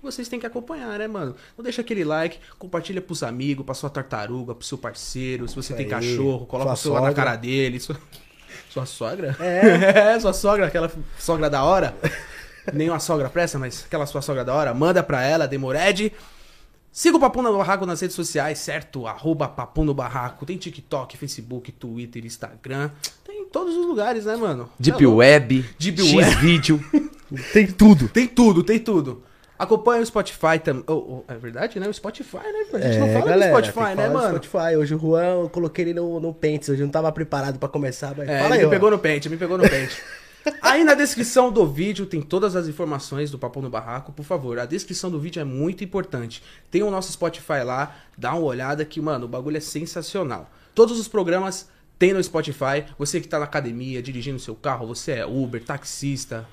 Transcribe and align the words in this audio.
E 0.00 0.04
vocês 0.04 0.28
têm 0.28 0.38
que 0.38 0.46
acompanhar, 0.46 0.98
né, 0.98 1.06
mano? 1.08 1.34
Não 1.56 1.62
deixa 1.62 1.80
aquele 1.80 2.04
like, 2.04 2.38
compartilha 2.58 3.00
pros 3.00 3.22
amigos, 3.22 3.64
pra 3.64 3.74
sua 3.74 3.90
tartaruga, 3.90 4.54
pro 4.54 4.66
seu 4.66 4.78
parceiro. 4.78 5.48
Se 5.48 5.54
você 5.54 5.72
Isso 5.72 5.76
tem 5.76 5.86
aí. 5.86 5.90
cachorro, 5.90 6.46
coloca 6.46 6.68
Sua 6.68 6.74
o 6.74 6.76
celular 6.76 7.00
na 7.00 7.06
sogra. 7.08 7.24
cara 7.24 7.36
dele. 7.36 7.80
Sua, 7.80 7.96
sua 8.70 8.86
sogra? 8.86 9.36
É. 9.40 10.18
sua 10.20 10.32
sogra, 10.32 10.66
aquela 10.66 10.90
sogra 11.18 11.50
da 11.50 11.64
hora. 11.64 11.96
Nenhuma 12.72 13.00
sogra 13.00 13.28
presta, 13.30 13.58
mas 13.58 13.84
aquela 13.86 14.06
sua 14.06 14.22
sogra 14.22 14.44
da 14.44 14.54
hora. 14.54 14.72
Manda 14.74 15.02
pra 15.02 15.22
ela, 15.24 15.48
Demored. 15.48 16.12
Siga 16.92 17.16
o 17.16 17.20
Papo 17.20 17.42
no 17.42 17.56
Barraco 17.56 17.86
nas 17.86 18.00
redes 18.00 18.16
sociais, 18.16 18.58
certo? 18.58 19.06
Arroba 19.06 19.46
Papo 19.48 19.84
no 19.84 19.94
Barraco. 19.94 20.44
Tem 20.44 20.56
TikTok, 20.56 21.16
Facebook, 21.16 21.70
Twitter, 21.72 22.24
Instagram. 22.24 22.90
Tem 23.24 23.42
em 23.42 23.44
todos 23.46 23.76
os 23.76 23.86
lugares, 23.86 24.24
né, 24.24 24.36
mano? 24.36 24.68
Deep 24.78 25.02
É. 25.02 25.06
Web, 25.06 25.64
Deep 25.78 26.00
X-Vídeo. 26.02 26.82
Tem 27.52 27.66
tudo. 27.66 28.08
Tem 28.08 28.26
tudo, 28.26 28.62
tem 28.62 28.78
tudo. 28.78 29.22
Acompanha 29.58 30.02
o 30.02 30.06
Spotify 30.06 30.58
também. 30.62 30.84
é 31.26 31.34
verdade, 31.36 31.80
né? 31.80 31.88
O 31.88 31.92
Spotify, 31.92 32.36
né? 32.36 32.66
A 32.74 32.78
gente 32.78 32.98
não 32.98 33.08
fala 33.12 33.32
do 33.34 33.40
tem 33.40 33.48
Spotify, 33.48 33.72
que 33.90 33.94
né, 33.96 34.08
do 34.08 34.14
mano? 34.14 34.28
Spotify. 34.42 34.76
Hoje 34.76 34.94
o 34.94 34.98
Juan, 34.98 35.42
eu 35.42 35.48
coloquei 35.48 35.84
ele 35.86 35.94
no, 35.94 36.20
no 36.20 36.32
Pentes. 36.32 36.68
Hoje 36.68 36.82
eu 36.82 36.86
não 36.86 36.92
tava 36.92 37.10
preparado 37.10 37.58
pra 37.58 37.68
começar, 37.68 38.14
mas 38.16 38.28
É, 38.28 38.40
fala 38.42 38.54
aí, 38.54 38.60
me 38.60 38.66
ó. 38.66 38.70
pegou 38.70 38.90
no 38.90 38.98
pente, 38.98 39.28
me 39.28 39.36
pegou 39.36 39.58
no 39.58 39.68
pente. 39.68 40.00
Aí 40.62 40.82
na 40.82 40.94
descrição 40.94 41.52
do 41.52 41.66
vídeo 41.66 42.06
tem 42.06 42.22
todas 42.22 42.56
as 42.56 42.68
informações 42.68 43.30
do 43.30 43.38
Papo 43.38 43.60
no 43.60 43.68
Barraco, 43.68 44.12
por 44.12 44.24
favor. 44.24 44.58
A 44.58 44.64
descrição 44.64 45.10
do 45.10 45.20
vídeo 45.20 45.40
é 45.40 45.44
muito 45.44 45.84
importante. 45.84 46.42
Tem 46.70 46.82
o 46.82 46.90
nosso 46.90 47.12
Spotify 47.12 47.62
lá, 47.64 47.94
dá 48.16 48.32
uma 48.34 48.46
olhada 48.46 48.82
que, 48.84 48.98
mano, 49.00 49.26
o 49.26 49.28
bagulho 49.28 49.58
é 49.58 49.60
sensacional. 49.60 50.48
Todos 50.74 50.98
os 50.98 51.06
programas 51.08 51.68
tem 51.98 52.14
no 52.14 52.22
Spotify. 52.22 52.84
Você 52.98 53.20
que 53.20 53.28
tá 53.28 53.38
na 53.38 53.44
academia, 53.44 54.00
dirigindo 54.00 54.38
seu 54.38 54.54
carro, 54.54 54.86
você 54.86 55.12
é 55.12 55.26
Uber, 55.26 55.62
taxista. 55.62 56.46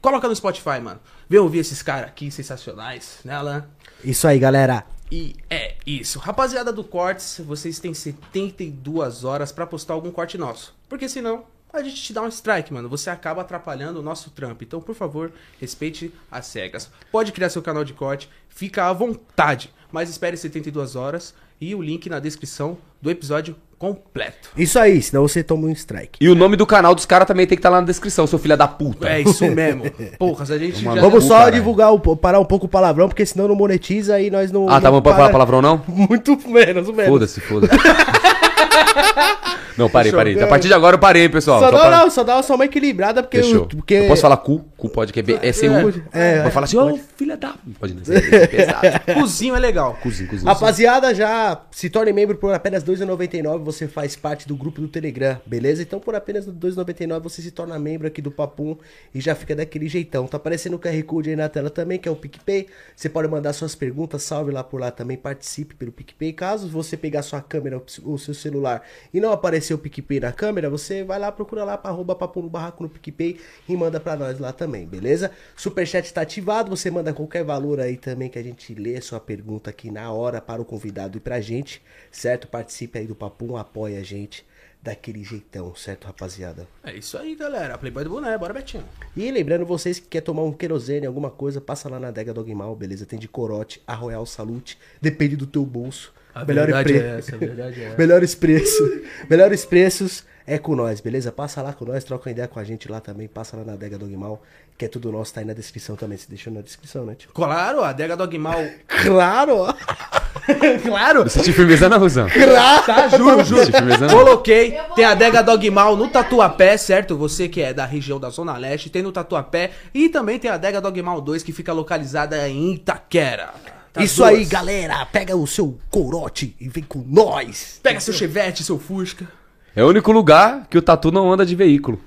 Coloca 0.00 0.28
no 0.28 0.36
Spotify, 0.36 0.80
mano. 0.80 1.00
Vem 1.28 1.40
ouvir 1.40 1.58
esses 1.58 1.82
caras 1.82 2.08
aqui 2.08 2.30
sensacionais, 2.30 3.18
né, 3.24 3.34
Alan? 3.34 3.66
Isso 4.04 4.26
aí, 4.26 4.38
galera. 4.38 4.84
E 5.10 5.34
é 5.48 5.76
isso. 5.86 6.18
Rapaziada 6.18 6.72
do 6.72 6.84
Cortes, 6.84 7.40
vocês 7.44 7.78
têm 7.78 7.94
72 7.94 9.24
horas 9.24 9.50
pra 9.50 9.66
postar 9.66 9.94
algum 9.94 10.10
corte 10.10 10.36
nosso. 10.36 10.74
Porque 10.88 11.08
senão 11.08 11.44
a 11.72 11.82
gente 11.82 12.02
te 12.02 12.12
dá 12.12 12.22
um 12.22 12.28
strike, 12.28 12.72
mano. 12.72 12.88
Você 12.88 13.10
acaba 13.10 13.42
atrapalhando 13.42 14.00
o 14.00 14.02
nosso 14.02 14.30
trampo. 14.30 14.64
Então, 14.64 14.80
por 14.80 14.94
favor, 14.94 15.32
respeite 15.60 16.12
as 16.30 16.52
regras. 16.52 16.90
Pode 17.10 17.32
criar 17.32 17.50
seu 17.50 17.62
canal 17.62 17.84
de 17.84 17.92
corte, 17.92 18.28
fica 18.48 18.86
à 18.86 18.92
vontade. 18.92 19.72
Mas 19.90 20.10
espere 20.10 20.36
72 20.36 20.96
horas 20.96 21.34
e 21.60 21.74
o 21.74 21.82
link 21.82 22.08
na 22.08 22.20
descrição 22.20 22.78
do 23.00 23.10
episódio 23.10 23.56
completo. 23.78 24.50
Isso 24.56 24.78
aí, 24.78 25.00
senão 25.00 25.26
você 25.26 25.42
toma 25.42 25.66
um 25.66 25.70
strike. 25.70 26.18
E 26.20 26.28
o 26.28 26.34
nome 26.34 26.56
do 26.56 26.66
canal 26.66 26.94
dos 26.94 27.06
caras 27.06 27.26
também 27.28 27.46
tem 27.46 27.56
que 27.56 27.60
estar 27.60 27.70
lá 27.70 27.80
na 27.80 27.86
descrição, 27.86 28.26
seu 28.26 28.38
filho 28.38 28.56
da 28.56 28.66
puta. 28.66 29.08
É 29.08 29.20
isso 29.20 29.44
mesmo. 29.50 29.84
Porra, 30.18 30.44
a 30.44 30.58
gente 30.58 30.84
Mano, 30.84 30.96
já... 30.96 31.02
Vamos 31.02 31.24
só 31.24 31.34
caralho. 31.38 31.54
divulgar, 31.54 31.92
o, 31.92 32.16
parar 32.16 32.40
um 32.40 32.44
pouco 32.44 32.66
o 32.66 32.68
palavrão, 32.68 33.08
porque 33.08 33.24
senão 33.24 33.46
não 33.48 33.54
monetiza 33.54 34.20
e 34.20 34.30
nós 34.30 34.50
não. 34.50 34.68
Ah, 34.68 34.80
tá, 34.80 34.90
não 34.90 35.00
vamos 35.00 35.02
pra 35.02 35.12
falar 35.12 35.24
para- 35.26 35.32
palavrão 35.32 35.62
não? 35.62 35.82
Muito 35.88 36.36
menos, 36.48 36.88
menos. 36.88 37.06
Foda-se, 37.06 37.40
foda-se. 37.40 37.72
não, 39.78 39.88
parei, 39.88 40.10
Fechou. 40.10 40.18
parei. 40.18 40.42
A 40.42 40.46
partir 40.46 40.68
de 40.68 40.74
agora 40.74 40.96
eu 40.96 41.00
parei, 41.00 41.28
pessoal. 41.28 41.60
Só 41.60 41.70
dá, 41.70 41.78
pra- 41.78 41.90
não, 41.98 42.10
só 42.10 42.24
dá 42.24 42.42
só 42.42 42.54
uma 42.56 42.64
equilibrada, 42.64 43.22
porque. 43.22 43.38
Fechou. 43.42 43.60
Eu, 43.62 43.66
porque... 43.66 43.94
Eu 43.94 44.08
posso 44.08 44.22
falar 44.22 44.36
cu? 44.38 44.58
Cu 44.76 44.88
pode, 44.88 45.12
que 45.12 45.20
é, 45.20 45.22
B- 45.22 45.38
é 45.42 45.52
C-U? 45.52 46.02
É, 46.12 46.42
Vai 46.42 46.50
falar 46.50 46.64
assim, 46.64 46.76
ô, 46.76 46.98
filha 47.16 47.36
da... 47.36 47.54
Pode 47.80 47.94
não, 47.94 48.02
é 48.14 48.46
pesado. 48.46 48.86
Cozinho 49.14 49.56
é 49.56 49.58
legal. 49.58 49.98
Cozinho, 50.02 50.28
cozinho. 50.28 50.46
Rapaziada, 50.48 51.14
já 51.14 51.62
se 51.70 51.88
torne 51.90 52.12
membro 52.12 52.36
por 52.36 52.52
apenas 52.54 52.82
R$ 52.82 52.92
2,99. 52.94 53.58
Você 53.64 53.88
faz 53.88 54.14
parte 54.16 54.46
do 54.46 54.56
grupo 54.56 54.80
do 54.80 54.88
Telegram, 54.88 55.40
beleza? 55.46 55.82
Então, 55.82 55.98
por 56.00 56.14
apenas 56.14 56.46
R$ 56.46 56.52
2,99, 56.52 57.20
você 57.20 57.42
se 57.42 57.50
torna 57.50 57.78
membro 57.78 58.06
aqui 58.06 58.20
do 58.22 58.30
Papum 58.30 58.76
e 59.14 59.20
já 59.20 59.34
fica 59.34 59.54
daquele 59.56 59.88
jeitão. 59.88 60.26
Tá 60.26 60.36
aparecendo 60.36 60.74
o 60.74 60.78
QR 60.78 61.02
Code 61.04 61.30
aí 61.30 61.36
na 61.36 61.48
tela 61.48 61.70
também, 61.70 61.98
que 61.98 62.08
é 62.08 62.12
o 62.12 62.16
PicPay. 62.16 62.66
Você 62.94 63.08
pode 63.08 63.28
mandar 63.28 63.52
suas 63.52 63.74
perguntas, 63.74 64.22
salve 64.22 64.52
lá 64.52 64.62
por 64.62 64.80
lá 64.80 64.90
também, 64.90 65.16
participe 65.16 65.74
pelo 65.74 65.90
PicPay. 65.92 66.32
Caso 66.32 66.68
você 66.68 66.96
pegar 66.96 67.22
sua 67.22 67.40
câmera 67.40 67.80
ou 68.04 68.18
seu 68.18 68.34
celular 68.34 68.82
e 69.12 69.20
não 69.20 69.32
aparecer 69.32 69.67
o 69.74 69.78
PicPay 69.78 70.20
na 70.20 70.32
câmera, 70.32 70.68
você 70.68 71.02
vai 71.02 71.18
lá, 71.18 71.30
procura 71.30 71.64
lá 71.64 71.76
para 71.76 71.90
arroba 71.90 72.14
Papum 72.14 72.42
no 72.42 72.50
Barraco 72.50 72.82
no 72.82 72.88
PicPay 72.88 73.40
e 73.68 73.76
manda 73.76 73.98
pra 74.00 74.16
nós 74.16 74.38
lá 74.38 74.52
também, 74.52 74.86
beleza? 74.86 75.30
Superchat 75.56 76.12
tá 76.12 76.22
ativado, 76.22 76.70
você 76.74 76.90
manda 76.90 77.12
qualquer 77.12 77.44
valor 77.44 77.80
aí 77.80 77.96
também 77.96 78.28
que 78.28 78.38
a 78.38 78.42
gente 78.42 78.74
lê 78.74 78.96
a 78.96 79.02
sua 79.02 79.20
pergunta 79.20 79.70
aqui 79.70 79.90
na 79.90 80.10
hora 80.12 80.40
para 80.40 80.60
o 80.62 80.64
convidado 80.64 81.18
e 81.18 81.20
pra 81.20 81.40
gente, 81.40 81.82
certo? 82.10 82.48
Participe 82.48 82.98
aí 82.98 83.06
do 83.06 83.14
Papum, 83.14 83.56
apoia 83.56 84.00
a 84.00 84.02
gente 84.02 84.46
daquele 84.82 85.24
jeitão, 85.24 85.74
certo, 85.74 86.06
rapaziada? 86.06 86.66
É 86.82 86.94
isso 86.94 87.18
aí, 87.18 87.34
galera. 87.34 87.76
Playboy 87.76 88.04
do 88.04 88.10
boné, 88.10 88.36
bora, 88.38 88.54
Betinho. 88.54 88.84
E 89.16 89.30
lembrando 89.30 89.66
vocês 89.66 89.98
que 89.98 90.06
quer 90.06 90.20
tomar 90.20 90.42
um 90.42 90.52
querosene, 90.52 91.06
alguma 91.06 91.30
coisa, 91.30 91.60
passa 91.60 91.88
lá 91.88 91.98
na 91.98 92.08
adega 92.08 92.32
Dogmal, 92.32 92.74
beleza? 92.76 93.04
Tem 93.04 93.18
de 93.18 93.28
corote, 93.28 93.82
a 93.86 93.94
Royal 93.94 94.24
Salute, 94.24 94.78
depende 95.00 95.36
do 95.36 95.46
teu 95.46 95.64
bolso. 95.64 96.12
A 96.42 96.44
Melhor 96.44 96.66
verdade 96.66 96.92
pre- 96.92 96.98
é 97.02 97.18
essa, 97.18 97.34
a 97.34 97.38
verdade 97.38 97.80
é 97.80 97.84
essa. 97.88 97.96
Melhores 97.98 98.34
preços. 98.34 98.90
Melhores 99.28 99.64
preços 99.64 100.24
é 100.46 100.58
com 100.58 100.74
nós, 100.74 101.00
beleza? 101.00 101.30
Passa 101.30 101.60
lá 101.62 101.72
com 101.72 101.84
nós, 101.84 102.04
troca 102.04 102.28
uma 102.28 102.32
ideia 102.32 102.48
com 102.48 102.58
a 102.58 102.64
gente 102.64 102.90
lá 102.90 103.00
também. 103.00 103.28
Passa 103.28 103.56
lá 103.56 103.64
na 103.64 103.74
Adega 103.74 103.98
Dogmal, 103.98 104.42
que 104.78 104.84
é 104.84 104.88
tudo 104.88 105.12
nosso, 105.12 105.34
tá 105.34 105.40
aí 105.40 105.46
na 105.46 105.52
descrição 105.52 105.94
também. 105.96 106.16
Você 106.16 106.26
deixou 106.28 106.52
na 106.52 106.60
descrição, 106.62 107.04
né, 107.04 107.14
tio? 107.16 107.30
Claro, 107.34 107.82
a 107.82 107.90
Adega 107.90 108.16
Dogmal. 108.16 108.64
Claro! 108.88 109.66
claro! 110.82 111.20
Eu 111.22 111.28
senti 111.28 111.52
firmeza 111.52 111.88
não, 111.88 111.98
Rosão. 111.98 112.26
Claro! 112.28 112.86
Tá, 112.86 113.08
juro, 113.08 113.44
juro. 113.44 113.62
Coloquei, 114.10 114.76
tem 114.94 115.04
a 115.04 115.10
Adega 115.10 115.42
Dogmal 115.42 115.96
no 115.96 116.08
Tatuapé, 116.08 116.76
certo? 116.76 117.16
Você 117.16 117.48
que 117.48 117.60
é 117.60 117.72
da 117.74 117.84
região 117.84 118.18
da 118.18 118.28
Zona 118.30 118.56
Leste, 118.56 118.90
tem 118.90 119.02
no 119.02 119.12
Tatuapé. 119.12 119.70
E 119.94 120.08
também 120.08 120.38
tem 120.38 120.50
a 120.50 120.54
Adega 120.54 120.80
Dogmal 120.80 121.20
2, 121.20 121.42
que 121.42 121.52
fica 121.52 121.72
localizada 121.72 122.48
em 122.48 122.74
Itaquera. 122.74 123.50
Tá 123.92 124.02
Isso 124.02 124.16
duas. 124.16 124.30
aí, 124.30 124.44
galera! 124.44 125.04
Pega 125.06 125.36
o 125.36 125.46
seu 125.46 125.78
corote 125.90 126.54
e 126.60 126.68
vem 126.68 126.82
com 126.84 127.04
nós! 127.06 127.80
Pega 127.82 128.00
seu 128.00 128.12
chevette, 128.14 128.62
seu 128.62 128.78
fusca. 128.78 129.26
É 129.74 129.82
o 129.82 129.88
único 129.88 130.12
lugar 130.12 130.66
que 130.68 130.76
o 130.76 130.82
tatu 130.82 131.10
não 131.10 131.32
anda 131.32 131.44
de 131.46 131.54
veículo. 131.54 132.00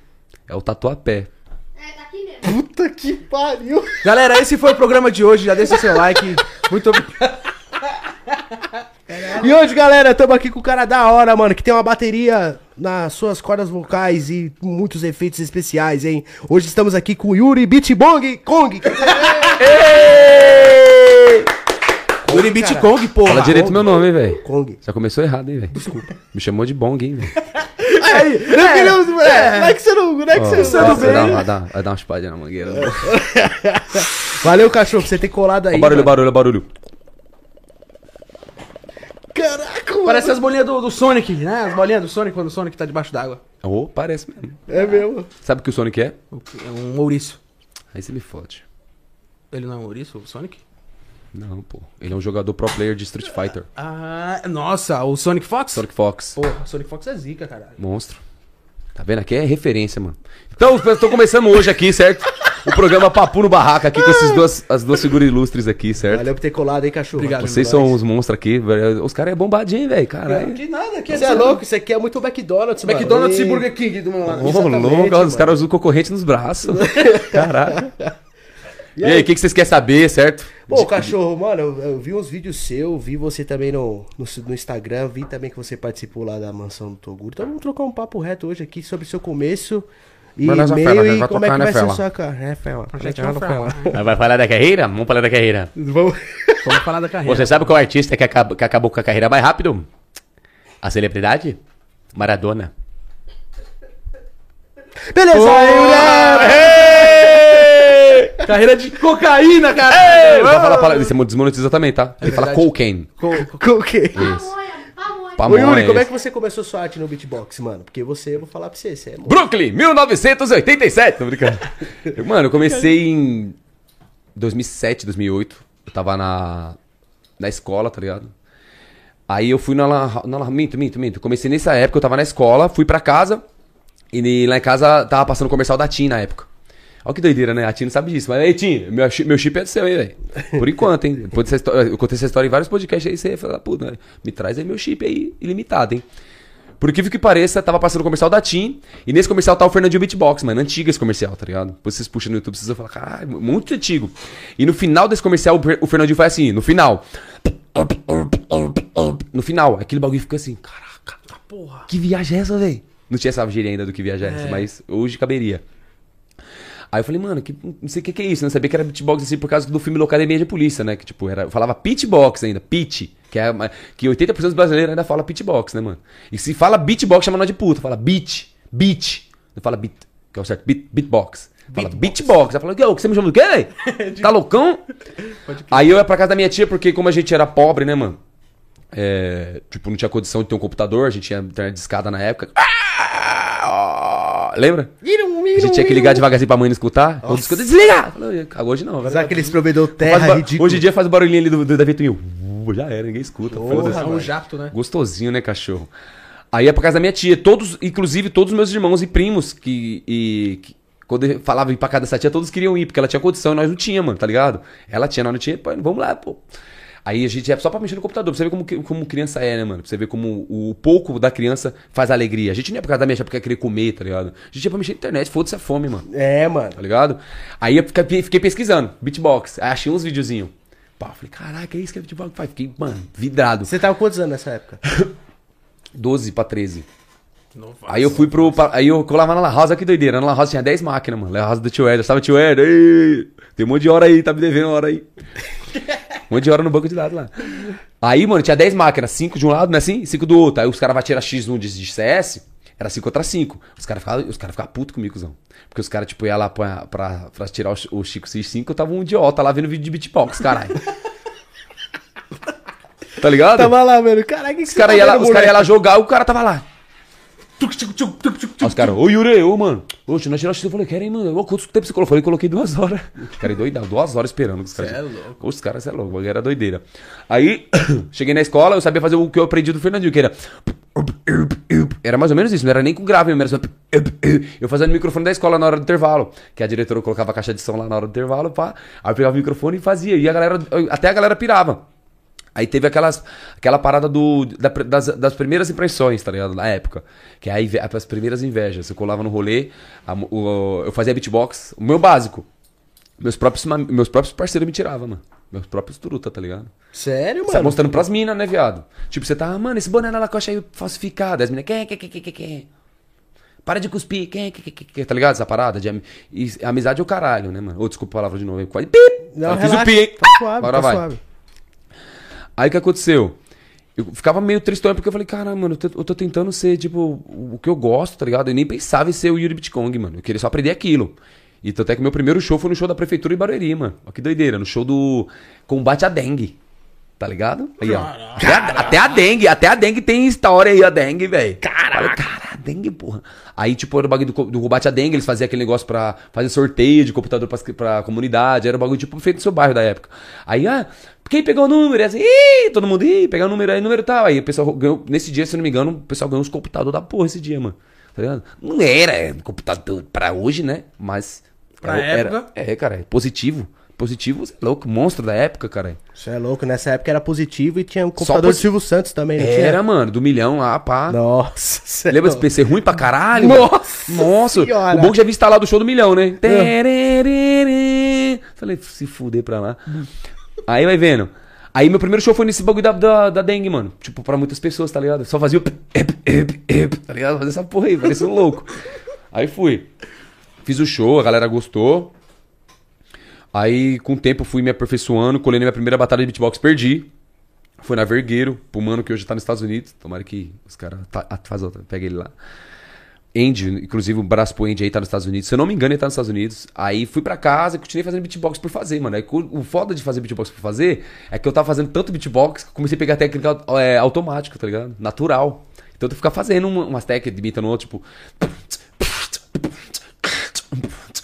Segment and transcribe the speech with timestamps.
[0.48, 1.28] É o tatu a pé.
[1.78, 2.64] É, tá aqui mesmo.
[2.64, 3.84] Puta que pariu!
[4.06, 5.46] Galera, esse foi o programa de hoje.
[5.46, 6.36] Já deixa o seu like.
[6.70, 7.52] Muito obrigado.
[9.44, 12.60] E hoje, galera, estamos aqui com o cara da hora, mano, que tem uma bateria
[12.78, 16.24] nas suas cordas vocais e muitos efeitos especiais, hein?
[16.48, 18.80] Hoje estamos aqui com o Yuri Beatbong Kong.
[22.36, 23.30] Yuri Beat Kong, porra.
[23.30, 24.44] Fala direito meu nome, hein, velho.
[24.44, 24.78] Kong.
[24.82, 25.72] Já começou errado, hein, velho.
[25.74, 26.16] Desculpa.
[26.34, 27.32] Me chamou de bong, hein, velho.
[28.14, 28.92] Aí, eu queria...
[29.24, 31.26] É, não é que você não, não, é que Ó, você ó, não vai, dar,
[31.26, 31.32] vê.
[31.34, 32.72] vai, dar, vai dar uma espadinha na mangueira.
[32.74, 32.82] Ó,
[34.44, 35.78] Valeu, cachorro, por você ter colado aí.
[35.80, 36.06] barulho, mano.
[36.06, 36.66] barulho, barulho.
[39.34, 40.06] Caraca, mano.
[40.06, 41.66] Parece as bolinhas do, do Sonic, né?
[41.66, 43.42] As bolinhas do Sonic quando o Sonic tá debaixo d'água.
[43.64, 44.58] Ô, parece mesmo.
[44.68, 45.26] É mesmo.
[45.42, 46.14] Sabe o que o Sonic é?
[46.66, 47.40] É um ouriço.
[47.94, 48.64] Aí você me fode.
[49.52, 50.58] Ele não é um ouriço, o Sonic?
[51.34, 51.80] Não, pô.
[52.00, 53.64] Ele é um jogador pro player de Street Fighter.
[53.76, 55.72] Ah, nossa, o Sonic Fox?
[55.72, 56.34] Sonic Fox.
[56.36, 57.72] Porra, Sonic Fox é zica, caralho.
[57.78, 58.18] Monstro.
[58.94, 59.20] Tá vendo?
[59.20, 60.18] Aqui é referência, mano.
[60.54, 62.26] Então, eu tô começando hoje aqui, certo?
[62.68, 66.20] O programa Papo no Barraca aqui com esses duas, as duas figuras ilustres aqui, certo?
[66.20, 67.24] Valeu por ter colado aí, cachorro.
[67.24, 67.48] Obrigado.
[67.48, 69.04] Vocês são os monstros aqui, velho.
[69.04, 70.08] Os caras é bombadinho, velho.
[70.08, 70.54] Caralho.
[70.54, 71.64] Que nada, que Você é louco?
[71.64, 73.00] Isso aqui é muito McDonald's, mano.
[73.00, 74.46] McDonald's e Burger King do meu lado.
[74.46, 76.78] Ô, louco, os caras usam concorrente nos braços.
[77.32, 78.20] Caraca.
[78.96, 80.46] E aí, o que, que vocês querem saber, certo?
[80.68, 84.54] Pô, cachorro, mano, eu, eu vi uns vídeos seus, vi você também no, no, no
[84.54, 87.32] Instagram, vi também que você participou lá da mansão do Toguro.
[87.34, 89.84] Então vamos trocar um papo reto hoje aqui sobre o seu começo
[90.38, 92.52] e meio fela, e vai como é que vai ser sua carreira.
[92.52, 92.88] É, fela.
[93.00, 94.04] gente vai falar.
[94.04, 94.88] Vai falar da carreira?
[94.88, 95.70] Vamos falar da carreira.
[95.76, 96.18] Vamos...
[96.66, 97.36] Vamos falar da carreira.
[97.36, 99.86] Você sabe qual artista que acabou, que acabou com a carreira mais rápido?
[100.82, 101.58] A celebridade?
[102.16, 102.74] Maradona.
[105.14, 107.01] Beleza, aí, mulher!
[108.52, 109.96] Carreira de cocaína, cara.
[110.36, 111.04] Ei, vai falar palavra.
[111.04, 112.16] Você desmonetiza também, tá?
[112.22, 112.68] Ele fala verdade.
[112.68, 113.10] cocaine.
[113.86, 114.10] Quê?
[114.16, 114.38] Pamonha,
[114.96, 115.34] pamonha.
[115.34, 117.84] Ô Pamonha, Yuri, como é que você começou sua arte no beatbox, mano?
[117.84, 119.30] Porque você, eu vou falar pra você, você é monstro.
[119.36, 121.18] Brooklyn, 1987.
[121.18, 121.58] Tô brincando.
[122.26, 123.54] Mano, eu comecei em
[124.36, 125.56] 2007, 2008.
[125.88, 126.76] Eu tava na,
[127.40, 128.30] na escola, tá ligado?
[129.28, 131.20] Aí eu fui na, la- na, la- Minto, minto, minto.
[131.20, 133.42] Comecei nessa época, eu tava na escola, fui pra casa.
[134.14, 136.46] E lá em casa tava passando o comercial da TIM na época.
[137.04, 137.66] Olha que doideira, né?
[137.66, 138.30] A TIM não sabe disso.
[138.30, 140.16] Mas, ei, TIM, meu, meu chip é do seu, hein, velho?
[140.60, 141.24] Por enquanto, hein?
[141.90, 143.18] Eu contei essa história em vários podcasts aí.
[143.18, 146.04] Você fala, puta, me traz aí meu chip aí ilimitado, hein?
[146.80, 148.80] Por incrível que pareça, tava passando o comercial da TIM.
[149.06, 150.62] E nesse comercial tá o Fernandinho Beatbox, mano.
[150.62, 151.68] Antigo esse comercial, tá ligado?
[151.74, 154.10] Depois vocês puxam no YouTube, vocês vão falar, caralho, muito antigo.
[154.58, 157.06] E no final desse comercial, o Fer- o Fernandinho faz assim, no final.
[159.34, 161.18] No final, aquele bagulho fica assim, caraca,
[161.48, 161.86] Porra.
[161.88, 162.82] que viagem é essa, velho?
[163.10, 165.62] Não tinha essa gíria ainda do que viagem é essa, mas hoje caberia.
[166.92, 168.50] Aí eu falei, mano, que, não sei o que, que é isso, né?
[168.50, 170.96] Sabia que era beatbox assim por causa do filme Locademia de Polícia, né?
[170.98, 173.46] Que tipo, era, eu falava pitbox ainda, pit, que é
[173.96, 175.98] que 80% dos brasileiros ainda fala pitbox, né, mano?
[176.32, 179.30] E se fala beatbox, chama nós de puta, fala beat, beat.
[179.56, 179.94] Não fala beat,
[180.34, 181.50] que é o certo, beat, beatbox.
[181.74, 182.54] Fala beatbox.
[182.56, 183.68] Ela falou, "Que- o que você me chama do quê?
[184.22, 184.80] Tá loucão?
[185.72, 187.96] Aí eu ia pra casa da minha tia, porque como a gente era pobre, né,
[187.96, 188.20] mano?
[188.92, 192.12] É, tipo, não tinha condição de ter um computador, a gente tinha internet de escada
[192.12, 192.50] na época.
[192.54, 192.62] Ah,
[194.58, 194.90] Lembra?
[195.02, 197.22] A gente tinha que ligar devagarzinho pra mãe não escutar.
[197.22, 198.12] Quando escuta, desliga!
[198.50, 199.00] Cagou hoje não.
[199.00, 200.66] Agora aqueles provedor terra ridículo.
[200.66, 201.84] Hoje em dia faz o barulhinho ali do, do, da.
[201.84, 203.56] Uh, Já era, ninguém escuta.
[203.56, 204.00] foda-se.
[204.00, 204.70] É um jato, né?
[204.74, 205.88] Gostosinho, né, cachorro?
[206.52, 209.54] Aí ia pra casa da minha tia, todos, inclusive todos os meus irmãos e primos
[209.54, 210.76] que, e, que
[211.08, 213.54] quando eu falava ir pra casa dessa tia, todos queriam ir, porque ela tinha condição
[213.54, 214.60] e nós não tinha, mano, tá ligado?
[214.90, 216.38] Ela tinha, nós não tinha, pô, vamos lá, pô.
[217.04, 219.40] Aí a gente ia só pra mexer no computador, pra você ver como, como criança
[219.40, 219.82] é, né, mano?
[219.82, 222.52] Pra você ver como o pouco da criança faz alegria.
[222.52, 224.28] A gente não ia pra casa da minha tia porque ia querer comer, tá ligado?
[224.30, 226.70] A gente ia pra mexer na internet, foda-se a fome, mano É, mano.
[226.72, 227.18] tá ligado?
[227.60, 229.58] Aí eu fiquei, pesquisando, beatbox.
[229.60, 230.50] Aí achei uns videozinhos.
[231.00, 232.32] Pá, falei, caraca, é isso que é beatbox?
[232.50, 233.66] Fiquei, mano, vidrado.
[233.66, 234.80] Você tava quantos anos nessa época?
[235.94, 236.86] 12 pra 13.
[237.88, 238.54] Aí eu fui pro.
[238.72, 240.22] aí eu colava na La House, que doideira.
[240.22, 241.34] Na La House tinha 10 máquinas, mano.
[241.34, 242.04] La House do tio Eder.
[242.06, 242.66] Sabe, tio Eder?
[242.66, 245.04] Ei, Tem um monte de hora aí, tá me devendo hora aí.
[246.32, 247.30] Um monte de hora no banco de dados lá.
[248.02, 250.06] Aí, mano, tinha 10 máquinas, 5 de um lado, não é assim?
[250.06, 250.64] 5 do outro.
[250.64, 252.48] Aí os caras batiam X1 de, de CS,
[252.80, 253.60] era 5 contra 5.
[253.78, 255.36] Os caras ficavam os cara ficavam putos comigo, cuzão.
[255.68, 258.74] Porque os caras, tipo, iam lá pra, pra, pra tirar o, o Chico X5, eu
[258.74, 260.74] tava um idiota lá vendo vídeo de beatbox, caralho.
[263.22, 263.58] tá ligado?
[263.58, 264.26] Tava lá, mano.
[264.26, 266.64] Caraca, que Os caras iam lá, os cara ia lá jogar, o cara tava lá.
[268.66, 271.68] Os caras, ô Yuri, ô mano, oxe, nós tiramos eu falei, querem, mano, ô, quanto
[271.70, 272.04] tempo você colocou?
[272.04, 273.02] Eu falei, coloquei duas horas.
[273.40, 274.64] Cara é doidão, duas horas esperando.
[274.64, 275.48] Os caras, é louco.
[275.48, 276.82] Os caras, é louco, era doideira.
[277.30, 277.68] Aí,
[278.12, 280.32] cheguei na escola, eu sabia fazer o que eu aprendi do Fernandinho, que era.
[282.04, 283.60] Era mais ou menos isso, não era nem com grave mesmo, era só.
[284.60, 286.32] Eu fazia no microfone da escola na hora do intervalo.
[286.56, 288.74] Que a diretora colocava a caixa de som lá na hora do intervalo, pá.
[289.04, 290.18] Aí eu pegava o microfone e fazia.
[290.18, 290.60] E a galera,
[290.90, 291.91] até a galera pirava.
[292.54, 293.24] Aí teve aquelas,
[293.56, 296.54] aquela parada do, da- das, das primeiras impressões, tá ligado?
[296.54, 297.04] Na época.
[297.40, 298.90] Que é a inve- as primeiras invejas.
[298.90, 299.70] Eu colava no rolê,
[300.06, 302.46] a o- eu fazia beatbox, o meu básico.
[303.18, 305.22] Meus próprios, meus próprios parceiros me tiravam, mano.
[305.52, 306.66] Meus próprios turuta, tá ligado?
[306.92, 307.64] Sério, Você tá mano?
[307.66, 308.84] mostrando pras minas, né, viado?
[309.10, 311.44] Tipo, você tá, mano, esse boné na Lacoste aí falsificado.
[311.44, 312.68] As minas, quem, quem, quem, quem, quem, quem?
[313.64, 315.06] Para de cuspir, quem, quem, quem, quem, quem?
[315.06, 315.34] Tá ligado?
[315.34, 316.02] Essa parada de
[316.34, 317.80] e amizade é o caralho, né, mano?
[317.82, 318.60] Ô, desculpa a palavra de novo.
[318.60, 319.02] aí, Quase, pip!
[319.36, 319.86] Não, Eu fiz o relaxa.
[319.86, 320.16] pi, hein?
[320.20, 320.96] Tá suave, Agora tá vai.
[320.96, 321.20] suave.
[322.62, 323.40] Aí o que aconteceu?
[323.98, 326.78] Eu ficava meio tristão porque eu falei, cara, mano, eu tô, eu tô tentando ser,
[326.78, 328.50] tipo, o que eu gosto, tá ligado?
[328.50, 330.20] Eu nem pensava em ser o Yuri Bitcoin, mano.
[330.20, 331.16] Eu queria só aprender aquilo.
[331.64, 333.96] E tanto é que meu primeiro show foi no show da prefeitura em Barueri, mano.
[334.06, 335.28] Olha que doideira, no show do
[335.66, 336.56] combate à dengue.
[337.18, 337.72] Tá ligado?
[337.82, 338.02] Aí, ó.
[338.36, 341.58] Até a, até a dengue, até a dengue tem história aí, a dengue, velho.
[341.62, 342.16] Caralho.
[342.16, 343.22] Cara, a dengue, porra.
[343.56, 346.16] Aí, tipo, era o bagulho do, do combate à dengue, eles faziam aquele negócio pra
[346.34, 348.68] fazer sorteio de computador pras, pra comunidade.
[348.68, 350.10] Era o bagulho, tipo, feito no seu bairro da época.
[350.48, 350.88] Aí, ah,
[351.30, 352.02] quem pegou o número?
[352.02, 354.26] E assim, ih, todo mundo, ih, pegar o número aí, número tal.
[354.26, 356.50] Aí o pessoal ganhou, nesse dia, se eu não me engano, o pessoal ganhou uns
[356.50, 357.76] computadores da porra esse dia, mano.
[358.14, 358.44] Tá ligado?
[358.62, 360.84] Não era é, computador pra hoje, né?
[361.00, 361.44] Mas.
[361.82, 362.46] Pra era- época?
[362.56, 363.66] É, cara, é positivo.
[363.98, 365.96] Positivo, você é louco, monstro da época, cara.
[366.12, 366.66] Isso é louco.
[366.66, 369.70] Nessa época era positivo e tinha o computador posi- de Silvio Santos também, não Era,
[369.74, 369.84] tinha?
[369.84, 371.12] mano, do milhão lá, pá.
[371.12, 372.42] Nossa, é Lembra desse louco.
[372.42, 373.48] PC ruim pra caralho?
[373.48, 374.66] Nossa Nossa!
[374.66, 374.98] Senhora.
[374.98, 376.32] O bom que já vi instalado o show do milhão, né?
[376.42, 378.40] Tererê.
[378.56, 379.78] Falei, se fuder pra lá.
[380.68, 381.30] Aí vai vendo.
[381.74, 383.94] Aí meu primeiro show foi nesse bagulho da, da, da dengue, mano.
[384.02, 385.24] Tipo, pra muitas pessoas, tá ligado?
[385.26, 385.64] Só fazia o.
[385.94, 387.38] ep, ep, ep, Tá ligado?
[387.38, 388.66] Fazia essa porra aí, parecia um louco.
[389.32, 389.88] Aí fui.
[390.66, 392.14] Fiz o show, a galera gostou.
[393.54, 395.40] Aí, com o tempo, fui me aperfeiçoando.
[395.40, 397.06] Colei na minha primeira batalha de beatbox, perdi.
[397.80, 399.92] Foi na Vergueiro, pro mano que hoje tá nos Estados Unidos.
[399.94, 402.30] Tomara que os caras tá, faz outra, pega ele lá.
[403.36, 405.48] Andy, inclusive um braço pro Andy aí tá nos Estados Unidos.
[405.48, 406.68] Se eu não me engano, ele tá nos Estados Unidos.
[406.76, 409.16] Aí fui pra casa e continuei fazendo beatbox por fazer, mano.
[409.16, 412.66] Aí, o foda de fazer beatbox por fazer é que eu tava fazendo tanto beatbox
[412.66, 414.96] que comecei a pegar técnica é, automática, tá ligado?
[415.00, 415.66] Natural.
[415.96, 418.04] Então eu ficar fazendo uma- umas técnicas, imitando outro, tipo.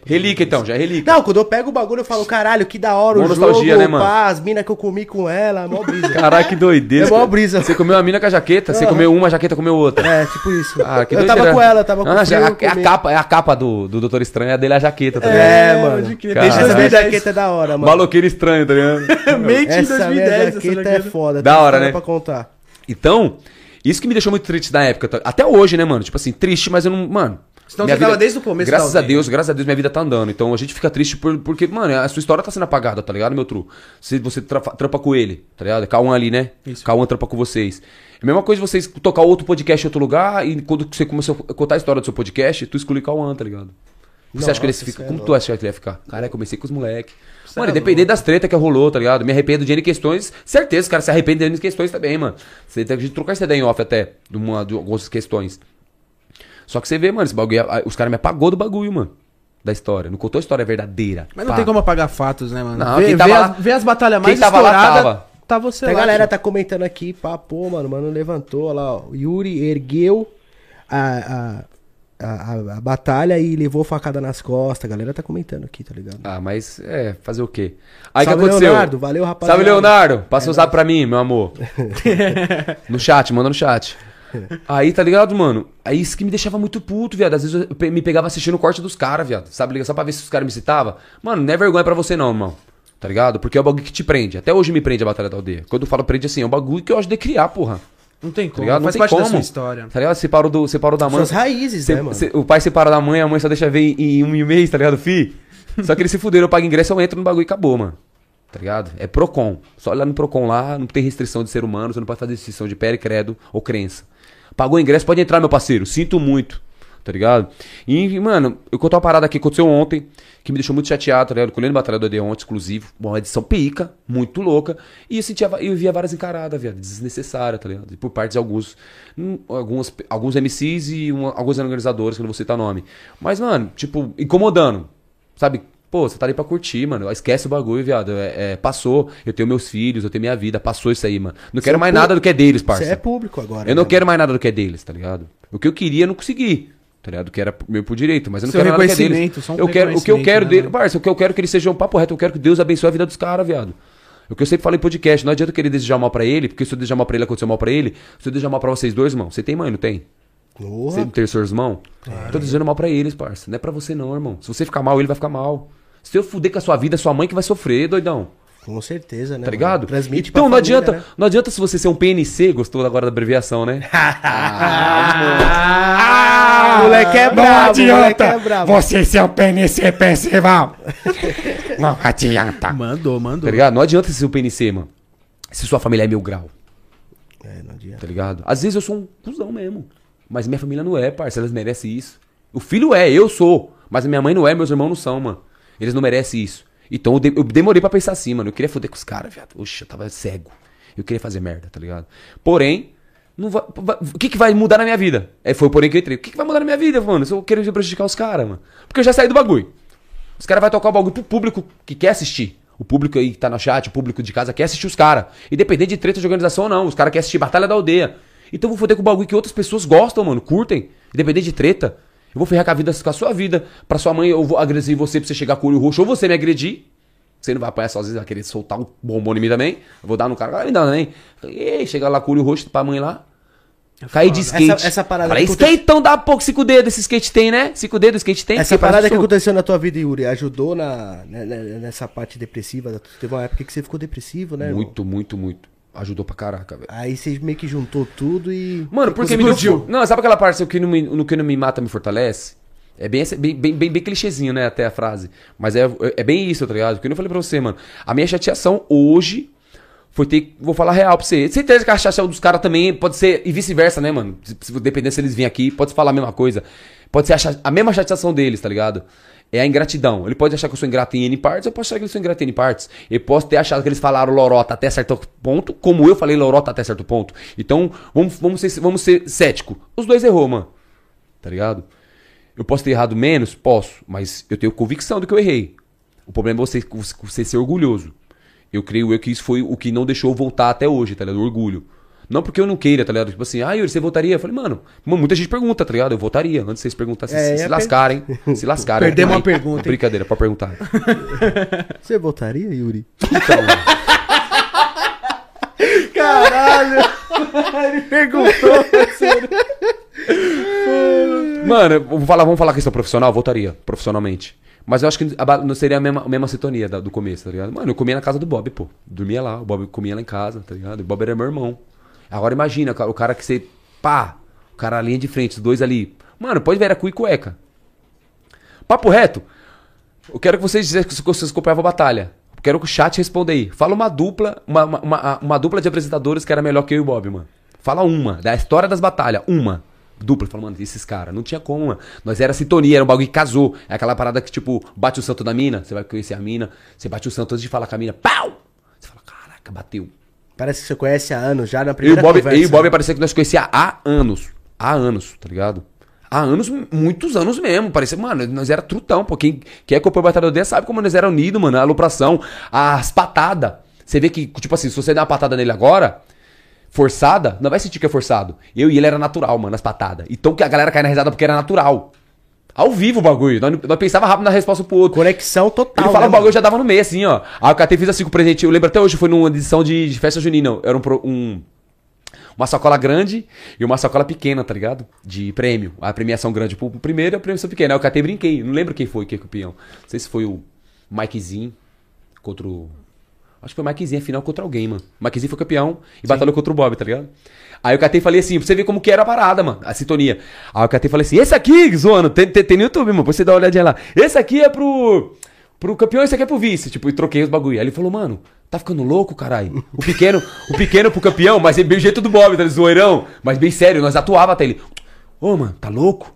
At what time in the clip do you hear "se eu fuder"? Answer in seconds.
166.02-166.50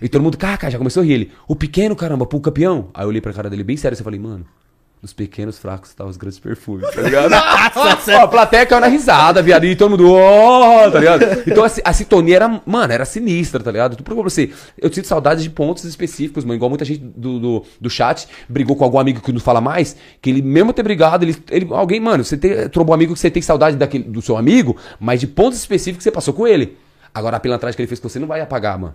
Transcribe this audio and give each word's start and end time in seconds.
E 0.00 0.08
todo 0.08 0.22
mundo, 0.22 0.38
caca, 0.38 0.70
já 0.70 0.78
começou 0.78 1.02
a 1.02 1.06
rir 1.06 1.12
ele. 1.12 1.32
O 1.48 1.56
pequeno, 1.56 1.96
caramba, 1.96 2.24
pro 2.24 2.38
campeão. 2.38 2.88
Aí 2.94 3.02
eu 3.02 3.08
olhei 3.08 3.20
pra 3.20 3.32
cara 3.32 3.50
dele 3.50 3.64
bem 3.64 3.76
sério 3.76 3.98
e 3.98 4.02
falei, 4.02 4.20
mano, 4.20 4.46
nos 5.02 5.12
pequenos 5.12 5.58
fracos 5.58 5.92
tá 5.92 6.04
os 6.06 6.16
grandes 6.16 6.38
perfumes, 6.38 6.88
tá 6.94 7.02
ligado? 7.02 7.32
Ó, 8.14 8.22
a 8.22 8.28
plateia 8.28 8.64
caiu 8.64 8.80
na 8.80 8.86
risada, 8.86 9.42
viado. 9.42 9.64
E 9.64 9.74
todo 9.74 9.90
mundo, 9.90 10.12
ó, 10.12 10.88
tá 10.88 11.00
ligado? 11.00 11.24
Então 11.44 11.64
a, 11.64 11.68
si- 11.68 11.82
a 11.84 11.92
sintonia 11.92 12.36
era, 12.36 12.62
mano, 12.64 12.92
era 12.92 13.04
sinistra, 13.04 13.60
tá 13.60 13.72
ligado? 13.72 13.96
Tu 13.96 14.04
pra 14.04 14.14
você, 14.14 14.52
eu 14.78 14.92
sinto 14.92 15.08
saudade 15.08 15.42
de 15.42 15.50
pontos 15.50 15.82
específicos, 15.84 16.44
mano. 16.44 16.54
Igual 16.54 16.68
muita 16.70 16.84
gente 16.84 17.00
do, 17.00 17.40
do, 17.40 17.64
do 17.80 17.90
chat 17.90 18.28
brigou 18.48 18.76
com 18.76 18.84
algum 18.84 19.00
amigo 19.00 19.20
que 19.20 19.32
não 19.32 19.40
fala 19.40 19.60
mais, 19.60 19.96
que 20.20 20.30
ele 20.30 20.40
mesmo 20.40 20.72
ter 20.72 20.84
brigado, 20.84 21.24
ele, 21.24 21.36
ele 21.50 21.66
alguém, 21.72 21.98
mano, 21.98 22.22
você 22.24 22.36
tem, 22.36 22.68
trombou 22.68 22.92
um 22.92 22.94
amigo 22.94 23.12
que 23.14 23.18
você 23.18 23.30
tem 23.30 23.42
saudade 23.42 23.76
daquele, 23.76 24.04
do 24.04 24.22
seu 24.22 24.36
amigo, 24.36 24.76
mas 25.00 25.18
de 25.18 25.26
pontos 25.26 25.58
específicos 25.58 25.98
que 25.98 26.04
você 26.04 26.12
passou 26.12 26.32
com 26.32 26.46
ele. 26.46 26.76
Agora 27.12 27.36
a 27.38 27.40
pilantragem 27.40 27.74
que 27.74 27.82
ele 27.82 27.88
fez 27.88 27.98
com 27.98 28.08
você 28.08 28.20
não 28.20 28.28
vai 28.28 28.40
apagar, 28.40 28.78
mano. 28.78 28.94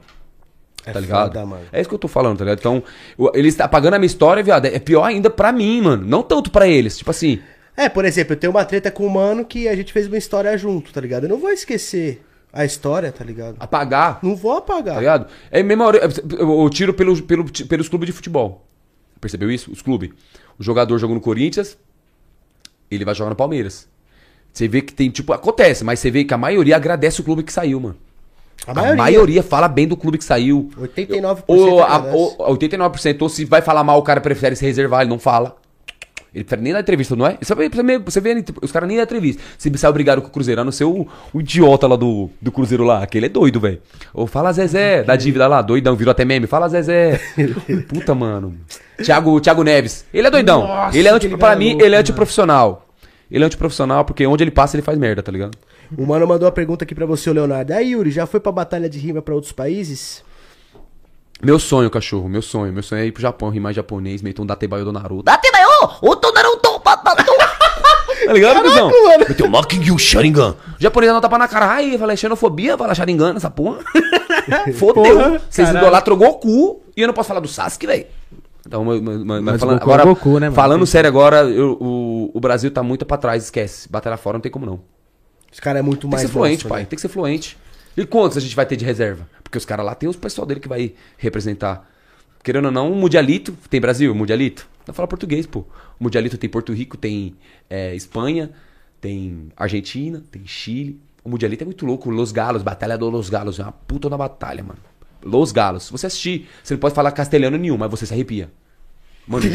Tá 0.93 0.99
ligado? 0.99 1.27
foda, 1.27 1.45
mano. 1.45 1.63
É 1.71 1.79
isso 1.81 1.89
que 1.89 1.95
eu 1.95 1.99
tô 1.99 2.07
falando, 2.07 2.37
tá 2.37 2.43
ligado? 2.45 2.59
Então, 2.59 2.83
o- 3.17 3.31
ele 3.33 3.47
está 3.47 3.65
apagando 3.65 3.93
a 3.95 3.99
minha 3.99 4.07
história, 4.07 4.41
viado. 4.43 4.65
É 4.65 4.79
pior 4.79 5.03
ainda 5.03 5.29
pra 5.29 5.51
mim, 5.51 5.81
mano. 5.81 6.05
Não 6.05 6.21
tanto 6.23 6.49
pra 6.51 6.67
eles. 6.67 6.97
Tipo 6.97 7.11
assim, 7.11 7.39
É, 7.75 7.87
por 7.87 8.05
exemplo, 8.05 8.33
eu 8.33 8.37
tenho 8.39 8.51
uma 8.51 8.65
treta 8.65 8.89
com 8.89 9.05
o 9.05 9.09
mano 9.09 9.45
que 9.45 9.67
a 9.67 9.75
gente 9.75 9.93
fez 9.93 10.07
uma 10.07 10.17
história 10.17 10.57
junto, 10.57 10.91
tá 10.91 10.99
ligado? 10.99 11.25
Eu 11.25 11.29
não 11.29 11.37
vou 11.37 11.51
esquecer 11.51 12.23
a 12.51 12.65
história, 12.65 13.11
tá 13.11 13.23
ligado? 13.23 13.55
apagar, 13.59 14.17
Não 14.23 14.35
vou 14.35 14.57
apagar. 14.57 14.95
tá 14.95 14.99
ligado? 14.99 15.27
É 15.51 15.59
a 15.59 15.63
mesma 15.63 15.85
hora. 15.85 15.99
Eu 16.39 16.61
eu 16.63 16.69
tiro 16.71 16.91
pelo, 16.93 17.21
pelo, 17.21 17.45
pelos 17.67 17.87
clubes 17.87 18.07
de 18.07 18.13
futebol. 18.13 18.65
Percebeu 19.21 19.51
isso? 19.51 19.71
Os 19.71 19.81
clubes. 19.81 20.09
O 20.57 20.63
jogador 20.63 20.97
joga 20.97 21.13
no 21.13 21.21
Corinthians, 21.21 21.77
ele 22.89 23.05
vai 23.05 23.13
jogar 23.13 23.29
no 23.29 23.35
Palmeiras. 23.35 23.87
Você 24.51 24.67
vê 24.67 24.81
que 24.81 24.91
tem, 24.93 25.09
tipo, 25.11 25.31
acontece, 25.33 25.83
mas 25.83 25.99
você 25.99 26.09
vê 26.09 26.23
que 26.23 26.33
a 26.33 26.37
maioria 26.37 26.75
agradece 26.75 27.21
o 27.21 27.23
clube 27.23 27.43
que 27.43 27.53
saiu, 27.53 27.79
mano. 27.79 27.95
A 28.67 28.71
A 28.71 28.73
maioria. 28.73 28.95
maioria, 28.97 29.43
fala 29.43 29.67
bem 29.67 29.87
do 29.87 29.95
clube 29.95 30.17
que 30.17 30.23
saiu. 30.25 30.69
89% 30.77 31.43
Ou, 31.47 31.81
a, 31.83 31.97
ou 32.13 32.57
89%. 32.57 33.21
Ou 33.21 33.29
se 33.29 33.45
vai 33.45 33.61
falar 33.61 33.83
mal, 33.83 33.97
o 33.97 34.03
cara 34.03 34.19
prefere 34.21 34.55
se 34.55 34.65
reservar, 34.65 35.01
ele 35.01 35.09
não 35.09 35.17
fala. 35.19 35.55
Ele 36.35 36.43
prefere 36.43 36.61
nem 36.61 36.73
dar 36.73 36.81
entrevista, 36.81 37.15
não 37.15 37.25
é? 37.25 37.37
Você 37.41 37.55
vê, 37.55 37.69
você 37.69 38.19
vê- 38.21 38.35
vê 38.35 38.43
os 38.61 38.71
caras 38.71 38.87
nem 38.87 38.97
dão 38.97 39.03
entrevista. 39.05 39.41
Se 39.57 39.75
sai 39.77 39.89
obrigado 39.89 40.21
com 40.21 40.27
o 40.27 40.31
Cruzeiro, 40.31 40.61
a 40.61 40.63
não 40.63 40.71
ser 40.71 40.83
o, 40.83 41.07
o 41.33 41.39
idiota 41.39 41.87
lá 41.87 41.95
do, 41.95 42.29
do 42.39 42.51
Cruzeiro 42.51 42.83
lá, 42.83 43.01
aquele 43.01 43.25
é 43.25 43.29
doido, 43.29 43.59
velho. 43.59 43.81
Ou 44.13 44.27
fala 44.27 44.51
Zezé, 44.51 45.01
da 45.03 45.15
dívida 45.15 45.47
lá, 45.47 45.61
doidão, 45.61 45.95
virou 45.95 46.11
até 46.11 46.25
meme. 46.25 46.45
Fala 46.45 46.67
Zezé. 46.69 47.19
Puta, 47.87 48.13
mano. 48.13 48.55
Thiago, 49.03 49.39
Thiago 49.39 49.63
Neves. 49.63 50.05
Ele 50.13 50.27
é 50.27 50.29
doidão. 50.29 50.67
Nossa, 50.67 50.95
ele 50.97 51.07
é 51.07 51.11
anti, 51.11 51.29
pra 51.29 51.53
é 51.53 51.55
mim, 51.55 51.69
louco, 51.69 51.79
ele 51.81 51.87
é 51.87 51.89
mano. 51.91 52.01
antiprofissional. 52.01 52.85
Ele 53.31 53.43
é 53.43 53.47
antiprofissional 53.47 54.05
porque 54.05 54.27
onde 54.27 54.43
ele 54.43 54.51
passa, 54.51 54.75
ele 54.75 54.83
faz 54.83 54.97
merda, 54.97 55.23
tá 55.23 55.31
ligado? 55.31 55.57
O 55.95 56.05
mano 56.05 56.27
mandou 56.27 56.45
uma 56.47 56.51
pergunta 56.51 56.83
aqui 56.83 56.95
pra 56.95 57.05
você, 57.05 57.29
o 57.29 57.33
Leonardo. 57.33 57.71
Aí, 57.73 57.91
Yuri, 57.91 58.09
já 58.11 58.25
foi 58.25 58.39
pra 58.39 58.51
batalha 58.51 58.89
de 58.89 58.97
rima 58.97 59.21
pra 59.21 59.35
outros 59.35 59.51
países? 59.53 60.23
Meu 61.41 61.59
sonho, 61.59 61.89
cachorro, 61.89 62.27
meu 62.27 62.41
sonho. 62.41 62.73
Meu 62.73 62.81
sonho 62.81 63.01
é 63.01 63.05
ir 63.05 63.11
pro 63.11 63.21
Japão, 63.21 63.49
rimar 63.49 63.73
japonês, 63.73 64.21
meter 64.21 64.41
um 64.41 64.45
Datebayo 64.45 64.83
do 64.83 64.91
Naruto. 64.91 65.23
Datebayo, 65.23 65.67
o 66.01 66.31
Naruto, 66.33 66.79
papato. 66.81 67.23
Tá 68.25 68.33
ligado, 68.33 68.61
cuzão? 68.61 68.91
Meteu 69.29 69.45
o 69.45 69.49
Mocking 69.49 69.97
Sharingan. 69.97 70.55
O 70.77 70.81
japonês 70.81 71.13
não 71.13 71.21
tapa 71.21 71.37
na 71.37 71.47
cara. 71.47 71.67
Ai, 71.67 71.93
eu 71.93 71.99
falei, 71.99 72.17
xenofobia, 72.17 72.77
fala 72.77 72.93
Sharingan 72.93 73.33
nessa 73.33 73.49
porra. 73.49 73.79
Fodeu. 74.75 75.39
Vocês 75.49 75.69
idolatram 75.69 76.15
o 76.15 76.17
Goku 76.19 76.81
e 76.97 77.01
eu 77.01 77.07
não 77.07 77.13
posso 77.13 77.27
falar 77.27 77.39
do 77.39 77.47
Sasuke, 77.47 77.85
velho. 77.87 78.05
Então, 78.65 78.83
mas, 78.83 78.99
mas- 79.01 79.23
mas 79.23 79.41
Mas 79.43 79.59
falando, 79.61 79.79
é 79.79 79.83
agora, 79.83 80.03
Goku, 80.03 80.39
né, 80.39 80.51
falando 80.51 80.85
sério 80.85 81.07
agora, 81.07 81.43
eu- 81.43 81.77
o, 81.79 82.31
o 82.33 82.39
Brasil 82.39 82.69
tá 82.71 82.83
muito 82.83 83.05
pra 83.05 83.15
trás, 83.17 83.43
esquece. 83.45 83.87
Batalha 83.89 84.17
fora 84.17 84.37
não 84.37 84.41
tem 84.41 84.51
como 84.51 84.65
não. 84.65 84.79
Esse 85.51 85.61
cara 85.61 85.79
é 85.79 85.81
muito 85.81 86.01
Tem 86.01 86.09
mais 86.11 86.21
que 86.23 86.27
ser 86.27 86.33
fluente, 86.33 86.55
nosso, 86.63 86.67
pai. 86.69 86.81
né? 86.81 86.85
Tem 86.85 86.95
que 86.95 87.01
ser 87.01 87.07
fluente. 87.09 87.57
E 87.95 88.05
quantos 88.05 88.37
a 88.37 88.39
gente 88.41 88.55
vai 88.55 88.65
ter 88.65 88.75
de 88.75 88.85
reserva? 88.85 89.27
Porque 89.43 89.57
os 89.57 89.65
caras 89.65 89.85
lá 89.85 89.95
tem 89.95 90.07
os 90.07 90.15
pessoal 90.15 90.45
dele 90.45 90.59
que 90.59 90.67
vai 90.67 90.93
representar. 91.17 91.89
Querendo 92.43 92.65
ou 92.65 92.71
não, 92.71 92.91
o 92.91 92.95
Mundialito. 92.95 93.57
Tem 93.69 93.81
Brasil, 93.81 94.13
Mundialito? 94.13 94.67
Não 94.85 94.93
fala 94.93 95.07
português, 95.07 95.45
pô. 95.45 95.59
O 95.99 96.03
Mundialito 96.03 96.37
tem 96.37 96.49
Porto 96.49 96.71
Rico, 96.73 96.95
tem 96.95 97.35
é, 97.69 97.95
Espanha, 97.95 98.51
tem 99.01 99.49
Argentina, 99.57 100.23
tem 100.31 100.45
Chile. 100.45 100.99
O 101.23 101.29
Mundialito 101.29 101.63
é 101.63 101.65
muito 101.65 101.85
louco. 101.85 102.09
Los 102.09 102.31
Galos, 102.31 102.61
Batalha 102.61 102.97
do 102.97 103.09
Los 103.09 103.29
Galos. 103.29 103.59
É 103.59 103.63
uma 103.63 103.71
puta 103.71 104.09
na 104.09 104.17
batalha, 104.17 104.63
mano. 104.63 104.79
Los 105.23 105.51
Galos. 105.51 105.83
Se 105.83 105.91
você 105.91 106.07
assistir, 106.07 106.47
você 106.63 106.73
não 106.73 106.79
pode 106.79 106.93
falar 106.93 107.11
castelhano 107.11 107.57
nenhum, 107.57 107.77
mas 107.77 107.89
você 107.89 108.05
se 108.05 108.13
arrepia. 108.13 108.49
Mano, 109.27 109.43
juro, 109.43 109.53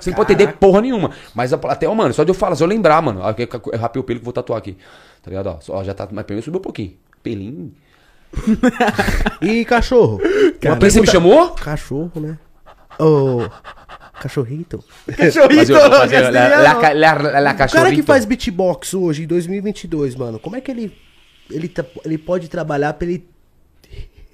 você 0.00 0.10
não 0.10 0.16
pode 0.16 0.32
entender 0.32 0.52
porra 0.54 0.80
nenhuma. 0.80 1.10
Mas 1.34 1.52
até, 1.52 1.86
ó, 1.86 1.94
mano, 1.94 2.14
só 2.14 2.24
de 2.24 2.30
eu 2.30 2.34
falar, 2.34 2.56
se 2.56 2.62
eu 2.62 2.66
lembrar, 2.66 3.00
mano. 3.02 3.20
Eu 3.20 3.78
rapei 3.78 4.00
o 4.00 4.04
pelo 4.04 4.18
que 4.18 4.22
eu 4.22 4.24
vou 4.24 4.32
tatuar 4.32 4.58
aqui. 4.58 4.76
Tá 5.22 5.30
ligado? 5.30 5.48
Ó, 5.48 5.60
só- 5.60 5.84
já 5.84 5.92
tá, 5.92 6.08
mas 6.10 6.24
pelo 6.24 6.36
menos 6.36 6.44
subiu 6.44 6.58
um 6.58 6.62
pouquinho. 6.62 6.94
Pelinho. 7.22 7.72
E 9.40 9.64
cachorro? 9.64 10.18
Uma 10.64 10.76
Quem 10.78 10.90
você 10.90 11.00
me 11.00 11.06
chamou? 11.06 11.50
Cachorro, 11.50 12.10
né? 12.20 12.38
Ô, 12.98 13.42
cachorrito. 14.20 14.82
La, 16.32 16.92
la, 16.92 17.12
la, 17.12 17.40
la 17.40 17.52
O 17.52 17.56
cara 17.56 17.68
que 17.68 17.76
cachorrito. 17.76 18.02
faz 18.04 18.24
beatbox 18.24 18.94
hoje, 18.94 19.24
em 19.24 19.26
2022, 19.26 20.14
mano, 20.14 20.38
como 20.38 20.56
é 20.56 20.60
que 20.60 20.70
ele 20.70 20.92
ele, 21.50 21.72
ele 22.04 22.18
pode 22.18 22.48
trabalhar 22.48 22.92
pra 22.94 23.06
ele 23.06 23.24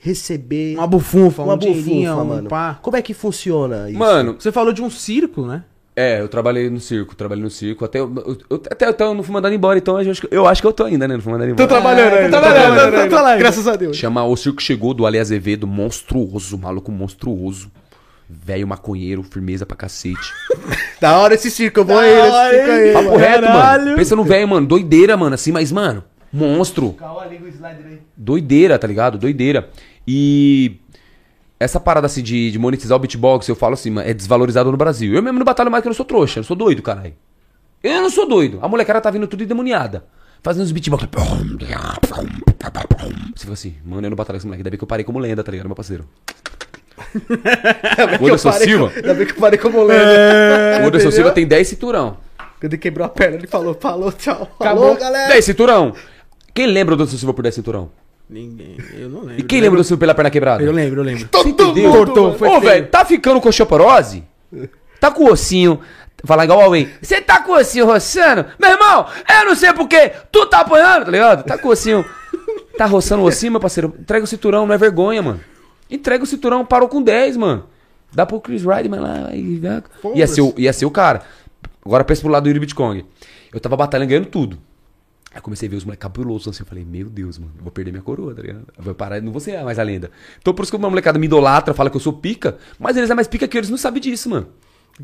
receber 0.04 0.74
Uma 0.76 0.86
bufunfa, 0.86 1.42
uma 1.42 1.54
um 1.54 1.56
bufunfa, 1.56 2.14
um 2.16 2.24
mano? 2.24 2.48
pá. 2.48 2.78
Como 2.82 2.96
é 2.96 3.02
que 3.02 3.14
funciona 3.14 3.88
isso? 3.88 3.98
Mano, 3.98 4.34
Você 4.38 4.50
falou 4.50 4.72
de 4.72 4.82
um 4.82 4.90
circo, 4.90 5.46
né? 5.46 5.62
é, 5.94 6.20
eu 6.20 6.28
trabalhei 6.28 6.68
no 6.70 6.80
circo, 6.80 7.14
trabalhei 7.14 7.44
no 7.44 7.50
circo. 7.50 7.84
Até, 7.84 8.00
eu, 8.00 8.10
eu- 8.50 8.62
até 8.70 9.04
eu 9.04 9.14
não 9.14 9.22
fui 9.22 9.32
mandado 9.32 9.54
embora, 9.54 9.78
então 9.78 10.00
eu 10.00 10.10
acho, 10.10 10.22
que- 10.26 10.34
eu 10.34 10.46
acho 10.48 10.60
que 10.62 10.66
eu 10.66 10.72
tô 10.72 10.84
ainda, 10.84 11.06
né? 11.06 11.14
Não 11.14 11.20
fui 11.22 11.32
mandado 11.32 11.50
embora. 11.50 11.68
trabalhando 11.68 12.14
ainda, 12.14 12.36
tô 12.40 12.42
trabalhando, 12.42 13.02
tô 13.02 13.08
trabalhando. 13.08 13.38
Graças 13.38 13.68
a 13.68 13.76
Deus. 13.76 13.96
Chama 13.96 14.24
O 14.24 14.34
Circo 14.36 14.60
Chegou 14.62 14.92
do 14.94 15.06
Ale 15.06 15.18
Azevedo, 15.18 15.66
monstruoso, 15.66 16.56
maluco 16.58 16.90
monstruoso. 16.90 17.70
Velho 18.28 18.66
maconheiro, 18.66 19.22
firmeza 19.22 19.64
pra 19.66 19.76
cacete. 19.76 20.32
Da 20.98 21.18
hora 21.18 21.34
esse 21.34 21.50
circo, 21.50 21.80
eu 21.80 21.84
vou 21.84 21.98
aí 21.98 22.14
hora, 22.16 22.54
circo 22.56 22.70
aí. 22.70 22.92
Papo 22.92 23.04
mano. 23.06 23.16
reto, 23.18 23.42
mano. 23.48 23.96
Pensa 23.96 24.14
no 24.16 24.22
velho, 24.24 24.46
mano. 24.48 24.66
Doideira, 24.68 25.16
mano. 25.16 25.34
Assim, 25.34 25.50
mas, 25.50 25.72
mano, 25.72 26.04
monstro. 26.32 26.94
Doideira, 28.16 28.78
tá 28.78 28.86
ligado? 28.86 29.18
Doideira. 29.18 29.68
E 30.06 30.76
essa 31.60 31.78
parada 31.78 32.06
assim 32.06 32.22
de, 32.22 32.50
de 32.50 32.58
monetizar 32.58 32.96
o 32.96 32.98
beatbox, 32.98 33.46
eu 33.48 33.54
falo 33.56 33.74
assim, 33.74 33.90
mano, 33.90 34.08
é 34.08 34.12
desvalorizado 34.12 34.70
no 34.70 34.76
Brasil. 34.76 35.14
Eu 35.14 35.22
mesmo 35.22 35.38
não 35.38 35.44
batalho 35.44 35.70
mais 35.70 35.82
que 35.82 35.88
eu 35.88 35.90
não 35.90 35.96
sou 35.96 36.04
trouxa, 36.06 36.38
eu 36.38 36.42
não 36.42 36.46
sou 36.46 36.56
doido, 36.56 36.82
caralho. 36.82 37.14
Eu 37.82 38.02
não 38.02 38.10
sou 38.10 38.28
doido. 38.28 38.58
A 38.62 38.68
molecada 38.68 39.00
tá 39.00 39.10
vindo 39.10 39.26
tudo 39.26 39.42
endemoniada. 39.42 40.04
Fazendo 40.42 40.64
os 40.64 40.72
beatbox. 40.72 41.04
Você 43.34 43.40
fica 43.40 43.52
assim, 43.52 43.74
mano, 43.84 44.06
eu 44.06 44.10
não 44.10 44.16
batalho 44.16 44.34
com 44.34 44.38
esse 44.38 44.46
moleque. 44.46 44.60
Ainda 44.60 44.70
bem 44.70 44.78
que 44.78 44.84
eu 44.84 44.88
parei 44.88 45.04
como 45.04 45.18
lenda, 45.18 45.42
tá 45.44 45.50
ligado, 45.52 45.66
meu 45.66 45.76
parceiro? 45.76 46.04
O 48.20 48.26
Anderson 48.26 48.52
Silva. 48.52 48.90
com- 48.90 48.96
Ainda 48.96 49.14
bem 49.14 49.26
que 49.26 49.32
eu 49.32 49.36
parei 49.36 49.58
como 49.58 49.82
lenda. 49.84 50.82
O 50.82 50.86
Anderson 50.88 51.10
Silva 51.10 51.30
tem 51.30 51.46
10 51.46 51.68
cinturão. 51.68 52.16
Quando 52.60 52.72
ele 52.74 52.78
quebrou 52.78 53.04
a 53.04 53.08
perna, 53.08 53.36
ele 53.36 53.46
falou, 53.46 53.74
falou, 53.80 54.12
tchau. 54.12 54.42
Acabou. 54.60 54.82
Falou, 54.84 54.96
galera. 54.96 55.28
10 55.32 55.44
cinturão. 55.44 55.94
Quem 56.54 56.66
lembra 56.66 56.94
do 56.96 57.02
Anderson 57.02 57.18
Silva 57.18 57.34
por 57.34 57.42
10 57.42 57.54
cinturão? 57.54 57.90
Ninguém, 58.32 58.78
eu 58.94 59.10
não 59.10 59.20
lembro. 59.20 59.40
E 59.40 59.42
quem 59.42 59.60
lembra 59.60 59.76
do 59.76 59.84
Silva 59.84 60.00
pela 60.00 60.14
perna 60.14 60.30
quebrada? 60.30 60.62
Eu 60.62 60.72
lembro, 60.72 61.00
eu 61.00 61.04
lembro. 61.04 61.28
Cortou, 61.92 62.32
foi 62.38 62.48
Ô, 62.48 62.60
velho, 62.60 62.88
tá 62.88 63.04
ficando 63.04 63.38
com 63.42 63.48
osteoporose? 63.50 64.24
Tá 64.98 65.10
com 65.10 65.24
o 65.24 65.32
ossinho. 65.32 65.80
Falar 66.24 66.44
igual 66.44 66.60
o 66.60 66.62
Huawei. 66.62 66.88
Você 67.02 67.20
tá 67.20 67.42
com 67.42 67.52
o 67.52 67.56
ossinho 67.56 67.84
roçando? 67.84 68.46
Meu 68.58 68.70
irmão, 68.70 69.06
eu 69.28 69.46
não 69.46 69.54
sei 69.54 69.70
porquê. 69.74 70.12
Tu 70.30 70.46
tá 70.46 70.60
apanhando, 70.60 71.04
tá 71.04 71.10
ligado? 71.10 71.44
Tá 71.44 71.58
com 71.58 71.68
o 71.68 71.72
ossinho. 71.72 72.04
Tá 72.78 72.86
roçando 72.86 73.22
o 73.22 73.26
ossinho, 73.26 73.52
meu 73.52 73.60
parceiro. 73.60 73.94
Entrega 74.00 74.24
o 74.24 74.26
cinturão, 74.26 74.66
não 74.66 74.74
é 74.74 74.78
vergonha, 74.78 75.20
mano. 75.20 75.40
Entrega 75.90 76.24
o 76.24 76.26
cinturão, 76.26 76.64
parou 76.64 76.88
com 76.88 77.02
10, 77.02 77.36
mano. 77.36 77.64
Dá 78.14 78.24
pro 78.24 78.40
Chris 78.40 78.64
Rideman 78.64 79.00
lá. 79.00 79.14
Né? 79.30 79.82
ia, 80.14 80.26
ser 80.26 80.40
o, 80.40 80.54
ia 80.56 80.72
ser 80.72 80.86
o 80.86 80.90
cara. 80.90 81.20
Agora 81.84 82.02
pensa 82.02 82.22
pro 82.22 82.30
lado 82.30 82.44
do 82.44 82.48
Yuri 82.48 82.60
Bitcoin. 82.60 83.04
Eu 83.52 83.60
tava 83.60 83.76
batalhando, 83.76 84.08
ganhando 84.08 84.26
tudo. 84.26 84.58
Aí 85.34 85.40
comecei 85.40 85.66
a 85.66 85.70
ver 85.70 85.76
os 85.76 85.84
moleques 85.84 86.02
cabulosos 86.02 86.48
assim. 86.48 86.62
Eu 86.62 86.66
falei, 86.66 86.84
meu 86.84 87.08
Deus, 87.08 87.38
mano, 87.38 87.52
eu 87.56 87.62
vou 87.62 87.72
perder 87.72 87.90
minha 87.90 88.02
coroa, 88.02 88.34
tá 88.34 88.42
ligado? 88.42 88.64
Eu 88.76 88.84
vou 88.84 88.94
parar, 88.94 89.20
não 89.22 89.32
vou 89.32 89.40
ser 89.40 89.62
mais 89.64 89.78
a 89.78 89.82
lenda. 89.82 90.10
Então 90.40 90.52
por 90.52 90.62
isso 90.62 90.72
que 90.72 90.76
uma 90.76 90.90
molecada 90.90 91.18
me 91.18 91.26
idolatra, 91.26 91.72
fala 91.74 91.88
que 91.90 91.96
eu 91.96 92.00
sou 92.00 92.12
pica, 92.12 92.58
mas 92.78 92.96
eles 92.96 93.08
é 93.10 93.14
mais 93.14 93.26
pica 93.28 93.48
que 93.48 93.56
eu, 93.56 93.60
eles 93.60 93.70
não 93.70 93.78
sabem 93.78 94.00
disso, 94.00 94.28
mano. 94.28 94.48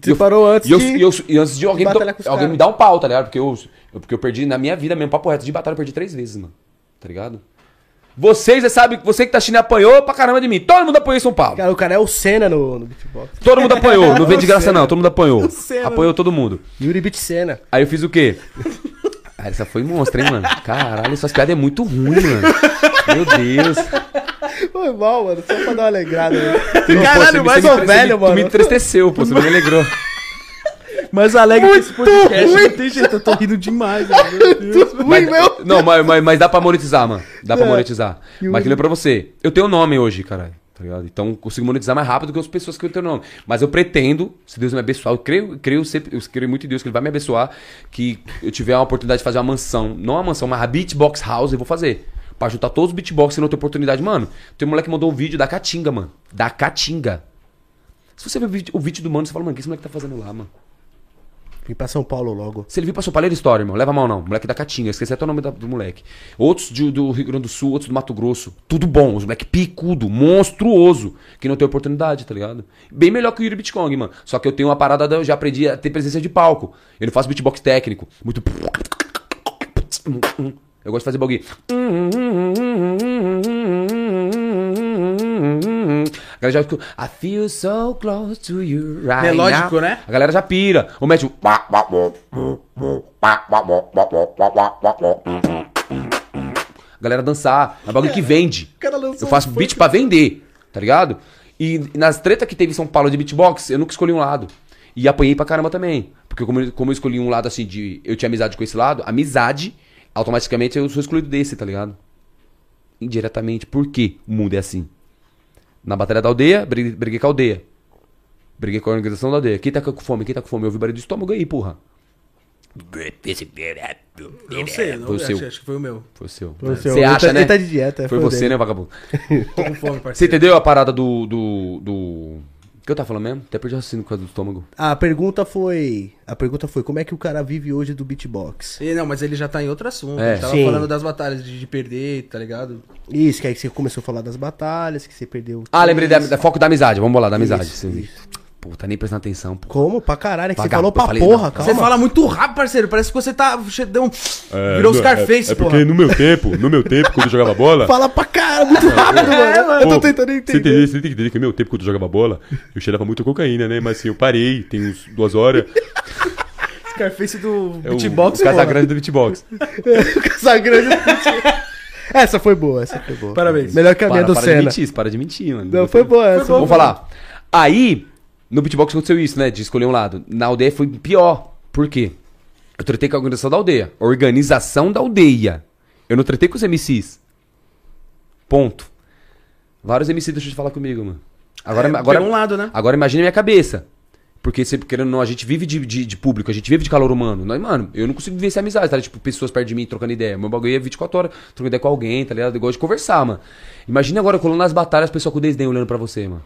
Você 0.02 0.14
parou 0.14 0.46
antes 0.46 0.68
E, 0.68 0.72
eu, 0.72 0.78
de... 0.78 1.00
eu, 1.34 1.42
antes 1.42 1.58
de 1.58 1.64
alguém, 1.64 1.86
me, 1.86 1.92
alguém 2.26 2.48
me 2.48 2.56
dar 2.58 2.66
um 2.66 2.74
pau, 2.74 3.00
tá 3.00 3.08
ligado? 3.08 3.24
Porque 3.24 3.38
eu, 3.38 3.58
eu- 3.94 4.00
porque 4.00 4.12
eu 4.14 4.18
perdi 4.18 4.44
na 4.44 4.58
minha 4.58 4.76
vida 4.76 4.94
mesmo, 4.94 5.10
papo 5.10 5.30
reto, 5.30 5.46
de 5.46 5.50
batalha 5.50 5.72
eu 5.72 5.76
perdi 5.78 5.92
três 5.92 6.12
vezes, 6.14 6.36
mano. 6.36 6.52
Tá 7.00 7.08
ligado? 7.08 7.40
Vocês, 8.20 8.62
você 8.62 8.68
sabe, 8.68 8.98
você 9.04 9.24
que 9.24 9.30
tá 9.32 9.38
assistindo 9.38 9.56
apanhou 9.56 10.02
pra 10.02 10.12
caramba 10.12 10.40
de 10.40 10.48
mim. 10.48 10.58
Todo 10.58 10.84
mundo 10.84 10.96
apanhou 10.96 11.16
em 11.16 11.20
São 11.20 11.32
Paulo. 11.32 11.56
Cara, 11.56 11.70
o 11.70 11.76
cara 11.76 11.94
é 11.94 11.98
o 11.98 12.06
Senna 12.06 12.48
no, 12.48 12.80
no 12.80 12.86
beatbox. 12.86 13.30
Todo 13.42 13.60
mundo 13.60 13.74
apanhou. 13.74 14.12
Não 14.18 14.26
vem 14.26 14.36
de 14.36 14.44
graça, 14.46 14.72
não. 14.74 14.86
Todo 14.88 14.98
mundo 14.98 15.06
apanhou. 15.06 15.48
Senna. 15.48 15.86
Apanhou 15.86 16.12
todo 16.12 16.32
mundo. 16.32 16.60
Yuri 16.80 17.00
Beat 17.00 17.14
Senna. 17.14 17.60
Aí 17.70 17.82
eu 17.84 17.86
fiz 17.86 18.02
o 18.02 18.08
quê? 18.10 18.36
Ah, 19.40 19.48
essa 19.48 19.64
foi 19.64 19.84
monstro, 19.84 20.20
hein, 20.20 20.30
mano? 20.30 20.48
Caralho, 20.64 21.12
essas 21.12 21.32
piadas 21.32 21.52
é 21.52 21.54
muito 21.54 21.84
ruim, 21.84 22.10
mano. 22.20 22.42
Meu 23.14 23.24
Deus. 23.24 23.78
Foi 24.72 24.92
mal, 24.92 25.24
mano. 25.24 25.42
Só 25.46 25.54
pra 25.54 25.64
dar 25.74 25.82
uma 25.82 25.86
alegrada. 25.86 26.34
Né? 26.36 26.60
Caralho, 27.02 27.44
mas 27.44 27.64
sou 27.64 27.78
me- 27.78 27.86
velho, 27.86 28.16
me- 28.16 28.20
mano. 28.22 28.32
Tu 28.32 28.36
me 28.36 28.42
entristeceu, 28.42 29.12
pô. 29.12 29.24
Você 29.24 29.32
não 29.32 29.40
me 29.40 29.48
alegrou. 29.48 29.84
Mas 31.12 31.36
alegre 31.36 31.70
que 31.70 31.78
esse 31.78 31.92
podcast 31.92 32.46
não 32.54 32.70
tem 32.70 32.90
jeito, 32.90 33.14
eu 33.16 33.20
tô 33.20 33.32
rindo 33.34 33.56
demais. 33.56 34.08
mano. 34.08 34.30
Meu 34.38 34.54
Deus. 34.60 34.92
Ruim, 34.92 35.26
meu. 35.26 35.56
Não, 35.64 35.82
mas, 35.82 36.04
mas, 36.04 36.22
mas 36.22 36.38
dá 36.38 36.48
pra 36.48 36.60
monetizar, 36.60 37.06
mano. 37.08 37.22
Dá 37.44 37.56
pra 37.56 37.64
É. 37.64 37.68
monetizar. 37.68 38.18
E 38.42 38.48
o- 38.48 38.52
Mas 38.52 38.62
que 38.62 38.68
nem 38.68 38.76
pra 38.76 38.88
você. 38.88 39.28
Eu 39.42 39.50
tenho 39.52 39.68
nome 39.68 39.98
hoje, 39.98 40.22
caralho. 40.24 40.52
Tá 40.78 40.84
ligado? 40.84 41.04
Então 41.04 41.34
consigo 41.34 41.66
monetizar 41.66 41.96
mais 41.96 42.06
rápido 42.06 42.32
que 42.32 42.38
as 42.38 42.46
pessoas 42.46 42.78
que 42.78 42.86
eu 42.86 42.90
tenho 42.90 43.04
nome. 43.04 43.22
Mas 43.44 43.62
eu 43.62 43.68
pretendo, 43.68 44.32
se 44.46 44.60
Deus 44.60 44.72
me 44.72 44.78
abençoar, 44.78 45.12
eu 45.12 45.18
creio, 45.18 45.58
creio, 45.58 45.84
sempre, 45.84 46.16
eu 46.16 46.22
creio 46.30 46.48
muito 46.48 46.66
em 46.66 46.68
Deus 46.68 46.82
que 46.82 46.88
Ele 46.88 46.92
vai 46.92 47.02
me 47.02 47.08
abençoar, 47.08 47.50
que 47.90 48.20
eu 48.40 48.52
tiver 48.52 48.74
a 48.74 48.80
oportunidade 48.80 49.18
de 49.18 49.24
fazer 49.24 49.38
uma 49.38 49.44
mansão. 49.44 49.96
Não 49.98 50.14
uma 50.14 50.22
mansão, 50.22 50.46
mas 50.46 50.62
a 50.62 50.66
beatbox 50.68 51.20
house 51.20 51.52
eu 51.52 51.58
vou 51.58 51.66
fazer. 51.66 52.08
Pra 52.38 52.48
juntar 52.48 52.70
todos 52.70 52.90
os 52.90 52.94
beatbox 52.94 53.34
que 53.34 53.40
não 53.40 53.48
tem 53.48 53.56
oportunidade. 53.56 54.00
Mano, 54.00 54.28
tem 54.56 54.66
um 54.66 54.70
moleque 54.70 54.86
que 54.86 54.92
mandou 54.92 55.10
um 55.10 55.14
vídeo 55.14 55.36
da 55.36 55.48
Caatinga, 55.48 55.90
mano. 55.90 56.12
Da 56.32 56.48
Caatinga. 56.48 57.24
Se 58.16 58.30
você 58.30 58.38
ver 58.38 58.46
o 58.72 58.78
vídeo 58.78 59.02
do 59.02 59.10
mano, 59.10 59.26
você 59.26 59.32
fala, 59.32 59.44
mano, 59.44 59.52
o 59.52 59.54
que 59.56 59.60
esse 59.60 59.68
moleque 59.68 59.82
tá 59.82 59.88
fazendo 59.88 60.16
lá, 60.16 60.32
mano? 60.32 60.48
Vim 61.68 61.74
pra 61.74 61.86
São 61.86 62.02
Paulo 62.02 62.32
logo. 62.32 62.64
Se 62.66 62.80
ele 62.80 62.86
vir 62.86 62.94
pra 62.94 63.02
São 63.02 63.12
Paulo, 63.12 63.26
ele 63.26 63.34
história, 63.34 63.62
irmão. 63.62 63.76
Leva 63.76 63.92
mal, 63.92 64.08
não. 64.08 64.22
Moleque 64.22 64.46
da 64.46 64.54
Caatinga. 64.54 64.88
Esqueci 64.88 65.12
até 65.12 65.22
o 65.22 65.26
nome 65.26 65.42
da- 65.42 65.50
do 65.50 65.68
moleque. 65.68 66.02
Outros 66.38 66.70
de- 66.70 66.90
do 66.90 67.10
Rio 67.10 67.26
Grande 67.26 67.42
do 67.42 67.48
Sul, 67.48 67.72
outros 67.72 67.88
do 67.88 67.92
Mato 67.94 68.14
Grosso. 68.14 68.54
Tudo 68.66 68.86
bom. 68.86 69.14
Os 69.14 69.24
moleque 69.24 69.44
picudo, 69.44 70.08
monstruoso. 70.08 71.14
Que 71.38 71.46
não 71.46 71.56
tem 71.56 71.66
oportunidade, 71.66 72.24
tá 72.24 72.32
ligado? 72.32 72.64
Bem 72.90 73.10
melhor 73.10 73.32
que 73.32 73.42
o 73.42 73.44
Yuri 73.44 73.56
Bitcoin, 73.56 73.94
mano. 73.96 74.12
Só 74.24 74.38
que 74.38 74.48
eu 74.48 74.52
tenho 74.52 74.70
uma 74.70 74.76
parada, 74.76 75.06
da- 75.06 75.16
eu 75.16 75.24
já 75.24 75.34
aprendi 75.34 75.68
a 75.68 75.76
ter 75.76 75.90
presença 75.90 76.18
de 76.20 76.28
palco. 76.30 76.72
Eu 76.98 77.06
não 77.06 77.12
faço 77.12 77.28
beatbox 77.28 77.60
técnico. 77.60 78.08
Muito... 78.24 78.42
Eu 80.84 80.90
gosto 80.92 81.00
de 81.00 81.04
fazer 81.04 81.18
bagulho. 81.18 81.44
A 86.40 86.40
galera 86.46 86.52
já 86.52 86.62
fica, 86.62 86.76
I 86.96 87.08
feel 87.20 87.48
so 87.48 87.94
close 88.00 88.40
to 88.40 88.62
you 88.62 89.00
right 89.00 89.22
Melódico, 89.22 89.72
now." 89.74 89.80
né? 89.80 90.00
A 90.06 90.12
galera 90.12 90.30
já 90.32 90.40
pira. 90.40 90.88
Ou 91.00 91.08
mete 91.08 91.26
o... 91.26 91.32
A 95.82 97.00
galera 97.00 97.22
dançar. 97.22 97.80
É 97.86 97.90
um 97.90 97.92
bagulho 97.92 98.12
que 98.12 98.22
vende. 98.22 98.74
Eu 99.20 99.26
faço 99.26 99.50
beat 99.50 99.74
pra 99.76 99.86
vender, 99.88 100.44
tá 100.72 100.80
ligado? 100.80 101.16
E 101.58 101.90
nas 101.96 102.20
tretas 102.20 102.48
que 102.48 102.54
teve 102.54 102.70
em 102.70 102.74
São 102.74 102.86
Paulo 102.86 103.10
de 103.10 103.16
beatbox, 103.16 103.70
eu 103.70 103.78
nunca 103.78 103.92
escolhi 103.92 104.12
um 104.12 104.18
lado. 104.18 104.46
E 104.94 105.08
apanhei 105.08 105.34
pra 105.34 105.44
caramba 105.44 105.70
também. 105.70 106.12
Porque 106.28 106.44
como, 106.44 106.60
eu- 106.60 106.72
como 106.72 106.90
eu 106.90 106.92
escolhi 106.92 107.18
um 107.20 107.28
lado 107.28 107.46
assim 107.46 107.66
de. 107.66 108.00
Eu 108.04 108.16
tinha 108.16 108.28
amizade 108.28 108.56
com 108.56 108.62
esse 108.62 108.76
lado, 108.76 109.02
amizade, 109.06 109.74
automaticamente 110.14 110.78
eu 110.78 110.88
sou 110.88 111.00
excluído 111.00 111.28
desse, 111.28 111.56
tá 111.56 111.64
ligado? 111.64 111.96
Indiretamente. 113.00 113.66
Por 113.66 113.86
quê? 113.88 114.16
O 114.26 114.32
mundo 114.32 114.54
é 114.54 114.58
assim. 114.58 114.88
Na 115.84 115.96
batalha 115.96 116.20
da 116.22 116.28
aldeia, 116.28 116.66
briguei, 116.66 116.92
briguei 116.92 117.18
com 117.18 117.26
a 117.26 117.30
aldeia. 117.30 117.62
Briguei 118.58 118.80
com 118.80 118.90
a 118.90 118.94
organização 118.94 119.30
da 119.30 119.36
aldeia. 119.36 119.58
Quem 119.58 119.70
tá 119.72 119.80
com 119.80 119.92
fome? 120.00 120.24
Quem 120.24 120.34
tá 120.34 120.42
com 120.42 120.48
fome? 120.48 120.64
Eu 120.64 120.68
ouvi 120.68 120.78
barulho 120.78 120.94
do 120.94 120.98
estômago 121.00 121.32
aí, 121.32 121.46
porra. 121.46 121.76
Não 124.50 124.66
sei, 124.66 124.96
não, 124.96 125.06
Foi 125.06 125.16
o 125.16 125.20
acho, 125.20 125.26
seu. 125.36 125.48
acho 125.48 125.60
que 125.60 125.66
foi 125.66 125.76
o 125.76 125.80
meu. 125.80 126.02
Foi 126.14 126.26
o 126.26 126.30
seu. 126.30 126.54
Foi 126.58 126.70
o 126.72 126.76
seu. 126.76 126.92
Você 126.92 126.98
Ele 126.98 127.04
acha, 127.04 127.26
tá- 127.28 127.32
né? 127.32 127.40
ele 127.40 127.48
tá 127.48 127.56
de 127.56 127.68
dieta, 127.68 128.08
Foi 128.08 128.18
foi 128.18 128.18
o 128.18 128.30
você, 128.30 128.40
dele. 128.40 128.50
né, 128.50 128.56
vagabundo? 128.56 128.88
Tô 129.56 129.64
com 129.64 129.74
fome, 129.74 129.92
Você 129.96 130.00
parceiro. 130.00 130.34
entendeu 130.36 130.56
a 130.56 130.60
parada 130.60 130.92
do. 130.92 131.26
do. 131.26 131.80
do. 131.82 132.38
O 132.88 132.90
que 132.90 132.92
eu 132.92 132.96
tava 132.96 133.06
falando 133.08 133.22
mesmo? 133.22 133.42
Até 133.46 133.58
perdi 133.58 133.74
o 133.74 133.76
raciocínio 133.76 134.02
por 134.02 134.08
causa 134.08 134.24
do 134.24 134.28
estômago. 134.28 134.64
A 134.74 134.96
pergunta 134.96 135.44
foi. 135.44 136.14
A 136.26 136.34
pergunta 136.34 136.66
foi 136.66 136.82
como 136.82 136.98
é 136.98 137.04
que 137.04 137.12
o 137.12 137.18
cara 137.18 137.42
vive 137.42 137.70
hoje 137.70 137.92
do 137.92 138.02
beatbox? 138.02 138.80
E, 138.80 138.94
não, 138.94 139.04
mas 139.04 139.20
ele 139.20 139.36
já 139.36 139.46
tá 139.46 139.62
em 139.62 139.68
outro 139.68 139.86
assunto. 139.86 140.22
É. 140.22 140.32
Ele 140.32 140.40
tava 140.40 140.52
Sim. 140.54 140.64
falando 140.64 140.88
das 140.88 141.02
batalhas 141.02 141.44
de, 141.44 141.60
de 141.60 141.66
perder, 141.66 142.28
tá 142.30 142.38
ligado? 142.38 142.82
Isso, 143.12 143.42
que 143.42 143.46
aí 143.46 143.54
você 143.54 143.68
começou 143.68 144.00
a 144.00 144.04
falar 144.04 144.22
das 144.22 144.36
batalhas, 144.36 145.06
que 145.06 145.12
você 145.12 145.26
perdeu. 145.26 145.64
Ah, 145.70 145.84
lembrei 145.84 146.08
da, 146.08 146.18
da 146.18 146.38
foco 146.38 146.58
da 146.58 146.64
amizade. 146.64 146.98
Vamos 146.98 147.20
lá, 147.20 147.28
da 147.28 147.36
amizade. 147.36 147.64
Isso, 147.64 147.88
isso. 147.88 148.28
Pô, 148.60 148.70
tá 148.70 148.88
nem 148.88 148.98
prestando 148.98 149.18
atenção, 149.18 149.56
pô. 149.56 149.68
Como? 149.68 150.00
Pra 150.00 150.16
caralho, 150.16 150.50
é 150.50 150.54
que 150.54 150.60
você 150.60 150.68
falou 150.68 150.90
pra 150.90 151.06
falei, 151.06 151.22
porra, 151.22 151.44
não. 151.44 151.50
calma. 151.52 151.72
Você 151.72 151.78
fala 151.78 151.96
muito 151.96 152.26
rápido, 152.26 152.56
parceiro. 152.56 152.88
Parece 152.88 153.08
que 153.10 153.14
você 153.14 153.32
tá. 153.32 153.54
você 153.54 153.86
Deu 153.86 154.02
um, 154.02 154.10
É, 154.52 154.76
virou 154.78 154.90
os 154.90 154.96
não, 155.00 155.04
Scarface, 155.04 155.50
é, 155.50 155.52
é 155.52 155.54
porra. 155.54 155.70
porque 155.70 155.84
no 155.84 155.94
meu 155.94 156.08
tempo, 156.08 156.56
no 156.56 156.68
meu 156.68 156.82
tempo, 156.82 157.12
quando 157.12 157.26
eu 157.26 157.30
jogava 157.30 157.54
bola. 157.54 157.86
Fala 157.86 158.08
pra 158.08 158.24
cara, 158.24 158.64
muito 158.64 158.88
rápido, 158.88 159.28
mano. 159.28 159.72
Eu 159.80 159.88
tô 159.88 159.94
Pô, 159.94 160.00
tentando 160.00 160.32
Você, 160.32 160.36
entender. 160.38 160.58
entender, 160.58 160.86
você 160.88 160.92
tem 160.94 161.02
que 161.02 161.08
entender 161.12 161.30
que 161.30 161.36
no 161.38 161.40
meu 161.42 161.52
tempo, 161.52 161.70
quando 161.70 161.82
eu 161.82 161.86
jogava 161.86 162.08
bola, 162.08 162.40
eu 162.74 162.80
cheirava 162.80 163.04
muito 163.04 163.22
cocaína, 163.22 163.68
né? 163.68 163.78
Mas 163.78 163.98
assim, 163.98 164.08
eu 164.08 164.14
parei, 164.16 164.64
tem 164.64 164.88
uns 164.88 165.06
duas 165.14 165.36
horas. 165.36 165.64
Scarface 166.94 167.38
do 167.38 167.80
É 167.84 167.90
beatbox, 167.90 168.40
o. 168.40 168.42
Casagrande 168.42 168.86
do 168.88 168.94
beatbox. 168.94 169.44
Casagrande. 170.34 170.88
Essa 172.12 172.40
foi 172.40 172.56
boa, 172.56 172.82
essa 172.82 172.98
foi 172.98 173.14
boa. 173.14 173.34
Parabéns. 173.34 173.72
Melhor 173.72 173.94
que 173.94 174.04
a 174.04 174.08
minha 174.08 174.22
Para, 174.24 174.26
do 174.26 174.34
para 174.34 174.40
de 174.42 174.48
Senna. 174.50 174.62
mentir, 174.64 174.92
para 174.92 175.10
de 175.12 175.16
mentir, 175.16 175.54
mano. 175.54 175.70
Não, 175.72 175.86
foi 175.86 176.02
boa 176.02 176.26
essa. 176.28 176.46
Vamos 176.46 176.68
falar. 176.68 177.06
Aí, 177.52 178.07
No 178.50 178.62
beatbox 178.62 178.92
aconteceu 178.92 179.18
isso, 179.18 179.38
né? 179.38 179.50
De 179.50 179.62
escolher 179.62 179.86
um 179.86 179.90
lado. 179.90 180.24
Na 180.28 180.46
aldeia 180.46 180.72
foi 180.72 180.86
pior. 180.86 181.52
Por 181.72 181.88
quê? 181.88 182.12
Eu 182.78 182.84
tratei 182.84 183.08
com 183.08 183.16
a 183.16 183.18
organização 183.18 183.50
da 183.50 183.56
aldeia. 183.56 183.92
Organização 183.98 184.90
da 184.90 185.00
aldeia. 185.00 185.64
Eu 186.08 186.16
não 186.16 186.24
tratei 186.24 186.48
com 186.48 186.56
os 186.56 186.62
MCs. 186.62 187.20
Ponto. 188.48 188.90
Vários 189.82 190.08
MCs 190.08 190.32
deixam 190.34 190.50
de 190.50 190.56
falar 190.56 190.70
comigo, 190.70 191.04
mano. 191.04 191.20
Agora, 191.64 191.88
É, 191.88 191.96
agora, 191.96 192.22
um 192.22 192.30
lado, 192.30 192.56
né? 192.56 192.70
agora 192.72 192.96
imagine 192.96 193.22
minha 193.22 193.32
cabeça. 193.32 193.86
Porque, 194.40 194.64
sempre 194.64 194.86
querendo 194.86 195.06
ou 195.06 195.12
não, 195.12 195.20
a 195.20 195.26
gente 195.26 195.44
vive 195.44 195.66
de, 195.66 195.84
de, 195.84 196.06
de 196.06 196.16
público, 196.16 196.50
a 196.50 196.54
gente 196.54 196.70
vive 196.70 196.84
de 196.84 196.88
calor 196.88 197.10
humano. 197.10 197.44
Nós, 197.44 197.60
mano, 197.60 197.90
eu 197.92 198.06
não 198.06 198.14
consigo 198.14 198.36
viver 198.36 198.50
sem 198.50 198.60
amizade, 198.60 198.88
tá? 198.88 198.98
Tipo, 199.00 199.18
pessoas 199.18 199.50
perto 199.50 199.66
de 199.66 199.74
mim 199.74 199.84
trocando 199.84 200.12
ideia. 200.12 200.38
Meu 200.38 200.48
bagulho 200.48 200.74
é 200.74 200.78
24 200.78 201.18
horas 201.18 201.32
trocando 201.54 201.66
ideia 201.66 201.80
com 201.80 201.88
alguém, 201.88 202.24
tá 202.24 202.34
ligado? 202.34 202.54
Eu 202.54 202.60
gosto 202.60 202.74
de 202.74 202.78
conversar, 202.78 203.26
mano. 203.26 203.40
Imagina 203.86 204.20
agora 204.20 204.38
colando 204.38 204.58
nas 204.58 204.72
batalhas, 204.72 205.10
pessoal 205.10 205.32
com 205.32 205.40
desdém 205.40 205.66
olhando 205.66 205.86
pra 205.86 205.96
você, 205.96 206.26
mano. 206.28 206.42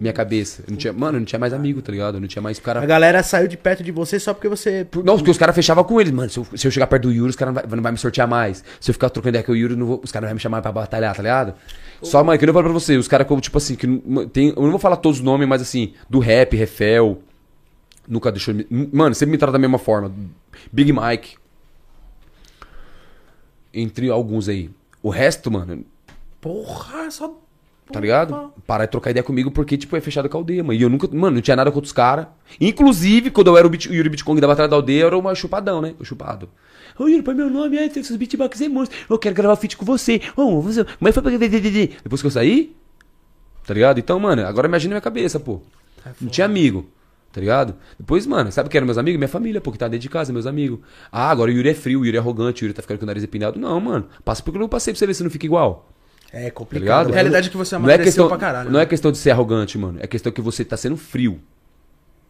Minha 0.00 0.12
cabeça. 0.12 0.62
Eu 0.66 0.72
não 0.72 0.76
tinha, 0.76 0.92
mano, 0.92 1.16
eu 1.16 1.20
não 1.20 1.24
tinha 1.24 1.38
mais 1.38 1.52
amigo, 1.52 1.80
tá 1.80 1.92
ligado? 1.92 2.16
Eu 2.16 2.20
não 2.20 2.26
tinha 2.26 2.42
mais 2.42 2.58
A 2.58 2.62
cara. 2.62 2.84
galera 2.84 3.22
saiu 3.22 3.46
de 3.46 3.56
perto 3.56 3.82
de 3.84 3.92
você 3.92 4.18
só 4.18 4.34
porque 4.34 4.48
você. 4.48 4.84
Não, 5.04 5.16
porque 5.16 5.30
os 5.30 5.38
caras 5.38 5.54
fechavam 5.54 5.84
com 5.84 6.00
eles, 6.00 6.12
mano. 6.12 6.28
Se 6.28 6.38
eu, 6.38 6.46
se 6.56 6.66
eu 6.66 6.70
chegar 6.70 6.88
perto 6.88 7.04
do 7.04 7.12
Yuri, 7.12 7.30
os 7.30 7.36
caras 7.36 7.54
não 7.54 7.62
vai, 7.62 7.76
não 7.76 7.82
vai 7.82 7.92
me 7.92 7.98
sortear 7.98 8.26
mais. 8.26 8.64
Se 8.80 8.90
eu 8.90 8.92
ficar 8.92 9.08
trocando 9.10 9.30
ideia 9.30 9.44
com 9.44 9.52
o 9.52 9.56
Yuri, 9.56 9.76
não 9.76 9.86
vou- 9.86 10.00
os 10.02 10.10
caras 10.10 10.24
não 10.26 10.30
vão 10.30 10.34
me 10.34 10.40
chamar 10.40 10.60
pra 10.62 10.72
batalhar, 10.72 11.14
tá 11.14 11.22
ligado? 11.22 11.54
Só, 12.02 12.24
mano, 12.24 12.36
que 12.38 12.44
eu 12.44 12.46
não 12.48 12.52
falo 12.54 12.64
pra 12.64 12.72
você, 12.72 12.96
os 12.96 13.06
caras 13.06 13.26
como, 13.26 13.40
tipo 13.40 13.56
assim, 13.56 13.76
que 13.76 13.86
não- 13.86 14.28
tem, 14.28 14.48
eu 14.48 14.62
não 14.62 14.70
vou 14.70 14.78
falar 14.80 14.96
todos 14.96 15.18
os 15.20 15.24
nomes, 15.24 15.46
mas 15.46 15.62
assim, 15.62 15.94
do 16.10 16.18
rap, 16.18 16.56
Refel, 16.56 17.22
nunca 18.08 18.32
deixou. 18.32 18.52
Mano, 18.92 19.14
sempre 19.14 19.30
me 19.32 19.38
trata 19.38 19.52
da 19.52 19.58
mesma 19.60 19.78
forma. 19.78 20.12
Big 20.72 20.92
Mike. 20.92 21.36
Entre 23.72 24.10
alguns 24.10 24.48
aí. 24.48 24.70
O 25.02 25.08
resto, 25.10 25.50
mano, 25.50 25.84
Porra, 26.40 27.10
só. 27.10 27.40
Tá 27.92 28.00
ligado? 28.00 28.52
Para 28.66 28.86
de 28.86 28.90
trocar 28.90 29.10
ideia 29.10 29.22
comigo 29.22 29.50
porque, 29.50 29.76
tipo, 29.76 29.94
é 29.94 30.00
fechado 30.00 30.28
com 30.28 30.38
a 30.38 30.40
aldeia, 30.40 30.64
mano. 30.64 30.78
E 30.78 30.82
eu 30.82 30.88
nunca, 30.88 31.06
mano, 31.08 31.36
não 31.36 31.42
tinha 31.42 31.54
nada 31.54 31.70
contra 31.70 31.86
os 31.86 31.92
caras. 31.92 32.26
Inclusive, 32.60 33.30
quando 33.30 33.48
eu 33.48 33.58
era 33.58 33.66
o, 33.66 33.70
o 33.70 33.94
Yuri 33.94 34.08
Bitcoin 34.08 34.40
da 34.40 34.46
Batalha 34.46 34.68
da 34.68 34.76
Aldeia, 34.76 35.02
eu 35.02 35.06
era 35.06 35.18
o 35.18 35.34
chupadão, 35.34 35.82
né? 35.82 35.94
O 35.98 36.04
chupado. 36.04 36.48
Ô, 36.98 37.06
Yuri, 37.06 37.22
põe 37.22 37.34
meu 37.34 37.50
nome, 37.50 37.76
é, 37.76 37.88
tem 37.88 38.02
seus 38.02 38.16
beatbox 38.16 38.60
é 38.60 38.68
monstro. 38.68 38.96
Eu 39.08 39.18
quero 39.18 39.34
gravar 39.34 39.56
feat 39.56 39.76
com 39.76 39.84
você. 39.84 40.20
Ô, 40.36 40.60
você. 40.62 40.86
Mas 40.98 41.14
foi 41.14 41.22
pra. 41.22 41.32
Depois 41.32 42.20
que 42.20 42.26
eu 42.26 42.30
saí, 42.30 42.74
tá 43.66 43.74
ligado? 43.74 43.98
Então, 43.98 44.18
mano, 44.18 44.46
agora 44.46 44.66
imagina 44.66 44.94
minha 44.94 45.00
cabeça, 45.00 45.38
pô. 45.38 45.60
Não 46.20 46.28
tinha 46.28 46.46
amigo. 46.46 46.86
Tá 47.32 47.40
ligado? 47.40 47.74
Depois, 47.98 48.26
mano, 48.28 48.52
sabe 48.52 48.68
o 48.68 48.70
que 48.70 48.76
eram 48.76 48.86
meus 48.86 48.96
amigos? 48.96 49.18
Minha 49.18 49.28
família, 49.28 49.60
pô, 49.60 49.72
que 49.72 49.78
tá 49.78 49.88
dentro 49.88 50.02
de 50.02 50.08
casa, 50.08 50.32
meus 50.32 50.46
amigos. 50.46 50.78
Ah, 51.10 51.30
agora 51.30 51.50
o 51.50 51.54
Yuri 51.54 51.70
é 51.70 51.74
frio, 51.74 52.00
o 52.00 52.06
Yuri 52.06 52.16
é 52.16 52.20
arrogante, 52.20 52.62
o 52.62 52.64
Yuri 52.64 52.74
tá 52.74 52.80
ficando 52.80 52.98
com 52.98 53.04
o 53.04 53.06
nariz 53.08 53.24
empinado. 53.24 53.58
Não, 53.58 53.80
mano. 53.80 54.06
Passa 54.24 54.40
porque 54.40 54.56
eu 54.56 54.60
não 54.60 54.68
passei 54.68 54.94
pra 54.94 54.98
você 54.98 55.06
ver 55.06 55.14
se 55.14 55.24
não 55.24 55.30
fica 55.30 55.44
igual. 55.44 55.90
É 56.36 56.44
Tá 56.46 56.50
complicado. 56.50 56.82
ligado? 56.82 57.00
A 57.00 57.04
mano. 57.04 57.14
realidade 57.14 57.48
é 57.48 57.50
que 57.50 57.56
você 57.56 57.78
Não 57.78 57.88
é 57.88 57.98
questão, 57.98 58.28
pra 58.28 58.36
caralho. 58.36 58.70
não 58.70 58.78
né? 58.78 58.82
é 58.84 58.86
questão 58.86 59.12
de 59.12 59.18
ser 59.18 59.30
arrogante, 59.30 59.78
mano. 59.78 59.98
É 60.02 60.06
questão 60.06 60.32
que 60.32 60.40
você 60.40 60.64
tá 60.64 60.76
sendo 60.76 60.96
frio. 60.96 61.40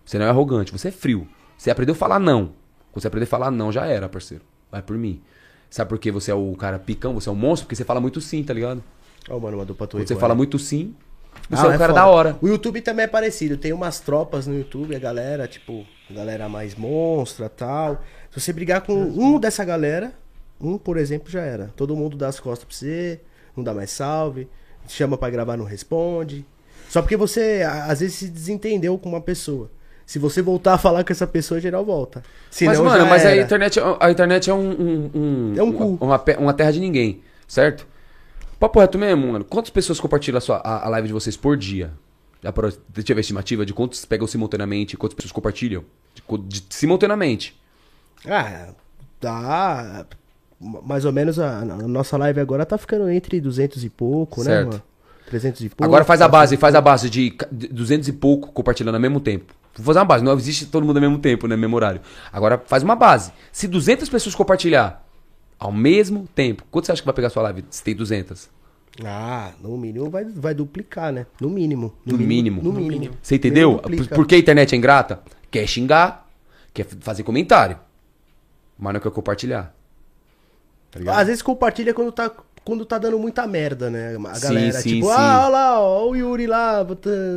Você 0.05 0.19
não 0.19 0.27
é 0.27 0.29
arrogante, 0.29 0.71
você 0.73 0.88
é 0.88 0.90
frio. 0.90 1.27
Você 1.57 1.71
aprendeu 1.71 1.95
a 1.95 1.97
falar 1.97 2.19
não. 2.19 2.53
Quando 2.93 3.03
você 3.03 3.09
aprender 3.09 3.25
a 3.25 3.29
falar 3.29 3.51
não, 3.51 3.73
já 3.73 3.87
era, 3.87 4.09
parceiro. 4.09 4.45
Vai 4.71 4.83
por 4.83 4.97
mim. 4.99 5.23
Sabe 5.71 5.88
por 5.88 5.99
que 5.99 6.11
você 6.12 6.31
é 6.31 6.35
o 6.35 6.55
cara 6.55 6.79
picão, 6.79 7.14
você 7.14 7.29
é 7.29 7.33
um 7.33 7.35
monstro? 7.35 7.67
Porque 7.67 7.75
você 7.77 7.85
fala 7.85 8.01
muito 8.01 8.21
sim, 8.21 8.43
tá 8.45 8.53
ligado? 8.53 8.83
Ó, 9.29 9.38
mano, 9.38 9.57
mandou 9.57 9.75
pra 9.75 9.87
tu 9.87 9.97
Quando 9.97 10.07
você 10.07 10.14
fala 10.17 10.35
é. 10.35 10.37
muito 10.37 10.59
sim, 10.59 10.95
Ah, 11.51 11.57
você 11.57 11.64
é 11.67 11.69
um 11.71 11.73
é 11.73 11.79
cara 11.79 11.93
foda. 11.95 12.05
da 12.05 12.07
hora. 12.07 12.37
O 12.43 12.47
YouTube 12.47 12.81
também 12.83 13.05
é 13.05 13.09
parecido. 13.09 13.57
Tem 13.57 13.73
umas 13.73 13.99
tropas 14.01 14.47
no 14.47 14.55
YouTube, 14.57 14.95
a 14.95 14.99
galera, 14.99 15.49
tipo, 15.49 15.85
a 16.11 16.12
galera 16.12 16.49
mais 16.49 16.75
monstra 16.77 17.49
tal. 17.49 18.05
Se 18.31 18.38
você 18.40 18.53
brigar 18.53 18.83
com 18.83 18.95
um 18.95 19.40
dessa 19.40 19.64
galera, 19.64 20.12
um, 20.61 20.77
por 20.79 20.97
exemplo, 20.99 21.31
já 21.31 21.40
era. 21.40 21.73
Todo 21.75 21.97
mundo 21.97 22.17
dá 22.17 22.29
as 22.29 22.38
costas 22.38 22.64
pra 22.64 22.77
você, 22.77 23.21
não 23.57 23.62
dá 23.64 23.73
mais 23.75 23.90
salve, 23.90 24.49
chama 24.88 25.17
pra 25.17 25.31
gravar, 25.31 25.57
não 25.57 25.64
responde. 25.64 26.45
Só 26.88 27.01
porque 27.03 27.17
você, 27.17 27.62
às 27.88 28.01
vezes, 28.01 28.14
se 28.17 28.29
desentendeu 28.29 28.97
com 28.99 29.09
uma 29.09 29.21
pessoa. 29.21 29.71
Se 30.07 30.19
você 30.19 30.43
voltar 30.43 30.75
a 30.75 30.79
falar 30.79 31.03
com 31.03 31.12
essa 31.12 31.27
pessoa, 31.27 31.59
geral 31.61 31.85
volta. 31.85 32.23
Senão, 32.51 32.73
mas, 32.73 32.81
mano, 32.93 33.07
mas 33.07 33.25
a 33.25 33.37
internet, 33.37 33.81
a 33.99 34.11
internet 34.11 34.51
é 34.51 34.55
um. 34.55 34.71
um- 34.71 35.11
um- 35.14 35.55
É 35.57 35.62
um 35.62 35.73
cu. 35.73 35.99
Uma, 36.01 36.23
uma 36.38 36.53
terra 36.53 36.71
de 36.73 36.79
ninguém, 36.81 37.23
certo? 37.49 37.87
Papo 38.61 38.79
reto 38.81 38.99
mesmo, 38.99 39.33
mano. 39.33 39.45
Quantas 39.45 39.71
pessoas 39.71 39.99
compartilham 39.99 40.37
a, 40.38 40.40
sua, 40.40 40.57
a, 40.59 40.85
a 40.87 40.88
live 40.90 41.09
de 41.09 41.14
vocês 41.14 41.37
por 41.37 41.57
dia? 41.57 41.90
Já 42.43 42.53
parou, 42.53 42.71
tive 43.03 43.19
a 43.19 43.23
estimativa 43.23 43.64
de 43.64 43.73
quantos 43.73 44.05
pegam 44.05 44.27
simultaneamente, 44.27 44.97
quantas 44.97 45.17
pessoas 45.17 45.33
compartilham? 45.33 45.83
De 46.14 46.23
de- 46.61 46.64
simultaneamente. 46.69 47.59
Ah, 48.27 48.69
dá. 49.21 50.07
Mais 50.61 51.05
ou 51.05 51.12
menos 51.12 51.38
a, 51.38 51.59
a 51.61 51.64
nossa 51.64 52.17
live 52.17 52.40
agora 52.40 52.64
tá 52.64 52.79
ficando 52.79 53.09
entre 53.11 53.40
200 53.40 53.85
e 53.85 53.90
pouco, 53.90 54.40
né, 54.40 54.47
Certo. 54.47 54.67
mano? 54.69 54.83
300 55.27 55.61
e 55.62 55.69
pouco. 55.71 55.85
Agora 55.85 56.05
faz 56.05 56.21
a 56.21 56.29
400 56.29 56.31
base, 56.51 56.57
faz 56.61 56.75
a 56.75 56.81
base 56.81 57.11
de 57.11 57.31
ca- 57.31 57.49
de 57.51 57.69
200 57.69 58.09
e 58.09 58.12
pouco 58.12 58.53
compartilhando 58.53 58.95
ao 58.95 59.01
mesmo 59.01 59.21
tempo. 59.21 59.53
Vou 59.77 59.85
fazer 59.87 59.99
uma 59.99 60.05
base, 60.05 60.23
não 60.25 60.33
existe 60.35 60.67
todo 60.67 60.87
mundo 60.87 60.97
ao 60.97 61.03
mesmo 61.03 61.19
tempo, 61.19 61.47
né, 61.49 61.57
mesmo 61.57 61.75
horário. 61.77 62.01
Agora 62.33 62.62
faz 62.67 62.83
uma 62.83 62.95
base. 62.95 63.33
Se 63.51 63.67
200 63.67 64.09
pessoas 64.09 64.35
compartilhar 64.35 65.05
ao 65.59 65.73
mesmo 65.73 66.29
tempo, 66.35 66.62
quanto 66.71 66.87
você 66.87 66.93
acha 66.93 67.03
que 67.03 67.07
vai 67.07 67.14
pegar 67.14 67.29
a 67.29 67.31
sua 67.31 67.43
live 67.43 67.64
se 67.71 67.83
tem 67.83 67.95
200? 67.95 68.49
Ah, 69.05 69.51
no 69.61 69.77
mínimo 69.77 70.09
vai, 70.09 70.25
vai 70.25 70.55
duplicar, 70.55 71.12
né? 71.12 71.27
No 71.40 71.51
mínimo. 71.51 71.93
No 72.07 72.17
mínimo. 72.17 72.62
No 72.62 72.73
No 72.73 72.81
mínimo. 72.81 73.14
Você 73.21 73.35
entendeu? 73.35 73.79
Por, 73.79 74.09
por 74.09 74.27
que 74.27 74.37
a 74.37 74.38
internet 74.38 74.73
é 74.73 74.79
ingrata? 74.79 75.21
Quer 75.51 75.67
xingar, 75.67 76.29
quer 76.73 76.87
fazer 77.01 77.23
comentário, 77.25 77.77
mas 78.79 78.93
não 78.95 79.01
quer 79.01 79.11
compartilhar. 79.11 79.75
Tá? 81.02 81.18
Às 81.20 81.26
vezes 81.26 81.42
compartilha 81.42 81.92
quando 81.94 82.12
tá, 82.12 82.30
quando 82.64 82.85
tá 82.87 82.96
dando 82.96 83.18
muita 83.18 83.46
merda, 83.46 83.90
né? 83.90 84.16
A 84.26 84.35
Sim, 84.35 84.40
galera, 84.42 84.72
sim, 84.72 84.88
tipo, 84.88 85.07
sim. 85.07 85.12
ah, 85.14 85.40
olha 85.42 85.48
lá, 85.48 85.80
ó, 85.80 86.09
o 86.09 86.16
Yuri 86.16 86.46
lá, 86.46 86.87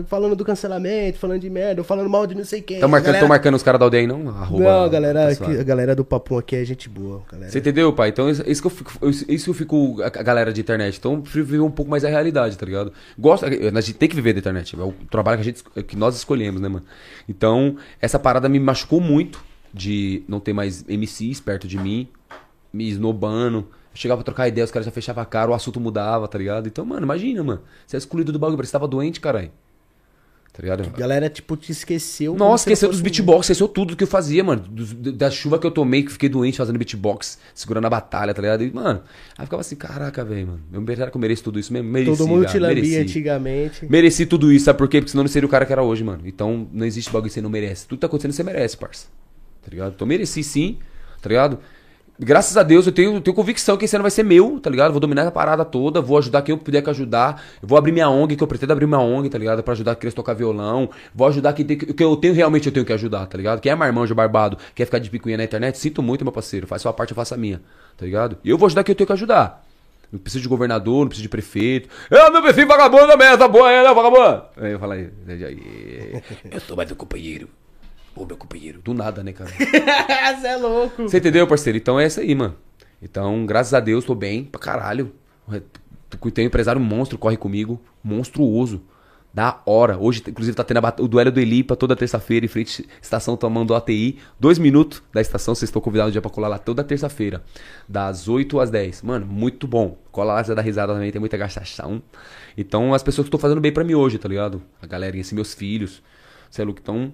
falando 0.08 0.36
do 0.38 0.46
cancelamento, 0.46 1.18
falando 1.20 1.42
de 1.42 1.50
merda, 1.50 1.82
ou 1.82 1.86
falando 1.86 2.10
mal 2.10 2.26
de 2.26 2.34
não 2.34 2.46
sei 2.46 2.62
quem. 2.62 2.80
Tá 2.80 2.88
marcando, 2.88 3.08
galera- 3.14 3.28
marcando 3.28 3.56
os 3.56 3.64
caras 3.64 3.78
da 3.80 3.86
aldeia 3.86 4.02
aí, 4.04 4.08
não? 4.08 4.30
Arroba, 4.30 4.64
Não, 4.64 4.84
a 4.86 4.88
galera, 4.90 5.20
tá 5.24 5.28
aqui- 5.28 5.36
suave. 5.36 5.60
a 5.60 5.64
galera 5.64 5.96
do 5.96 6.06
Papum 6.06 6.38
aqui 6.38 6.56
é 6.56 6.64
gente 6.64 6.88
boa, 6.88 7.24
galera. 7.30 7.52
Você 7.52 7.60
entendeu, 7.60 7.92
pai? 7.92 8.10
Então, 8.10 8.30
isso 8.30 8.44
isso 8.48 8.62
que 8.62 8.68
eu 8.68 8.72
fico, 8.72 8.92
isso 9.28 9.44
que 9.44 9.50
eu 9.50 9.54
fico 9.54 9.98
a 10.02 10.10
galera 10.10 10.54
de 10.54 10.62
internet. 10.62 10.98
Então, 10.98 11.20
viver 11.22 11.60
um 11.60 11.72
pouco 11.72 11.92
mais 11.92 12.06
a 12.06 12.10
realidade, 12.10 12.58
tá 12.58 12.66
ligado? 12.66 12.94
Gosto, 13.20 13.46
a 13.48 13.50
gente 13.82 13.94
tem 13.96 14.08
que 14.08 14.16
viver 14.16 14.32
da 14.34 14.40
internet. 14.40 14.80
É 14.80 14.84
o 14.84 14.94
trabalho 15.12 15.38
que, 15.38 15.42
a 15.42 15.46
gente, 15.46 15.64
que 15.84 15.98
nós 15.98 16.16
escolhemos, 16.16 16.62
né, 16.62 16.70
mano? 16.70 16.86
Então, 17.28 17.76
essa 18.02 18.18
parada 18.18 18.48
me 18.48 18.60
machucou 18.62 19.02
muito 19.02 19.44
de 19.74 20.24
não 20.28 20.40
ter 20.40 20.54
mais 20.54 20.86
MCs 20.88 21.42
perto 21.42 21.68
de 21.68 21.78
mim, 21.78 22.08
me 22.72 22.88
esnobando. 22.90 23.68
Chegava 23.94 24.20
pra 24.20 24.26
trocar 24.26 24.48
ideia, 24.48 24.64
os 24.64 24.70
caras 24.72 24.86
já 24.86 24.92
fechavam 24.92 25.24
a 25.24 25.26
cara, 25.26 25.50
o 25.50 25.54
assunto 25.56 25.80
mudava, 25.80 26.28
tá 26.28 26.38
ligado? 26.38 26.68
Então, 26.68 26.86
mano, 26.86 27.04
imagina, 27.04 27.44
mano. 27.44 27.62
Você 27.86 27.96
é 27.96 28.00
excluído 28.00 28.32
do 28.32 28.38
bagulho, 28.38 28.62
que 28.62 28.70
tava 28.72 28.88
doente, 28.88 29.20
caralho. 29.20 29.52
Tá 30.54 30.62
ligado? 30.64 30.84
A 30.92 30.98
galera, 30.98 31.30
tipo, 31.30 31.56
te 31.56 31.72
esqueceu. 31.72 32.34
Nossa, 32.36 32.64
esqueceu 32.64 32.90
dos 32.90 33.00
beatbox, 33.00 33.46
esqueceu 33.46 33.68
tudo 33.68 33.96
que 33.96 34.04
eu 34.04 34.08
fazia, 34.08 34.44
mano. 34.44 34.64
Dos- 34.68 34.92
da 34.94 35.30
chuva 35.30 35.60
que 35.60 35.68
eu 35.68 35.72
tomei, 35.72 36.02
que 36.02 36.12
fiquei 36.12 36.28
doente 36.30 36.58
fazendo 36.58 36.78
beatbox, 36.80 37.38
segurando 37.54 37.86
a 37.86 37.90
batalha, 37.92 38.34
tá 38.34 38.42
ligado? 38.42 38.64
E, 38.64 38.72
mano, 38.72 39.04
aí 39.38 39.46
ficava 39.46 39.62
assim, 39.62 39.76
caraca, 39.76 40.26
velho, 40.26 40.48
mano. 40.48 40.62
Eu, 40.74 40.96
será 40.96 41.12
que 41.12 41.18
eu 41.18 41.22
mereço 41.22 41.44
tudo 41.44 41.60
isso 41.60 41.72
mesmo? 41.72 41.88
Mereci, 41.90 42.18
Todo 42.18 42.28
mundo 42.28 42.40
viado, 42.40 42.52
te 42.54 42.60
lambia 42.60 42.76
mereci. 42.84 42.98
antigamente. 42.98 43.86
Mereci 43.88 44.26
tudo 44.26 44.52
isso, 44.52 44.66
sabe 44.66 44.80
por 44.80 44.88
quê? 44.88 45.00
Porque 45.00 45.12
senão 45.12 45.24
não 45.24 45.30
seria 45.30 45.46
o 45.46 45.50
cara 45.50 45.64
que 45.64 45.72
era 45.72 45.84
hoje, 45.84 46.04
mano. 46.04 46.24
Então, 46.26 46.68
não 46.74 46.88
existe 46.88 47.12
bagulho 47.12 47.30
que 47.30 47.34
você 47.36 47.42
não 47.42 47.52
merece. 47.52 47.88
Tudo 47.88 47.98
que 47.98 48.02
tá 48.02 48.08
acontecendo, 48.08 48.32
você 48.32 48.44
merece, 48.44 48.76
parça. 48.78 49.08
Tá 49.62 49.70
ligado? 49.70 49.94
Então, 49.96 50.08
mereci 50.08 50.44
sim, 50.44 50.80
tá 51.22 51.30
ligado? 51.30 51.60
Graças 52.20 52.58
a 52.58 52.64
Deus, 52.64 52.88
eu 52.88 52.92
tenho, 52.92 53.22
tenho 53.22 53.36
convicção 53.36 53.78
que 53.78 53.86
esse 53.86 53.96
ano 53.96 54.02
vai 54.02 54.10
ser 54.10 54.24
meu, 54.24 54.60
tá 54.60 54.72
ligado? 54.72 54.92
Vou 54.92 55.00
dominar 55.00 55.28
a 55.28 55.32
parada 55.32 55.64
toda, 55.64 56.02
vou 56.02 56.18
ajudar 56.18 56.42
quem 56.42 56.52
eu 56.52 56.58
puder 56.58 56.82
que 56.82 56.90
ajudar. 56.90 57.44
Vou 57.62 57.78
abrir 57.78 57.92
minha 57.92 58.10
ONG, 58.10 58.36
que 58.36 58.44
eu 58.44 58.48
pretendo 58.48 58.74
abrir 58.74 58.88
minha 58.88 59.00
ONG, 59.00 59.30
tá 59.30 59.38
ligado? 59.38 59.62
Pra 59.62 59.74
ajudar 59.74 59.92
a 59.92 59.96
criança 59.96 60.16
a 60.16 60.18
tocar 60.18 60.34
violão. 60.34 60.90
Vou 61.14 61.28
ajudar 61.28 61.54
quem 61.54 61.64
tem, 61.64 61.78
que 61.78 62.04
eu 62.04 62.16
tenho 62.16 62.34
realmente 62.34 62.66
eu 62.66 62.72
tenho 62.74 62.84
que 62.84 62.92
ajudar, 62.92 63.28
tá 63.28 63.38
ligado? 63.38 63.62
Quem 63.62 63.72
é 63.72 63.76
marmanjo 63.76 64.16
barbado, 64.16 64.58
quer 64.74 64.86
ficar 64.86 64.98
de 64.98 65.12
picuinha 65.12 65.38
na 65.38 65.44
internet, 65.44 65.78
sinto 65.78 66.02
muito, 66.02 66.26
meu 66.26 66.32
parceiro. 66.32 66.66
Faz 66.66 66.82
sua 66.82 66.92
parte, 66.92 67.12
eu 67.12 67.16
faço 67.16 67.36
a 67.36 67.38
minha, 67.38 67.62
tá 67.96 68.04
ligado? 68.04 68.38
E 68.44 68.50
eu 68.50 68.58
vou 68.58 68.66
ajudar 68.66 68.84
quem 68.84 68.94
eu 68.94 68.98
tenho 68.98 69.08
que 69.08 69.14
ajudar. 69.14 69.64
Não 70.12 70.18
preciso 70.18 70.42
de 70.42 70.50
governador, 70.50 71.02
não 71.02 71.08
preciso 71.10 71.24
de 71.24 71.30
prefeito. 71.30 71.88
Eu, 72.10 72.32
meu 72.32 72.42
perfil 72.42 72.66
vagabundo 72.66 73.08
tá 73.38 73.48
boa 73.48 73.70
aí, 73.70 73.84
né, 73.84 73.94
vagabundo? 73.94 74.44
Aí 74.58 74.72
eu 74.72 74.80
falo 74.80 74.94
aí, 74.94 75.10
aí, 75.28 76.24
eu 76.50 76.60
sou 76.62 76.76
mais 76.76 76.92
um 76.92 76.96
companheiro. 76.96 77.48
Ô, 78.18 78.26
meu 78.26 78.36
companheiro. 78.36 78.82
Do 78.82 78.94
nada, 78.94 79.24
né, 79.24 79.32
cara? 79.32 79.52
Você 80.40 80.48
é 80.48 80.56
louco. 80.58 81.04
Você 81.04 81.18
entendeu, 81.18 81.46
parceiro? 81.46 81.78
Então 81.78 82.00
é 82.00 82.08
isso 82.08 82.20
aí, 82.20 82.34
mano. 82.34 82.56
Então, 83.02 83.46
graças 83.46 83.74
a 83.76 83.80
Deus, 83.80 84.04
tô 84.04 84.16
bem 84.16 84.44
pra 84.44 84.60
caralho. 84.60 85.14
Tem 86.34 86.46
um 86.46 86.48
empresário 86.48 86.82
monstro, 86.82 87.18
corre 87.18 87.38
comigo. 87.38 87.80
Monstruoso. 88.04 88.82
Da 89.32 89.62
hora. 89.68 90.00
Hoje, 90.00 90.24
inclusive, 90.28 90.58
tá 90.58 90.64
tendo 90.64 90.80
o 91.00 91.08
duelo 91.08 91.32
do 91.32 91.40
Elipa 91.40 91.76
toda 91.76 91.96
terça-feira, 91.96 92.44
em 92.44 92.50
frente 92.50 92.88
à 92.90 93.02
estação 93.04 93.38
tomando 93.38 93.76
ATI. 93.76 94.18
Dois 94.40 94.58
minutos 94.58 95.04
da 95.14 95.22
estação, 95.22 95.54
vocês 95.54 95.70
estão 95.70 95.80
convidados 95.80 96.12
já 96.12 96.20
pra 96.20 96.32
colar 96.32 96.48
lá 96.48 96.58
toda 96.58 96.84
terça-feira. 96.84 97.44
Das 97.88 98.28
8 98.28 98.60
às 98.60 98.72
10. 98.72 99.04
Mano, 99.04 99.28
muito 99.28 99.68
bom. 99.68 100.00
Cola 100.12 100.34
lá, 100.34 100.44
você 100.44 100.56
dá 100.56 100.62
risada 100.64 100.92
também, 100.92 101.12
tem 101.12 101.20
muita 101.20 101.38
gastação. 101.38 102.02
Então, 102.58 102.96
as 102.96 103.04
pessoas 103.04 103.26
que 103.26 103.28
estão 103.28 103.40
fazendo 103.40 103.62
bem 103.62 103.72
pra 103.72 103.84
mim 103.84 103.94
hoje, 103.94 104.18
tá 104.18 104.28
ligado? 104.28 104.64
A 104.82 104.88
galerinha, 104.88 105.22
assim, 105.22 105.36
meus 105.36 105.54
filhos. 105.54 106.02
Você 106.50 106.64
é 106.64 106.66
louco. 106.66 106.80
Então, 106.82 107.14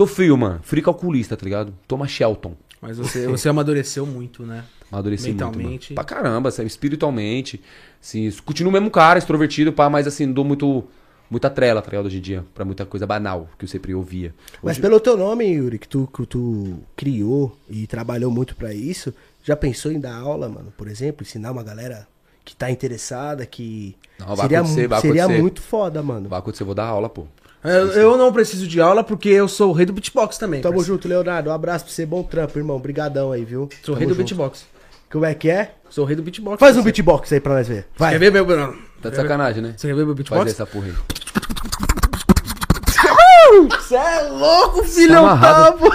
tô 0.00 0.06
frio, 0.06 0.36
mano. 0.36 0.60
Frio 0.62 0.82
calculista, 0.82 1.36
tá 1.36 1.44
ligado? 1.44 1.74
Toma 1.86 2.08
Shelton. 2.08 2.54
Mas 2.80 2.96
você, 2.96 3.26
você 3.28 3.48
amadureceu 3.50 4.06
muito, 4.06 4.44
né? 4.44 4.64
Amadureci 4.90 5.28
muito, 5.28 5.44
Mentalmente. 5.44 5.92
mano. 5.92 5.94
Pra 5.94 6.04
caramba, 6.04 6.48
assim, 6.48 6.64
espiritualmente. 6.64 7.60
Assim, 8.02 8.30
continuo 8.44 8.70
o 8.70 8.72
mesmo 8.72 8.90
cara, 8.90 9.18
extrovertido, 9.18 9.72
pá, 9.74 9.90
mas 9.90 10.06
assim, 10.06 10.24
não 10.24 10.32
dou 10.32 10.44
muito 10.44 10.84
muita 11.30 11.48
trela, 11.50 11.80
tá 11.82 11.90
ligado? 11.90 12.06
Hoje 12.06 12.16
em 12.18 12.20
dia, 12.22 12.44
pra 12.54 12.64
muita 12.64 12.84
coisa 12.86 13.06
banal 13.06 13.48
que 13.58 13.64
eu 13.64 13.68
sempre 13.68 13.94
ouvia. 13.94 14.34
Mas 14.62 14.78
pelo 14.78 14.98
teu 14.98 15.16
nome, 15.16 15.44
Yuri, 15.46 15.78
que 15.78 15.86
tu, 15.86 16.08
que 16.12 16.26
tu 16.26 16.78
criou 16.96 17.54
e 17.68 17.86
trabalhou 17.86 18.30
muito 18.32 18.56
pra 18.56 18.72
isso, 18.74 19.12
já 19.44 19.54
pensou 19.54 19.92
em 19.92 20.00
dar 20.00 20.16
aula, 20.16 20.48
mano? 20.48 20.72
Por 20.76 20.88
exemplo, 20.88 21.22
ensinar 21.22 21.52
uma 21.52 21.62
galera 21.62 22.08
que 22.44 22.56
tá 22.56 22.68
interessada, 22.70 23.44
que 23.46 23.94
Não, 24.18 24.28
vai 24.28 24.36
seria, 24.38 24.58
acontecer, 24.60 24.82
mu- 24.82 24.88
vai 24.88 25.00
seria 25.02 25.22
acontecer. 25.24 25.42
muito 25.42 25.60
foda, 25.62 26.02
mano. 26.02 26.28
Vai 26.28 26.38
acontecer, 26.38 26.62
eu 26.62 26.66
vou 26.66 26.74
dar 26.74 26.86
aula, 26.86 27.08
pô. 27.08 27.26
Eu, 27.62 27.88
eu 27.92 28.16
não 28.16 28.32
preciso 28.32 28.66
de 28.66 28.80
aula 28.80 29.04
porque 29.04 29.28
eu 29.28 29.46
sou 29.46 29.70
o 29.70 29.72
rei 29.72 29.84
do 29.84 29.92
beatbox 29.92 30.38
também. 30.38 30.62
Tamo 30.62 30.76
parceiro. 30.76 30.94
junto, 30.94 31.06
Leonardo. 31.08 31.50
Um 31.50 31.52
abraço 31.52 31.84
pra 31.84 31.92
você, 31.92 32.06
bom 32.06 32.22
trampo, 32.22 32.58
irmão. 32.58 32.78
Brigadão 32.78 33.32
aí, 33.32 33.44
viu? 33.44 33.68
Sou 33.82 33.94
o 33.94 33.96
Tamo 33.96 33.98
rei 33.98 34.06
do 34.06 34.14
junto. 34.14 34.18
beatbox. 34.18 34.64
Como 35.12 35.24
é 35.26 35.34
que 35.34 35.50
é? 35.50 35.72
Sou 35.90 36.04
o 36.04 36.06
rei 36.06 36.16
do 36.16 36.22
beatbox. 36.22 36.58
Faz 36.58 36.76
um 36.76 36.82
parceiro. 36.82 36.84
beatbox 36.84 37.32
aí 37.32 37.40
pra 37.40 37.54
nós 37.54 37.68
ver. 37.68 37.86
Vai. 37.96 38.12
Quer 38.12 38.18
ver 38.18 38.32
meu... 38.32 38.46
Não. 38.46 38.74
Tá 39.02 39.10
de 39.10 39.16
sacanagem, 39.16 39.62
né? 39.62 39.74
Você 39.76 39.88
quer 39.88 39.94
ver 39.94 40.06
meu 40.06 40.16
Fazer 40.16 40.22
beatbox? 40.22 40.52
essa 40.52 40.66
porra 40.66 40.86
aí. 40.86 40.92
Você 43.70 43.96
é 43.96 44.22
louco, 44.30 44.84
filhão, 44.84 45.24
Tá 45.24 45.30
amarrado. 45.32 45.64
tá, 45.64 45.72
pô. 45.72 45.92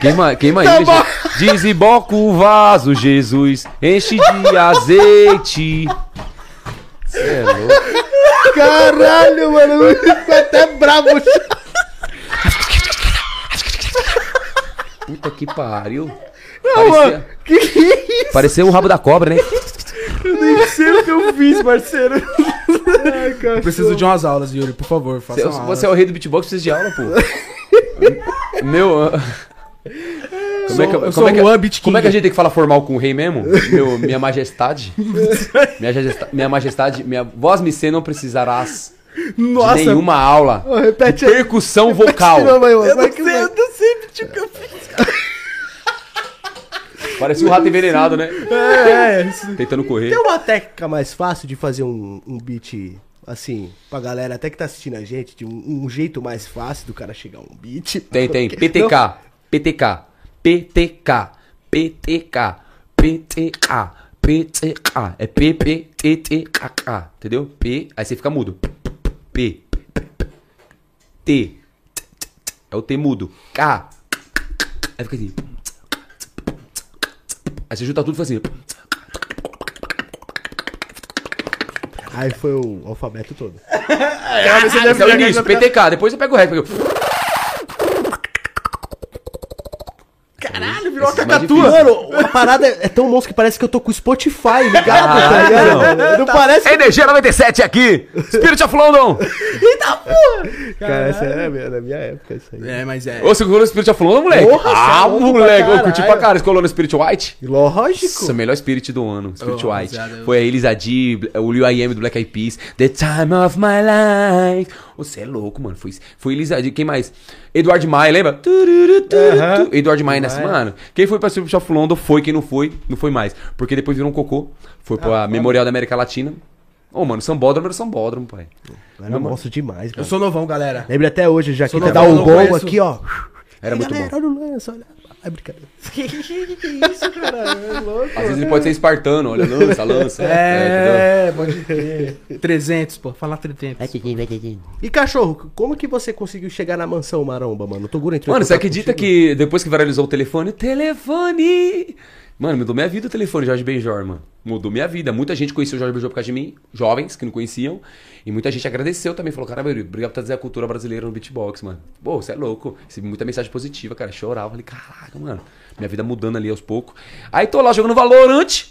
Queima, 0.00 0.34
queima 0.36 0.60
aí, 0.62 0.68
gente. 0.84 1.38
Desemboca 1.38 2.14
o 2.14 2.36
vaso, 2.36 2.94
Jesus. 2.94 3.64
Enche 3.82 4.16
de 4.16 4.56
azeite. 4.56 5.86
Cê 7.06 7.18
é 7.20 7.44
louco. 7.44 8.15
Caralho, 8.54 9.52
mano. 9.52 9.94
Ficou 9.94 10.34
até 10.34 10.66
bravo. 10.74 11.08
Puta 15.06 15.30
que 15.30 15.46
pariu. 15.46 16.10
Não, 16.64 16.74
Parecia, 16.74 17.00
mano. 17.10 17.24
Que 17.44 17.54
é 17.54 18.22
isso? 18.22 18.32
parecia 18.32 18.66
o 18.66 18.70
rabo 18.70 18.88
da 18.88 18.98
cobra, 18.98 19.34
né? 19.34 19.40
Nem 20.24 20.66
sei 20.66 20.90
o 20.92 21.04
que 21.04 21.10
eu 21.10 21.32
fiz, 21.34 21.62
parceiro. 21.62 22.14
Ai, 23.14 23.34
cara. 23.34 23.60
Preciso 23.60 23.94
de 23.94 24.04
umas 24.04 24.24
aulas, 24.24 24.52
Yuri, 24.52 24.72
por 24.72 24.86
favor, 24.86 25.20
faça 25.20 25.40
Você, 25.42 25.46
aula. 25.46 25.64
você 25.66 25.86
é 25.86 25.88
o 25.88 25.92
rei 25.94 26.04
do 26.06 26.12
beatbox, 26.12 26.48
precisa 26.48 26.62
de 26.62 26.70
aula, 26.70 26.90
pô. 26.90 27.02
Meu. 28.64 29.12
Como 30.66 30.82
é 30.82 30.86
que, 30.86 30.94
eu 30.94 31.12
como 31.12 31.28
é 31.28 31.32
que- 31.32 31.80
como 31.80 31.96
é 31.98 32.02
que 32.02 32.08
a 32.08 32.10
gente 32.10 32.22
tem 32.22 32.30
que 32.30 32.36
falar 32.36 32.50
formal 32.50 32.82
com 32.82 32.94
o 32.94 32.98
rei 32.98 33.14
mesmo? 33.14 33.42
Meu, 33.70 33.98
minha 33.98 34.18
majestade. 34.18 34.92
Minha, 35.78 35.92
majestade, 35.92 36.28
minha 36.34 36.48
majestade, 36.48 37.04
minha 37.04 37.22
voz 37.24 37.60
me 37.60 37.70
ser 37.72 37.90
não 37.90 38.02
precisarás 38.02 38.94
Nossa, 39.36 39.78
de 39.78 39.86
nenhuma 39.86 40.14
aula. 40.16 40.64
Ô, 40.66 40.76
repete 40.76 41.24
aí. 41.24 41.32
percussão 41.32 41.88
Repete 41.92 42.12
vocal. 42.12 42.38
aí, 42.38 42.44
mano. 42.44 42.84
eu 42.84 42.96
não 42.96 43.08
que 43.08 43.22
sei, 43.22 43.24
vai. 43.24 43.42
eu 43.42 43.48
não 43.56 43.72
sei, 43.72 43.96
tipo, 44.12 44.32
que 44.32 44.38
eu 44.40 44.48
fiz. 44.48 44.86
Parecia 47.18 47.46
um 47.46 47.50
rato 47.50 47.66
envenenado, 47.66 48.16
né? 48.16 48.28
É, 48.50 49.20
é, 49.22 49.26
isso. 49.26 49.54
Tentando 49.56 49.84
correr. 49.84 50.10
Tem 50.10 50.18
uma 50.18 50.38
técnica 50.38 50.86
mais 50.86 51.14
fácil 51.14 51.48
de 51.48 51.56
fazer 51.56 51.82
um, 51.82 52.20
um 52.26 52.36
beat, 52.38 52.92
assim, 53.26 53.70
pra 53.88 54.00
galera 54.00 54.34
até 54.34 54.50
que 54.50 54.56
tá 54.56 54.66
assistindo 54.66 54.96
a 54.96 55.04
gente, 55.04 55.34
de 55.34 55.44
um, 55.44 55.62
um 55.84 55.88
jeito 55.88 56.20
mais 56.20 56.46
fácil 56.46 56.86
do 56.86 56.92
cara 56.92 57.14
chegar 57.14 57.38
a 57.38 57.42
um 57.42 57.56
beat? 57.58 58.00
Tem, 58.10 58.28
tem. 58.28 58.48
Porque- 58.50 58.68
PTK. 59.48 60.05
PTK. 60.46 61.32
PTK. 61.68 62.38
PTK. 62.94 63.56
PTA. 63.66 63.90
PTA. 64.22 65.14
É 65.18 65.26
PPTTKK. 65.26 67.10
Entendeu? 67.16 67.50
P. 67.58 67.88
Aí 67.96 68.04
você 68.04 68.14
fica 68.14 68.30
mudo. 68.30 68.56
P. 69.32 69.64
T. 71.24 71.58
É 72.70 72.76
o 72.76 72.82
T 72.82 72.96
mudo. 72.96 73.32
K. 73.52 73.90
Aí 74.96 75.04
fica 75.04 75.16
assim. 75.16 75.34
Aí 77.68 77.76
você 77.76 77.84
junta 77.84 78.04
tudo 78.04 78.14
e 78.14 78.16
faz 78.16 78.30
assim. 78.30 78.40
Aí 82.14 82.30
foi 82.30 82.54
o 82.54 82.82
alfabeto 82.86 83.34
todo. 83.34 83.60
Esse 84.64 85.02
é 85.02 85.06
o 85.06 85.10
início. 85.10 85.42
PTK. 85.42 85.90
Depois 85.90 86.12
você 86.12 86.16
pega 86.16 86.32
o 86.32 86.36
resto. 86.36 87.05
Virou 90.96 91.08
uma 91.08 91.12
Esse 91.12 91.20
é 91.20 91.24
cacatua. 91.26 91.70
Mano, 91.70 92.08
a 92.18 92.28
parada 92.28 92.66
é 92.66 92.78
é 92.82 92.88
tão 92.88 93.08
monstro 93.08 93.28
que 93.28 93.34
parece 93.34 93.58
que 93.58 93.64
eu 93.64 93.68
tô 93.68 93.80
com 93.80 93.90
o 93.90 93.94
Spotify 93.94 94.62
ligado, 94.70 94.88
Ah, 94.88 95.28
tá 95.30 95.42
ligado? 95.42 95.96
não. 95.98 96.18
Não, 96.18 96.26
parece 96.26 96.68
que... 96.68 96.74
Energia 96.74 97.06
97 97.06 97.62
aqui. 97.62 98.08
Spirit 98.32 98.62
of 98.62 98.74
London. 98.76 99.18
Cara, 100.78 101.08
essa 101.08 101.24
é 101.24 101.48
minha- 101.48 101.70
da 101.70 101.80
minha 101.80 101.96
época, 101.96 102.34
isso 102.34 102.46
aí. 102.52 102.68
É, 102.68 102.84
mas 102.84 103.06
é. 103.06 103.20
Ô, 103.22 103.28
você 103.28 103.44
colou 103.44 103.60
no 103.60 103.66
Spirit 103.66 103.90
of 103.90 104.02
London, 104.02 104.22
moleque? 104.22 104.46
Porra, 104.46 104.70
ah, 104.74 105.04
é 105.06 105.08
pra 105.08 105.26
moleque. 105.26 105.70
Eu 105.70 105.80
curti 105.80 106.02
pra 106.02 106.16
cara. 106.16 106.38
Você 106.38 106.44
colou 106.44 106.62
no 106.62 106.68
Spirit 106.68 106.94
White? 106.96 107.36
Lógico. 107.42 108.04
Nossa, 108.06 108.32
melhor 108.32 108.56
Spirit 108.56 108.92
do 108.92 109.08
ano. 109.08 109.32
Spirit 109.36 109.66
Ô, 109.66 109.72
White. 109.74 109.96
Foi 110.24 110.38
a 110.38 110.40
Elisa 110.40 110.74
D, 110.74 111.18
o 111.34 111.52
Lil 111.52 111.68
I 111.68 111.82
Am 111.84 111.94
do 111.94 112.00
Black 112.00 112.18
Eyed 112.18 112.30
Peas. 112.30 112.58
The 112.76 112.88
time 112.88 113.34
of 113.34 113.58
my 113.58 113.80
life. 113.82 114.70
Você 114.96 115.20
é 115.20 115.26
louco, 115.26 115.60
mano. 115.60 115.76
Foi, 115.76 115.92
foi 116.16 116.32
Elisa 116.34 116.60
D. 116.60 116.70
Quem 116.70 116.84
mais? 116.84 117.12
Eduardo 117.54 117.86
Maia, 117.88 118.12
lembra? 118.12 118.32
Tu. 118.32 118.50
Eduardo 119.72 120.04
Maia 120.04 120.20
nessa. 120.20 120.40
Mano, 120.40 120.74
quem 120.94 121.06
foi 121.06 121.18
pra 121.18 121.28
Spirit 121.28 121.54
of 121.54 121.72
London 121.72 121.96
foi. 121.96 122.22
Quem 122.22 122.32
não 122.32 122.42
foi, 122.42 122.72
não 122.88 122.96
foi 122.96 123.10
mais. 123.10 123.34
Porque 123.56 123.76
depois 123.76 123.96
virou 123.96 124.10
um 124.10 124.14
cocô. 124.14 124.48
Foi 124.82 124.96
pra 124.96 125.26
Memorial 125.28 125.64
da 125.64 125.68
América 125.68 125.96
Latina. 125.96 126.32
Ô, 126.92 127.04
mano, 127.04 127.20
Sambódromo 127.20 127.66
era 127.66 127.74
Sambódromo, 127.74 128.26
pai. 128.26 128.46
Era 128.98 129.18
monstro 129.18 129.50
demais, 129.50 129.90
Eu 129.90 129.98
mano. 129.98 130.08
sou 130.08 130.18
novão, 130.18 130.46
galera. 130.46 130.86
Lembra 130.88 131.08
até 131.08 131.28
hoje, 131.28 131.52
já 131.52 131.68
que 131.68 131.78
tá 131.78 132.04
eu 132.04 132.10
um 132.10 132.24
gol 132.24 132.54
aqui, 132.56 132.80
ó. 132.80 132.98
Era 133.60 133.76
muito 133.76 133.90
galera, 133.90 134.10
bom. 134.10 134.16
olha 134.16 134.28
o 134.28 134.52
lance, 134.52 134.70
olha. 134.70 134.86
É 135.26 135.30
brincadeira. 135.30 135.66
Que 135.92 136.06
que 136.06 136.66
isso, 136.68 137.10
cara? 137.10 137.38
É 137.38 137.80
louco. 137.80 138.10
Às 138.14 138.22
vezes 138.22 138.36
ele 138.36 138.46
pode 138.46 138.62
ser 138.62 138.70
espartano, 138.70 139.30
olha, 139.30 139.44
lança, 139.44 139.82
lança. 139.82 140.22
entendeu? 140.24 140.32
É, 140.32 141.32
pode 141.34 141.64
crer. 141.64 142.16
300, 142.40 142.98
pô. 142.98 143.12
Falar 143.12 143.36
300. 143.38 143.78
Vai, 143.78 143.88
Titi, 143.88 144.14
vai, 144.14 144.26
Titi. 144.26 144.58
E 144.80 144.88
cachorro, 144.88 145.50
como 145.54 145.76
que 145.76 145.88
você 145.88 146.12
conseguiu 146.12 146.48
chegar 146.48 146.76
na 146.76 146.86
mansão 146.86 147.24
Maromba, 147.24 147.66
mano? 147.66 147.86
O 147.86 147.88
Toguro 147.88 148.14
entrou 148.14 148.32
Mano, 148.34 148.44
você 148.44 148.54
acredita 148.54 148.92
contigo? 148.92 149.08
que 149.08 149.34
depois 149.34 149.64
que 149.64 149.68
viralizou 149.68 150.04
o 150.04 150.08
telefone, 150.08 150.52
telefone! 150.52 151.96
Mano, 152.38 152.58
mudou 152.58 152.74
minha 152.74 152.86
vida 152.86 153.06
o 153.06 153.10
telefone 153.10 153.46
Jorge 153.46 153.64
Benjor, 153.64 154.04
mano. 154.04 154.22
Mudou 154.44 154.70
minha 154.70 154.86
vida. 154.86 155.10
Muita 155.10 155.34
gente 155.34 155.54
conheceu 155.54 155.76
o 155.76 155.78
Jorge 155.78 155.94
Benjor 155.94 156.10
por 156.10 156.16
causa 156.16 156.26
de 156.26 156.32
mim, 156.32 156.54
jovens 156.70 157.16
que 157.16 157.24
não 157.24 157.32
conheciam. 157.32 157.80
E 158.26 158.30
muita 158.30 158.50
gente 158.50 158.68
agradeceu 158.68 159.14
também. 159.14 159.32
Falou, 159.32 159.48
cara, 159.48 159.62
obrigado 159.62 160.10
por 160.10 160.14
trazer 160.14 160.34
a 160.34 160.36
cultura 160.36 160.66
brasileira 160.66 161.06
no 161.06 161.12
beatbox, 161.12 161.62
mano. 161.62 161.80
Pô, 162.04 162.20
você 162.20 162.32
é 162.32 162.34
louco. 162.34 162.76
Recebi 162.86 163.08
muita 163.08 163.24
mensagem 163.24 163.50
positiva, 163.50 163.94
cara. 163.94 164.12
Chorava. 164.12 164.50
Falei, 164.50 164.62
caraca, 164.64 165.18
mano. 165.18 165.40
Minha 165.78 165.88
vida 165.88 166.02
mudando 166.02 166.36
ali 166.36 166.50
aos 166.50 166.60
poucos. 166.60 166.94
Aí 167.32 167.46
tô 167.46 167.62
lá 167.62 167.72
jogando 167.72 167.94
Valorant, 167.94 168.64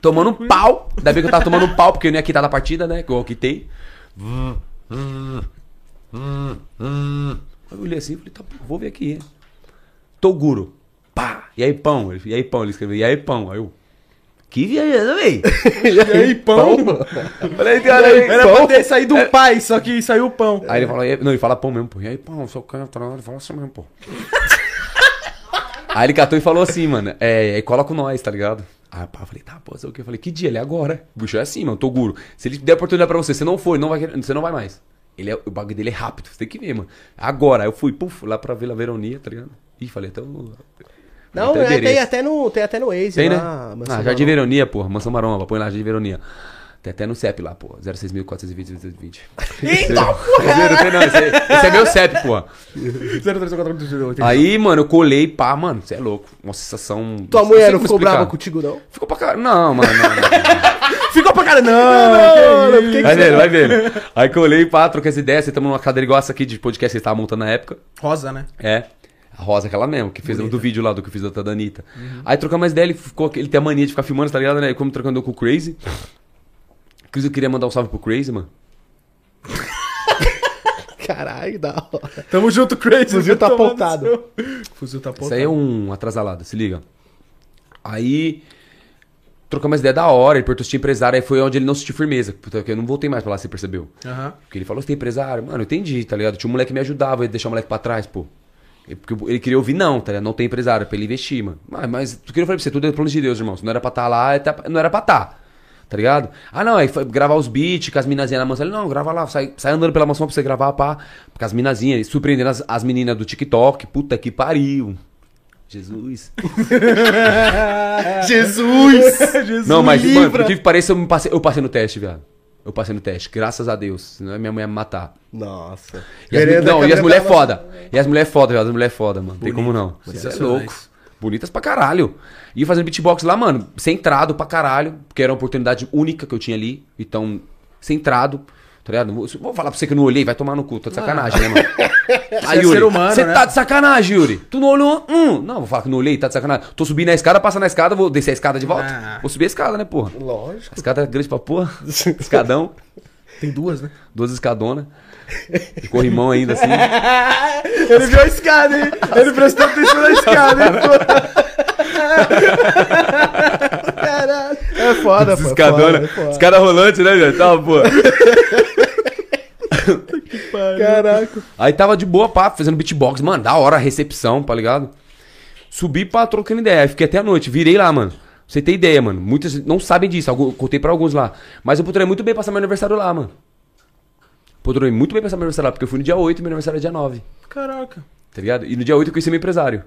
tomando 0.00 0.30
um 0.30 0.48
pau. 0.48 0.88
Ainda 0.96 1.12
bem 1.12 1.22
que 1.22 1.26
eu 1.26 1.30
tava 1.30 1.44
tomando 1.44 1.66
um 1.66 1.76
pau, 1.76 1.92
porque 1.92 2.06
eu 2.06 2.10
nem 2.10 2.18
ia 2.18 2.22
quitar 2.22 2.42
da 2.42 2.48
partida, 2.48 2.86
né? 2.86 3.02
Que 3.02 3.12
eu 3.12 3.22
quitei. 3.22 3.68
Aí 4.18 4.56
eu 7.70 7.80
olhei 7.82 7.98
assim 7.98 8.14
e 8.14 8.16
falei, 8.16 8.32
tá, 8.32 8.42
vou 8.66 8.78
ver 8.78 8.86
aqui. 8.86 9.18
Toguro. 10.18 10.77
Pá! 11.18 11.48
E 11.56 11.64
aí, 11.64 11.74
pão? 11.74 12.12
Ele- 12.12 12.22
E 12.26 12.32
aí, 12.34 12.44
pão? 12.44 12.62
Ele 12.62 12.70
escreveu, 12.70 12.94
e 12.94 13.02
aí, 13.02 13.16
pão? 13.16 13.50
Aí 13.50 13.58
eu. 13.58 13.72
Que 14.48 14.66
viajando, 14.66 15.16
véi? 15.16 15.42
E 15.84 16.16
aí, 16.16 16.34
pão? 16.36 16.76
Falei, 17.56 17.80
cara, 17.80 18.06
aí, 18.06 18.20
Era 18.20 18.44
pão? 18.44 18.54
pra 18.54 18.66
ter 18.68 18.84
saído 18.84 19.16
um 19.16 19.28
pai, 19.28 19.60
só 19.60 19.80
que 19.80 20.00
saiu 20.00 20.26
o 20.26 20.30
pão. 20.30 20.64
Aí 20.68 20.78
ele 20.80 20.86
falou, 20.86 21.04
não, 21.20 21.32
ele 21.32 21.38
fala 21.38 21.56
pão 21.56 21.72
mesmo, 21.72 21.88
pô. 21.88 22.00
E 22.00 22.06
aí, 22.06 22.16
pão, 22.16 22.46
seu 22.46 22.62
canto, 22.62 22.98
ele 23.12 23.20
fala 23.20 23.36
assim 23.36 23.52
mesmo, 23.52 23.68
pô. 23.68 23.84
aí 25.90 26.06
ele 26.06 26.12
catou 26.14 26.38
e 26.38 26.40
falou 26.40 26.62
assim, 26.62 26.86
mano, 26.86 27.14
é, 27.18 27.56
aí 27.56 27.62
cola 27.62 27.82
com 27.84 27.94
nós, 27.94 28.22
tá 28.22 28.30
ligado? 28.30 28.64
Aí 28.90 29.06
pá, 29.08 29.18
eu 29.22 29.26
falei, 29.26 29.42
tá, 29.42 29.60
pô, 29.64 29.76
sei 29.76 29.90
o 29.90 29.92
que? 29.92 30.00
Eu 30.00 30.04
falei, 30.04 30.18
que 30.18 30.30
dia? 30.30 30.48
Ele 30.48 30.56
é 30.58 30.60
agora. 30.60 31.04
O 31.16 31.20
bicho 31.20 31.36
é 31.36 31.40
assim, 31.40 31.64
mano, 31.64 31.76
Toguro. 31.76 32.14
Se 32.36 32.46
ele 32.48 32.58
der 32.58 32.74
oportunidade 32.74 33.08
pra 33.08 33.18
você, 33.18 33.34
você 33.34 33.44
não 33.44 33.58
for, 33.58 33.76
não 33.76 33.88
vai, 33.88 34.06
você 34.06 34.32
não 34.32 34.40
vai 34.40 34.52
mais. 34.52 34.80
Ele 35.18 35.30
é, 35.32 35.38
o 35.44 35.50
bagulho 35.50 35.74
dele 35.74 35.90
é 35.90 35.92
rápido, 35.92 36.28
você 36.28 36.38
tem 36.38 36.48
que 36.48 36.58
ver, 36.60 36.74
mano. 36.74 36.88
Agora, 37.16 37.64
aí 37.64 37.68
eu 37.68 37.72
fui, 37.72 37.92
puf, 37.92 38.24
lá 38.24 38.38
pra 38.38 38.54
Vila 38.54 38.74
Veronia, 38.74 39.18
tá 39.18 39.28
ligado? 39.30 39.50
Ih, 39.80 39.88
falei, 39.88 40.10
então... 40.10 40.52
Não, 41.34 41.50
até 41.50 41.58
o 41.58 41.62
é, 41.62 41.80
tem, 41.80 41.98
até 41.98 42.22
no, 42.22 42.50
tem 42.50 42.62
até 42.62 42.78
no 42.78 42.86
Waze 42.86 43.12
Tem, 43.12 43.28
né? 43.28 43.36
lá. 43.36 43.74
Mansão 43.76 43.96
Ah, 43.98 44.02
Jardim. 44.02 44.24
Veronia, 44.24 44.66
porra. 44.66 44.88
Mansão 44.88 45.12
Maromba. 45.12 45.46
Põe 45.46 45.58
lá, 45.58 45.66
Jardim 45.66 45.82
Veronia. 45.84 46.20
Tem 46.82 46.92
até 46.92 47.06
no 47.06 47.14
CEP 47.14 47.42
lá, 47.42 47.54
pô. 47.56 47.76
06420. 47.82 49.20
Eita, 49.62 49.94
porra! 50.04 50.68
Não 50.70 50.76
tem 50.76 50.90
não, 50.92 51.02
esse, 51.02 51.16
é- 51.16 51.28
esse 51.56 51.66
é 51.66 51.70
meu 51.72 51.86
CEP, 51.86 52.22
porra. 52.22 52.44
Aí, 54.22 54.56
mano, 54.58 54.82
eu 54.82 54.86
colei, 54.86 55.26
pá, 55.26 55.54
mano. 55.56 55.82
Você 55.84 55.96
é 55.96 55.98
louco. 55.98 56.26
Uma 56.42 56.52
sensação... 56.52 57.16
Tua 57.30 57.42
não 57.42 57.48
mulher 57.48 57.72
não 57.72 57.80
ficou 57.80 57.96
explicar. 57.96 58.12
brava 58.16 58.30
contigo, 58.30 58.62
não? 58.62 58.80
Ficou 58.90 59.08
pra 59.08 59.16
caralho. 59.16 59.40
Não, 59.40 59.74
mano, 59.74 59.92
não, 59.92 60.08
não. 60.08 60.88
Ficou 61.12 61.32
pra 61.32 61.44
cara, 61.44 61.62
não! 61.62 61.72
Mano, 62.70 62.92
que 62.92 63.02
Vai 63.02 63.16
vendo, 63.16 63.36
vai 63.36 63.48
vendo. 63.48 63.92
Aí 64.14 64.28
colei, 64.28 64.66
pá, 64.66 64.88
troquei 64.88 65.08
essa 65.08 65.20
ideia. 65.20 65.42
Sentamos 65.42 65.68
numa 65.68 65.78
cadeira 65.78 66.04
igual 66.04 66.18
essa 66.18 66.32
aqui 66.32 66.44
de 66.46 66.58
podcast 66.58 66.92
que 66.94 66.98
você 66.98 67.02
tava 67.02 67.16
montando 67.16 67.44
na 67.44 67.50
época. 67.50 67.78
Rosa, 68.00 68.30
né? 68.32 68.44
É. 68.58 68.84
A 69.38 69.42
Rosa, 69.42 69.68
aquela 69.68 69.86
mesmo, 69.86 70.10
que 70.10 70.20
fez 70.20 70.40
o 70.40 70.48
do 70.48 70.58
vídeo 70.58 70.82
lá, 70.82 70.92
do 70.92 71.00
que 71.00 71.08
eu 71.08 71.12
fiz 71.12 71.22
da 71.22 71.30
da 71.42 71.52
Anitta. 71.52 71.84
Aí 72.24 72.36
trocamos 72.36 72.60
mais 72.60 72.72
ideia, 72.72 72.86
ele, 72.86 72.94
ficou, 72.94 73.30
ele 73.36 73.48
tem 73.48 73.58
a 73.58 73.60
mania 73.60 73.86
de 73.86 73.92
ficar 73.92 74.02
filmando, 74.02 74.30
tá 74.32 74.38
ligado, 74.38 74.60
né? 74.60 74.74
Como 74.74 74.90
trocando 74.90 75.22
com 75.22 75.30
o 75.30 75.34
Crazy. 75.34 75.76
Crazy, 77.12 77.28
eu 77.28 77.32
queria 77.32 77.48
mandar 77.48 77.66
um 77.68 77.70
salve 77.70 77.88
pro 77.88 77.98
Crazy, 78.00 78.32
mano. 78.32 78.48
Caralho, 81.06 81.58
da 81.58 81.86
hora. 81.92 82.26
Tamo 82.30 82.50
junto, 82.50 82.76
Crazy. 82.76 83.10
Fuzil 83.14 83.36
tá 83.36 83.46
apontado. 83.46 84.06
seu- 84.06 84.30
Fuzil 84.74 85.00
tá 85.00 85.10
apontado. 85.10 85.26
Isso 85.26 85.34
aí 85.34 85.42
é 85.42 85.48
um 85.48 85.92
atrasalado, 85.92 86.44
se 86.44 86.54
liga. 86.56 86.80
Aí. 87.82 88.42
trocamos 89.48 89.80
ideia 89.80 89.94
da 89.94 90.06
hora, 90.08 90.36
ele 90.38 90.44
perguntou 90.44 90.64
se 90.64 90.70
tinha 90.70 90.78
empresário, 90.78 91.16
aí 91.16 91.22
foi 91.22 91.40
onde 91.40 91.56
ele 91.56 91.64
não 91.64 91.74
sentiu 91.74 91.94
firmeza. 91.94 92.34
Porque 92.38 92.70
eu 92.72 92.76
não 92.76 92.84
voltei 92.84 93.08
mais 93.08 93.22
pra 93.22 93.30
lá, 93.30 93.38
você 93.38 93.48
percebeu. 93.48 93.88
Aham. 94.04 94.32
Porque 94.42 94.58
ele 94.58 94.64
falou, 94.66 94.82
você 94.82 94.88
tem 94.88 94.94
empresário? 94.96 95.44
Mano, 95.44 95.58
eu 95.58 95.62
entendi, 95.62 96.04
tá 96.04 96.16
ligado? 96.16 96.36
Tinha 96.36 96.48
um 96.48 96.52
moleque 96.52 96.68
que 96.68 96.74
me 96.74 96.80
ajudava, 96.80 97.22
ia 97.24 97.28
deixar 97.28 97.48
o 97.48 97.52
moleque 97.52 97.68
pra 97.68 97.78
trás, 97.78 98.06
pô. 98.06 98.26
E- 98.88 98.94
Porque 98.94 99.14
ele 99.30 99.38
queria 99.38 99.58
ouvir 99.58 99.74
não, 99.74 100.00
tá 100.00 100.12
ligado? 100.12 100.24
Não 100.24 100.32
tem 100.32 100.46
empresário, 100.46 100.86
pra 100.86 100.96
ele 100.96 101.04
investir, 101.04 101.42
mano. 101.44 101.58
Mas, 101.68 101.88
mas 101.90 102.16
tu 102.24 102.32
que 102.32 102.40
eu 102.40 102.46
falei 102.46 102.56
pra 102.56 102.62
você, 102.62 102.70
tudo 102.70 102.86
é 102.86 102.92
plano 102.92 103.10
de 103.10 103.20
Deus, 103.20 103.38
irmão. 103.38 103.56
Se 103.56 103.64
não 103.64 103.70
era 103.70 103.80
pra 103.80 103.88
estar 103.88 104.08
lá, 104.08 104.34
é 104.34 104.38
tá- 104.38 104.64
não 104.68 104.78
era 104.80 104.88
pra 104.90 105.00
estar. 105.00 105.38
Tá 105.88 105.96
ligado? 105.96 106.28
Ah, 106.52 106.62
não, 106.62 106.76
aí 106.76 106.86
foi 106.86 107.02
gravar 107.04 107.34
os 107.34 107.48
beats 107.48 107.88
com 107.88 107.98
as 107.98 108.04
minazinhas 108.04 108.40
na 108.40 108.44
mansão. 108.44 108.66
Ele, 108.66 108.74
não, 108.74 108.86
grava 108.88 109.10
lá, 109.10 109.26
sai, 109.26 109.54
sai 109.56 109.72
andando 109.72 109.90
pela 109.92 110.04
mansão 110.04 110.26
pra 110.26 110.34
você 110.34 110.42
gravar, 110.42 110.72
pá. 110.74 110.98
Com 111.38 111.44
as 111.44 111.52
minazinhas, 111.52 112.06
surpreendendo 112.08 112.50
as, 112.50 112.62
as 112.68 112.84
meninas 112.84 113.16
do 113.16 113.24
TikTok. 113.24 113.86
Puta 113.86 114.18
que 114.18 114.30
pariu. 114.30 114.94
Jesus. 115.66 116.32
Jesus! 118.26 119.66
não, 119.66 119.82
mas, 119.82 120.02
mano, 120.02 120.20
livra. 120.26 120.44
por 120.44 120.46
que 120.46 120.56
pareça, 120.56 120.92
eu, 120.92 121.06
passei, 121.06 121.32
eu 121.32 121.40
passei 121.40 121.62
no 121.62 121.68
teste, 121.68 121.98
viado. 121.98 122.20
Eu 122.64 122.72
passei 122.72 122.94
no 122.94 123.00
teste, 123.00 123.30
graças 123.32 123.68
a 123.68 123.74
Deus. 123.76 124.02
Senão 124.02 124.38
minha 124.38 124.52
mãe 124.52 124.62
ia 124.62 124.66
me 124.66 124.74
matar. 124.74 125.14
Nossa. 125.32 126.04
E 126.30 126.36
as, 126.36 126.44
Vereda, 126.44 126.70
não, 126.70 126.86
e 126.86 126.92
as 126.92 127.00
mulheres 127.00 127.22
tava- 127.24 127.34
foda. 127.34 127.66
E 127.92 127.98
as 127.98 128.06
mulheres 128.06 128.30
foda. 128.30 128.60
As 128.60 128.68
mulheres 128.70 128.94
foda, 128.94 129.22
mano. 129.22 129.38
Tem 129.40 129.52
como 129.52 129.72
não. 129.72 129.96
Você 130.04 130.28
é 130.28 130.34
louco. 130.42 130.74
Bonitas 131.20 131.48
pra 131.50 131.60
caralho. 131.60 132.14
E 132.54 132.64
fazendo 132.64 132.84
beatbox 132.84 133.22
lá, 133.22 133.36
mano, 133.36 133.68
centrado 133.76 134.34
pra 134.34 134.44
caralho. 134.46 134.96
Porque 135.08 135.22
era 135.22 135.32
uma 135.32 135.36
oportunidade 135.36 135.88
única 135.92 136.26
que 136.26 136.34
eu 136.34 136.38
tinha 136.38 136.56
ali. 136.56 136.84
Então, 136.98 137.40
centrado. 137.80 138.42
Tá 138.88 138.92
ligado? 138.92 139.12
Vou, 139.12 139.52
falar 139.52 139.70
pra 139.70 139.78
você 139.78 139.86
que 139.86 139.92
eu 139.92 139.96
não 139.98 140.04
olhei, 140.04 140.24
vai 140.24 140.34
tomar 140.34 140.56
no 140.56 140.64
cu. 140.64 140.80
Tô 140.80 140.88
de 140.88 140.96
sacanagem, 140.96 141.38
né, 141.42 141.48
mano? 141.48 141.68
é 142.08 142.62
ser 142.62 142.82
humano, 142.82 143.14
Você 143.14 143.22
tá 143.22 143.44
de 143.44 143.52
sacanagem, 143.52 144.16
Yuri. 144.16 144.38
Tu 144.48 144.58
não 144.58 144.68
olhou? 144.68 145.04
Hum. 145.10 145.42
Não, 145.42 145.56
vou 145.56 145.66
falar 145.66 145.82
que 145.82 145.90
não 145.90 145.98
olhei, 145.98 146.16
tá 146.16 146.26
de 146.26 146.32
sacanagem. 146.32 146.64
Tô 146.74 146.86
subindo 146.86 147.10
a 147.10 147.12
escada, 147.12 147.38
passando 147.38 147.64
a 147.64 147.66
escada, 147.66 147.94
vou 147.94 148.08
descer 148.08 148.30
a 148.30 148.32
escada 148.32 148.58
de 148.58 148.64
volta. 148.64 148.86
Ah. 148.86 149.18
Vou 149.20 149.28
subir 149.28 149.44
a 149.44 149.48
escada, 149.48 149.76
né, 149.76 149.84
porra? 149.84 150.12
Lógico. 150.18 150.74
A 150.74 150.78
escada 150.78 151.02
é 151.02 151.06
grande 151.06 151.28
pra 151.28 151.38
porra. 151.38 151.70
Escadão. 152.18 152.70
Tem 153.42 153.50
duas, 153.50 153.82
né? 153.82 153.90
Duas 154.14 154.30
escadonas. 154.30 154.86
De 155.82 155.88
corrimão 155.90 156.30
ainda, 156.30 156.54
assim. 156.54 156.64
Ele 157.92 158.06
viu 158.06 158.20
a 158.20 158.26
escada, 158.26 158.74
hein? 158.74 158.90
Ele 159.16 159.32
prestou 159.32 159.66
atenção 159.66 160.00
na 160.00 160.10
escada, 160.12 160.64
hein? 160.64 160.72
Caralho. 161.92 163.37
É 164.90 164.94
foda, 164.94 165.36
pô. 165.36 165.42
é 165.42 165.46
Escadona. 165.46 165.92
foda, 165.98 166.04
é 166.04 166.08
foda. 166.08 166.30
Escada 166.30 166.58
rolante, 166.58 167.02
né, 167.02 167.14
velho? 167.14 167.36
Tava, 167.36 167.62
pô. 167.62 167.82
Caraca. 170.78 171.42
Aí 171.58 171.72
tava 171.72 171.96
de 171.96 172.06
boa, 172.06 172.28
pá, 172.28 172.50
fazendo 172.50 172.76
beatbox. 172.76 173.20
Mano, 173.20 173.42
da 173.42 173.54
hora 173.56 173.76
a 173.76 173.78
recepção, 173.78 174.42
tá 174.42 174.54
ligado? 174.54 174.90
Subi 175.70 176.04
pra 176.04 176.26
trocando 176.26 176.60
ideia. 176.60 176.82
Aí 176.82 176.88
Fiquei 176.88 177.06
até 177.06 177.18
a 177.18 177.22
noite. 177.22 177.50
Virei 177.50 177.76
lá, 177.76 177.90
mano. 177.92 178.10
Pra 178.10 178.18
Você 178.46 178.62
tem 178.62 178.74
ideia, 178.74 179.00
mano. 179.02 179.20
Muitas 179.20 179.54
não 179.64 179.78
sabem 179.78 180.08
disso. 180.08 180.30
Algum, 180.30 180.50
contei 180.52 180.80
pra 180.80 180.90
alguns 180.90 181.12
lá. 181.12 181.32
Mas 181.62 181.78
eu 181.78 181.84
puderei 181.84 182.06
muito 182.06 182.22
bem 182.22 182.34
passar 182.34 182.50
meu 182.50 182.58
aniversário 182.58 182.96
lá, 182.96 183.12
mano. 183.12 183.30
Puderei 184.62 184.90
muito 184.90 185.12
bem 185.12 185.22
passar 185.22 185.36
meu 185.36 185.44
aniversário 185.44 185.66
lá, 185.66 185.72
porque 185.72 185.84
eu 185.84 185.88
fui 185.88 185.98
no 185.98 186.04
dia 186.04 186.16
8 186.16 186.38
e 186.38 186.42
meu 186.42 186.48
aniversário 186.48 186.78
é 186.78 186.80
dia 186.80 186.90
9. 186.90 187.22
Caraca. 187.48 188.02
Tá 188.34 188.40
ligado? 188.40 188.66
E 188.66 188.76
no 188.76 188.84
dia 188.84 188.96
8 188.96 189.08
eu 189.08 189.12
conheci 189.12 189.30
meu 189.30 189.38
empresário. 189.38 189.82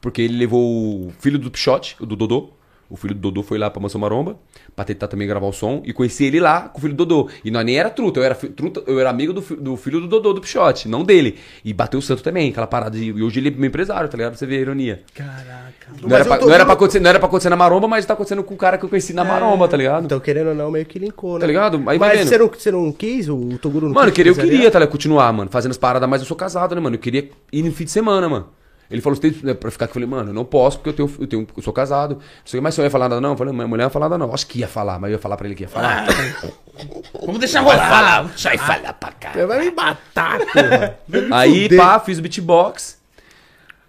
Porque 0.00 0.22
ele 0.22 0.36
levou 0.38 0.62
o 1.06 1.12
filho 1.18 1.38
do 1.38 1.50
Pichote, 1.50 1.96
o 2.00 2.06
do 2.06 2.14
Dodô. 2.16 2.50
O 2.90 2.96
filho 2.96 3.14
do 3.14 3.20
Dodô 3.20 3.42
foi 3.42 3.58
lá 3.58 3.68
pra 3.68 3.82
Mansão 3.82 4.00
Maromba, 4.00 4.36
pra 4.74 4.82
tentar 4.82 5.08
também 5.08 5.28
gravar 5.28 5.46
o 5.46 5.52
som. 5.52 5.82
E 5.84 5.92
conheci 5.92 6.24
ele 6.24 6.40
lá 6.40 6.68
com 6.68 6.78
o 6.78 6.80
filho 6.80 6.94
do 6.94 7.04
Dodô. 7.04 7.30
E 7.44 7.50
nós 7.50 7.64
nem 7.64 7.78
era 7.78 7.90
truta, 7.90 8.18
eu 8.18 8.24
era, 8.24 8.34
truta, 8.34 8.82
eu 8.86 8.98
era 8.98 9.10
amigo 9.10 9.32
do, 9.32 9.40
do 9.56 9.76
filho 9.76 10.00
do 10.00 10.08
Dodô, 10.08 10.32
do 10.32 10.40
Pichote, 10.40 10.88
não 10.88 11.04
dele. 11.04 11.38
E 11.62 11.74
bateu 11.74 11.98
o 11.98 12.02
santo 12.02 12.22
também, 12.22 12.48
aquela 12.50 12.66
parada. 12.66 12.96
De, 12.96 13.04
e 13.04 13.22
hoje 13.22 13.40
ele 13.40 13.48
é 13.48 13.52
meu 13.52 13.66
empresário, 13.66 14.08
tá 14.08 14.16
ligado? 14.16 14.32
Pra 14.32 14.38
você 14.38 14.46
ver 14.46 14.56
a 14.56 14.60
ironia. 14.60 15.02
Caraca. 15.14 15.88
Não 16.00 16.14
era, 16.16 16.24
pra, 16.24 16.38
não, 16.38 16.52
era 16.52 16.64
pra 16.64 16.74
acontecer, 16.74 17.00
não 17.00 17.10
era 17.10 17.18
pra 17.18 17.28
acontecer 17.28 17.50
na 17.50 17.56
Maromba, 17.56 17.86
mas 17.86 18.06
tá 18.06 18.14
acontecendo 18.14 18.42
com 18.42 18.54
o 18.54 18.56
cara 18.58 18.78
que 18.78 18.84
eu 18.84 18.88
conheci 18.88 19.12
na 19.12 19.24
Maromba, 19.24 19.68
tá 19.68 19.76
ligado? 19.76 20.04
Então, 20.04 20.18
querendo 20.18 20.48
ou 20.48 20.54
não, 20.54 20.70
meio 20.70 20.86
que 20.86 20.98
linkou, 20.98 21.34
né? 21.34 21.40
Tá 21.40 21.46
ligado? 21.46 21.82
Aí 21.86 21.98
Mas 21.98 22.26
você 22.26 22.38
não, 22.38 22.48
você 22.48 22.70
não 22.70 22.90
quis? 22.90 23.28
O 23.28 23.58
Toguro 23.60 23.86
não 23.86 23.94
Mano, 23.94 24.06
quis 24.06 24.16
queria, 24.16 24.32
eu 24.32 24.34
queria, 24.34 24.70
tá 24.70 24.78
ligado? 24.78 24.92
Continuar, 24.92 25.30
mano, 25.32 25.50
fazendo 25.50 25.72
as 25.72 25.78
paradas, 25.78 26.08
mas 26.08 26.22
eu 26.22 26.26
sou 26.26 26.36
casado, 26.36 26.74
né, 26.74 26.80
mano? 26.80 26.96
Eu 26.96 27.00
queria 27.00 27.28
ir 27.52 27.62
no 27.62 27.70
fim 27.70 27.84
de 27.84 27.90
semana, 27.90 28.28
mano. 28.28 28.57
Ele 28.90 29.02
falou, 29.02 29.16
você 29.16 29.30
tem 29.30 29.54
pra 29.54 29.70
ficar 29.70 29.84
aqui? 29.84 29.90
Eu 29.92 29.94
falei, 29.94 30.08
mano, 30.08 30.30
eu 30.30 30.34
não 30.34 30.44
posso, 30.46 30.78
porque 30.78 30.88
eu 30.88 30.92
tenho, 31.06 31.20
eu 31.20 31.26
tenho, 31.26 31.46
eu 31.56 31.62
sou 31.62 31.72
casado. 31.72 32.14
Não 32.16 32.22
sei, 32.46 32.60
mas 32.60 32.74
você 32.74 32.80
não 32.80 32.86
ia 32.86 32.90
falar 32.90 33.08
nada, 33.08 33.20
não? 33.20 33.30
Eu 33.32 33.36
falei, 33.36 33.52
minha 33.52 33.66
mulher 33.68 33.82
não 33.82 33.88
ia 33.88 33.92
falar 33.92 34.08
nada, 34.08 34.26
não. 34.26 34.32
Acho 34.32 34.46
que 34.46 34.60
ia 34.60 34.68
falar, 34.68 34.98
mas 34.98 35.10
eu 35.10 35.16
ia 35.16 35.20
falar 35.20 35.36
pra 35.36 35.46
ele 35.46 35.54
que 35.54 35.64
ia 35.64 35.68
falar. 35.68 36.06
Vamos 37.20 37.38
deixar 37.38 37.60
rolar. 37.60 38.32
Sai 38.36 38.56
fala 38.56 38.92
pra 38.94 39.12
cá. 39.12 39.32
Vai 39.46 39.66
me 39.66 39.70
matar, 39.72 40.38
porra. 40.38 40.98
Vai 41.06 41.28
Aí, 41.32 41.62
fuder. 41.64 41.78
pá, 41.78 42.00
fiz 42.00 42.18
o 42.18 42.22
beatbox. 42.22 42.98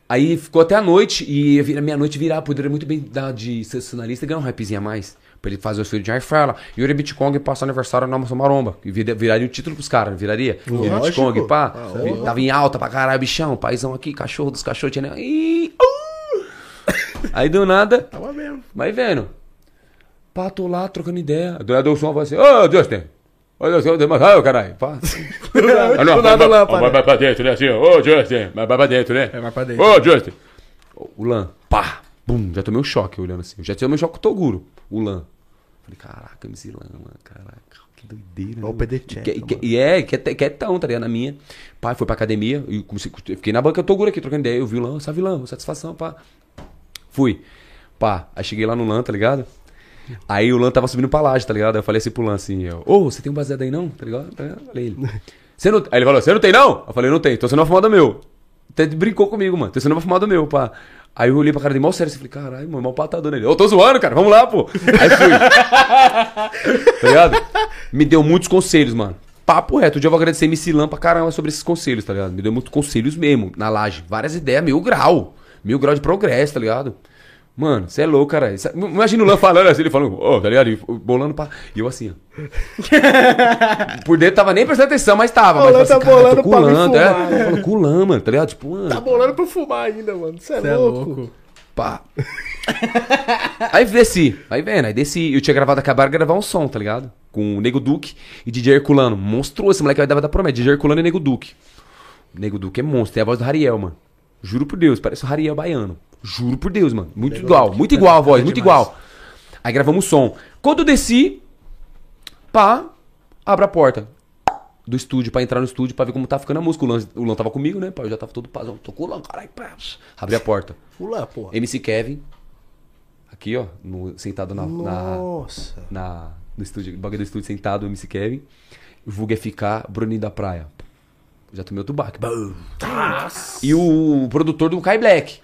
Aí 0.09 0.35
ficou 0.37 0.61
até 0.63 0.75
a 0.75 0.81
noite, 0.81 1.23
e 1.29 1.59
a 1.77 1.81
minha 1.81 1.95
noite 1.95 2.17
virar, 2.17 2.41
poderia 2.41 2.69
muito 2.69 2.85
bem 2.85 2.99
dar 2.99 3.31
de 3.31 3.63
sensacionalista 3.63 4.25
e 4.25 4.27
ganhar 4.27 4.39
um 4.39 4.43
rapzinho 4.43 4.79
a 4.79 4.81
mais. 4.81 5.15
Pra 5.41 5.51
ele 5.51 5.61
fazer 5.61 5.81
o 5.81 5.85
filho 5.85 6.03
de. 6.03 6.11
E 6.11 6.15
o 6.15 6.55
Yuri 6.81 6.93
Bitcoin 6.93 7.39
passar 7.39 7.65
aniversário 7.65 8.05
na 8.07 8.17
Maromba. 8.17 8.77
E 8.83 8.91
vira- 8.91 9.15
viraria 9.15 9.45
um 9.45 9.49
título 9.49 9.75
pros 9.75 9.87
caras, 9.87 10.19
viraria. 10.19 10.59
Yuri. 10.67 10.89
Bitcoin, 10.89 11.47
pá. 11.47 11.73
Ah, 11.75 12.25
tava 12.25 12.41
em 12.41 12.49
alta 12.51 12.77
pra 12.77 12.89
caralho, 12.89 13.19
bichão. 13.19 13.55
Paizão 13.55 13.93
aqui, 13.93 14.13
cachorro 14.13 14.51
dos 14.51 14.61
cachorros. 14.61 14.91
Tinha... 14.93 15.13
Ih, 15.17 15.73
uh! 15.81 16.45
Aí 17.33 17.47
do 17.49 17.65
nada, 17.65 17.99
Tava 18.01 18.33
mesmo. 18.33 18.63
vai 18.75 18.91
vendo. 18.91 19.29
Pá, 20.33 20.49
tô 20.49 20.67
lá 20.67 20.87
trocando 20.87 21.19
ideia. 21.19 21.53
Do 21.53 21.73
nada 21.73 21.89
o 21.89 21.95
som 21.95 22.13
vai 22.13 22.23
assim, 22.23 22.35
ô 22.37 22.71
Justin. 22.71 23.03
Ô 23.59 23.69
Justin, 23.71 24.05
mas 24.07 24.21
ah, 24.21 24.41
caralho. 24.41 24.75
Pá. 24.75 24.97
Ah, 25.51 26.05
não, 26.05 26.21
nada 26.21 26.37
vai- 26.37 26.47
lá, 26.47 26.65
para. 26.65 26.89
vai 26.89 27.03
pra 27.03 27.15
dentro, 27.15 27.43
né? 27.43 27.51
Assim, 27.51 27.67
ô 27.69 28.01
Justin, 28.03 28.49
vai 28.53 28.67
pra 28.67 28.85
dentro, 28.85 29.13
né? 29.13 29.29
É, 29.33 29.39
vai 29.39 29.51
pra 29.51 29.63
dentro. 29.63 29.83
Ô 29.83 30.01
Justin. 30.03 30.31
O 30.95 31.23
Lan, 31.23 31.49
pá, 31.69 32.01
bum, 32.25 32.51
já 32.53 32.61
tomei 32.61 32.79
um 32.79 32.83
choque 32.83 33.19
olhando 33.19 33.39
assim. 33.41 33.55
Eu 33.57 33.63
já 33.63 33.73
tomei 33.75 33.95
um 33.95 33.97
choque 33.97 34.13
com 34.13 34.17
o 34.17 34.21
Toguro, 34.21 34.63
o 34.89 34.99
Lan. 34.99 35.23
Falei, 35.83 35.97
caraca, 35.97 36.47
MC 36.47 36.71
Lan, 36.71 36.89
mano, 36.93 37.15
caraca, 37.23 37.59
que 37.95 38.07
doideira. 38.07 38.65
Ó 38.65 38.69
o 38.69 38.73
né, 38.73 38.77
PD 38.77 38.95
mano? 38.97 39.23
Check, 39.23 39.59
E 39.61 39.77
é, 39.77 40.01
que 40.01 40.15
é, 40.15 40.19
que 40.19 40.43
é 40.43 40.49
tão, 40.49 40.79
tá 40.79 40.87
ligado? 40.87 41.01
Na 41.01 41.09
minha. 41.09 41.35
Pai, 41.81 41.95
foi 41.95 42.05
pra 42.05 42.13
academia, 42.13 42.63
e 42.67 42.81
comecei, 42.83 43.11
eu 43.11 43.35
fiquei 43.35 43.53
na 43.53 43.61
banca 43.61 43.81
do 43.81 43.85
Toguro 43.85 44.09
aqui, 44.09 44.21
trocando 44.21 44.41
ideia. 44.41 44.59
Eu 44.59 44.67
vi 44.67 44.77
o 44.77 44.81
Lan, 44.81 44.99
salve 44.99 45.21
Lan, 45.21 45.45
satisfação, 45.45 45.93
pá. 45.93 46.15
Fui. 47.11 47.41
Pá, 47.97 48.29
aí 48.35 48.43
cheguei 48.43 48.65
lá 48.65 48.75
no 48.75 48.85
Lan, 48.85 49.03
tá 49.03 49.11
ligado? 49.11 49.45
Aí 50.27 50.51
o 50.51 50.57
Lan 50.57 50.71
tava 50.71 50.87
subindo 50.87 51.09
pra 51.09 51.21
laje, 51.21 51.45
tá 51.45 51.53
ligado? 51.53 51.75
Aí 51.75 51.79
eu 51.79 51.83
falei 51.83 51.97
assim 51.97 52.11
pro 52.11 52.23
Lan 52.23 52.35
assim, 52.35 52.67
ô, 52.85 53.03
você 53.03 53.21
tem 53.21 53.31
um 53.31 53.35
baseado 53.35 53.61
aí 53.61 53.71
não? 53.71 53.89
Tá 53.89 54.05
ligado? 54.05 54.33
Tá 54.33 54.43
ligado? 54.43 54.65
Falei 54.65 54.85
ele. 54.87 54.97
Você 55.59 55.71
não... 55.71 55.79
Aí 55.79 55.97
ele 55.99 56.05
falou, 56.05 56.21
você 56.21 56.31
não 56.31 56.39
tem 56.39 56.53
não? 56.53 56.85
Eu 56.87 56.93
falei, 56.93 57.11
não 57.11 57.19
tem, 57.19 57.35
tô 57.35 57.45
sendo 57.49 57.59
uma 57.59 57.65
fumada 57.65 57.89
meu. 57.89 58.21
Até 58.69 58.85
brincou 58.85 59.27
comigo, 59.27 59.57
mano. 59.57 59.69
Tô 59.73 59.79
sendo 59.81 59.91
uma 59.91 59.99
fumada 59.99 60.25
meu, 60.25 60.47
pá. 60.47 60.71
Aí 61.19 61.27
eu 61.27 61.35
olhei 61.35 61.51
pra 61.51 61.61
cara 61.61 61.73
dele, 61.73 61.83
mal 61.83 61.91
sério, 61.91 62.09
assim, 62.09 62.17
falei, 62.17 62.31
caralho, 62.31 62.69
mano, 62.69 62.81
mal 62.81 62.93
patadão 62.93 63.29
nele. 63.29 63.45
Ô, 63.45 63.53
tô 63.53 63.67
zoando, 63.67 63.99
cara, 63.99 64.15
vamos 64.15 64.31
lá, 64.31 64.47
pô. 64.47 64.69
Aí 64.71 65.09
fui. 65.09 65.27
tá 67.01 67.07
ligado? 67.09 67.41
Me 67.91 68.05
deu 68.05 68.23
muitos 68.23 68.47
conselhos, 68.47 68.93
mano. 68.93 69.17
Papo 69.45 69.79
reto, 69.79 69.97
um 69.97 69.99
dia 69.99 70.07
eu 70.07 70.11
vou 70.11 70.17
agradecer 70.17 70.45
MC 70.45 70.71
Lan 70.71 70.87
pra 70.87 70.97
caramba 70.97 71.29
sobre 71.31 71.49
esses 71.49 71.61
conselhos, 71.61 72.05
tá 72.05 72.13
ligado? 72.13 72.31
Me 72.31 72.41
deu 72.41 72.53
muitos 72.53 72.71
conselhos 72.71 73.17
mesmo, 73.17 73.51
na 73.57 73.67
laje. 73.67 74.01
Várias 74.07 74.33
ideias, 74.33 74.63
mil 74.63 74.79
grau. 74.79 75.35
Mil 75.61 75.77
grau 75.77 75.93
de 75.93 75.99
progresso, 75.99 76.53
tá 76.53 76.59
ligado? 76.61 76.95
Mano, 77.59 77.89
você 77.89 78.03
é 78.03 78.05
louco, 78.05 78.31
cara. 78.31 78.55
Imagina 78.73 79.21
o 79.21 79.25
Lan 79.25 79.35
falando 79.35 79.67
assim, 79.67 79.81
ele 79.81 79.89
falando, 79.89 80.17
ô, 80.17 80.39
tá 80.39 80.47
ligado? 80.47 80.69
E 80.69 80.77
bolando 80.77 81.33
pra. 81.33 81.49
E 81.75 81.79
eu 81.81 81.87
assim, 81.87 82.11
ó. 82.11 82.13
Por 84.05 84.17
dentro 84.17 84.35
tava 84.37 84.53
nem 84.53 84.65
prestando 84.65 84.87
atenção, 84.87 85.17
mas 85.17 85.29
tava. 85.29 85.59
O 85.59 85.63
Mas 85.65 85.73
Lan 85.73 85.85
falei 85.85 85.99
tá 85.99 86.05
cara, 86.05 86.15
bolando 86.15 86.43
com 86.43 86.49
pra 86.49 86.59
me 86.61 86.65
Lan, 86.71 86.85
fumar. 86.87 87.01
é. 87.33 87.41
Eu 87.41 87.45
falo 87.51 87.61
com 87.61 87.71
o 87.71 87.81
Lan, 87.81 88.05
mano, 88.05 88.21
tá 88.21 88.31
ligado? 88.31 88.47
Tipo, 88.47 88.69
mano. 88.69 88.87
Tá 88.89 89.01
bolando 89.01 89.33
pra 89.33 89.45
fumar 89.45 89.87
ainda, 89.87 90.15
mano. 90.15 90.37
Você 90.39 90.53
é, 90.53 90.57
é 90.67 90.75
louco. 90.77 91.29
Pá. 91.75 92.01
aí 93.73 93.83
desci, 93.83 94.39
aí 94.49 94.61
vendo, 94.61 94.85
aí 94.85 94.93
desci. 94.93 95.33
Eu 95.33 95.41
tinha 95.41 95.53
gravado, 95.53 95.81
acabaram 95.81 96.09
de 96.09 96.17
gravar 96.17 96.35
um 96.35 96.41
som, 96.41 96.65
tá 96.65 96.79
ligado? 96.79 97.11
Com 97.29 97.57
o 97.57 97.61
Nego 97.61 97.81
Duque 97.81 98.15
e 98.45 98.51
DJ 98.51 98.75
Herculano. 98.75 99.17
Monstruoso, 99.17 99.71
esse 99.77 99.83
moleque 99.83 99.97
vai 99.99 100.07
dar 100.07 100.21
da 100.21 100.29
promessa. 100.29 100.53
DJ 100.53 100.73
Herculano 100.73 101.01
e 101.01 101.03
Nego 101.03 101.19
Duque. 101.19 101.51
O 102.33 102.39
Nego 102.39 102.57
Duque 102.57 102.79
é 102.79 102.83
monstro, 102.83 103.15
tem 103.15 103.21
a 103.21 103.25
voz 103.25 103.37
do 103.37 103.43
Hariel, 103.43 103.77
mano. 103.77 103.95
Juro 104.41 104.65
por 104.65 104.77
Deus, 104.77 104.99
parece 104.99 105.25
o 105.25 105.27
Hariel 105.27 105.55
baiano. 105.55 105.97
Juro 106.23 106.57
por 106.57 106.71
Deus, 106.71 106.93
mano. 106.93 107.11
Muito 107.15 107.37
igual, 107.37 107.73
muito 107.73 107.93
igual 107.95 108.17
a 108.17 108.21
voz, 108.21 108.43
muito 108.43 108.57
igual. 108.59 108.97
Aí 109.63 109.71
gravamos 109.73 110.05
o 110.05 110.07
som. 110.09 110.35
Quando 110.61 110.79
eu 110.79 110.85
desci, 110.85 111.41
pá, 112.51 112.85
abre 113.45 113.65
a 113.65 113.67
porta 113.67 114.07
do 114.87 114.95
estúdio 114.97 115.31
pra 115.31 115.41
entrar 115.43 115.59
no 115.59 115.65
estúdio 115.65 115.95
pra 115.95 116.05
ver 116.05 116.11
como 116.11 116.25
tá 116.27 116.39
ficando 116.39 116.57
a 116.57 116.61
música. 116.61 116.83
O 116.85 116.87
Lan, 116.87 116.99
o 117.15 117.23
Lan 117.23 117.35
tava 117.35 117.51
comigo, 117.51 117.79
né? 117.79 117.91
Pá, 117.91 118.03
eu 118.03 118.09
já 118.09 118.17
tava 118.17 118.31
todo 118.31 118.49
pazão. 118.49 118.77
Tô 118.77 118.91
com 118.91 119.03
o 119.03 119.07
Lan, 119.07 119.21
caralho, 119.21 119.49
pá. 119.49 119.75
Abri 120.17 120.35
a 120.35 120.39
porta. 120.39 120.75
Pula, 120.97 121.25
porra. 121.27 121.55
MC 121.55 121.79
Kevin. 121.79 122.21
Aqui, 123.31 123.55
ó. 123.55 123.67
no- 123.83 124.17
sentado 124.17 124.53
na, 124.55 124.65
na, 124.65 125.15
Nossa. 125.17 125.85
na- 125.91 126.31
no 126.57 126.63
estúdio. 126.63 126.93
No 126.93 126.99
bagulho 126.99 127.19
do 127.19 127.23
estúdio 127.23 127.45
sentado, 127.47 127.83
o 127.83 127.85
MC 127.87 128.07
Kevin. 128.07 128.41
O 129.05 129.11
Vulgo 129.11 129.33
FK, 129.33 129.85
Bruninho 129.89 130.19
da 130.19 130.29
Praia. 130.29 130.67
Já 131.53 131.63
tomei 131.63 131.79
outro 131.79 131.93
baque. 131.93 132.19
E 133.63 133.73
o 133.73 134.27
produtor 134.29 134.69
do 134.69 134.79
Kai 134.81 134.97
Black. 134.97 135.39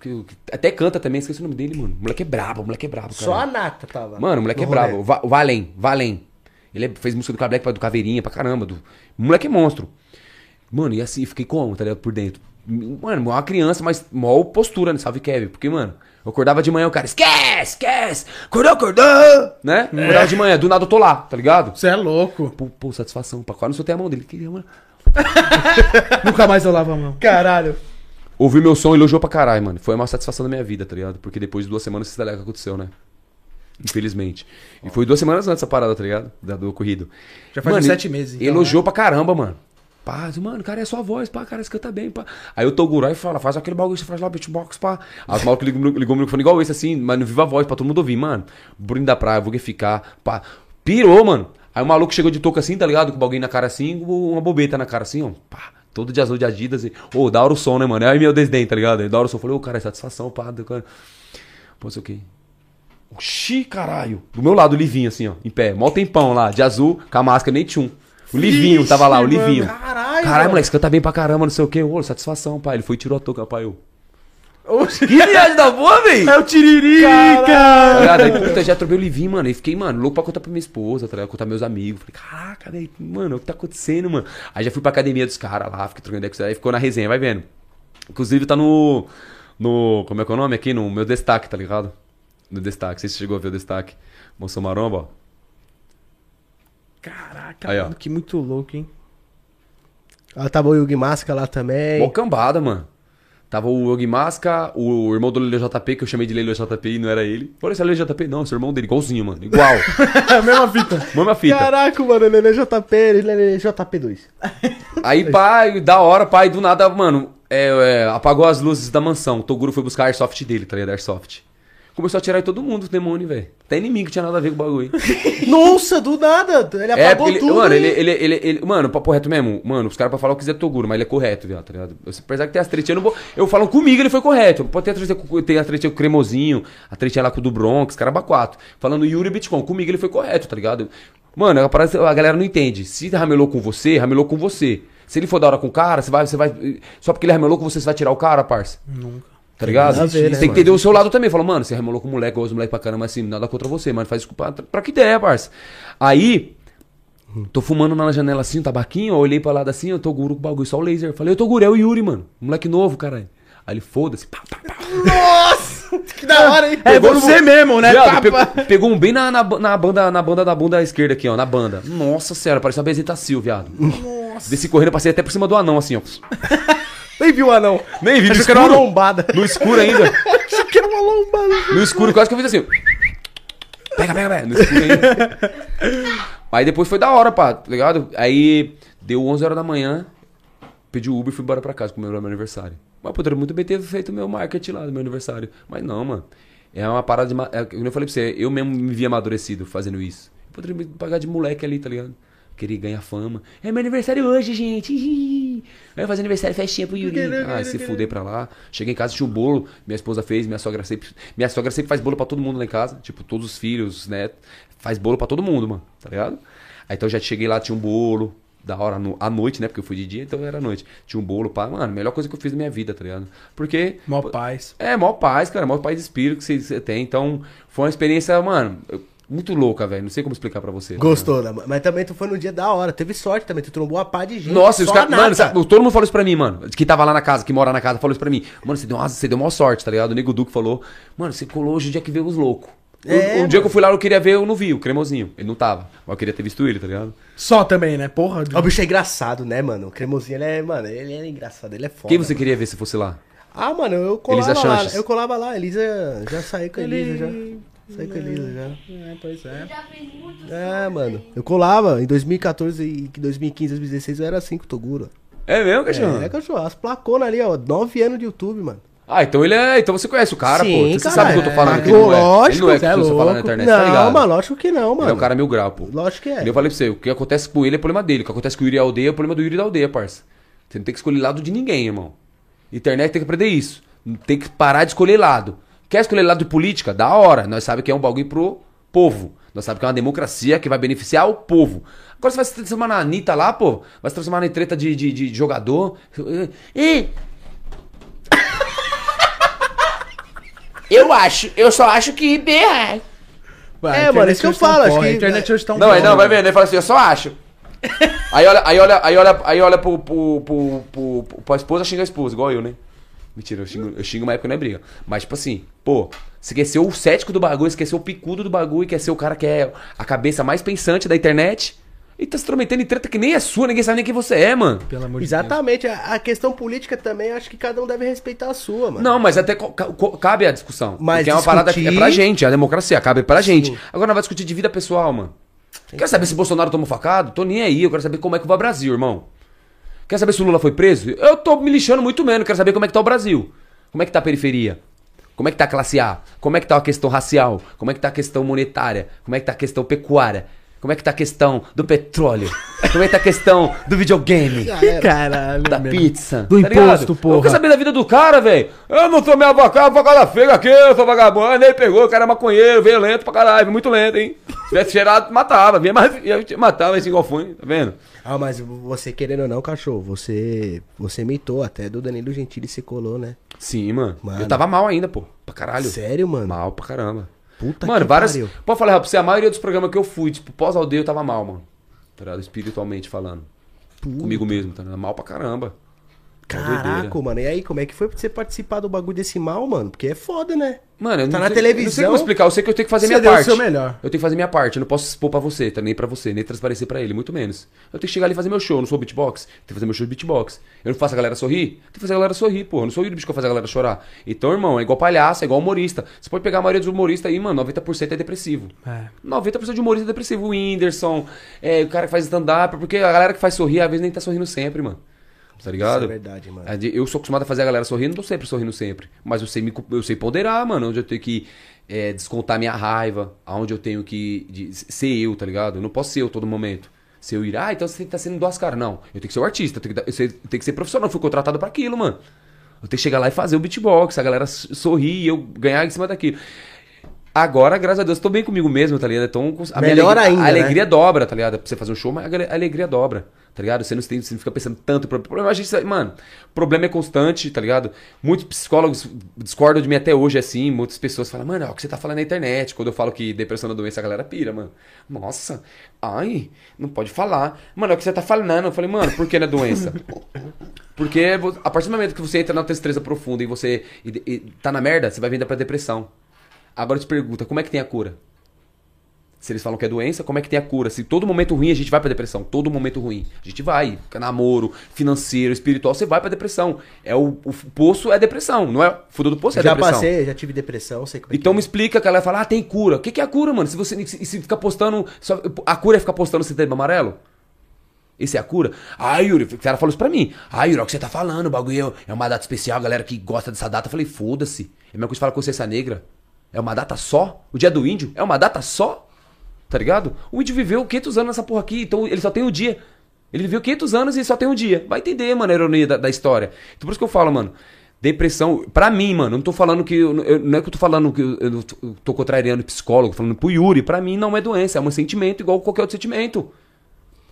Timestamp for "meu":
28.62-28.74, 58.18-58.32, 64.42-64.54, 90.90-91.04, 192.20-192.28, 194.12-194.28, 194.92-195.00, 203.72-203.80, 355.78-355.90, 398.48-398.60, 399.86-399.92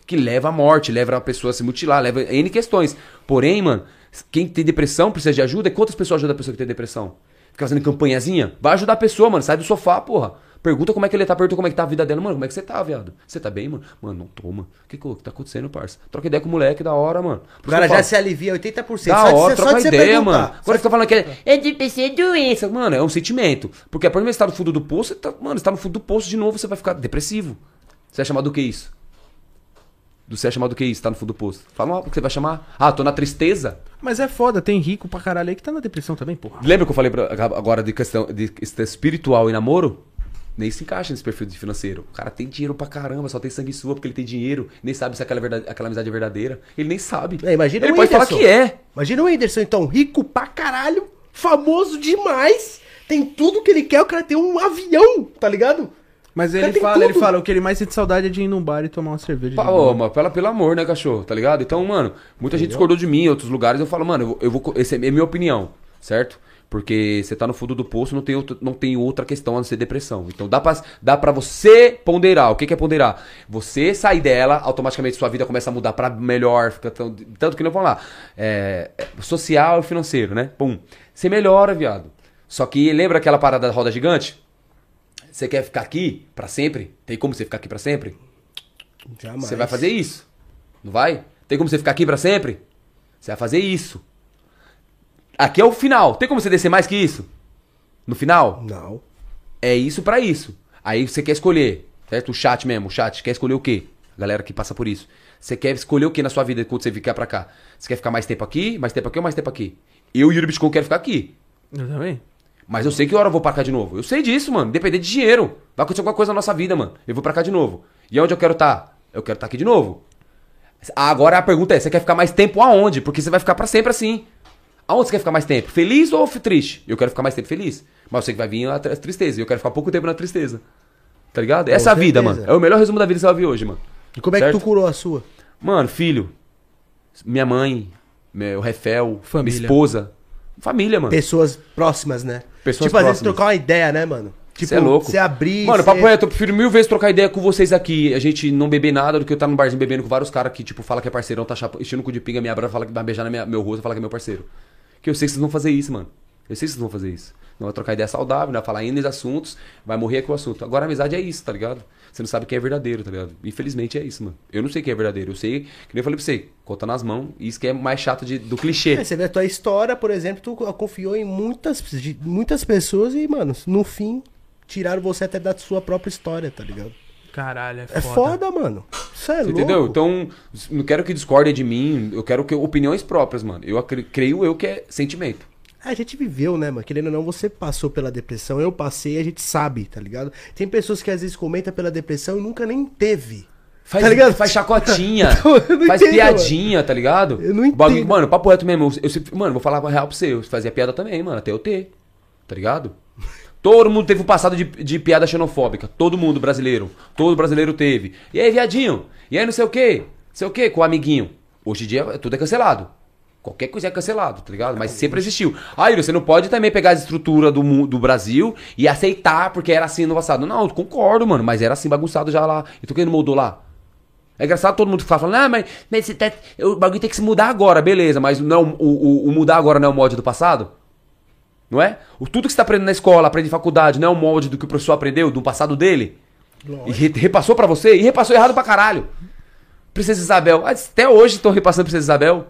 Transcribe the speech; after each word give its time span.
Que 0.07 0.17
leva 0.17 0.49
à 0.49 0.53
morte, 0.53 0.91
leva 0.91 1.17
a 1.17 1.21
pessoa 1.21 1.51
a 1.51 1.55
se 1.55 1.63
mutilar, 1.63 2.03
leva 2.03 2.23
N 2.23 2.51
questões. 2.51 2.97
Porém, 3.27 3.63
mano, 3.63 3.85
quem 4.31 4.49
tem 4.49 4.65
depressão 4.65 5.13
precisa 5.13 5.33
de 5.33 5.43
ajuda. 5.43 5.71
Quantas 5.71 5.95
pessoas 5.95 6.19
ajudam 6.21 6.35
a 6.35 6.37
pessoa 6.39 6.53
que 6.53 6.59
tem 6.59 6.67
depressão? 6.67 7.15
Fica 7.53 7.67
fazendo 7.67 7.83
campanhazinha? 7.83 8.55
Vai 8.61 8.75
ajudar 8.75 8.95
a 8.95 8.97
pessoa, 8.97 9.29
mano. 9.31 9.43
Sai 9.43 9.57
do 9.57 9.63
sofá, 9.65 10.01
porra. 10.01 10.35
Pergunta 10.63 10.93
como 10.93 11.05
é 11.05 11.09
que 11.09 11.17
ele 11.17 11.27
tá, 11.27 11.35
pergunta 11.35 11.57
como 11.57 11.67
é 11.67 11.71
que 11.71 11.77
tá 11.77 11.83
a 11.83 11.87
vida 11.87 12.07
dela. 12.07 12.21
Mano, 12.21 12.37
como 12.37 12.45
é 12.45 12.49
que 12.49 12.55
você 12.55 12.63
tá, 12.63 12.81
viado? 12.85 13.13
Você 13.27 13.41
tá 13.41 13.51
bem, 13.51 13.69
mano? 13.69 13.83
Mano, 14.01 14.21
não 14.21 14.27
tô, 14.29 14.47
mano. 14.49 14.69
O 14.85 14.89
que, 14.89 14.97
que, 14.97 15.15
tá 15.23 15.31
acontecendo, 15.31 15.69
parça? 15.69 15.99
Troca 16.09 16.29
ideia 16.29 16.41
com 16.41 16.49
o 16.49 16.53
moleque, 16.53 16.85
da 16.85 16.95
hora, 16.95 17.21
mano. 17.21 17.41
Por 17.61 17.69
O 17.69 17.71
cara 17.73 17.89
já 17.89 17.95
falo, 17.95 18.05
se 18.05 18.15
alivia 18.15 18.53
80%. 18.55 19.09
Da 19.09 19.17
só 19.23 19.29
de 19.29 19.35
hora, 19.35 19.57
você- 19.57 19.57
só 19.57 19.63
troca 19.65 19.75
de 19.77 19.83
você 19.83 19.89
ideia, 19.89 20.07
perguntar. 20.13 20.31
mano. 20.31 20.47
Só 20.55 20.61
Agora 20.61 20.73
de- 20.73 20.79
fica 20.79 20.91
falando 20.91 21.07
que 21.09 21.15
é, 21.17 21.39
é 21.45 21.57
depressão, 21.59 22.05
é 22.05 22.11
doença. 22.11 22.69
Mano, 22.69 22.95
é 22.95 23.03
um 23.03 23.09
sentimento. 23.09 23.71
Porque 23.91 24.07
a 24.07 24.11
partir 24.11 24.21
do 24.21 24.25
momento 24.25 24.35
que 24.35 24.35
você 24.35 24.39
tá 24.39 24.47
no 24.47 24.53
fundo 24.53 24.73
do 24.73 24.81
poço, 24.81 25.09
você 25.15 25.15
tá, 25.17 25.35
mano, 25.41 25.59
você 25.59 25.65
tá 25.65 25.71
no 25.73 25.77
fundo 25.77 25.95
do 25.95 26.01
poço 26.01 26.29
de 26.29 26.37
novo, 26.37 26.57
você 26.57 26.69
vai 26.69 26.79
ficar 26.79 26.93
depressivo. 26.93 27.57
Você 28.09 28.19
vai 28.19 28.25
chamar 28.27 28.41
do 28.43 28.53
que 28.53 28.61
isso? 28.61 28.93
Do 30.33 30.39
você 30.39 30.47
vai 30.47 30.53
chamar 30.53 30.69
do 30.69 30.75
que 30.75 30.83
isso? 30.85 31.03
Tá 31.03 31.11
no 31.11 31.17
fundo 31.17 31.29
do 31.29 31.35
poço. 31.35 31.63
Fala 31.75 31.99
o 31.99 32.05
que 32.05 32.15
você 32.15 32.21
vai 32.23 32.31
chamar. 32.31 32.75
Ah, 32.79 32.91
tô 32.91 33.05
na 33.05 33.13
tristeza. 33.13 33.79
Mas 34.01 34.19
é 34.19 34.27
foda, 34.27 34.63
tem 34.63 34.81
rico 34.81 35.07
pra 35.07 35.21
caralho 35.21 35.51
aí 35.51 35.55
que 35.55 35.63
tá 35.63 35.71
na 35.71 35.79
depressão 35.79 36.17
também, 36.17 36.35
porra. 36.35 36.59
Lembra 36.65 36.87
que 36.87 36.91
eu 36.91 36.97
falei 36.97 37.11
pra- 37.11 37.29
agora 37.35 37.83
de 37.83 37.93
questão 37.93 38.25
de 38.27 38.49
questão 38.49 38.83
espiritual 38.83 39.51
e 39.51 39.53
namoro? 39.53 40.05
Nem 40.57 40.71
se 40.71 40.85
encaixa 40.85 41.13
nesse 41.13 41.23
perfil 41.23 41.47
de 41.47 41.59
financeiro. 41.59 42.07
O 42.11 42.17
cara 42.17 42.31
tem 42.31 42.47
dinheiro 42.49 42.75
pra 42.75 42.87
caramba, 42.87 43.29
só 43.29 43.39
tem 43.39 43.51
sangue 43.51 43.73
sua 43.75 43.95
porque 43.95 44.09
ele 44.09 44.15
tem 44.15 44.25
dinheiro. 44.25 44.69
Nem 44.83 44.95
sabe 44.95 45.17
se 45.19 45.23
aquela, 45.23 45.39
verdade, 45.41 45.67
aquela 45.69 45.89
amizade 45.89 46.09
é 46.09 46.13
verdadeira. 46.13 46.61
Ele 46.79 46.89
nem 46.89 46.99
sabe. 46.99 47.39
É, 47.43 47.53
imagina 47.53 47.85
ele 47.85 47.93
o 47.93 47.97
pode 47.97 48.11
falar 48.11 48.25
Whindersson. 48.25 48.43
que 48.43 48.47
é. 48.51 48.79
Imagina 48.97 49.23
o 49.23 49.27
Whindersson, 49.27 49.61
então, 49.61 49.85
rico 49.87 50.25
pra 50.25 50.47
caralho, 50.47 51.09
famoso 51.31 51.99
demais, 52.01 52.81
tem 53.07 53.25
tudo 53.27 53.63
que 53.63 53.71
ele 53.71 53.83
quer, 53.83 54.01
o 54.01 54.07
cara 54.07 54.23
tem 54.23 54.37
um 54.37 54.59
avião, 54.59 55.25
tá 55.39 55.49
ligado? 55.49 55.91
Mas 56.35 56.55
ele 56.55 56.73
fala, 56.81 57.05
ele 57.05 57.13
tudo. 57.13 57.23
fala, 57.23 57.39
o 57.39 57.43
que 57.43 57.51
ele 57.51 57.61
mais 57.61 57.77
sente 57.77 57.93
saudade 57.93 58.27
é 58.27 58.31
de 58.31 58.43
ir 58.43 58.49
num 58.49 58.63
bar 58.63 58.85
e 58.85 58.89
tomar 58.89 59.13
uma 59.13 59.19
cerveja. 59.19 59.55
Pá, 59.55 59.65
boa. 59.65 59.95
mas 59.95 60.13
pela, 60.13 60.31
pelo 60.31 60.47
amor, 60.47 60.75
né, 60.75 60.85
cachorro? 60.85 61.25
Tá 61.25 61.35
ligado? 61.35 61.63
Então, 61.63 61.85
mano, 61.85 62.13
muita 62.41 62.57
gente 62.57 62.69
discordou 62.69 62.97
de 62.97 63.07
mim 63.07 63.25
em 63.25 63.29
outros 63.29 63.51
lugares. 63.51 63.81
Eu 63.81 63.87
falo, 63.87 64.05
mano, 64.05 64.23
eu 64.23 64.29
vou. 64.29 64.39
Eu 64.41 64.51
vou 64.51 64.75
essa 64.77 64.97
é 64.97 64.99
a 64.99 65.13
minha 65.13 65.25
opinião, 65.25 65.71
certo? 66.01 66.41
Porque 66.73 67.21
você 67.23 67.37
tá 67.37 67.47
no 67.47 67.53
fundo 67.53 67.75
do 67.75 67.85
poço, 67.85 68.15
não 68.15 68.23
tem, 68.23 68.35
outro, 68.35 68.57
não 68.63 68.73
tem 68.73 68.97
outra 68.97 69.27
questão 69.27 69.53
a 69.53 69.57
não 69.59 69.65
ser 69.65 69.77
depressão. 69.77 70.27
Então 70.29 70.49
dá 70.49 70.59
pra, 70.59 70.83
dá 71.03 71.19
pra 71.19 71.31
você 71.31 72.01
ponderar. 72.03 72.51
O 72.51 72.57
que, 72.57 72.67
que 72.67 72.73
é 72.73 72.77
ponderar? 72.77 73.23
Você 73.47 73.95
sair 73.95 74.23
dela, 74.23 74.59
automaticamente 74.59 75.19
sua 75.19 75.29
vida 75.29 75.45
começa 75.45 75.69
a 75.69 75.73
mudar 75.73 75.93
pra 75.93 76.09
melhor. 76.09 76.73
Fica 76.73 76.91
tão, 76.91 77.15
tanto 77.39 77.59
que 77.59 77.63
não 77.63 77.71
vamos 77.71 77.91
lá. 77.91 77.99
É, 78.35 78.91
é, 78.97 79.07
social 79.21 79.81
e 79.81 79.83
financeiro, 79.83 80.35
né? 80.35 80.49
Pum. 80.57 80.79
Você 81.13 81.29
melhora, 81.29 81.75
viado. 81.75 82.11
Só 82.49 82.65
que 82.65 82.91
lembra 82.91 83.19
aquela 83.19 83.37
parada 83.37 83.69
da 83.69 83.75
roda 83.75 83.93
gigante? 83.93 84.42
Você 85.33 85.49
quer 85.49 85.65
ficar 85.65 85.81
aqui 85.81 86.27
pra 86.35 86.47
sempre? 86.47 86.95
Tem 87.07 87.17
como 87.17 87.33
você 87.33 87.45
ficar 87.45 87.57
aqui 87.57 87.67
pra 87.67 87.79
sempre? 87.79 88.15
Jamais. 89.19 89.47
Você 89.47 89.57
vai 89.57 89.67
fazer 89.67 89.89
isso. 89.89 90.29
Não 90.85 90.93
vai? 90.93 91.25
Tem 91.49 91.57
como 91.57 91.71
você 91.71 91.79
ficar 91.79 91.93
aqui 91.93 92.05
pra 92.05 92.19
sempre? 92.19 92.61
Você 93.19 93.31
vai 93.31 93.39
fazer 93.39 93.59
isso. 93.59 94.05
Aqui 95.39 95.59
é 95.59 95.65
o 95.65 95.73
final. 95.73 96.17
Tem 96.17 96.29
como 96.29 96.39
você 96.39 96.51
descer 96.51 96.69
mais 96.69 96.87
que 96.87 96.95
isso? 96.95 97.27
No 98.07 98.15
final? 98.15 98.63
Não. 98.63 99.01
É 99.63 99.75
isso 99.75 100.03
pra 100.03 100.21
isso. 100.21 100.55
Aí 100.85 101.09
você 101.09 101.23
quer 101.23 101.33
escolher, 101.33 101.89
certo? 102.11 102.29
O 102.29 102.35
chat 102.35 102.67
mesmo, 102.67 102.89
o 102.89 102.91
chat, 102.91 103.23
quer 103.23 103.31
escolher 103.31 103.55
o 103.55 103.61
quê? 103.61 103.85
A 104.19 104.21
galera 104.21 104.43
que 104.43 104.53
passa 104.53 104.75
por 104.75 104.87
isso. 104.87 105.09
Você 105.41 105.57
quer 105.57 105.75
escolher 105.75 106.05
o 106.05 106.11
que 106.11 106.23
na 106.23 106.29
sua 106.29 106.45
vida 106.45 106.63
quando 106.65 106.83
você 106.83 106.91
vier 106.91 107.15
pra 107.15 107.27
cá? 107.27 107.49
Você 107.79 107.89
quer 107.89 107.97
ficar 107.97 108.11
mais 108.11 108.27
tempo 108.27 108.45
aqui, 108.45 108.79
mais 108.79 108.93
tempo 108.93 109.09
aqui 109.09 109.19
ou 109.19 109.23
mais 109.23 109.35
tempo 109.35 109.49
aqui? 109.49 109.79
Eu 110.13 110.29
e 110.29 110.31
o 110.31 110.33
Yuri 110.33 110.47
Bitcoin 110.49 110.71
quero 110.71 110.85
ficar 110.85 110.97
aqui. 110.97 111.35
Eu 111.73 111.89
também. 111.89 112.21
Mas 112.69 112.87
eu 112.87 112.93
sei 112.93 113.07
que 113.07 113.15
hora 113.15 113.29
eu 113.29 113.33
vou 113.33 113.41
pra 113.41 113.53
cá 113.53 113.63
de 113.63 113.73
novo. 113.73 113.97
Eu 113.99 114.03
sei 114.03 114.23
disso, 114.23 114.51
mano. 114.53 114.71
Depender 114.71 114.99
de 114.99 115.09
dinheiro. 115.11 115.59
Vai 115.77 115.85
acontecer 115.85 116.01
alguma 116.01 116.15
coisa 116.15 116.31
na 116.33 116.37
nossa 116.37 116.55
vida, 116.55 116.75
mano. 116.77 116.93
Eu 117.07 117.15
vou 117.15 117.23
pra 117.23 117.33
cá 117.33 117.43
de 117.43 117.51
novo. 117.51 117.85
E 118.11 118.19
onde 118.21 118.33
eu 118.33 118.37
quero 118.39 118.53
estar? 118.53 118.97
Eu 119.13 119.23
quero 119.23 119.37
estar 119.37 119.47
aqui 119.47 119.57
de 119.57 119.65
novo. 119.65 120.03
Agora 120.97 121.39
a 121.39 121.43
pergunta 121.43 121.75
é: 121.75 121.81
você 121.81 121.91
quer 121.91 122.01
ficar 122.01 122.15
mais 122.15 122.31
tempo 122.33 122.61
aonde? 122.63 123.01
Porque 123.01 123.21
você 123.21 123.31
vai 123.31 123.41
ficar 123.41 123.55
pra 123.55 123.67
sempre 123.67 123.91
assim. 123.91 124.25
Aonde 124.89 125.07
você 125.07 125.13
quer 125.13 125.19
ficar 125.19 125.31
mais 125.31 125.45
tempo? 125.45 125.71
Feliz 125.71 126.13
ou 126.13 126.27
triste? 126.27 126.83
Eu 126.89 126.97
quero 126.97 127.11
ficar 127.11 127.23
mais 127.23 127.35
tempo 127.35 127.47
feliz. 127.49 127.85
Mas 128.11 128.21
eu 128.21 128.23
sei 128.27 128.35
que 128.35 128.39
vai 128.39 128.49
vir 128.49 128.69
a 128.69 128.79
tr- 128.79 128.97
tristeza. 128.97 129.39
E 129.39 129.43
eu 129.43 129.47
quero 129.47 129.59
ficar 129.61 129.71
pouco 129.71 129.91
tempo 129.91 130.07
na 130.07 130.15
tristeza. 130.15 130.61
Tá 131.33 131.41
ligado? 131.41 131.69
Essa 131.69 131.93
é 131.93 131.95
vida, 131.95 132.21
mano. 132.21 132.45
É 132.47 132.53
o 132.53 132.61
melhor 132.61 132.79
resumo 132.79 132.99
da 132.99 133.07
vida 133.07 133.15
que 133.15 133.21
você 133.21 133.27
vai 133.27 133.35
ver 133.35 133.47
hoje, 133.47 133.65
mano. 133.65 133.79
E 134.17 134.21
como 134.21 134.37
é 134.37 134.41
que 134.41 134.45
Certo? 134.47 134.59
tu 134.59 134.65
curou 134.65 134.87
a 134.87 134.93
sua? 134.93 135.23
Mano, 135.61 135.89
filho. 135.89 136.31
Minha 137.25 137.47
mãe. 137.47 137.91
Meu 138.35 138.61
Refel. 138.61 139.21
Família. 139.23 139.61
Minha 139.61 139.67
esposa. 139.67 140.13
Família, 140.59 141.01
mano. 141.01 141.11
Pessoas 141.11 141.57
próximas, 141.75 142.23
né? 142.25 142.43
Pessoas 142.65 142.89
tipo, 142.89 142.97
às 142.99 143.05
vezes 143.05 143.21
próximas. 143.21 143.35
trocar 143.35 143.45
uma 143.47 143.55
ideia, 143.55 143.93
né, 143.93 144.05
mano? 144.07 144.33
Tipo, 144.55 144.69
Cê 144.69 144.75
é 144.75 144.79
louco. 144.81 145.11
Você 145.11 145.19
abrir. 145.19 145.67
Mano, 145.67 145.79
cê- 145.79 145.85
papo 145.85 146.03
reto, 146.03 146.25
eu 146.25 146.29
prefiro 146.29 146.55
mil 146.55 146.71
vezes 146.71 146.87
trocar 146.87 147.11
ideia 147.11 147.29
com 147.29 147.41
vocês 147.41 147.73
aqui. 147.73 148.13
A 148.15 148.19
gente 148.19 148.53
não 148.53 148.69
beber 148.69 148.93
nada 148.93 149.19
do 149.19 149.25
que 149.25 149.33
eu 149.33 149.35
estar 149.37 149.47
no 149.47 149.57
barzinho 149.57 149.79
bebendo 149.79 150.03
com 150.03 150.09
vários 150.09 150.31
caras 150.31 150.53
que, 150.53 150.63
tipo, 150.63 150.83
fala 150.83 151.01
que 151.01 151.09
é 151.09 151.11
parceirão, 151.11 151.45
tá 151.45 151.57
chapa, 151.57 151.79
enchendo 151.81 152.03
o 152.03 152.05
cu 152.05 152.13
de 152.13 152.21
pinga, 152.21 152.41
me 152.41 152.49
abra, 152.49 152.69
fala 152.69 152.85
que 152.87 152.93
vai 152.93 153.03
beijar 153.03 153.25
no 153.25 153.31
minha, 153.31 153.47
meu 153.47 153.63
rosto, 153.63 153.83
fala 153.83 153.95
que 153.95 153.99
é 153.99 154.01
meu 154.01 154.11
parceiro. 154.11 154.45
Que 155.01 155.09
eu 155.11 155.15
sei 155.15 155.27
que 155.27 155.33
vocês 155.33 155.41
vão 155.41 155.51
fazer 155.51 155.71
isso, 155.71 155.91
mano. 155.93 156.07
Eu 156.49 156.55
sei 156.55 156.67
que 156.67 156.73
vocês 156.73 156.81
vão 156.81 156.91
fazer 156.91 157.11
isso. 157.11 157.33
Não 157.59 157.67
vai 157.67 157.73
trocar 157.73 157.95
ideia 157.95 158.07
saudável, 158.09 158.49
não 158.49 158.61
vai 158.61 158.63
falar 158.67 158.85
N 158.85 159.07
assuntos, 159.07 159.57
vai 159.87 159.97
morrer 159.97 160.19
aqui 160.19 160.31
o 160.31 160.35
assunto. 160.35 160.65
Agora 160.65 160.85
a 160.85 160.87
amizade 160.87 161.17
é 161.17 161.21
isso, 161.21 161.43
tá 161.45 161.53
ligado? 161.53 161.83
Você 162.13 162.23
não 162.23 162.29
sabe 162.29 162.45
quem 162.45 162.57
é 162.57 162.61
verdadeiro, 162.61 163.03
tá 163.03 163.11
ligado? 163.11 163.35
Infelizmente 163.43 163.99
é 163.99 164.05
isso, 164.05 164.23
mano. 164.23 164.37
Eu 164.53 164.63
não 164.63 164.69
sei 164.69 164.83
quem 164.83 164.93
é 164.93 164.95
verdadeiro. 164.95 165.31
Eu 165.33 165.37
sei, 165.37 165.61
que 165.61 165.95
nem 165.95 166.01
eu 166.01 166.05
falei 166.05 166.17
pra 166.17 166.25
você, 166.25 166.45
conta 166.65 166.85
nas 166.85 167.03
mãos. 167.03 167.31
Isso 167.41 167.59
que 167.59 167.67
é 167.69 167.73
mais 167.73 167.99
chato 168.01 168.25
de- 168.27 168.39
do 168.39 168.57
clichê. 168.57 168.93
É, 168.95 169.05
você 169.05 169.17
vê 169.17 169.25
a 169.25 169.29
tua 169.31 169.45
história, 169.47 169.97
por 169.97 170.11
exemplo, 170.11 170.43
tu 170.43 170.55
confiou 170.75 171.17
em 171.17 171.25
muitas, 171.25 171.81
de 171.81 172.15
muitas 172.21 172.65
pessoas 172.65 173.15
e, 173.15 173.27
mano, 173.27 173.55
no 173.67 173.83
fim, 173.83 174.23
tiraram 174.67 175.01
você 175.01 175.25
até 175.25 175.41
da 175.41 175.57
sua 175.57 175.81
própria 175.81 176.11
história, 176.11 176.51
tá 176.51 176.63
ligado? 176.63 176.93
Caralho, 177.33 177.81
é 177.81 177.87
foda. 177.87 177.99
É 177.99 178.03
foda, 178.03 178.51
mano. 178.51 178.85
Isso 179.15 179.33
é 179.33 179.37
Você 179.37 179.43
louco. 179.45 179.59
entendeu? 179.59 179.87
Então, 179.87 180.29
não 180.71 180.85
quero 180.85 181.03
que 181.03 181.15
discordem 181.15 181.55
de 181.55 181.65
mim, 181.65 182.11
eu 182.13 182.23
quero 182.23 182.45
que 182.45 182.55
opiniões 182.55 183.03
próprias, 183.03 183.43
mano. 183.43 183.65
Eu 183.65 183.83
creio 183.83 184.45
eu 184.45 184.55
que 184.55 184.67
é 184.67 184.85
sentimento. 184.89 185.47
A 185.85 185.95
gente 185.95 186.17
viveu, 186.17 186.57
né, 186.57 186.71
mano? 186.71 186.85
Querendo 186.87 187.07
ou 187.07 187.13
não, 187.13 187.23
você 187.23 187.49
passou 187.49 187.91
pela 187.91 188.11
depressão, 188.11 188.61
eu 188.61 188.71
passei, 188.71 189.19
a 189.19 189.25
gente 189.25 189.41
sabe, 189.43 189.85
tá 189.85 190.01
ligado? 190.01 190.33
Tem 190.55 190.67
pessoas 190.69 191.03
que 191.03 191.11
às 191.11 191.21
vezes 191.23 191.35
comentam 191.37 191.73
pela 191.73 191.91
depressão 191.91 192.39
e 192.39 192.41
nunca 192.41 192.65
nem 192.65 192.85
teve. 192.87 193.47
Faz, 193.85 194.05
Tá 194.05 194.09
ligado? 194.09 194.33
faz 194.35 194.53
chacotinha, 194.53 195.31
Então, 195.39 195.87
faz 195.89 196.01
entendo, 196.01 196.15
piadinha, 196.15 196.83
tá 196.85 196.95
ligado? 196.95 197.43
Eu 197.43 197.53
não 197.53 197.69
O 197.69 197.73
bagulho- 197.73 197.99
entendo. 197.99 198.09
Mano, 198.09 198.29
papo 198.29 198.49
reto 198.49 198.65
mesmo. 198.65 198.93
Eu, 199.03 199.11
mano, 199.37 199.53
vou 199.53 199.61
falar 199.61 199.79
a 199.85 199.91
real 199.91 200.07
pra 200.07 200.17
você. 200.17 200.33
Eu 200.33 200.43
fazia 200.45 200.71
piada 200.71 200.93
também, 200.93 201.21
mano, 201.23 201.39
até 201.39 201.51
eu 201.51 201.59
ter. 201.59 201.91
Tá 202.47 202.55
ligado? 202.55 202.95
Todo 203.61 203.91
mundo 203.91 204.07
teve 204.07 204.23
um 204.23 204.25
passado 204.25 204.55
de, 204.57 204.65
de 204.65 204.99
piada 205.01 205.27
xenofóbica. 205.27 205.89
Todo 205.89 206.17
mundo 206.17 206.39
brasileiro. 206.39 206.91
Todo 207.17 207.35
brasileiro 207.37 207.73
teve. 207.75 208.13
E 208.33 208.41
aí, 208.41 208.51
viadinho? 208.53 209.07
E 209.31 209.37
aí, 209.39 209.45
não 209.45 209.53
sei 209.53 209.65
o 209.65 209.69
quê? 209.69 210.05
Não 210.07 210.07
sei 210.33 210.47
o 210.47 210.51
quê 210.51 210.71
com 210.71 210.81
o 210.81 210.85
amiguinho. 210.85 211.31
Hoje 211.65 211.85
em 211.85 211.87
dia, 211.89 212.05
tudo 212.19 212.35
é 212.35 212.39
cancelado. 212.39 212.89
Qualquer 213.43 213.67
coisa 213.69 213.89
é 213.89 213.91
cancelado, 213.91 214.41
tá 214.43 214.53
ligado? 214.53 214.79
Mas 214.79 214.93
sempre 214.93 215.19
existiu. 215.19 215.57
Ah, 215.77 215.89
Yuri, 215.89 216.03
você 216.05 216.13
não 216.13 216.21
pode 216.21 216.49
também 216.49 216.71
pegar 216.71 216.91
a 216.91 216.93
estrutura 216.93 217.51
do, 217.51 217.87
do 217.89 217.99
Brasil 217.99 218.55
e 218.79 218.87
aceitar 218.87 219.51
porque 219.53 219.73
era 219.73 219.85
assim 219.85 220.07
no 220.07 220.15
passado. 220.15 220.47
Não, 220.47 220.69
concordo, 220.69 221.27
mano, 221.27 221.43
mas 221.43 221.61
era 221.61 221.73
assim 221.75 221.89
bagunçado 221.89 222.31
já 222.31 222.47
lá. 222.47 222.65
Então 222.83 222.95
quem 222.95 223.05
não 223.05 223.11
mudou 223.13 223.35
lá? 223.35 223.61
É 224.39 224.45
engraçado 224.45 224.77
todo 224.77 224.89
mundo 224.89 225.03
ficar 225.03 225.19
falando, 225.19 225.35
ah, 225.35 225.49
mas, 225.49 225.65
mas 225.91 226.09
tá- 226.15 226.33
o 226.61 226.77
bagulho 226.77 227.01
tem 227.01 227.11
que 227.11 227.17
se 227.17 227.23
mudar 227.23 227.47
agora, 227.49 227.83
beleza, 227.83 228.19
mas 228.21 228.39
não, 228.41 228.61
é 228.61 228.65
o, 228.83 228.87
o- 228.87 229.29
o 229.29 229.33
mudar 229.33 229.57
agora 229.57 229.79
não 229.81 229.89
é 229.89 229.91
o 229.91 229.95
molde 229.95 230.15
do 230.17 230.23
passado? 230.23 230.71
Não 231.71 231.81
é? 231.83 231.99
O, 232.21 232.27
tudo 232.29 232.47
que 232.47 232.53
você 232.53 232.57
tá 232.57 232.63
aprendendo 232.63 232.87
na 232.87 232.93
escola, 232.93 233.27
aprende 233.29 233.49
em 233.49 233.51
faculdade, 233.51 233.99
não 234.01 234.09
é 234.09 234.11
o 234.11 234.17
molde 234.17 234.49
do 234.49 234.57
que 234.59 234.65
o 234.65 234.69
professor 234.69 234.93
aprendeu, 234.93 235.31
do 235.31 235.43
passado 235.43 235.77
dele? 235.77 236.17
E 236.87 236.93
re- 236.93 237.13
repassou 237.17 237.55
pra 237.57 237.67
você? 237.67 237.97
E 237.97 238.03
repassou 238.03 238.37
errado 238.37 238.55
pra 238.55 238.63
caralho. 238.63 239.09
Princesa 239.93 240.21
Isabel. 240.21 240.63
Ah, 240.67 240.71
Até 240.71 241.09
hoje 241.09 241.37
estão 241.37 241.51
repassando 241.53 241.85
Princesa 241.87 242.05
Isabel. 242.05 242.47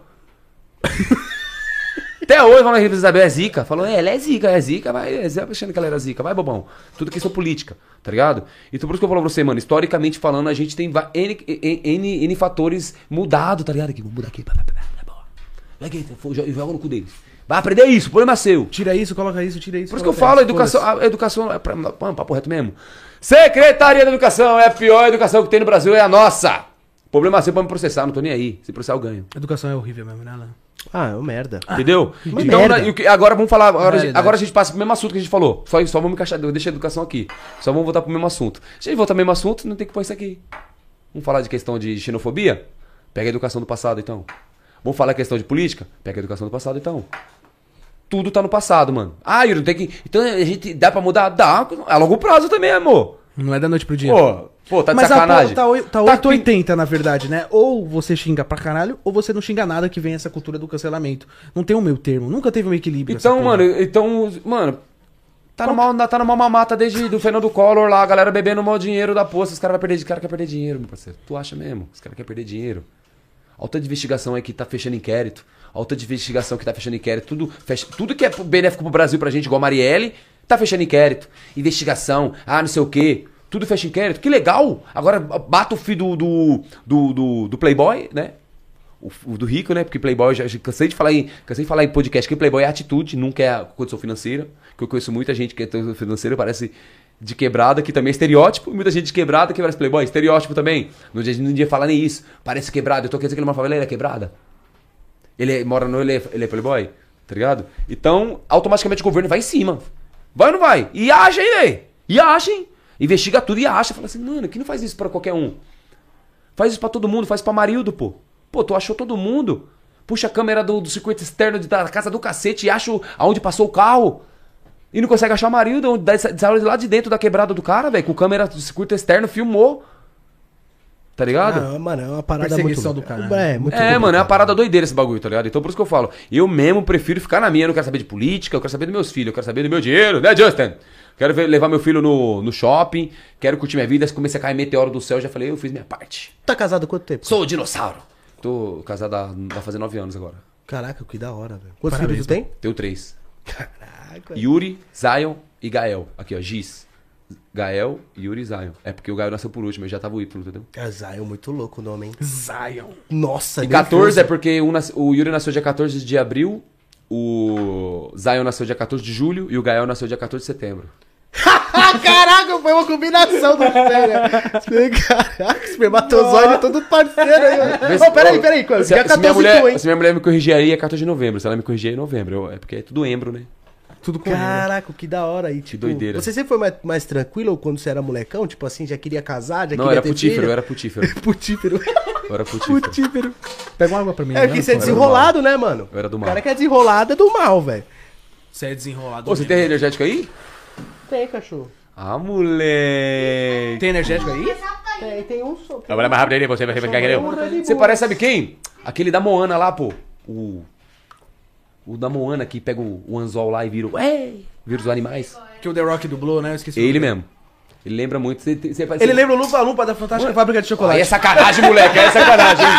Até 2.23 2.41
hoje 2.41 2.63
falam 2.63 2.79
que 2.79 2.95
Isabel 2.95 3.21
é 3.21 3.29
zica. 3.29 3.65
Falou, 3.65 3.85
é, 3.85 3.95
ela 3.95 4.09
é 4.09 4.17
zica, 4.17 4.49
é 4.49 4.59
zica, 4.61 4.93
vai, 4.93 5.13
é 5.13 5.27
zica, 5.27 5.47
achando 5.51 5.73
que 5.73 5.77
ela 5.77 5.87
era 5.87 5.99
zica. 5.99 6.23
Vai, 6.23 6.33
bobão. 6.33 6.65
Tudo 6.97 7.11
questão 7.11 7.29
política, 7.29 7.75
tá 8.01 8.11
ligado? 8.11 8.43
Então 8.71 8.87
por 8.87 8.93
isso 8.93 8.99
que 8.99 9.05
eu 9.05 9.09
falo 9.09 9.21
pra 9.21 9.29
você, 9.29 9.43
mano, 9.43 9.59
historicamente 9.59 10.19
falando, 10.19 10.47
a 10.47 10.53
gente 10.53 10.75
tem 10.75 10.89
N, 11.13 11.37
N, 11.47 11.81
N, 11.83 12.23
N 12.23 12.35
fatores 12.35 12.95
mudados, 13.09 13.65
tá 13.65 13.73
ligado? 13.73 13.89
Aqui, 13.89 14.01
vamos 14.01 14.15
mudar 14.15 14.29
aqui. 14.29 14.41
pá, 14.41 14.53
pá, 14.55 14.63
pá, 14.63 15.03
pá, 15.05 15.85
aqui, 15.85 16.05
joga 16.47 16.73
no 16.73 16.79
cu 16.79 16.87
deles. 16.87 17.11
Vai 17.45 17.59
aprender 17.59 17.85
isso, 17.85 18.07
o 18.07 18.11
problema 18.11 18.33
é 18.33 18.35
seu. 18.37 18.65
Tira 18.67 18.95
isso, 18.95 19.13
coloca 19.13 19.43
isso, 19.43 19.59
tira 19.59 19.77
isso. 19.77 19.89
Por 19.89 19.97
isso 19.97 20.03
que 20.03 20.09
eu 20.09 20.13
falo, 20.13 20.39
a 20.39 20.43
educação, 20.43 20.81
a 20.81 21.05
educação 21.05 21.51
é 21.51 21.59
pra, 21.59 21.75
mano, 21.75 22.15
papo 22.15 22.33
reto 22.33 22.49
mesmo. 22.49 22.73
Secretaria 23.19 24.05
da 24.05 24.11
Educação 24.11 24.59
é 24.59 24.67
a 24.67 24.71
pior 24.71 25.07
educação 25.07 25.43
que 25.43 25.49
tem 25.49 25.59
no 25.59 25.65
Brasil, 25.65 25.93
é 25.93 25.99
a 25.99 26.07
nossa. 26.07 26.65
Problema 27.11 27.41
seu 27.41 27.53
pra 27.53 27.61
me 27.61 27.67
processar, 27.67 28.05
não 28.05 28.13
tô 28.13 28.21
nem 28.21 28.31
aí. 28.31 28.59
Se 28.63 28.71
processar, 28.71 28.93
eu 28.93 28.99
ganho. 28.99 29.25
Educação 29.35 29.69
é 29.69 29.75
horrível 29.75 30.05
mesmo, 30.05 30.23
né, 30.23 30.31
Alan? 30.31 30.62
Ah, 30.91 31.09
é 31.09 31.13
uma 31.15 31.23
merda. 31.23 31.59
Entendeu? 31.71 32.13
uma 32.25 32.41
Então, 32.41 32.59
merda. 32.67 32.89
o 32.89 32.93
que- 32.93 33.07
agora 33.07 33.35
vamos 33.35 33.49
falar. 33.49 33.67
Agora, 33.69 34.11
agora 34.13 34.35
a 34.35 34.39
gente 34.39 34.51
passa 34.51 34.71
pro 34.71 34.79
mesmo 34.79 34.91
assunto 34.91 35.11
que 35.11 35.17
a 35.17 35.21
gente 35.21 35.29
falou. 35.29 35.63
Só, 35.67 35.83
só 35.85 35.99
vamos 36.01 36.15
encaixar. 36.15 36.37
Deixa 36.39 36.69
a 36.69 36.71
educação 36.71 37.01
aqui. 37.03 37.27
Só 37.61 37.71
vamos 37.71 37.85
voltar 37.85 38.01
pro 38.01 38.11
mesmo 38.11 38.25
assunto. 38.27 38.61
Se 38.79 38.89
a 38.89 38.91
gente 38.91 38.97
voltar 38.97 39.13
pro 39.13 39.17
mesmo 39.17 39.31
assunto, 39.31 39.67
não 39.67 39.75
tem 39.75 39.87
que 39.87 39.93
pôr 39.93 40.01
isso 40.01 40.11
aqui. 40.13 40.39
Vamos 41.13 41.25
falar 41.25 41.41
de 41.41 41.47
questão 41.49 41.79
de 41.79 41.97
xenofobia? 41.99 42.65
Pega 43.13 43.27
a 43.27 43.31
educação 43.31 43.61
do 43.61 43.65
passado, 43.67 43.99
então. 43.99 44.25
Vamos 44.83 44.97
falar 44.97 45.13
questão 45.13 45.37
de 45.37 45.43
política? 45.45 45.87
Pega 46.03 46.19
a 46.19 46.21
educação 46.21 46.45
do 46.47 46.51
passado, 46.51 46.77
então. 46.77 47.05
Tudo 48.09 48.29
tá 48.29 48.41
no 48.41 48.49
passado, 48.49 48.91
mano. 48.93 49.15
Ah, 49.23 49.43
Yuri, 49.43 49.59
não 49.59 49.63
tem 49.65 49.75
que. 49.75 49.89
Então 50.05 50.21
a 50.21 50.43
gente. 50.43 50.73
Dá 50.73 50.91
pra 50.91 51.01
mudar? 51.01 51.29
Dá. 51.29 51.67
A 51.87 51.97
longo 51.97 52.17
prazo 52.17 52.49
também, 52.49 52.71
amor. 52.71 53.19
Não 53.35 53.53
é 53.53 53.59
da 53.59 53.67
noite 53.69 53.85
pro 53.85 53.97
dia. 53.97 54.11
Pô, 54.13 54.49
pô, 54.69 54.83
tá 54.83 54.91
de 54.93 54.95
Mas 54.95 55.11
a 55.11 55.15
sacanagem. 55.15 55.55
po- 55.55 55.55
tá, 55.55 55.83
tá 55.83 55.89
Tá 55.89 56.01
880, 56.01 56.75
na 56.75 56.85
verdade, 56.85 57.29
né? 57.29 57.45
Ou 57.49 57.87
você 57.87 58.15
xinga 58.15 58.43
pra 58.43 58.57
caralho, 58.57 58.97
ou 59.03 59.11
você 59.13 59.33
não 59.33 59.41
xinga 59.41 59.65
nada 59.65 59.89
que 59.89 59.99
vem 59.99 60.13
essa 60.13 60.29
cultura 60.29 60.57
do 60.59 60.67
cancelamento. 60.67 61.27
Não 61.53 61.63
tem 61.63 61.75
um 61.75 61.81
meio 61.81 61.97
termo. 61.97 62.29
Nunca 62.29 62.51
teve 62.51 62.67
um 62.67 62.73
equilíbrio. 62.73 63.15
Então, 63.17 63.41
mano, 63.43 63.63
então, 63.63 64.31
mano, 64.45 64.77
tá 65.55 65.67
numa, 65.67 66.07
tá 66.07 66.19
numa 66.19 66.35
mamata 66.35 66.75
desde 66.75 67.07
do 67.09 67.19
Fernando 67.19 67.49
Collor 67.49 67.87
lá, 67.89 68.01
a 68.01 68.05
galera 68.05 68.31
bebendo 68.31 68.63
mal 68.63 68.77
dinheiro 68.79 69.13
da 69.13 69.23
poça, 69.25 69.53
os 69.53 69.59
caras 69.59 69.73
vão 69.75 69.81
perder, 69.81 70.03
cara 70.03 70.19
perder 70.21 70.45
dinheiro, 70.47 70.79
meu 70.79 70.87
parceiro. 70.89 71.17
Tu 71.27 71.35
acha 71.37 71.55
mesmo? 71.55 71.87
Os 71.93 71.99
caras 71.99 72.15
querem 72.15 72.27
perder 72.27 72.43
dinheiro. 72.43 72.83
Tanto 73.59 73.79
de 73.79 73.85
investigação 73.85 74.35
aí 74.35 74.41
que 74.41 74.51
tá 74.51 74.65
fechando 74.65 74.95
inquérito. 74.95 75.45
Tanto 75.73 75.95
de 75.95 76.05
investigação 76.05 76.57
que 76.57 76.65
tá 76.65 76.73
fechando 76.73 76.95
inquérito. 76.95 77.27
Tudo, 77.27 77.49
fecha, 77.65 77.87
tudo 77.97 78.13
que 78.13 78.25
é 78.25 78.29
benéfico 78.29 78.83
pro 78.83 78.91
Brasil 78.91 79.17
pra 79.17 79.29
gente, 79.29 79.45
igual 79.45 79.57
a 79.57 79.61
Marielle, 79.61 80.13
tá 80.47 80.57
fechando 80.57 80.83
inquérito. 80.83 81.29
Investigação, 81.55 82.33
ah, 82.45 82.61
não 82.61 82.67
sei 82.67 82.81
o 82.81 82.85
quê. 82.87 83.25
Tudo 83.53 83.67
fecha 83.67 83.85
inquérito. 83.85 84.19
Que 84.19 84.29
legal! 84.29 84.83
Agora 84.95 85.19
bata 85.19 85.75
o 85.75 85.77
filho 85.77 86.15
do, 86.15 86.63
do, 86.83 87.13
do, 87.13 87.47
do, 87.49 87.55
Playboy, 87.55 88.09
né? 88.11 88.31
O, 88.99 89.11
o 89.27 89.37
do 89.37 89.45
rico, 89.45 89.75
né? 89.75 89.83
Porque 89.83 89.99
Playboy, 89.99 90.33
já, 90.33 90.47
já 90.47 90.57
cansei 90.57 90.87
de 90.87 90.95
falar 90.95 91.13
em, 91.13 91.29
cansei 91.45 91.63
de 91.63 91.69
falar 91.69 91.83
em 91.83 91.89
podcast 91.89 92.27
que 92.27 92.35
Playboy 92.35 92.63
é 92.63 92.65
atitude, 92.65 93.15
nunca 93.15 93.43
é 93.43 93.49
a 93.49 93.59
condição 93.59 93.99
financeira. 93.99 94.47
Que 94.75 94.83
eu 94.83 94.87
conheço 94.87 95.11
muita 95.11 95.35
gente 95.35 95.53
que 95.53 95.61
é 95.61 95.67
condição 95.67 95.93
financeira, 95.93 96.35
parece 96.35 96.71
de 97.21 97.35
quebrada, 97.35 97.83
que 97.83 97.91
também 97.91 98.09
é 98.09 98.11
estereótipo. 98.13 98.73
Muita 98.73 98.89
gente 98.89 99.05
de 99.05 99.13
quebrada 99.13 99.53
que 99.53 99.61
parece 99.61 99.77
Playboy, 99.77 100.03
estereótipo 100.03 100.55
também. 100.55 100.89
Não 101.13 101.21
dia, 101.21 101.37
não 101.37 101.53
dia 101.53 101.67
falar 101.67 101.85
nem 101.85 102.03
isso. 102.03 102.25
Parece 102.43 102.71
quebrado. 102.71 103.05
Eu 103.05 103.09
tô 103.11 103.19
querendo 103.19 103.27
dizer 103.27 103.35
que 103.35 103.39
ele 103.39 103.45
mora 103.45 103.55
na 103.55 103.61
favela, 103.61 103.75
ele 103.75 103.83
é 103.83 103.87
quebrada. 103.87 104.33
Ele 105.37 105.59
é- 105.59 105.63
mora 105.63 105.87
no, 105.87 106.01
ele 106.01 106.13
é, 106.13 106.23
ele 106.31 106.43
é 106.43 106.47
Playboy, 106.47 106.89
tá 107.27 107.35
ligado? 107.35 107.67
Então, 107.87 108.41
automaticamente 108.49 109.03
o 109.03 109.05
governo 109.05 109.29
vai 109.29 109.37
em 109.37 109.43
cima. 109.43 109.77
Vai 110.35 110.47
ou 110.47 110.53
não 110.53 110.59
vai? 110.59 110.89
E 110.91 111.11
achem, 111.11 111.43
velho. 111.59 111.81
E 112.09 112.19
achem. 112.19 112.72
Investiga 113.03 113.41
tudo 113.41 113.59
e 113.59 113.65
acha. 113.65 113.93
Fala 113.93 114.05
assim, 114.05 114.19
mano, 114.19 114.47
que 114.47 114.57
não 114.57 114.65
faz 114.65 114.81
isso 114.81 114.95
pra 114.95 115.09
qualquer 115.09 115.33
um? 115.33 115.55
Faz 116.55 116.71
isso 116.71 116.79
pra 116.79 116.89
todo 116.89 117.07
mundo, 117.07 117.27
faz 117.27 117.41
pra 117.41 117.51
Marildo, 117.51 117.91
pô. 117.91 118.13
Pô, 118.51 118.63
tu 118.63 118.73
achou 118.75 118.95
todo 118.95 119.17
mundo. 119.17 119.67
Puxa 120.07 120.27
a 120.27 120.29
câmera 120.29 120.63
do, 120.63 120.79
do 120.79 120.89
circuito 120.89 121.21
externo 121.23 121.57
de- 121.59 121.67
da 121.67 121.87
casa 121.89 122.09
do 122.09 122.19
cacete 122.19 122.65
e 122.65 122.69
acha 122.69 122.91
aonde 123.17 123.41
passou 123.41 123.65
o 123.65 123.69
carro. 123.69 124.21
E 124.93 125.01
não 125.01 125.07
consegue 125.09 125.33
achar 125.33 125.47
o 125.47 125.51
Marildo, 125.51 125.91
onde 125.93 126.17
saiu 126.17 126.63
lá 126.63 126.75
de 126.75 126.87
dentro 126.87 127.09
da 127.09 127.17
quebrada 127.17 127.53
do 127.53 127.61
cara, 127.61 127.89
velho. 127.89 128.03
Com 128.03 128.13
câmera 128.13 128.45
do 128.47 128.59
circuito 128.61 128.93
externo, 128.93 129.27
filmou. 129.27 129.83
Tá 131.15 131.25
ligado? 131.25 131.59
Ah, 131.75 131.77
mano, 131.79 132.01
é 132.01 132.07
uma 132.07 132.23
parada 132.23 132.49
Perseguição 132.55 132.91
muito... 132.93 133.03
do 133.03 133.07
caralho. 133.07 133.33
É, 133.35 133.57
muito 133.59 133.75
É, 133.75 133.97
mano, 133.99 134.17
é 134.17 134.19
uma 134.19 134.25
parada 134.25 134.55
doideira 134.55 134.83
esse 134.83 134.93
bagulho, 134.95 135.19
tá 135.19 135.29
ligado? 135.29 135.47
Então 135.47 135.61
por 135.61 135.67
isso 135.69 135.75
que 135.75 135.81
eu 135.81 135.85
falo, 135.85 136.09
eu 136.31 136.47
mesmo 136.47 136.81
prefiro 136.81 137.21
ficar 137.21 137.39
na 137.39 137.51
minha, 137.51 137.65
eu 137.65 137.67
não 137.67 137.73
quero 137.73 137.85
saber 137.85 137.99
de 137.99 138.03
política, 138.05 138.55
eu 138.55 138.61
quero 138.61 138.71
saber 138.71 138.87
dos 138.87 138.93
meus 138.93 139.11
filhos, 139.11 139.27
eu 139.27 139.33
quero 139.33 139.45
saber 139.45 139.61
do 139.61 139.69
meu 139.69 139.79
dinheiro, 139.79 140.19
né, 140.19 140.35
Justin? 140.35 140.73
Quero 141.17 141.33
ver- 141.33 141.47
levar 141.47 141.67
meu 141.69 141.79
filho 141.79 142.01
no, 142.01 142.41
no 142.41 142.51
shopping, 142.51 143.11
quero 143.39 143.57
curtir 143.57 143.75
minha 143.75 143.87
vida, 143.87 144.05
se 144.07 144.13
começar 144.13 144.39
a 144.39 144.41
cair 144.41 144.55
meteoro 144.55 144.89
do 144.91 144.99
céu, 144.99 145.21
já 145.21 145.29
falei, 145.29 145.49
eu 145.51 145.57
fiz 145.57 145.71
minha 145.71 145.83
parte. 145.85 146.33
Tá 146.45 146.55
casado 146.55 146.83
há 146.83 146.87
quanto 146.87 147.03
tempo? 147.03 147.25
Sou 147.25 147.41
o 147.41 147.45
dinossauro. 147.45 147.99
Tô 148.41 148.81
casado 148.85 149.13
há, 149.15 149.27
vai 149.53 149.61
fazer 149.61 149.77
nove 149.77 149.97
anos 149.97 150.15
agora. 150.15 150.35
Caraca, 150.65 151.03
que 151.05 151.17
da 151.17 151.31
hora, 151.33 151.55
velho. 151.57 151.75
Quantos 151.79 151.97
Parabéns, 151.99 152.25
filhos 152.25 152.25
tu 152.25 152.29
tem? 152.29 152.47
Tenho 152.59 152.73
três. 152.73 153.15
Caraca. 153.45 154.37
Yuri, 154.37 154.79
Zion 154.95 155.35
e 155.61 155.69
Gael. 155.69 156.07
Aqui, 156.17 156.35
ó, 156.35 156.41
Giz. 156.41 156.87
Gael, 157.53 157.99
Yuri 158.17 158.41
e 158.41 158.45
Zion. 158.45 158.71
É 158.83 158.91
porque 158.91 159.11
o 159.11 159.15
Gael 159.15 159.31
nasceu 159.31 159.49
por 159.49 159.63
último, 159.63 159.85
ele 159.85 159.91
já 159.91 159.99
tava 159.99 160.15
o 160.15 160.21
Y, 160.21 160.25
entendeu? 160.39 160.65
É 160.75 160.89
Zion, 160.89 161.25
muito 161.25 161.51
louco 161.51 161.81
o 161.81 161.83
nome, 161.83 162.07
hein? 162.07 162.11
Zion. 162.21 162.89
Nossa, 163.09 163.63
E 163.63 163.67
nervoso. 163.67 163.83
14 163.91 164.19
é 164.19 164.23
porque 164.23 164.61
um 164.61 164.71
nas- 164.71 164.91
o 164.95 165.13
Yuri 165.13 165.29
nasceu 165.31 165.51
dia 165.53 165.61
14 165.61 166.03
de 166.03 166.17
abril, 166.17 166.63
o 167.15 168.11
Zion 168.17 168.43
nasceu 168.43 168.65
dia 168.65 168.75
14 168.75 169.03
de 169.03 169.13
julho 169.13 169.47
e 169.51 169.57
o 169.57 169.61
Gael 169.61 169.85
nasceu 169.85 170.07
dia 170.07 170.17
14 170.17 170.41
de 170.41 170.45
setembro. 170.47 170.89
Caraca, 172.03 172.59
foi 172.59 172.73
uma 172.73 172.85
combinação 172.85 173.53
do 173.57 173.63
velho. 173.63 174.13
Caraca, 175.07 175.65
espermatozoide 175.65 176.57
todo 176.61 176.81
parceiro 176.83 177.31
aí. 177.31 177.95
Ô, 177.95 177.99
se- 177.99 178.11
peraí, 178.11 178.39
peraí, 178.39 178.63
cara. 178.63 178.83
Se, 178.83 178.93
Dia 178.93 179.03
se 179.07 179.17
minha 179.17 179.33
14 179.33 179.33
mulher, 179.35 179.61
tu, 179.61 179.67
hein? 179.69 179.77
se 179.77 179.85
minha 179.85 179.95
mulher 179.95 180.13
me 180.13 180.19
corrigir 180.19 180.53
aí, 180.55 180.71
é 180.71 180.77
14 180.77 180.99
de 180.99 181.05
novembro. 181.05 181.39
Se 181.39 181.47
ela 181.47 181.55
me 181.55 181.63
corrigir 181.63 181.89
aí, 181.89 181.93
é 181.93 181.97
novembro. 181.97 182.51
É 182.51 182.57
porque 182.57 182.77
é 182.77 182.81
tudo 182.81 183.05
embro, 183.05 183.31
né? 183.31 183.41
Tudo 184.01 184.19
com 184.19 184.29
Caraca, 184.31 184.91
que 184.93 185.07
da 185.07 185.25
hora 185.25 185.47
aí, 185.47 185.61
tipo. 185.61 185.81
doideira. 185.85 186.21
Você 186.21 186.33
sempre 186.33 186.49
foi 186.49 186.57
mais, 186.57 186.73
mais 186.83 187.05
tranquilo 187.05 187.55
quando 187.57 187.79
você 187.79 187.89
era 187.89 188.01
molecão? 188.01 188.45
Tipo 188.45 188.65
assim, 188.65 188.85
já 188.85 188.97
queria 188.97 189.21
casar, 189.21 189.69
já 189.69 189.75
Não, 189.77 189.85
queria 189.85 189.93
era 189.99 190.01
ter 190.01 190.09
putífero, 190.09 190.35
filho? 190.41 190.47
eu 190.49 190.51
era 190.51 190.61
putífero. 190.61 191.15
Putífero. 191.21 191.79
Eu 192.27 192.33
era 192.35 192.45
putífero. 192.45 192.81
Putífero. 192.81 193.33
Pega 193.77 193.93
uma 193.93 194.01
água 194.01 194.13
pra 194.13 194.25
mim. 194.25 194.35
É 194.35 194.47
né, 194.47 194.53
que 194.53 194.61
você 194.61 194.71
é 194.71 194.75
pô? 194.75 194.79
desenrolado, 194.79 195.41
né, 195.41 195.57
mano? 195.57 195.89
Eu 195.91 195.99
era 195.99 196.09
do 196.09 196.17
O 196.17 196.19
mal. 196.19 196.27
cara 196.27 196.41
que 196.41 196.49
é 196.49 196.53
desenrolado 196.53 197.13
é 197.13 197.15
do 197.15 197.31
mal, 197.31 197.61
velho. 197.61 197.83
Você 198.51 198.67
é 198.67 198.75
desenrolado. 198.75 199.29
Ô, 199.29 199.35
você 199.35 199.45
tem 199.45 199.59
energético 199.59 200.03
aí? 200.03 200.29
Tem, 201.09 201.27
cachorro. 201.27 201.69
Ah, 201.95 202.17
moleque. 202.17 203.79
Tem 203.79 203.89
energético 203.89 204.31
aí? 204.31 204.55
Tem, 204.99 205.23
tem 205.23 205.43
um 205.43 205.55
só. 205.57 205.79
Trabalha 205.79 206.09
mais 206.09 206.21
rápido 206.21 206.41
aí, 206.41 206.47
você 206.47 206.65
vai 206.65 206.75
ficar 206.75 207.01
querendo. 207.01 207.63
Você 207.63 207.75
parece, 207.75 207.99
sabe 207.99 208.15
quem? 208.15 208.57
Aquele 208.85 209.11
da 209.11 209.19
Moana 209.19 209.57
lá, 209.57 209.71
pô. 209.71 209.93
O. 210.27 210.63
O 211.85 211.97
da 211.97 212.09
Moana 212.09 212.45
que 212.45 212.61
pega 212.61 212.79
o, 212.79 213.03
o 213.07 213.19
anzol 213.19 213.49
lá 213.49 213.65
e 213.65 213.69
vira 213.69 213.87
o. 213.87 213.99
Ei! 213.99 214.45
Vira 214.65 214.81
os 214.81 214.87
animais. 214.87 215.37
Que 215.61 215.67
o 215.67 215.73
The 215.73 215.81
Rock 215.81 216.07
dublou, 216.07 216.41
né? 216.41 216.51
Eu 216.51 216.55
esqueci. 216.55 216.79
o 216.79 216.83
Ele 216.83 216.99
mesmo. 216.99 217.23
Ele 217.85 217.95
lembra 217.95 218.17
muito. 218.17 218.41
Você, 218.41 218.55
você, 218.55 218.85
você... 218.85 219.03
Ele 219.03 219.13
lembra 219.13 219.35
o 219.35 219.37
Lupa 219.37 219.61
Lupa 219.61 219.85
da 219.85 219.93
Fantástica 219.93 220.33
Fábrica 220.33 220.61
de 220.61 220.67
Chocolate. 220.69 220.95
Aí 220.95 221.01
é 221.01 221.05
sacanagem, 221.05 221.65
moleque. 221.65 221.99
Aí 221.99 222.05
é 222.05 222.11
sacanagem, 222.11 222.65
hein? 222.65 222.71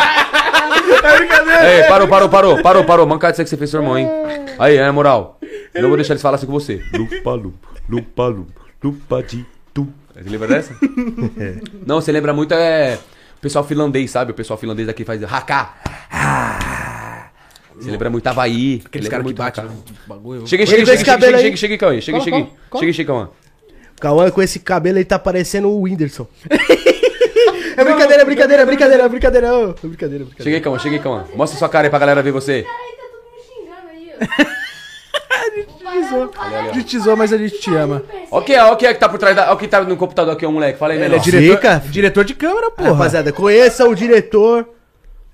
É 1.02 1.16
brincadeira. 1.18 1.74
Ei, 1.74 1.82
parou, 1.84 2.08
parou, 2.08 2.28
parou, 2.28 2.62
parou, 2.62 2.84
parou. 2.84 3.06
Mancada 3.06 3.34
isso 3.34 3.42
que 3.42 3.48
você 3.50 3.56
fez 3.56 3.70
seu 3.70 3.80
irmão, 3.80 3.98
hein? 3.98 4.08
Aí, 4.58 4.76
é 4.76 4.90
moral. 4.90 5.38
Eu 5.74 5.82
não 5.82 5.88
vou 5.88 5.96
deixar 5.96 6.14
eles 6.14 6.22
falar 6.22 6.36
assim 6.36 6.46
com 6.46 6.52
você. 6.52 6.82
Lupa, 6.92 7.32
lupa, 7.34 7.68
lupa, 7.88 8.26
lupa, 8.28 8.60
lupa 8.82 9.22
de 9.22 9.44
tu. 9.74 9.86
Você 10.14 10.30
lembra 10.30 10.48
dessa? 10.48 10.74
Não, 11.86 12.00
você 12.00 12.10
lembra 12.10 12.32
muito 12.32 12.54
é. 12.54 12.98
O 13.36 13.40
pessoal 13.40 13.64
finlandês, 13.64 14.10
sabe? 14.10 14.30
O 14.30 14.34
pessoal 14.34 14.58
finlandês 14.58 14.88
aqui 14.88 15.04
faz 15.04 15.22
haká. 15.22 15.74
Ah. 16.10 17.28
Você 17.76 17.90
lembra 17.90 18.08
muito 18.08 18.26
Havaí. 18.26 18.80
Aqueles 18.86 19.08
caras 19.08 19.22
que 19.22 19.26
muito 19.26 19.36
batem 19.36 19.64
no 19.64 19.84
bagulho. 20.06 20.46
Chega, 20.46 20.64
chega, 20.64 20.86
chega, 20.86 20.98
chega, 20.98 21.20
chega, 21.20 21.36
aí. 21.36 21.42
chega, 21.42 21.56
chega, 21.56 21.78
Cauê. 21.78 22.00
Chega, 22.00 22.20
chega. 22.20 22.46
Chega, 22.78 22.92
chega, 22.92 23.06
Cauã. 23.06 23.28
Cauã 24.00 24.30
com 24.30 24.42
esse 24.42 24.58
cabelo 24.58 24.98
aí 24.98 25.04
tá 25.04 25.18
parecendo 25.18 25.68
o 25.68 25.82
Whindersson. 25.82 26.26
é 27.76 27.84
brincadeira, 27.84 28.22
é 28.22 28.24
brincadeira, 28.24 28.62
é 28.62 28.66
brincadeira, 28.66 29.02
é 29.04 29.08
brincadeira. 29.08 29.46
É 29.46 29.48
brincadeira, 29.48 29.48
é 29.48 29.88
brincadeira. 29.88 30.26
Chega 30.40 30.56
aí, 30.56 30.60
Cauã, 30.60 30.78
chega 30.78 30.96
aí, 30.96 31.02
Cauã. 31.02 31.24
Mostra 31.34 31.58
sua 31.58 31.68
cara 31.68 31.86
aí 31.86 31.90
pra 31.90 31.98
galera 31.98 32.22
ver 32.22 32.32
você. 32.32 32.62
Tá 32.62 32.68
todo 32.96 33.22
mundo 33.22 33.42
xingando 33.48 33.88
aí, 33.90 34.12
ó. 36.12 36.68
A 36.70 36.72
gente 36.72 36.98
zoa, 36.98 37.16
mas 37.16 37.32
a 37.32 37.38
gente 37.38 37.58
te 37.58 37.74
ama. 37.74 38.02
É, 38.10 38.40
quem 38.76 38.88
é 38.88 38.94
que 38.94 39.00
tá 39.00 39.08
por 39.08 39.18
trás 39.18 39.34
da. 39.36 39.52
Ó 39.52 39.56
quem 39.56 39.68
tá 39.68 39.82
no 39.82 39.96
computador 39.96 40.34
aqui, 40.34 40.44
ó, 40.44 40.50
moleque. 40.50 40.78
Fala 40.78 40.92
aí, 40.92 40.98
Ele 40.98 41.06
é 41.06 41.08
menor. 41.08 41.22
diretor, 41.22 41.80
diretor 41.90 42.24
de 42.24 42.34
câmera, 42.34 42.70
porra. 42.70 42.92
Rapaziada, 42.92 43.32
conheça 43.32 43.86
o 43.86 43.94
diretor 43.94 44.68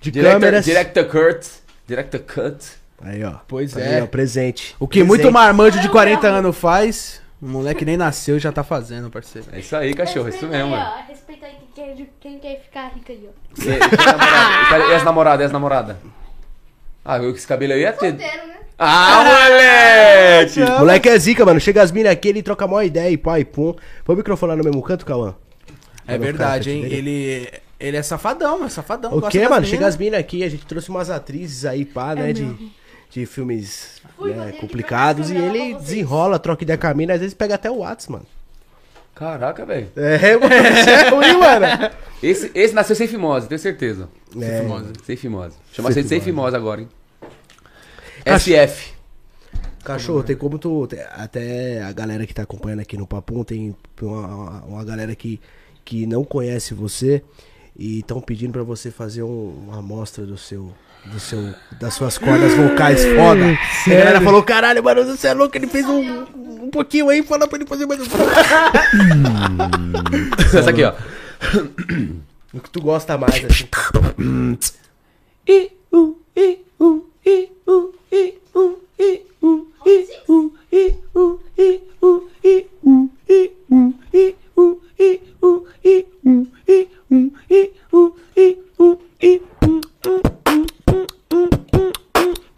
de 0.01 0.11
Director, 0.11 0.41
câmeras. 0.41 0.65
Director 0.65 1.05
Kurt. 1.07 1.47
Director 1.87 2.21
Cut. 2.21 2.65
Aí, 3.03 3.25
ó. 3.25 3.33
Pois 3.49 3.77
Aí, 3.77 3.95
é. 3.95 4.03
ó, 4.03 4.07
presente. 4.07 4.77
O 4.79 4.87
que 4.87 5.03
muito 5.03 5.31
marmanjo 5.33 5.81
de 5.81 5.89
40 5.89 6.29
anos 6.29 6.57
faz, 6.57 7.20
o 7.41 7.47
moleque 7.47 7.85
nem 7.85 7.97
nasceu 7.97 8.37
e 8.37 8.41
já 8.41 8.53
tá 8.53 8.63
fazendo, 8.63 9.11
parceiro. 9.11 9.49
É 9.53 9.61
isso 9.61 9.75
aí, 9.75 9.95
cachorro. 9.95 10.27
É 10.27 10.31
isso 10.31 10.47
mesmo, 10.47 10.65
aí, 10.65 10.71
mano. 10.71 10.85
ó. 10.85 11.09
Respeita 11.09 11.47
aí 11.47 11.55
quem 11.75 11.97
quer, 11.97 12.07
quem 12.21 12.39
quer 12.39 12.61
ficar 12.61 12.89
rico 12.89 13.11
aí, 13.11 13.29
ó. 13.29 13.63
E, 13.63 13.69
e? 13.69 14.89
E 14.89 14.91
e 14.91 14.95
as 14.95 15.05
namoradas? 15.05 15.41
E 15.41 15.47
as 15.47 15.53
namoradas? 15.53 15.97
Ah, 17.05 17.17
eu 17.17 17.31
com 17.31 17.37
esse 17.37 17.47
cabelo 17.47 17.73
aí 17.73 17.81
ia 17.81 17.93
ter. 17.93 18.11
Solteiro, 18.11 18.47
né? 18.47 18.57
Ah, 18.79 19.25
moleque! 19.25 20.61
Moleque 20.81 21.09
é 21.09 21.19
zica, 21.19 21.45
mano. 21.45 21.61
Chega 21.61 21.83
as 21.83 21.93
minas 21.93 22.13
aqui, 22.13 22.29
ele 22.29 22.43
troca 22.43 22.65
a 22.65 22.69
maior 22.69 22.83
ideia 22.83 23.11
e 23.11 23.17
pai, 23.17 23.45
pum. 23.45 23.75
Põe 24.05 24.15
o 24.15 24.19
microfone 24.19 24.51
lá 24.51 24.57
no 24.57 24.65
mesmo 24.65 24.83
canto, 24.83 25.05
Cauã. 25.05 25.35
É 26.07 26.17
não 26.17 26.25
verdade, 26.25 26.71
na 26.71 26.77
hein? 26.77 26.83
dele. 26.83 26.97
Ele, 26.97 27.53
ele 27.79 27.97
é 27.99 28.03
safadão, 28.03 28.65
é 28.65 28.69
safadão. 28.71 29.11
O 29.13 29.21
gosta 29.21 29.31
que, 29.31 29.39
das 29.39 29.51
mano? 29.51 29.67
Chega 29.67 29.87
as 29.87 29.97
minas 29.99 30.21
aqui, 30.21 30.43
a 30.43 30.49
gente 30.49 30.65
trouxe 30.65 30.89
umas 30.89 31.11
atrizes 31.11 31.67
aí, 31.67 31.85
pá, 31.85 32.15
né? 32.15 32.33
De, 32.33 32.73
de 33.11 33.27
filmes 33.27 34.01
né, 34.21 34.53
complicados. 34.61 35.31
E 35.31 35.37
ele 35.37 35.75
desenrola, 35.75 36.39
troca 36.39 36.63
ideia 36.65 36.79
mina, 36.95 37.15
às 37.15 37.21
vezes 37.21 37.35
pega 37.35 37.55
até 37.57 37.71
o 37.71 37.79
Whats, 37.79 38.07
mano. 38.09 38.27
Caraca, 39.15 39.67
velho. 39.67 39.89
É, 39.97 40.37
mano, 40.37 40.55
isso 40.79 40.89
é 40.89 41.09
ruim, 41.11 41.37
mano. 41.39 41.67
Esse, 42.23 42.51
esse 42.55 42.75
nasceu 42.75 42.97
sem 42.97 43.07
fimose, 43.07 43.49
tenho 43.49 43.59
certeza. 43.59 44.09
É, 44.41 44.63
Sem 45.05 45.17
fimose. 45.17 45.55
Chama-se 45.73 46.03
de 46.03 46.09
sem 46.09 46.19
Sem 46.19 46.21
fimose 46.21 46.57
agora, 46.57 46.81
hein? 46.81 46.89
Acho- 48.25 48.51
SF. 48.51 48.93
Cachorro, 49.85 50.23
tem 50.23 50.37
como 50.37 50.59
tu. 50.59 50.87
Até 51.13 51.83
a 51.83 51.91
galera 51.93 52.27
que 52.27 52.35
tá 52.35 52.43
acompanhando 52.43 52.81
aqui 52.81 52.97
no 52.97 53.07
Papum, 53.07 53.43
tem 53.43 53.75
uma, 54.03 54.27
uma- 54.27 54.65
uma 54.65 54.85
galera 54.85 55.15
que, 55.15 55.41
que 55.85 56.07
não 56.07 56.23
conhece 56.25 56.75
você 56.75 57.23
e 57.77 58.01
estão 58.01 58.21
pedindo 58.21 58.53
pra 58.53 58.63
você 58.63 58.91
fazer 58.91 59.23
um- 59.23 59.65
uma 59.69 59.79
amostra 59.79 60.25
do 60.27 60.37
seu. 60.37 60.73
Do 61.07 61.19
seu, 61.19 61.55
das 61.81 61.95
suas 61.95 62.19
cordas 62.19 62.53
vocais 62.55 63.05
foda. 63.05 63.59
E 63.87 63.93
a 63.93 63.99
galera 63.99 64.21
falou: 64.21 64.43
caralho, 64.43 64.85
mano, 64.85 65.05
você 65.05 65.29
é 65.29 65.35
louco, 65.35 65.57
ele 65.57 65.67
fez 65.67 65.87
um, 65.87 66.27
um 66.65 66.71
pouquinho 66.71 67.09
aí, 67.09 67.23
fala 67.23 67.49
pra 67.49 67.59
ele 67.59 67.67
fazer 67.67 67.87
mais 67.87 68.01
um 68.01 68.07
pouco. 68.07 68.31
Essa 70.57 70.71
aqui, 70.71 70.85
ó. 70.85 70.93
O 72.53 72.61
que 72.61 72.71
tu 72.71 72.81
gosta 72.83 73.17
mais, 73.17 73.45
assim. 73.45 73.69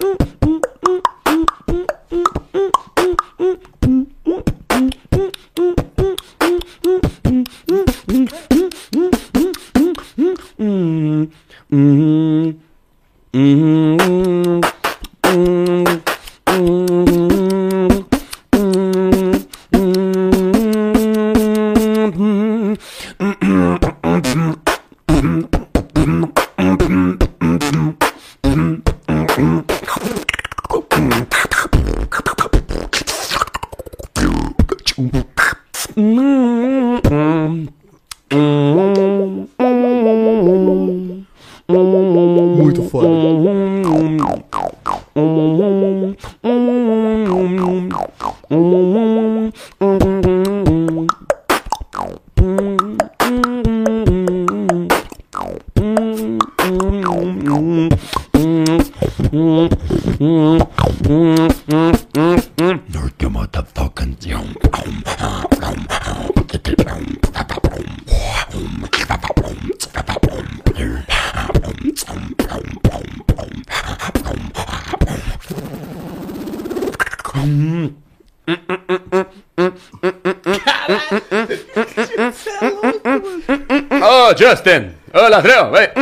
Muito 0.03 0.33
Ô, 84.33 84.35
Justin! 84.35 84.93
Ô, 85.13 85.29
ladrão! 85.29 85.71
Vai! 85.71 85.93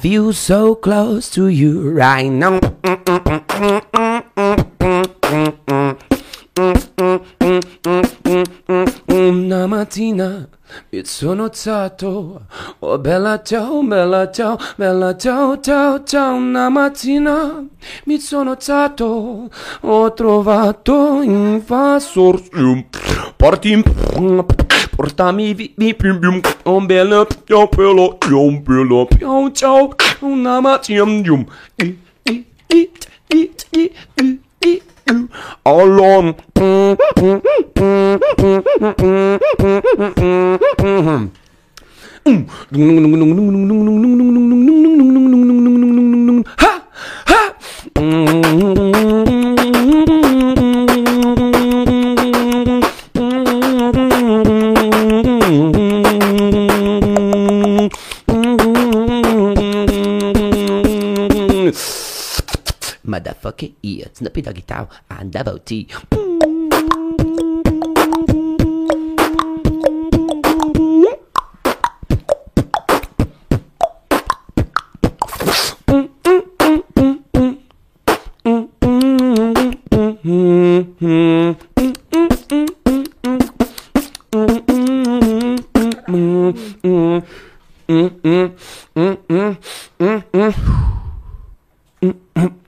Feel 0.00 0.32
so 0.32 0.76
close 0.76 1.28
to 1.28 1.48
you 1.48 1.90
right 1.90 2.30
now. 2.30 2.60
Una 9.08 9.66
mattina 9.66 10.48
mi 10.90 11.04
sono 11.04 11.44
alzato, 11.44 12.42
oh 12.78 12.98
bella 12.98 13.42
ciao, 13.42 13.82
bella 13.82 14.30
ciao, 14.30 14.56
bella 14.76 15.16
ciao, 15.16 15.58
ciao, 15.58 16.04
ciao. 16.04 16.34
Una 16.36 16.68
mattina 16.68 17.64
mi 18.04 18.20
sono 18.20 18.52
alzato, 18.52 19.50
ho 19.80 20.12
trovato 20.12 21.22
in 21.22 21.62
sorcio, 21.98 22.84
parti, 23.36 23.82
portami 24.98 25.54
vi, 25.54 25.72
vi, 25.76 25.94
pium, 25.94 26.18
pium, 26.18 26.40
un 26.64 26.86
bello, 26.86 27.24
ciao, 27.46 27.68
bello, 27.68 28.18
ciao, 28.18 28.50
bello, 28.60 29.06
ciao, 29.16 29.52
ciao. 29.52 29.94
Una 30.22 30.60
mattina, 30.60 31.04
yum, 31.04 31.46
i, 31.76 31.96
i, 32.24 32.44
i, 32.66 32.90
i, 33.28 33.50
i, 33.70 33.92
i, 34.16 34.40
i, 34.58 34.82
Alone. 35.62 36.34
Ha! 46.58 46.82
Ha! 47.26 48.87
Motherfucker, 63.28 63.74
yeah, 63.82 64.06
Snoopy 64.12 64.42
Doggy 64.42 64.62
Town, 64.62 64.88
and 65.10 65.32
Double 65.32 65.58
T. 65.58 65.88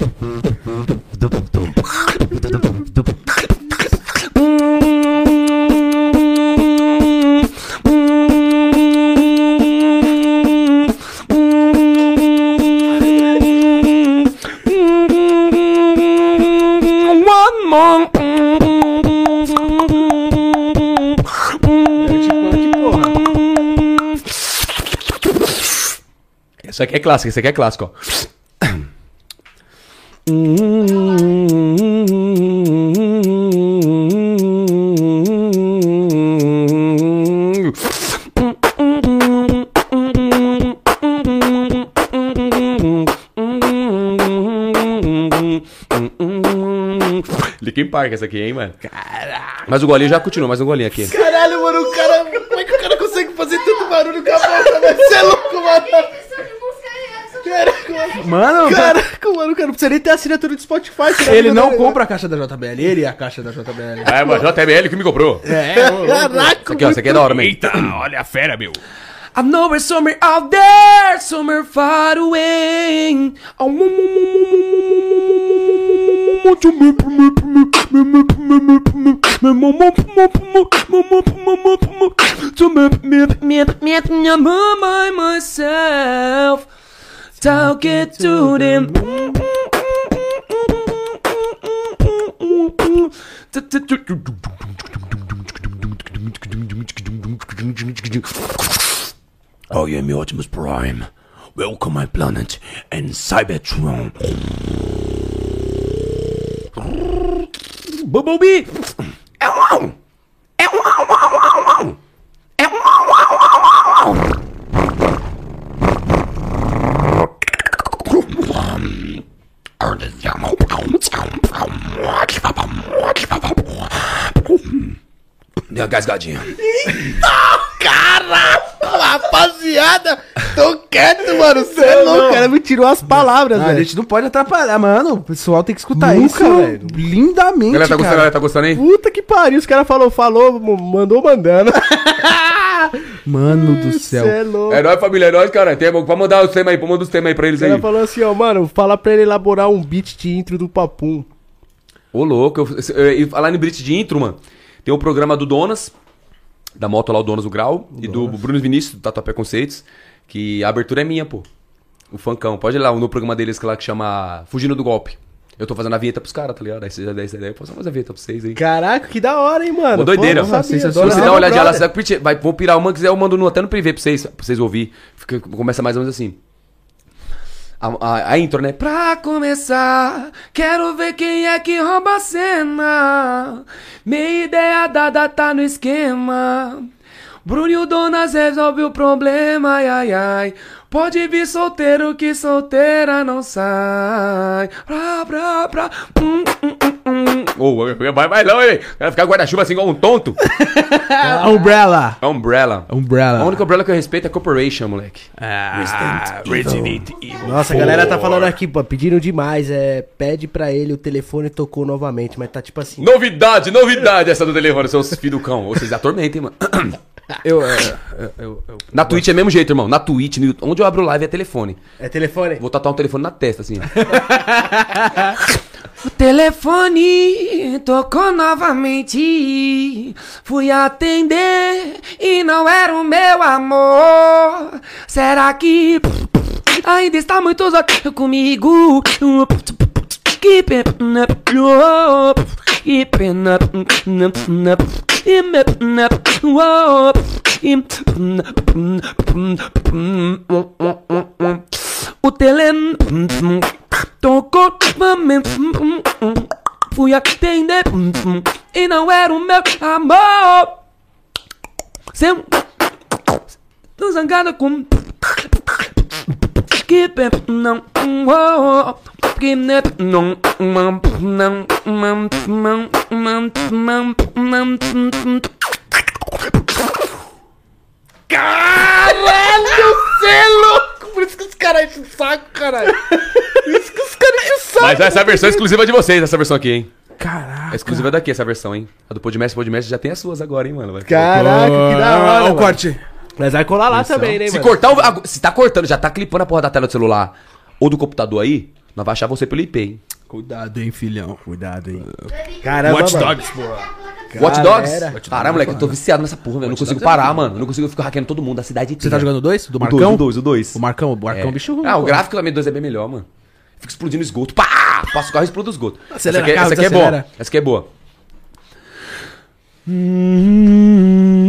Isso 26.81 26.85
aqui 26.85 26.95
é 26.95 26.99
clássico, 26.99 27.29
isso 27.29 27.37
aqui 27.37 27.47
é 27.47 27.51
clássico, 27.51 27.85
ó. 27.85 27.89
Linkin 47.61 47.85
parque 47.91 48.15
essa 48.15 48.25
aqui, 48.25 48.41
hein, 48.41 48.53
mano? 48.53 48.73
Caraca. 48.81 49.65
Mas 49.67 49.83
o 49.83 49.87
golinho 49.87 50.09
já 50.09 50.19
continua, 50.19 50.47
mais 50.47 50.59
um 50.59 50.65
golinho 50.65 50.87
aqui. 50.87 51.07
Caralho, 51.07 51.61
mano, 51.61 51.81
o 51.81 51.91
cara 51.91 52.25
consegue 52.97 53.33
fazer 53.33 53.59
tanto 53.59 53.87
barulho 53.87 54.23
com 54.23 54.31
a 54.31 54.39
boca, 54.39 54.79
velho? 54.79 54.97
Você 54.97 55.13
é 55.13 55.21
louco, 55.21 55.61
mano. 55.61 55.85
Edição 55.87 56.43
de 56.43 56.53
música 56.59 56.87
é 56.87 57.23
essa. 57.23 57.39
Caraca, 57.43 58.10
mano. 58.25 58.69
Caraca, 58.75 59.29
mano, 59.33 59.55
cara, 59.55 59.67
não 59.67 59.73
precisa 59.73 59.89
nem 59.89 59.99
ter 59.99 60.09
assinatura 60.11 60.55
do 60.55 60.61
Spotify. 60.61 61.13
você 61.13 61.31
ele 61.31 61.51
não 61.51 61.75
compra 61.77 62.03
a 62.03 62.07
caixa 62.07 62.27
da 62.27 62.37
JBL, 62.37 62.79
ele 62.79 63.03
é 63.03 63.07
a 63.07 63.13
caixa 63.13 63.41
da 63.41 63.51
JBL. 63.51 64.03
É, 64.05 64.23
mas 64.25 64.41
JBL 64.41 64.89
que 64.89 64.95
me 64.95 65.03
comprou. 65.03 65.41
É, 65.43 65.51
né? 65.51 65.75
Caraca, 66.07 66.61
Isso 66.63 66.73
aqui, 66.73 66.85
ó, 66.85 66.89
isso 66.89 66.99
aqui 66.99 67.09
é 67.09 67.13
da 67.13 67.21
hora, 67.21 67.33
man. 67.33 67.43
Eita, 67.43 67.71
olha 67.95 68.19
a 68.19 68.23
fera, 68.23 68.57
meu. 68.57 68.71
I 69.33 69.41
know 69.43 69.79
somewhere 69.79 70.17
out 70.21 70.51
there, 70.51 71.17
somewhere 71.21 71.63
far 71.63 72.17
away. 72.17 73.33
To 76.59 76.71
make 76.73 77.05
me, 77.05 77.29
me, 77.45 78.03
me, 78.03 78.23
me, 78.23 78.33
my, 84.37 85.11
myself. 85.15 86.67
Talk 87.41 87.85
it 87.85 88.13
to 88.19 88.59
them. 88.59 88.93
I 99.71 99.79
am 99.79 100.07
your 100.07 100.21
Optimus 100.21 100.45
Prime. 100.45 101.05
Welcome 101.55 101.93
my 101.93 102.05
planet 102.05 102.59
and 102.91 103.09
Cybertron. 103.09 104.11
Bumblebee. 108.05 108.67
Deu 125.69 125.83
uma 125.83 125.87
gasgadinha. 125.87 126.39
Rapaziada, 128.81 130.19
tô 130.55 130.77
quieto, 130.89 131.35
mano. 131.37 131.63
Você 131.65 131.81
é 131.81 131.95
louco, 132.03 132.27
o 132.27 132.31
cara 132.33 132.47
me 132.47 132.59
tirou 132.59 132.85
as 132.85 133.01
palavras, 133.01 133.59
Ah, 133.59 133.63
a 133.63 133.67
velho. 133.67 133.79
gente 133.83 133.95
não 133.95 134.03
pode 134.03 134.27
atrapalhar, 134.27 134.77
mano. 134.77 135.13
O 135.13 135.21
pessoal 135.23 135.63
tem 135.63 135.73
que 135.73 135.81
escutar 135.81 136.13
Nunca, 136.13 136.25
isso 136.43 136.55
velho. 136.57 136.87
lindamente, 136.93 137.71
Galera, 137.73 137.87
tá 137.89 137.95
gostando? 137.95 138.03
cara. 138.03 138.15
Galera, 138.15 138.31
tá 138.31 138.39
gostando 138.39 138.65
aí? 138.67 138.75
Puta 138.75 139.09
que 139.11 139.21
pariu, 139.21 139.59
os 139.59 139.65
caras 139.65 139.87
falou, 139.87 140.09
falou, 140.11 140.59
mandou 140.59 141.21
mandando. 141.23 141.71
Mano 143.25 143.75
do 143.81 143.93
céu. 143.99 144.23
Cê 144.23 144.29
é 144.29 144.43
louco. 144.43 144.73
É 144.73 144.81
nóis, 144.81 144.99
família, 144.99 145.25
é 145.27 145.31
nóis, 145.31 145.49
cara. 145.49 145.75
Tem, 145.75 145.91
pra 145.91 146.15
mandar 146.15 146.43
os 146.43 146.51
temas 146.51 146.71
aí, 146.71 146.77
pra 146.77 146.87
mandar 146.87 147.03
os 147.03 147.09
temas 147.09 147.29
aí 147.29 147.35
pra 147.35 147.47
eles 147.47 147.61
O 147.61 147.65
aí. 147.65 147.69
cara 147.71 147.81
falou 147.81 148.01
assim, 148.01 148.21
ó, 148.21 148.33
mano, 148.33 148.69
fala 148.73 148.97
pra 148.97 149.13
ele 149.13 149.21
elaborar 149.23 149.69
um 149.69 149.81
beat 149.83 150.17
de 150.17 150.31
intro 150.35 150.57
do 150.57 150.67
Papum. 150.67 151.23
Ô, 152.11 152.23
louco. 152.23 152.61
Eu, 152.61 152.95
eu, 152.95 153.11
eu, 153.13 153.27
falar 153.27 153.53
em 153.53 153.57
Brit 153.57 153.83
de 153.83 153.95
intro, 153.95 154.19
mano. 154.19 154.37
Tem 154.83 154.93
o 154.93 154.97
programa 154.97 155.37
do 155.37 155.45
Donas, 155.45 155.91
da 156.75 156.89
moto 156.89 157.11
lá, 157.11 157.19
o 157.19 157.23
Donas 157.23 157.43
do 157.43 157.49
Grau, 157.49 157.89
e 158.01 158.07
do 158.07 158.27
Bruno 158.27 158.59
Vinícius, 158.59 158.95
do 158.95 159.01
Tatuapé 159.01 159.31
Conceitos, 159.33 159.83
que 160.27 160.63
a 160.63 160.69
abertura 160.69 161.01
é 161.01 161.03
minha, 161.03 161.25
pô. 161.25 161.43
O 162.11 162.17
funkão. 162.17 162.57
Pode 162.57 162.75
ir 162.77 162.79
lá 162.79 162.93
no 162.93 163.07
programa 163.07 163.35
deles 163.35 163.57
que 163.57 163.65
lá 163.65 163.77
que 163.77 163.83
chama 163.83 164.43
Fugindo 164.47 164.75
do 164.75 164.83
Golpe. 164.83 165.17
Eu 165.59 165.67
tô 165.67 165.75
fazendo 165.75 165.93
a 165.93 165.97
vinheta 165.97 166.19
pros 166.19 166.31
caras, 166.33 166.55
tá 166.55 166.63
ligado? 166.63 166.83
Aí 166.83 166.89
você 166.89 167.03
já 167.05 167.13
dá 167.13 167.23
essa 167.23 167.35
ideia, 167.35 167.51
eu 167.51 167.53
posso 167.53 167.71
fazer 167.73 167.89
a 167.89 167.91
vinheta 167.91 168.13
pra 168.13 168.21
vocês 168.21 168.43
aí. 168.43 168.53
Caraca, 168.55 169.07
que 169.07 169.19
da 169.19 169.39
hora, 169.39 169.63
hein, 169.65 169.71
mano. 169.71 169.97
Uma 169.97 170.05
doideira. 170.05 170.41
Pô, 170.41 170.47
não 170.47 170.51
sabia. 170.63 170.79
Sensacional. 170.79 171.03
Dona 171.03 171.11
Se 171.11 171.15
você 171.19 171.21
dá 171.25 171.31
uma 171.31 171.37
olhadinha 171.37 171.63
lá, 171.63 171.73
você 171.73 172.19
vai, 172.19 172.35
vou 172.35 172.53
pirar 172.53 172.77
uma, 172.77 172.91
quiser 172.91 173.09
eu 173.09 173.15
mando 173.15 173.37
no, 173.37 173.45
até 173.47 173.61
no 173.61 173.67
privê 173.67 173.93
pra 173.93 174.01
vocês, 174.01 174.25
pra 174.25 174.43
vocês 174.43 174.57
ouvir. 174.59 174.91
Fica, 175.15 175.39
começa 175.39 175.83
mais 175.83 175.95
ou 175.95 176.01
menos 176.01 176.15
assim. 176.15 176.35
A, 177.79 177.87
a- 177.99 178.31
a 178.33 178.37
intro, 178.39 178.61
né? 178.61 178.71
Pra 178.71 179.15
começar, 179.17 180.31
quero 180.53 180.95
ver 180.95 181.13
quem 181.13 181.47
é 181.47 181.59
que 181.59 181.79
rouba 181.79 182.15
a 182.15 182.19
cena. 182.19 183.63
Minha 184.05 184.45
ideia 184.45 184.87
dada 184.87 185.27
tá 185.29 185.53
no 185.53 185.61
esquema. 185.61 186.81
Bruno 187.43 187.69
e 187.69 187.77
o 187.77 187.87
Donas 187.87 188.33
resolve 188.33 188.83
o 188.83 188.91
problema, 188.91 189.73
ai 189.77 189.87
ai 189.87 190.13
ai. 190.13 190.53
Pode 190.91 191.25
vir 191.29 191.47
solteiro 191.47 192.13
que 192.15 192.35
solteira 192.35 193.23
não 193.23 193.41
sai. 193.41 194.69
Pra, 194.85 195.25
pra, 195.25 195.69
pra. 195.69 195.89
Hum, 196.21 196.43
hum, 196.61 196.77
hum, 196.83 197.05
hum. 197.05 197.45
Ô, 197.57 197.95
vai, 198.13 198.27
vai 198.27 198.43
não, 198.43 198.61
hein? 198.61 198.81
Vai 198.99 199.09
ficar 199.09 199.23
guarda-chuva 199.23 199.61
assim 199.61 199.71
igual 199.71 199.87
um 199.87 199.93
tonto. 199.93 200.35
Umbrella. 201.47 202.17
É 202.21 202.27
Umbrella. 202.27 202.85
Umbrella. 202.91 203.39
A 203.39 203.45
única 203.45 203.63
umbrella 203.63 203.85
que 203.85 203.91
eu 203.91 203.95
respeito 203.95 204.27
é 204.27 204.29
Corporation, 204.29 204.89
moleque. 204.89 205.21
Ah, 205.39 206.41
Resident 206.45 207.09
Evil. 207.21 207.47
Nossa, 207.47 207.73
a 207.73 207.77
galera 207.77 208.05
tá 208.05 208.19
falando 208.19 208.43
aqui, 208.43 208.67
pô, 208.67 208.83
pediram 208.83 209.17
demais. 209.17 209.71
É, 209.71 210.01
pede 210.17 210.45
pra 210.45 210.73
ele, 210.73 210.91
o 210.91 210.97
telefone 210.97 211.49
tocou 211.49 211.85
novamente, 211.85 212.37
mas 212.37 212.49
tá 212.49 212.61
tipo 212.61 212.81
assim. 212.81 213.01
Novidade, 213.01 213.71
novidade 213.71 214.29
essa 214.29 214.45
do 214.45 214.53
telefone, 214.53 214.89
seus 214.89 215.15
filhos 215.15 215.39
do 215.39 215.45
cão. 215.45 215.69
Vocês 215.69 215.93
atormentem, 215.93 216.41
mano. 216.41 216.55
eu, 217.43 217.61
é, 217.65 217.97
eu, 218.17 218.31
eu, 218.37 218.63
eu- 218.67 218.77
Na 218.91 219.03
Twitch 219.05 219.27
é 219.27 219.33
mesmo 219.33 219.49
jeito, 219.49 219.71
irmão. 219.71 219.87
Na 219.87 219.99
Twitch, 219.99 220.37
no 220.37 220.45
YouTube, 220.45 220.69
onde 220.69 220.81
eu 220.81 220.85
abro 220.85 221.01
live 221.03 221.25
é 221.25 221.27
telefone. 221.27 221.77
É 221.99 222.07
telefone? 222.09 222.55
Vou 222.55 222.69
tatuar 222.69 222.93
um 222.93 222.95
telefone 222.97 223.23
na 223.23 223.31
testa, 223.31 223.61
assim, 223.61 223.75
o 226.05 226.09
telefone 226.11 227.79
tocou 227.85 228.31
novamente. 228.31 230.15
Fui 230.43 230.71
atender 230.71 231.99
e 232.19 232.43
não 232.43 232.67
era 232.67 232.93
o 232.95 233.03
meu 233.03 233.41
amor. 233.43 234.81
Será 235.07 235.53
que 235.53 236.01
ainda 236.83 237.17
está 237.17 237.39
muito 237.41 237.63
comigo? 238.13 239.01
Que 240.41 240.63
pena, 242.83 243.59
que 243.61 244.09
pena, 245.23 245.63
o 252.23 252.31
tele 252.31 252.97
tocou 254.19 254.77
fui 256.93 257.13
atender 257.13 257.83
e 258.73 258.87
não 258.87 259.11
era 259.11 259.33
o 259.33 259.39
meu 259.39 259.61
amor 259.81 260.79
Seu 262.13 262.43
tô 263.95 264.11
zangada 264.11 264.53
com 264.53 264.83
que 264.83 264.89
pena 264.89 265.09
não 265.29 265.69
que 266.21 266.25
ne 266.25 266.25
não 266.25 266.25
não 266.27 266.27
não 266.27 266.27
não 266.27 266.27
não 266.27 266.27
não 266.27 266.41
não 266.67 266.80
Caralho, 278.27 279.95
você 280.19 280.27
é 280.27 280.47
louco! 280.47 281.07
Por 281.13 281.23
isso 281.23 281.37
que 281.37 281.43
os 281.43 281.53
caras 281.55 281.83
enchem 281.91 282.03
o 282.03 282.05
saco, 282.05 282.45
caralho. 282.53 282.93
Por 283.09 283.69
isso 283.73 283.91
que 283.91 284.01
os 284.01 284.15
caras 284.15 284.41
enchem 284.43 284.55
o 284.55 284.59
saco. 284.59 284.81
Mas 284.85 284.99
essa 284.99 285.19
é 285.19 285.21
a 285.21 285.25
versão 285.25 285.49
exclusiva 285.49 285.85
de 285.85 285.91
vocês, 285.91 286.21
essa 286.23 286.37
versão 286.37 286.55
aqui, 286.57 286.71
hein? 286.71 286.91
Caraca. 287.17 287.73
É 287.73 287.75
exclusiva 287.75 288.09
daqui, 288.09 288.31
essa 288.31 288.43
versão, 288.43 288.75
hein? 288.75 288.87
A 289.09 289.13
do 289.13 289.19
Podmestre, 289.19 289.55
Podmestre 289.55 289.89
já 289.91 289.97
tem 289.97 290.11
as 290.11 290.19
suas 290.19 290.41
agora, 290.41 290.67
hein, 290.67 290.73
mano? 290.73 290.93
Vai- 290.93 291.03
Caraca, 291.03 291.67
que 291.67 291.99
da 291.99 292.19
hora. 292.19 292.31
Olha 292.31 292.41
o 292.41 292.43
mano. 292.43 292.55
corte. 292.55 292.99
Mas 293.41 293.53
vai 293.53 293.65
colar 293.65 293.89
lá 293.89 294.03
também, 294.03 294.39
né, 294.39 294.47
Se 294.47 294.53
mano? 294.53 294.63
cortar 294.63 294.91
o. 294.91 295.21
Se 295.27 295.39
tá 295.39 295.51
cortando, 295.51 295.85
já 295.87 295.97
tá 295.97 296.09
clipando 296.09 296.43
a 296.43 296.45
porra 296.45 296.61
da 296.63 296.69
tela 296.69 296.87
do 296.87 296.91
celular 296.91 297.33
ou 297.79 297.89
do 297.89 297.97
computador 297.97 298.41
aí, 298.41 298.69
nós 298.95 299.05
vai 299.05 299.13
achar 299.13 299.27
você 299.27 299.45
pelo 299.45 299.61
IP, 299.61 299.79
hein? 299.79 300.01
Cuidado, 300.27 300.79
hein, 300.81 300.91
filhão. 300.91 301.37
Cuidado 301.43 301.89
aí. 301.89 302.59
Caramba, 302.61 302.99
Watch 302.99 303.13
mano. 303.13 303.25
Dogs, 303.25 303.51
porra. 303.51 304.01
Watch 304.39 304.61
Dogs? 304.61 305.29
Caramba, 305.29 305.51
moleque, 305.53 305.71
eu 305.73 305.77
tô 305.77 305.87
viciado 305.87 306.21
nessa 306.23 306.37
porra, 306.37 306.59
velho. 306.61 306.65
Eu 306.67 306.69
não 306.69 306.77
consigo 306.77 307.01
parar, 307.01 307.33
mano. 307.33 307.55
Eu 307.55 307.59
não 307.59 307.65
consigo 307.67 307.89
ficar 307.89 308.03
hackeando 308.03 308.27
todo 308.27 308.41
mundo 308.41 308.55
da 308.57 308.63
cidade 308.63 308.93
inteira. 308.93 309.03
Você 309.03 309.09
tá 309.09 309.19
jogando 309.19 309.41
dois? 309.41 309.67
Do 309.67 309.77
O 309.77 309.81
Marcão? 309.81 309.99
dois, 309.99 310.13
o 310.15 310.17
dois, 310.17 310.37
o 310.37 310.41
dois. 310.41 310.75
O 310.75 310.79
Marcão, 310.79 311.11
o 311.11 311.21
Marcão, 311.21 311.49
É. 311.49 311.51
bicho 311.51 311.75
ruim. 311.75 311.85
Ah, 311.85 311.97
o 311.97 312.03
gráfico 312.03 312.37
da 312.37 312.41
M2 312.43 312.65
é 312.67 312.71
bem 312.71 312.81
melhor, 312.81 313.09
mano. 313.09 313.25
Fica 313.77 313.91
explodindo 313.91 314.23
esgoto. 314.23 314.53
Pá! 314.53 315.03
Passa 315.13 315.29
o 315.29 315.33
carro 315.33 315.43
e 315.43 315.47
explode 315.47 315.67
o 315.69 315.71
esgoto. 315.71 315.99
Acelera 316.09 316.45
essa 316.45 316.45
aqui, 316.45 316.51
é- 316.51 316.55
carro, 316.55 316.71
essa 316.71 316.81
aqui 316.81 316.85
é 316.85 316.89
boa. 316.89 317.25
Essa 317.37 317.49
aqui 317.49 317.57
é 317.57 317.61
boa. 317.61 317.87
Harry 319.87 321.40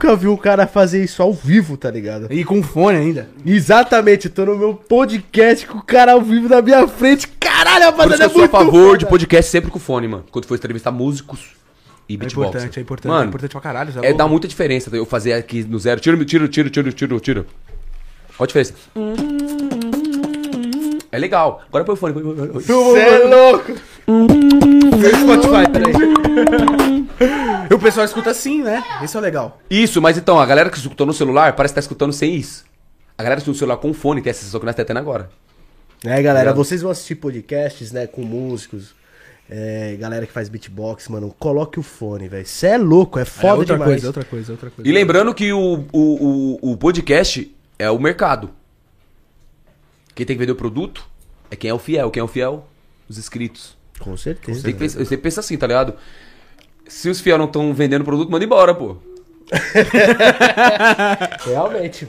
nunca 0.00 0.16
vi 0.16 0.28
um 0.28 0.36
cara 0.36 0.66
fazer 0.66 1.04
isso 1.04 1.22
ao 1.22 1.32
vivo, 1.32 1.76
tá 1.76 1.90
ligado? 1.90 2.26
E 2.30 2.42
com 2.44 2.62
fone 2.62 2.96
ainda. 2.96 3.28
Exatamente, 3.44 4.28
tô 4.30 4.46
no 4.46 4.56
meu 4.56 4.74
podcast 4.74 5.66
com 5.66 5.78
o 5.78 5.82
cara 5.82 6.12
ao 6.12 6.22
vivo 6.22 6.48
na 6.48 6.62
minha 6.62 6.88
frente. 6.88 7.28
Caralho, 7.38 7.84
rapaziada, 7.84 8.24
é 8.24 8.26
eu 8.26 8.30
sou 8.30 8.38
a 8.38 8.40
muito 8.40 8.50
favor 8.50 8.86
foda. 8.86 8.98
de 8.98 9.06
podcast 9.06 9.50
sempre 9.50 9.70
com 9.70 9.78
fone, 9.78 10.08
mano. 10.08 10.24
Quando 10.30 10.46
for 10.46 10.54
entrevistar 10.54 10.90
músicos 10.90 11.50
e 12.08 12.14
É 12.14 12.16
beatbox. 12.16 12.48
importante, 12.48 12.78
é 12.78 12.82
importante, 12.82 13.10
é 13.10 13.14
Mano, 13.14 13.28
importante 13.28 13.50
pra 13.52 13.60
caralho. 13.60 13.92
É, 14.02 14.12
dá 14.14 14.26
muita 14.26 14.48
diferença 14.48 14.88
eu 14.96 15.04
fazer 15.04 15.34
aqui 15.34 15.62
no 15.64 15.78
zero. 15.78 16.00
Tiro, 16.00 16.24
tiro, 16.24 16.48
tiro, 16.48 16.70
tiro, 16.70 16.92
tiro, 16.92 17.20
tiro. 17.20 17.46
Olha 18.38 18.44
a 18.44 18.46
diferença. 18.46 18.72
É 21.12 21.18
legal. 21.18 21.60
Agora 21.68 21.84
põe 21.84 21.94
o 21.94 21.96
fone. 21.98 22.14
Você 22.14 22.72
é 22.72 23.18
louco. 23.26 23.72
Meu 24.08 25.10
Spotify, 25.14 25.70
peraí. 25.70 27.06
E 27.68 27.72
o 27.74 27.78
pessoal 27.78 28.04
escuta 28.04 28.30
assim, 28.30 28.62
né? 28.62 28.82
Isso 29.02 29.18
é 29.18 29.20
legal. 29.20 29.60
Isso, 29.68 30.00
mas 30.00 30.16
então, 30.16 30.40
a 30.40 30.46
galera 30.46 30.70
que 30.70 30.78
escutou 30.78 31.06
no 31.06 31.12
celular 31.12 31.54
parece 31.54 31.72
que 31.72 31.76
tá 31.76 31.80
escutando 31.80 32.12
sem 32.12 32.34
isso. 32.34 32.64
A 33.16 33.22
galera 33.22 33.36
que 33.36 33.42
escuta 33.42 33.54
no 33.54 33.58
celular 33.58 33.76
com 33.76 33.92
fone 33.92 34.22
tem 34.22 34.30
essa 34.30 34.40
sensação 34.40 34.60
que 34.60 34.66
nós 34.66 34.74
tá 34.74 34.84
tendo 34.84 34.98
agora. 34.98 35.30
É, 36.04 36.22
galera, 36.22 36.54
vocês 36.54 36.80
vão 36.80 36.90
assistir 36.90 37.16
podcasts, 37.16 37.92
né, 37.92 38.06
com 38.06 38.22
músicos, 38.22 38.94
é, 39.50 39.96
galera 40.00 40.24
que 40.26 40.32
faz 40.32 40.48
beatbox, 40.48 41.08
mano, 41.08 41.34
coloque 41.38 41.78
o 41.78 41.82
fone, 41.82 42.28
velho. 42.28 42.46
Você 42.46 42.68
é 42.68 42.78
louco, 42.78 43.18
é 43.18 43.22
é 43.22 43.24
foda 43.24 43.58
outra 43.58 43.74
demais. 43.74 43.90
coisa, 43.90 44.06
outra 44.06 44.24
coisa, 44.24 44.52
outra 44.52 44.70
coisa. 44.70 44.88
E 44.88 44.92
lembrando 44.92 45.34
que 45.34 45.52
o, 45.52 45.84
o, 45.92 46.58
o, 46.62 46.72
o 46.72 46.76
podcast 46.76 47.54
é 47.78 47.90
o 47.90 47.98
mercado. 47.98 48.50
Quem 50.14 50.24
tem 50.24 50.36
que 50.36 50.40
vender 50.40 50.52
o 50.52 50.56
produto 50.56 51.06
é 51.50 51.56
quem 51.56 51.68
é 51.68 51.74
o 51.74 51.78
fiel. 51.78 52.10
Quem 52.10 52.20
é 52.20 52.24
o 52.24 52.28
fiel? 52.28 52.66
Os 53.08 53.18
inscritos. 53.18 53.76
Com 53.98 54.16
certeza. 54.16 54.62
Tem 54.62 54.72
que 54.72 54.78
pensar, 54.78 55.04
você 55.04 55.16
pensa 55.16 55.40
assim, 55.40 55.58
tá 55.58 55.66
ligado? 55.66 55.94
Se 56.90 57.08
os 57.08 57.20
fiel 57.20 57.38
não 57.38 57.44
estão 57.44 57.72
vendendo 57.72 58.04
produto, 58.04 58.30
manda 58.30 58.44
embora, 58.44 58.74
pô. 58.74 58.96
Realmente. 61.44 62.06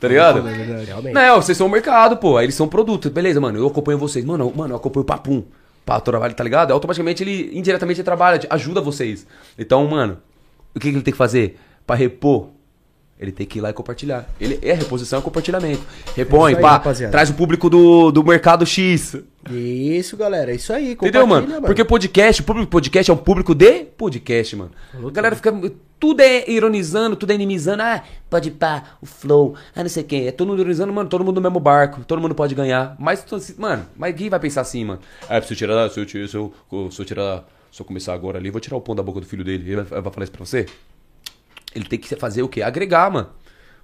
Tá 0.00 0.08
ligado? 0.08 0.42
Realmente. 0.42 1.14
Não, 1.14 1.36
vocês 1.40 1.56
são 1.56 1.66
o 1.66 1.70
mercado, 1.70 2.16
pô. 2.16 2.36
Aí 2.36 2.46
eles 2.46 2.54
são 2.54 2.68
produto. 2.68 3.10
Beleza, 3.10 3.40
mano. 3.40 3.58
Eu 3.58 3.66
acompanho 3.66 3.98
vocês. 3.98 4.24
Mano, 4.24 4.44
eu- 4.46 4.52
mano, 4.56 4.72
eu 4.74 4.76
acompanho 4.76 5.02
o 5.02 5.06
Papum. 5.06 5.44
Pra 5.84 6.00
trabalho, 6.00 6.34
tá 6.34 6.42
ligado? 6.42 6.72
Automaticamente 6.72 7.22
ele 7.22 7.50
indiretamente 7.58 8.00
ele 8.00 8.04
trabalha, 8.04 8.40
ajuda 8.48 8.80
vocês. 8.80 9.26
Então, 9.58 9.86
mano, 9.86 10.16
o 10.74 10.80
que, 10.80 10.88
que 10.90 10.96
ele 10.96 11.02
tem 11.04 11.12
que 11.12 11.18
fazer? 11.18 11.58
Pra 11.86 11.94
repor, 11.94 12.48
ele 13.18 13.32
tem 13.32 13.46
que 13.46 13.58
ir 13.58 13.62
lá 13.62 13.70
e 13.70 13.72
compartilhar. 13.72 14.28
Ele 14.40 14.58
é 14.62 14.72
reposição 14.72 15.18
e 15.20 15.22
compartilhamento. 15.22 15.82
Repõe, 16.16 16.52
Isso 16.52 16.58
aí, 16.58 16.62
pá, 16.62 16.70
rapaziada. 16.72 17.12
traz 17.12 17.30
o 17.30 17.34
público 17.34 17.70
do, 17.70 18.10
do 18.10 18.24
mercado 18.24 18.66
X. 18.66 19.16
Isso, 19.50 20.16
galera, 20.16 20.50
é 20.52 20.54
isso 20.56 20.72
aí. 20.72 20.92
Entendeu, 20.92 21.26
mano? 21.26 21.42
compartilha, 21.42 21.66
Porque 21.66 21.84
podcast, 21.84 22.42
o 22.42 22.44
público 22.44 22.70
podcast 22.70 23.10
é 23.10 23.14
um 23.14 23.16
público 23.18 23.54
de 23.54 23.84
podcast, 23.84 24.56
mano. 24.56 24.70
A 24.94 25.10
galera 25.10 25.36
fica. 25.36 25.52
Tudo 26.00 26.20
é 26.20 26.50
ironizando, 26.50 27.16
tudo 27.16 27.30
é 27.30 27.34
inimizando. 27.34 27.82
Ah, 27.82 28.02
pode 28.28 28.50
pá, 28.50 28.96
o 29.00 29.06
flow, 29.06 29.54
ah, 29.74 29.82
não 29.82 29.88
sei 29.88 30.02
quê. 30.02 30.24
É 30.28 30.32
todo 30.32 30.48
mundo 30.48 30.60
ironizando, 30.60 30.92
mano, 30.92 31.08
todo 31.08 31.24
mundo 31.24 31.36
no 31.36 31.40
mesmo 31.42 31.60
barco, 31.60 32.02
todo 32.04 32.20
mundo 32.20 32.34
pode 32.34 32.54
ganhar. 32.54 32.94
Mas, 32.98 33.24
mano, 33.56 33.86
mas 33.96 34.14
quem 34.14 34.28
vai 34.28 34.38
pensar 34.40 34.60
assim, 34.62 34.84
mano? 34.84 35.00
Ah, 35.28 35.40
se 35.40 35.52
eu 35.52 35.56
tirar, 35.56 35.88
se 35.90 35.98
eu, 36.00 36.04
tirar- 36.04 36.28
se 36.28 36.36
eu, 36.36 36.52
se 36.90 37.00
eu 37.00 37.04
tirar, 37.06 37.44
se 37.72 37.80
eu 37.80 37.86
começar 37.86 38.12
agora 38.12 38.38
ali, 38.38 38.48
eu 38.48 38.52
vou 38.52 38.60
tirar 38.60 38.76
o 38.76 38.80
pão 38.82 38.94
da 38.94 39.02
boca 39.02 39.20
do 39.20 39.26
filho 39.26 39.44
dele. 39.44 39.64
Ele 39.72 39.82
vai, 39.82 40.00
vai 40.00 40.12
falar 40.12 40.24
isso 40.24 40.32
pra 40.32 40.44
você? 40.44 40.66
Ele 41.74 41.84
tem 41.84 41.98
que 41.98 42.14
fazer 42.16 42.42
o 42.42 42.48
quê? 42.48 42.62
Agregar, 42.62 43.10
mano. 43.10 43.28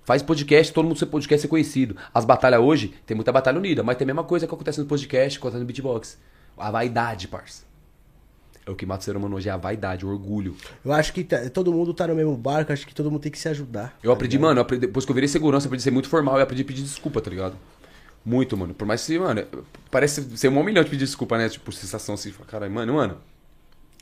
Faz 0.04 0.22
podcast, 0.22 0.72
todo 0.72 0.86
mundo 0.86 0.98
ser 0.98 1.06
podcast 1.06 1.42
ser 1.42 1.48
conhecido. 1.48 1.96
As 2.12 2.24
batalhas 2.24 2.60
hoje, 2.60 2.94
tem 3.06 3.14
muita 3.14 3.30
batalha 3.32 3.58
unida, 3.58 3.82
mas 3.82 3.96
tem 3.96 4.04
a 4.04 4.06
mesma 4.06 4.24
coisa 4.24 4.46
que 4.46 4.54
acontece 4.54 4.80
no 4.80 4.86
podcast, 4.86 5.38
que 5.38 5.42
acontece 5.42 5.60
no 5.60 5.66
beatbox. 5.66 6.18
A 6.56 6.70
vaidade, 6.70 7.28
parça. 7.28 7.64
É 8.66 8.70
o 8.70 8.74
que 8.74 8.84
mata 8.86 9.00
o 9.02 9.04
ser 9.04 9.16
humano 9.16 9.36
hoje, 9.36 9.48
é 9.48 9.52
a 9.52 9.56
vaidade, 9.56 10.04
o 10.04 10.08
orgulho. 10.08 10.56
Eu 10.84 10.92
acho 10.92 11.12
que 11.12 11.24
tá- 11.24 11.48
todo 11.50 11.72
mundo 11.72 11.92
tá 11.94 12.06
no 12.06 12.14
mesmo 12.14 12.36
barco, 12.36 12.72
acho 12.72 12.86
que 12.86 12.94
todo 12.94 13.10
mundo 13.10 13.20
tem 13.20 13.32
que 13.32 13.38
se 13.38 13.48
ajudar. 13.48 13.96
Eu 14.02 14.12
aprendi, 14.12 14.38
mano, 14.38 14.58
eu 14.58 14.62
aprendi- 14.62 14.86
depois 14.86 15.04
que 15.04 15.10
eu 15.10 15.14
virei 15.14 15.28
segurança, 15.28 15.66
eu 15.66 15.68
aprendi 15.68 15.82
a 15.82 15.84
ser 15.84 15.90
muito 15.90 16.08
formal 16.08 16.38
e 16.38 16.42
aprendi 16.42 16.62
a 16.62 16.64
pedir 16.66 16.82
desculpa, 16.82 17.20
tá 17.20 17.30
ligado? 17.30 17.56
Muito, 18.24 18.56
mano. 18.56 18.74
Por 18.74 18.86
mais 18.86 19.04
que, 19.06 19.18
mano, 19.18 19.44
parece 19.90 20.36
ser 20.36 20.48
um 20.48 20.62
milhão 20.62 20.84
de 20.84 20.90
pedir 20.90 21.04
desculpa, 21.04 21.38
né? 21.38 21.48
Tipo, 21.48 21.72
sensação 21.72 22.14
assim, 22.14 22.32
caralho, 22.46 22.72
mano, 22.72 22.94
mano. 22.94 23.16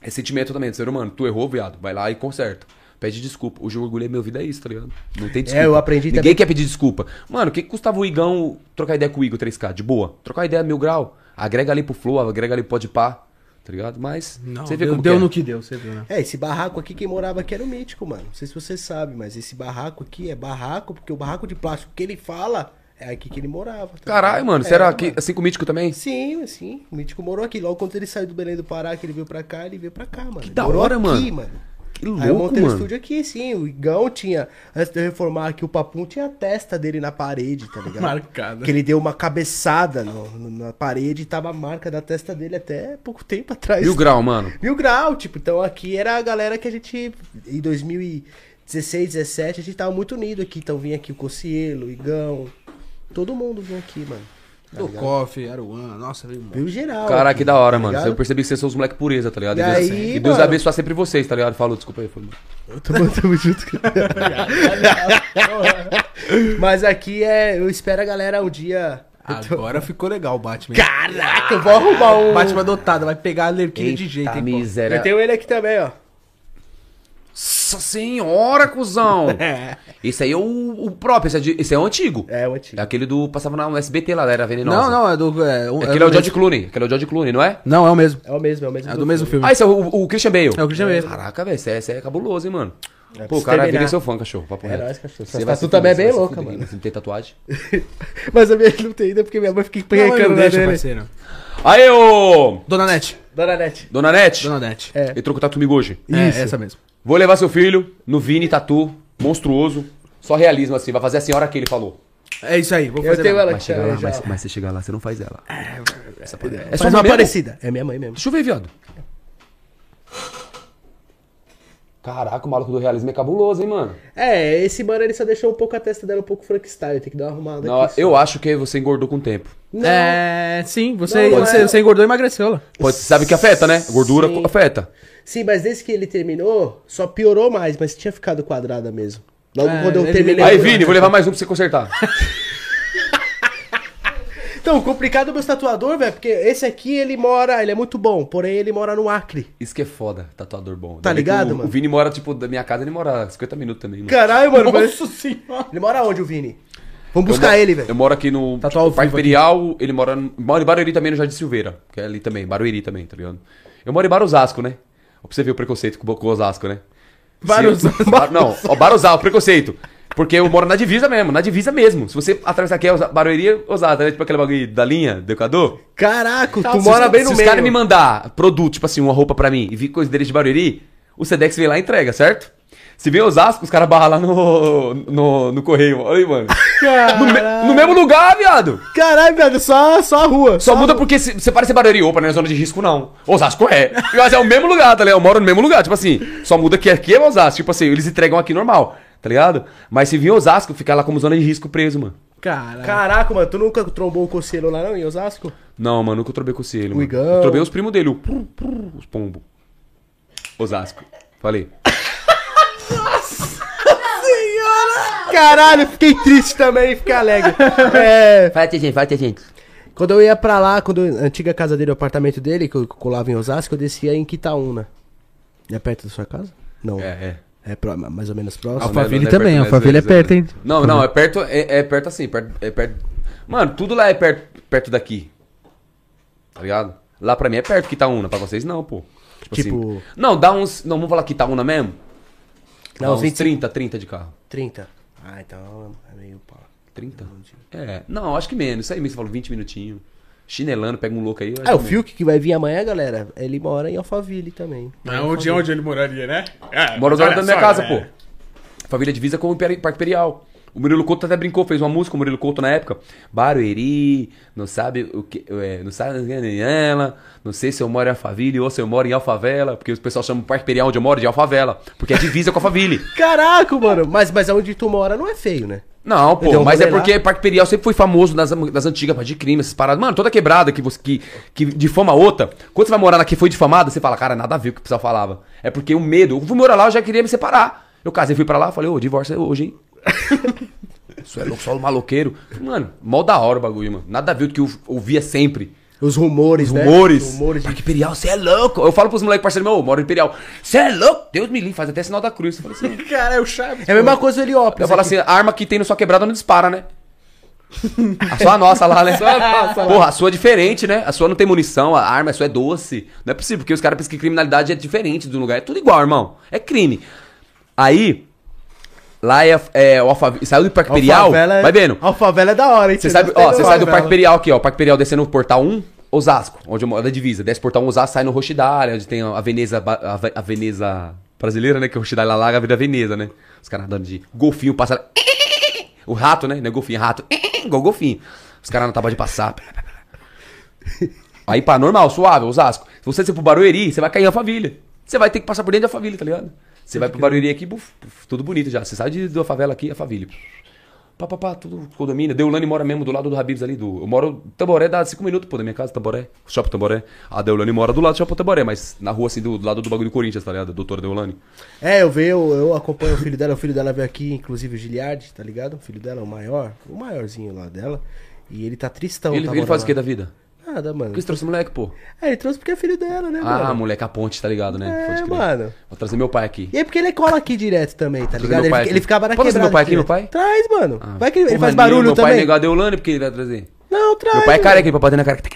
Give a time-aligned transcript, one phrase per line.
[0.03, 1.11] É sentimento também do ser humano.
[1.11, 1.79] Tu errou, viado.
[1.81, 2.67] Vai lá e conserta.
[3.01, 3.61] Pede desculpa.
[3.63, 4.91] Hoje o orgulho é meu vida, é isso, tá ligado?
[5.21, 5.65] Não tem desculpa.
[5.65, 7.07] eu aprendi Ninguém também- quer pedir desculpa.
[7.31, 9.73] Mano, o que, que custava o Igão trocar ideia com o Igor 3K?
[9.73, 10.15] De boa.
[10.25, 11.17] Trocar ideia mil grau.
[11.37, 13.23] Agrega ali pro Flow, agrega ali pro Pode Pá.
[13.63, 14.01] Tá ligado?
[14.01, 14.41] Mas.
[14.43, 15.21] Não, você vê deu, como deu que é.
[15.21, 16.07] no que deu, você viu, né?
[16.09, 18.23] É, esse barraco aqui, quem morava aqui era o Mítico, mano.
[18.25, 21.55] Não sei se você sabe, mas esse barraco aqui é barraco, porque o barraco de
[21.55, 23.89] plástico que ele fala é aqui que ele morava.
[23.89, 24.65] tá Caralho, mano.
[24.65, 25.17] É, Será que mano.
[25.19, 25.93] assim com o Mítico também?
[25.93, 26.83] Sim, sim.
[26.91, 27.61] O Mítico morou aqui.
[27.61, 29.93] Logo quando ele saiu do Belém do Pará, que ele veio pra cá, ele veio
[29.93, 30.41] pra cá, mano.
[30.41, 31.21] Que da hora, mano.
[31.99, 32.77] Que Aí eu louco, montei o mano.
[32.77, 33.55] estúdio aqui, sim.
[33.55, 37.11] O Igão tinha, antes de eu reformar aqui, o Papum tinha a testa dele na
[37.11, 38.01] parede, tá ligado?
[38.03, 38.65] Marcada.
[38.65, 42.35] Que ele deu uma cabeçada no- no- na parede e tava a marca da testa
[42.35, 43.83] dele até pouco tempo atrás.
[43.83, 44.53] Mil grau, mano.
[44.63, 47.13] Mil grau, tipo, então aqui era a galera que a gente,
[47.47, 50.59] em 2016, 17, a gente tava muito unido aqui.
[50.61, 52.47] Então vinha aqui o Cocielo, o Igão,
[53.13, 54.23] todo mundo vinha aqui, mano.
[54.71, 55.03] Tá Do ligado?
[55.03, 56.45] Coffee, Aruan, nossa, veio.
[56.53, 57.07] Viu geral.
[57.07, 57.93] Caraca, que da hora, tá mano.
[57.95, 58.09] ligado?
[58.09, 59.59] Eu percebi que vocês são os moleques pureza, tá ligado?
[59.59, 60.45] E Deus, aí, e Deus mano?
[60.45, 61.55] abençoe sempre vocês, tá ligado?
[61.55, 62.09] Falou, desculpa aí.
[62.09, 62.29] Falou.
[62.83, 63.65] Tamo, tamo junto.
[66.59, 67.59] Mas aqui é.
[67.59, 69.01] Eu espero a galera um dia.
[69.25, 70.75] Agora ficou legal o Batman.
[70.77, 72.33] Caraca, eu vou arrumar um.
[72.35, 74.43] Batman adotado, vai pegar a lerquinha de jeito, hein, pô.
[74.43, 74.97] miséria.
[74.97, 75.91] Eu tenho ele aqui também, ó.
[77.41, 79.27] Nossa senhora, cuzão!
[80.03, 80.41] Esse aí é o,
[80.87, 82.25] o próprio, esse é, de- esse é o antigo.
[82.29, 82.81] É, o É antigo.
[82.83, 83.29] aquele do.
[83.29, 84.91] Passava na SBT lá, era venenosa.
[84.91, 85.45] Não, não, é do.
[85.45, 86.65] É, um- Aquele do é o George mesmo- Clooney.
[86.67, 87.59] Aquele é o George Clooney, não é?
[87.65, 88.21] Não, é o mesmo.
[88.25, 88.91] É o mesmo, é o mesmo.
[88.91, 89.45] É do mesmo filme.
[89.47, 90.51] Ah, esse é o, o Christian Bale.
[90.57, 91.03] É o Christian Bale.
[91.03, 92.73] Caraca, velho, esse é, esse é cabuloso, hein, mano.
[93.19, 93.79] É, Pô, o cara terminar.
[93.81, 94.47] vira seu fã, cachorro.
[94.49, 94.83] Papo É reto.
[94.85, 95.27] nóis, cachorro.
[95.27, 96.53] Você Essa vai se tatu também é fuder, bem você vai se louca, fuder.
[96.53, 96.67] mano.
[96.67, 97.35] Você não tem tatuagem?
[98.33, 100.41] Mas a minha não tem ainda porque minha mãe fica Não, mas não empenhecando na
[100.43, 100.69] deixa, dele.
[100.69, 101.09] parceiro.
[101.65, 102.61] Aí, ô!
[102.69, 103.19] Dona Nete.
[103.35, 103.89] Dona Nete.
[103.91, 104.91] Dona Nete, Dona Nete.
[104.95, 105.13] É.
[105.17, 105.99] entrou com tatu comigo hoje.
[106.13, 106.39] É, Isso.
[106.39, 106.79] essa mesmo.
[107.05, 109.85] Vou levar seu filho no Vini Tatu, monstruoso.
[110.21, 112.01] Só realismo assim, vai fazer a senhora que ele falou.
[112.43, 113.23] É isso aí, vou Eu fazer.
[113.23, 113.43] tenho lá.
[113.43, 115.43] ela Mas aqui chega lá, mas, mas você chegar lá, você não faz ela.
[116.21, 117.09] Essa é É só só uma mesmo?
[117.17, 117.59] parecida.
[117.63, 118.15] É minha mãe mesmo.
[118.15, 118.69] Deixa eu ver, viado.
[122.15, 123.95] Caraca, o maluco do realismo é cabuloso, hein, mano?
[124.17, 126.99] É, esse mano ele só deixou um pouco a testa dela um pouco Frankenstein.
[127.01, 127.95] Tem que dar uma arrumada Não, aqui.
[127.97, 128.01] só.
[128.01, 129.49] eu acho que você engordou com o tempo.
[129.73, 129.87] Não.
[129.89, 131.69] É, sim, você, Não, não você, é.
[131.69, 132.63] você engordou e emagreceu lá.
[132.79, 133.85] Pode, sabe que afeta, né?
[133.91, 134.43] Gordura Sim.
[134.45, 134.89] afeta.
[135.25, 139.23] Sim, mas desde que ele terminou, só piorou mais, mas tinha ficado quadrada mesmo.
[139.55, 140.43] Logo É, quando eu terminei.
[140.45, 141.91] Aí, Vini, vou levar mais um pra você consertar.
[144.61, 147.97] Então, o complicado do meu tatuador, velho, porque esse aqui ele mora, ele é muito
[147.99, 149.47] bom, porém ele mora no Acre.
[149.59, 150.99] Isso que é foda, tatuador bom.
[151.01, 151.69] Tá que ligado, o, mano?
[151.69, 154.11] O Vini mora, tipo, da minha casa, ele mora 50 minutos também, mano.
[154.11, 154.73] Caralho, mano.
[154.73, 155.67] mas- Nossa senhora.
[155.71, 156.59] Ele mora onde, o Vini?
[157.15, 157.95] Vamos Eu buscar ele, Eu velho.
[157.95, 159.11] moro aqui no Tatuar ao Parque.
[159.13, 161.79] Imperial, ele mora, no- mora em Barueri também, no Jardim Silveira.
[161.93, 163.39] Que é ali também, Barueri também, tá ligado?
[163.87, 164.75] Eu moro em Barosasco, né?
[165.23, 166.79] Pra você ver o preconceito com, o Osasco, né?
[167.77, 169.75] Se- Bar- Não, ó, Baruzal, preconceito.
[170.19, 172.09] Porque eu moro na divisa mesmo, na divisa mesmo.
[172.09, 174.11] Se você atravessar aqui, é Barueri, Osasco, né?
[174.11, 175.79] Tipo aquele bagulho da linha, do Equador.
[175.95, 177.49] Caraca, tu Se mora os- bem no Se os meio.
[177.49, 180.33] caras me mandar produto, tipo assim, uma roupa pra mim, e vir coisa deles de
[180.33, 180.83] Barueri,
[181.17, 182.51] o Sedex vem lá e entrega, certo?
[182.97, 186.01] Se vem Osasco, os caras barram lá no, no, no correio.
[186.01, 186.47] Olha aí, mano.
[187.21, 188.81] No, me- no mesmo lugar, viado.
[188.97, 190.59] Caralho, velho, só, só a rua.
[190.59, 193.13] Só muda porque se, você parece Barueri, opa, não é zona de risco, não.
[193.25, 193.93] Osasco é.
[194.15, 195.17] Mas é o mesmo lugar, tá ligado?
[195.17, 195.81] Eu moro no mesmo lugar.
[195.85, 197.59] Tipo assim, só muda que aqui é Osasco.
[197.59, 199.65] Tipo assim, eles entregam aqui normal, tá ligado?
[199.91, 202.15] Mas se vir Osasco, fica lá como zona de risco preso, mano.
[202.41, 202.85] Caralho.
[202.85, 205.53] Caraca, mano, tu nunca trombou o Conselho lá não, em Osasco?
[205.77, 207.03] Não, mano, nunca trobei com esse ele, mano.
[207.03, 207.25] Igão.
[207.25, 209.43] Eu trobei os primos dele, o prur, prur, os pombo.
[210.59, 211.03] Osasco.
[211.41, 211.69] Falei.
[215.33, 217.55] Caralho, fiquei triste também, fiquei alegre.
[217.95, 219.43] É, Fala, gente, fala, gente.
[219.95, 222.77] quando eu ia pra lá, quando eu- a antiga casa dele, o apartamento dele, que
[222.77, 224.89] eu colava em Osasco, eu descia em Quitaúna.
[225.71, 226.53] É perto da sua casa?
[226.83, 226.99] Não.
[226.99, 227.37] É, é.
[227.65, 228.85] É pro- mais ou menos próximo.
[228.85, 230.47] Alphaville Não é também, perto, Alphaville é perto, hein?
[230.65, 233.05] Não, não, é perto, é, é perto assim, perto, é perto.
[233.47, 235.31] Mano, tudo lá é perto, perto daqui.
[236.55, 236.95] Tá ligado?
[237.21, 239.03] Lá pra mim é perto Quitaúna, pra vocês não, pô.
[239.53, 240.85] Tipo- assim, não, dá uns.
[240.85, 241.93] Não, vamos falar Quitaúna mesmo?
[243.01, 243.37] Não, Dá uns uns 25.
[243.61, 244.33] 30, 30 de carro.
[244.49, 244.89] 30.
[245.25, 246.61] Ah, então é meio pau.
[246.95, 247.25] 30?
[247.73, 248.87] É, não, acho que menos.
[248.87, 250.01] Isso aí mesmo, você falou 20 minutinhos.
[250.51, 251.53] Chinelando, pega um louco aí.
[251.63, 251.79] É, o.
[251.79, 254.91] Fiuk que vai vir amanhã, galera, ele mora em Alphaville também.
[255.05, 256.47] Mas onde, onde ele moraria, né?
[256.73, 257.89] É, Mora do lado da minha só, casa, né?
[257.89, 258.29] pô.
[258.89, 260.47] Família divisa com o Parque Imperial.
[260.75, 262.97] O Murilo Couto até brincou, fez uma música, o Murilo Couto na época.
[263.33, 265.45] Barueri, não sabe o que.
[265.49, 266.19] É, não sabe
[266.61, 267.19] ela.
[267.45, 269.77] Não sei se eu moro em Alphaville ou se eu moro em Alfavela.
[269.77, 271.81] Porque o pessoal chama o Parque Imperial onde eu moro de Alfavela.
[271.99, 272.99] Porque é divisa com Alphaville.
[273.17, 275.83] Caraca, mano, mas, mas onde tu mora não é feio, né?
[276.09, 276.91] Não, pô, um mas é lá?
[276.93, 280.01] porque Parque Imperial sempre foi famoso nas, nas antigas de crime, essas paradas.
[280.01, 281.21] Mano, toda quebrada que você que,
[281.53, 282.49] que difama outra.
[282.73, 284.73] Quando você vai morar na que foi difamada, você fala, cara, nada a ver com
[284.73, 285.43] o que o pessoal falava.
[285.63, 286.37] É porque o medo.
[286.37, 287.91] Eu fui morar lá, eu já queria me separar.
[288.03, 289.75] Eu casei, fui pra lá, falei, ô, divórcio é hoje, hein?
[291.23, 292.35] Isso é louco, só o maloqueiro.
[292.59, 294.05] Mano, mó da hora o bagulho, mano.
[294.09, 295.73] Nada a ver com o que eu ouvia sempre.
[296.01, 296.85] Os rumores, Os né?
[296.85, 297.25] rumores.
[297.25, 297.67] Os rumores de...
[297.69, 298.81] Parque Imperial, você é louco.
[298.81, 300.35] Eu falo pros moleques parceiros meu, ô, moro em Imperial.
[300.63, 301.27] Você é louco?
[301.33, 302.57] Deus me livre, faz até sinal da cruz.
[302.57, 303.89] Eu falo assim, Cara, é o Chaves.
[303.89, 304.81] É a mesma coisa do Heliópolis.
[304.83, 306.85] eu falo assim, a arma que tem na sua quebrada não dispara, né?
[308.31, 309.19] A sua nossa lá, né?
[309.75, 311.03] Porra, a sua é diferente, né?
[311.05, 313.09] A sua não tem munição, a arma a sua é doce.
[313.27, 315.59] Não é possível, porque os caras pensam que criminalidade é diferente do lugar.
[315.59, 316.37] É tudo igual, irmão.
[316.51, 317.01] É crime.
[317.77, 318.28] Aí,
[319.23, 320.45] lá é, é o Alphaville.
[320.47, 321.99] Saiu do Parque Imperial, é- vai vendo.
[322.01, 322.99] Alfavela é da hora, hein?
[323.01, 323.87] Você sabe, ó, você sai do.
[323.87, 324.57] Parque Imperial aqui, ó.
[324.57, 327.43] O Parque Imperial descendo o portal 1, Osasco, onde eu moro, da divisa.
[327.45, 330.41] Desce o portal 1 Osasco, sai no Rochidália, onde tem a Veneza, a, Ve- a
[330.41, 331.89] Veneza brasileira, né?
[331.89, 333.29] Que é o Rochidália lá, a vida Veneza, né?
[333.63, 335.05] Os caras andando de golfinho, passa.
[336.07, 336.55] O rato, né?
[336.57, 337.25] Não é golfinho, é rato.
[337.65, 338.19] Igual golfinho.
[338.63, 339.55] Os caras não tava de passar.
[341.47, 342.87] Aí, pá, normal, suave, Osasco.
[343.01, 344.79] Se você for pro Barueri, você vai cair na família.
[345.05, 346.51] Você vai ter que passar por dentro da família, tá ligado?
[346.89, 348.83] Você vai pro Barueri aqui, buf, buf, tudo bonito já.
[348.83, 350.27] Você sai de, da favela aqui, a família.
[351.19, 352.35] Pá, pá, pá, tudo condomínio.
[352.35, 353.77] Deulane mora mesmo do lado do Habibs ali.
[353.77, 354.43] Do, eu moro.
[354.57, 356.29] Tamboré dá 5 minutos, pô, da minha casa, Tamboré.
[356.47, 357.03] Shopping Tamboré.
[357.31, 359.83] A Deulane mora do lado do Shopping Tamboré, mas na rua assim, do, do lado
[359.83, 360.73] do bagulho do Corinthians, tá ligado?
[360.73, 361.37] Doutora Deulane.
[361.83, 363.53] É, eu vejo, eu, eu acompanho o filho dela.
[363.53, 365.75] O filho dela veio aqui, inclusive o Giliard, tá ligado?
[365.75, 368.01] O filho dela, o maior, o maiorzinho lá dela.
[368.51, 369.35] E ele tá tristão.
[369.35, 370.33] ele tá ele faz o que da vida?
[370.71, 371.11] Nada, mano.
[371.11, 371.91] Por que você trouxe moleque, pô?
[372.21, 373.75] É, ele trouxe porque é filho dela, né, Ah, mano?
[373.77, 375.17] moleque, a ponte, tá ligado, né?
[375.21, 375.73] É, mano.
[375.89, 376.69] Vou trazer meu pai aqui.
[376.73, 378.67] E é porque ele cola aqui direto também, tá ligado?
[378.67, 380.27] Ele, ele ficava na Pode trazer quebrada meu pai aqui, meu pai?
[380.27, 380.99] Traz, mano.
[381.03, 382.37] Ah, Vai que ele, ele faz barulho meu pai também.
[382.41, 383.69] negou a Deulane porque ele vai trazer.
[383.91, 384.37] Não, traz.
[384.37, 385.51] Meu pai é careca, meu pai batendo na careca.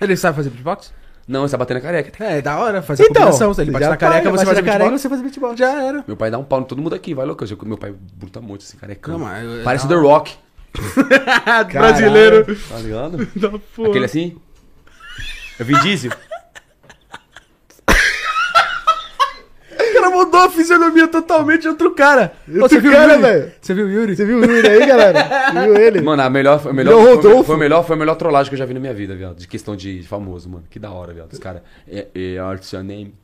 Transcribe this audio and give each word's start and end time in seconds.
Ele 0.00 0.16
sabe 0.16 0.36
fazer 0.36 0.50
beatbox? 0.50 0.92
Não, 1.26 1.42
ele 1.42 1.50
tá 1.50 1.56
batendo 1.58 1.76
na 1.78 1.80
careca. 1.82 2.24
É, 2.24 2.40
da 2.40 2.58
hora 2.58 2.80
fazer 2.80 3.02
Então, 3.02 3.14
combinação. 3.24 3.52
Se 3.52 3.60
ele 3.60 3.70
bate 3.72 3.86
na 3.86 3.96
careca, 3.96 4.30
vai, 4.30 4.38
você 4.38 4.44
faz 4.46 4.56
careca, 4.60 4.78
beatbox. 4.78 5.02
você 5.02 5.08
faz 5.08 5.20
beatbox. 5.20 5.58
Já 5.58 5.82
era. 5.82 6.04
Meu 6.06 6.16
pai 6.16 6.30
dá 6.30 6.38
um 6.38 6.44
pau 6.44 6.60
em 6.60 6.64
todo 6.64 6.80
mundo 6.80 6.94
aqui, 6.94 7.12
vai 7.12 7.26
louco. 7.26 7.44
Eu- 7.44 7.58
Meu 7.66 7.76
pai 7.76 7.92
bruta 8.14 8.40
muito, 8.40 8.62
assim, 8.62 8.78
carecão. 8.78 9.18
Não, 9.18 9.26
mas 9.26 9.44
eu- 9.44 9.64
Parece 9.64 9.84
o 9.86 9.88
não. 9.90 9.96
The 10.00 10.08
Rock, 10.08 10.36
Brasileiro. 11.72 12.44
tá 12.68 12.78
ligado? 12.78 13.18
Aquele 13.88 14.04
assim. 14.04 14.36
Eu 15.58 15.66
vi 15.66 15.78
diesel. 15.80 16.12
O 19.72 19.92
cara 20.00 20.10
mudou 20.10 20.40
a 20.40 20.50
fisionomia 20.50 21.08
totalmente 21.08 21.62
de 21.62 21.68
outro 21.68 21.90
cara. 21.94 22.32
Outro 22.48 22.68
Você 22.68 22.80
viu 22.80 22.90
o 22.90 22.94
cara, 22.94 23.12
Yuri? 23.14 23.22
velho. 23.22 23.52
Você 23.60 23.74
viu 23.74 23.86
o 23.86 23.90
Yuri? 23.90 24.16
Você 24.16 24.24
viu 24.24 24.38
o 24.38 24.44
Yuri 24.44 24.68
aí, 24.68 24.86
galera? 24.86 25.52
Viu 25.64 25.76
ele? 25.76 26.00
Mano, 26.00 26.22
a 26.22 26.30
melhor, 26.30 26.60
foi, 26.60 26.70
a 26.70 26.74
melhor, 26.74 26.90
Virou 26.96 27.06
foi, 27.06 27.16
Rodolfo. 27.16 27.44
foi, 27.44 27.54
a 27.54 27.58
melhor, 27.58 27.84
foi 27.86 27.96
a 27.96 27.98
melhor 27.98 28.14
trollagem 28.14 28.48
que 28.50 28.54
eu 28.54 28.58
já 28.58 28.64
vi 28.66 28.74
na 28.74 28.80
minha 28.80 28.94
vida, 28.94 29.14
viado. 29.16 29.36
De 29.36 29.48
questão 29.48 29.74
de 29.74 30.02
famoso, 30.04 30.48
mano. 30.48 30.64
Que 30.70 30.78
da 30.78 30.90
hora, 30.90 31.12
viado. 31.12 31.32
Os 31.32 31.38
caras. 31.38 31.62
É, 31.88 32.06
é, 32.14 32.42
what's 32.42 32.72
your 32.72 32.82
name? 32.84 33.14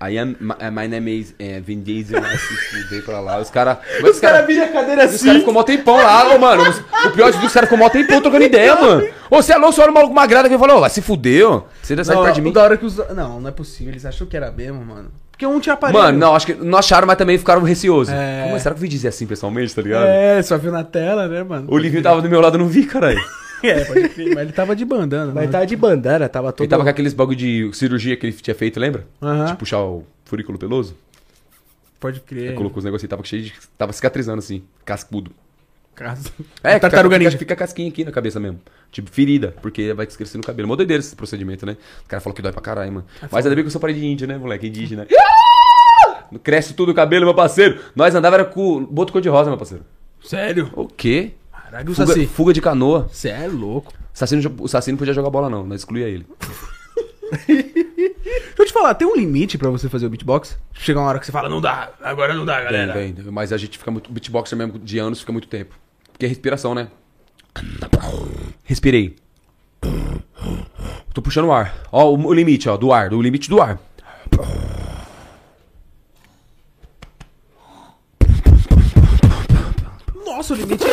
I 0.00 0.18
am, 0.18 0.36
my, 0.40 0.54
my 0.72 0.88
name 0.88 1.08
is 1.20 1.34
é, 1.38 1.60
Vin 1.60 1.80
Diesel. 1.82 2.20
Se 2.22 2.82
fuder 2.82 3.04
pra 3.04 3.20
lá. 3.20 3.38
Os 3.38 3.50
caras. 3.50 3.78
Os 4.02 4.18
caras 4.18 4.46
viram 4.46 4.64
a 4.64 4.68
cadeira 4.68 5.06
Os 5.06 5.22
caras 5.22 5.38
ficou 5.38 5.54
mó 5.54 5.62
tempão 5.62 5.96
lá, 5.96 6.34
ô, 6.34 6.38
mano. 6.38 6.68
Os- 6.68 6.82
O 7.06 7.10
pior 7.12 7.26
de 7.30 7.36
tudo, 7.36 7.46
os 7.46 7.52
caras 7.52 7.68
ficou 7.68 7.78
mó 7.78 7.88
tempão 7.88 8.20
trocando 8.20 8.44
ideia, 8.44 8.74
mano. 8.74 9.08
Ô, 9.30 9.36
você 9.40 9.52
é 9.52 9.56
louco, 9.56 9.72
você 9.74 9.80
olha 9.80 9.90
o 9.90 9.94
maluco 9.94 10.14
magrado 10.14 10.48
que 10.48 10.58
falou, 10.58 10.80
vai 10.80 10.90
se 10.90 11.00
fuder, 11.00 11.46
ó. 11.48 11.62
Você 11.80 11.92
ainda 11.92 12.02
sai 12.04 12.16
Não, 12.16 12.22
perto 12.24 12.34
de 12.34 12.42
mim. 12.42 12.52
da 12.52 12.62
hora 12.62 12.76
que 12.76 12.84
os... 12.84 12.96
Não, 13.14 13.40
não 13.40 13.48
é 13.48 13.52
possível. 13.52 13.92
Eles 13.92 14.04
achou 14.04 14.26
que 14.26 14.36
era 14.36 14.50
mesmo, 14.50 14.84
mano. 14.84 15.10
Porque 15.30 15.46
um 15.46 15.60
tinha 15.60 15.74
aparelho. 15.74 16.02
Mano, 16.02 16.18
não, 16.18 16.34
acho 16.34 16.46
que 16.46 16.54
não 16.54 16.76
acharam, 16.76 17.06
mas 17.06 17.16
também 17.16 17.38
ficaram 17.38 17.62
receosos. 17.62 18.12
É. 18.12 18.46
Pô, 18.46 18.52
Mas 18.54 18.62
será 18.62 18.74
que 18.74 18.78
eu 18.78 18.82
vi 18.82 18.88
dizer 18.88 19.06
assim 19.08 19.24
pessoalmente, 19.24 19.72
tá 19.72 19.80
ligado? 19.80 20.06
É, 20.06 20.42
só 20.42 20.58
viu 20.58 20.72
na 20.72 20.82
tela, 20.82 21.28
né, 21.28 21.44
mano? 21.44 21.66
O 21.70 21.78
Livinho 21.78 22.02
tava 22.02 22.20
do 22.20 22.28
meu 22.28 22.40
lado, 22.40 22.56
eu 22.56 22.58
não 22.58 22.66
vi, 22.66 22.84
caralho. 22.84 23.20
É, 23.62 23.84
pode 23.84 24.08
crer. 24.10 24.34
Mas 24.34 24.44
ele 24.44 24.52
tava 24.52 24.76
de 24.76 24.84
bandana. 24.84 25.26
Mas 25.26 25.34
mano. 25.34 25.52
tava 25.52 25.66
de 25.66 25.76
bandana, 25.76 26.28
tava 26.28 26.52
todo... 26.52 26.64
Ele 26.64 26.70
tava 26.70 26.84
com 26.84 26.88
aqueles 26.88 27.12
bagulho 27.12 27.36
de 27.36 27.70
cirurgia 27.72 28.16
que 28.16 28.26
ele 28.26 28.32
tinha 28.32 28.54
feito, 28.54 28.78
lembra? 28.78 29.06
Aham. 29.20 29.46
De 29.46 29.56
puxar 29.56 29.80
o 29.80 30.04
furículo 30.24 30.58
peloso. 30.58 30.96
Pode 31.98 32.20
crer. 32.20 32.50
Aí 32.50 32.56
colocou 32.56 32.78
os 32.78 32.84
negocinhos, 32.84 33.10
tava 33.10 33.24
cheio 33.24 33.42
de. 33.42 33.54
Tava 33.76 33.92
cicatrizando 33.92 34.38
assim, 34.38 34.62
cascudo. 34.84 35.32
Caso. 35.94 36.30
É, 36.62 36.78
Tartaruga 36.80 37.16
fica, 37.16 37.18
ninja. 37.18 37.30
fica, 37.32 37.38
fica 37.40 37.56
casquinha 37.56 37.88
aqui 37.88 38.04
na 38.04 38.12
cabeça 38.12 38.38
mesmo. 38.38 38.60
Tipo, 38.92 39.10
ferida, 39.10 39.54
porque 39.60 39.92
vai 39.92 40.06
crescer 40.06 40.38
no 40.38 40.44
cabelo. 40.44 40.68
Mó 40.68 40.76
doideira 40.76 41.00
esse 41.00 41.16
procedimento, 41.16 41.66
né? 41.66 41.76
O 42.04 42.08
cara 42.08 42.20
falou 42.20 42.34
que 42.34 42.40
dói 42.40 42.52
pra 42.52 42.62
caralho, 42.62 42.92
mano. 42.92 43.06
Mas 43.32 43.44
ainda 43.44 43.56
bem 43.56 43.64
que 43.64 43.66
eu 43.66 43.72
sou 43.72 43.80
parede 43.80 43.98
de 43.98 44.06
índio, 44.06 44.28
né, 44.28 44.38
moleque? 44.38 44.68
Indígena. 44.68 45.06
Cresce 46.42 46.74
tudo 46.74 46.92
o 46.92 46.94
cabelo, 46.94 47.24
meu 47.24 47.34
parceiro. 47.34 47.80
Nós 47.96 48.14
andava 48.14 48.36
era 48.36 48.44
com 48.44 48.84
boto 48.84 49.12
cor-de-rosa, 49.12 49.50
meu 49.50 49.58
parceiro. 49.58 49.84
Sério? 50.22 50.70
O 50.74 50.86
quê? 50.86 51.32
Caralho, 51.70 51.92
o 51.92 51.94
Fuga, 51.94 52.06
Saci. 52.06 52.26
fuga 52.26 52.52
de 52.54 52.62
canoa. 52.62 53.08
Você 53.12 53.28
é 53.28 53.46
louco. 53.46 53.92
O 53.92 54.18
Saci, 54.18 54.36
não, 54.36 54.54
o 54.60 54.68
Saci 54.68 54.90
não 54.90 54.96
podia 54.98 55.12
jogar 55.12 55.28
bola, 55.28 55.50
não. 55.50 55.66
Nós 55.66 55.80
excluía 55.80 56.08
ele. 56.08 56.26
Deixa 57.46 58.54
eu 58.58 58.66
te 58.66 58.72
falar, 58.72 58.94
tem 58.94 59.06
um 59.06 59.14
limite 59.14 59.58
pra 59.58 59.68
você 59.68 59.86
fazer 59.86 60.06
o 60.06 60.10
beatbox? 60.10 60.58
Chega 60.72 60.98
uma 60.98 61.08
hora 61.08 61.18
que 61.18 61.26
você 61.26 61.32
fala, 61.32 61.48
não 61.48 61.60
dá, 61.60 61.90
agora 62.00 62.32
não 62.32 62.46
dá, 62.46 62.58
galera. 62.62 62.94
Tem, 62.94 63.12
tem. 63.12 63.24
Mas 63.30 63.52
a 63.52 63.58
gente 63.58 63.76
fica 63.76 63.90
muito. 63.90 64.10
Beatboxer 64.10 64.56
mesmo 64.56 64.78
de 64.78 64.98
anos 64.98 65.20
fica 65.20 65.30
muito 65.30 65.46
tempo. 65.46 65.78
Porque 66.10 66.24
é 66.24 66.28
respiração, 66.28 66.74
né? 66.74 66.88
Respirei. 68.64 69.16
Tô 71.12 71.20
puxando 71.20 71.46
o 71.46 71.52
ar. 71.52 71.74
Ó, 71.92 72.14
o, 72.14 72.26
o 72.28 72.32
limite, 72.32 72.68
ó, 72.68 72.78
do 72.78 72.92
ar, 72.92 73.10
do 73.10 73.20
limite 73.20 73.50
do 73.50 73.60
ar. 73.60 73.78
Nossa, 80.24 80.54
o 80.54 80.56
limite. 80.56 80.84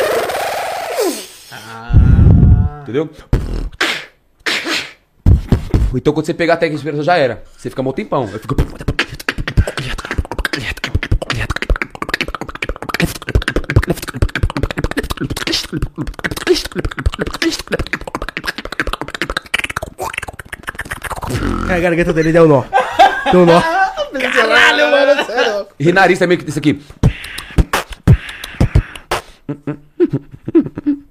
Entendeu? 2.86 3.10
Então 5.92 6.12
quando 6.12 6.24
você 6.24 6.32
pegar 6.32 6.54
a 6.54 6.56
técnica 6.56 6.78
de 6.78 6.84
respiração 6.84 7.02
já 7.02 7.16
era. 7.16 7.42
Você 7.56 7.68
fica 7.68 7.82
mó 7.82 7.92
tempão. 7.92 8.30
Eu 8.32 8.38
fico. 8.38 8.54
É, 21.68 21.74
a 21.74 21.80
garganta 21.80 22.12
dele 22.12 22.30
deu 22.30 22.46
nó. 22.46 22.62
Deu 23.32 23.44
nó. 23.44 23.60
Caralho, 24.32 24.90
mano, 24.92 25.24
sério. 25.24 25.66
E 25.80 25.92
nariz 25.92 26.20
também, 26.20 26.38
isso 26.46 26.58
aqui. 26.60 26.80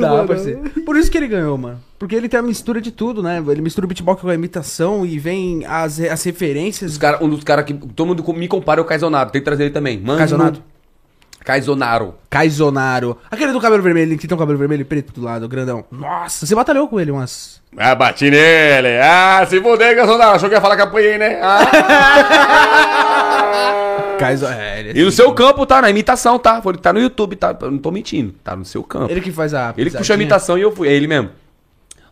Não 0.00 0.08
dá, 0.08 0.14
mano. 0.14 0.28
parceiro. 0.28 0.60
Por 0.84 0.96
isso 0.96 1.10
que 1.10 1.16
ele 1.18 1.28
ganhou, 1.28 1.56
mano. 1.58 1.80
Porque 1.98 2.14
ele 2.14 2.28
tem 2.28 2.38
a 2.38 2.42
mistura 2.42 2.80
de 2.80 2.90
tudo, 2.90 3.22
né? 3.22 3.42
Ele 3.48 3.60
mistura 3.60 3.84
o 3.84 3.88
beatbox 3.88 4.22
com 4.22 4.28
a 4.28 4.34
imitação 4.34 5.04
e 5.04 5.18
vem 5.18 5.64
as, 5.66 5.98
as 6.00 6.22
referências. 6.22 6.92
Os 6.92 6.98
cara, 6.98 7.22
um 7.22 7.28
dos 7.28 7.42
caras 7.42 7.64
que 7.64 7.74
todo 7.74 8.06
mundo 8.06 8.24
me 8.34 8.46
compara 8.48 8.80
é 8.80 8.82
o 8.82 8.84
Kaizonaro. 8.84 9.30
Tem 9.30 9.40
que 9.40 9.44
trazer 9.44 9.64
ele 9.64 9.72
também. 9.72 9.98
Mano, 10.00 10.18
Kaizonado? 10.18 10.62
Kaizonaro. 11.44 12.14
Kaizonaro. 12.28 13.16
Aquele 13.30 13.52
do 13.52 13.60
cabelo 13.60 13.82
vermelho, 13.82 14.18
que 14.18 14.28
tem 14.28 14.34
um 14.36 14.38
cabelo 14.38 14.58
vermelho 14.58 14.82
e 14.82 14.84
preto 14.84 15.12
do 15.12 15.22
lado, 15.24 15.48
grandão. 15.48 15.84
Nossa, 15.90 16.44
você 16.44 16.54
batalhou 16.54 16.86
com 16.88 17.00
ele 17.00 17.10
umas. 17.10 17.60
Ah, 17.76 17.94
bati 17.94 18.30
nele. 18.30 18.98
Ah, 19.02 19.46
se 19.48 19.60
fuder, 19.60 19.96
Kaizonaro. 19.96 20.36
Achou 20.36 20.48
que 20.48 20.54
ia 20.54 20.60
falar 20.60 20.76
que 20.76 20.82
apanhei, 20.82 21.16
né? 21.16 21.40
Ah. 21.42 23.04
É, 24.26 24.80
ele, 24.80 24.88
é 24.90 25.02
E 25.02 25.04
no 25.04 25.10
seu 25.10 25.32
campo, 25.32 25.64
tá? 25.66 25.80
Na 25.82 25.90
imitação, 25.90 26.38
tá? 26.38 26.60
Foi- 26.62 26.76
Tá 26.76 26.92
no 26.92 27.00
YouTube, 27.00 27.36
tá? 27.36 27.56
Eu 27.60 27.70
não 27.70 27.78
tô 27.78 27.90
mentindo. 27.90 28.32
Tá 28.44 28.54
no 28.56 28.64
seu 28.64 28.82
campo. 28.82 29.10
Ele 29.10 29.20
que 29.20 29.30
faz 29.32 29.54
a. 29.54 29.72
Ele 29.76 29.90
que 29.90 29.96
puxou 29.96 30.14
a 30.14 30.16
imitação 30.16 30.58
e 30.58 30.62
eu 30.62 30.74
fui. 30.74 30.88
É 30.88 30.92
ele 30.92 31.06
mesmo. 31.06 31.30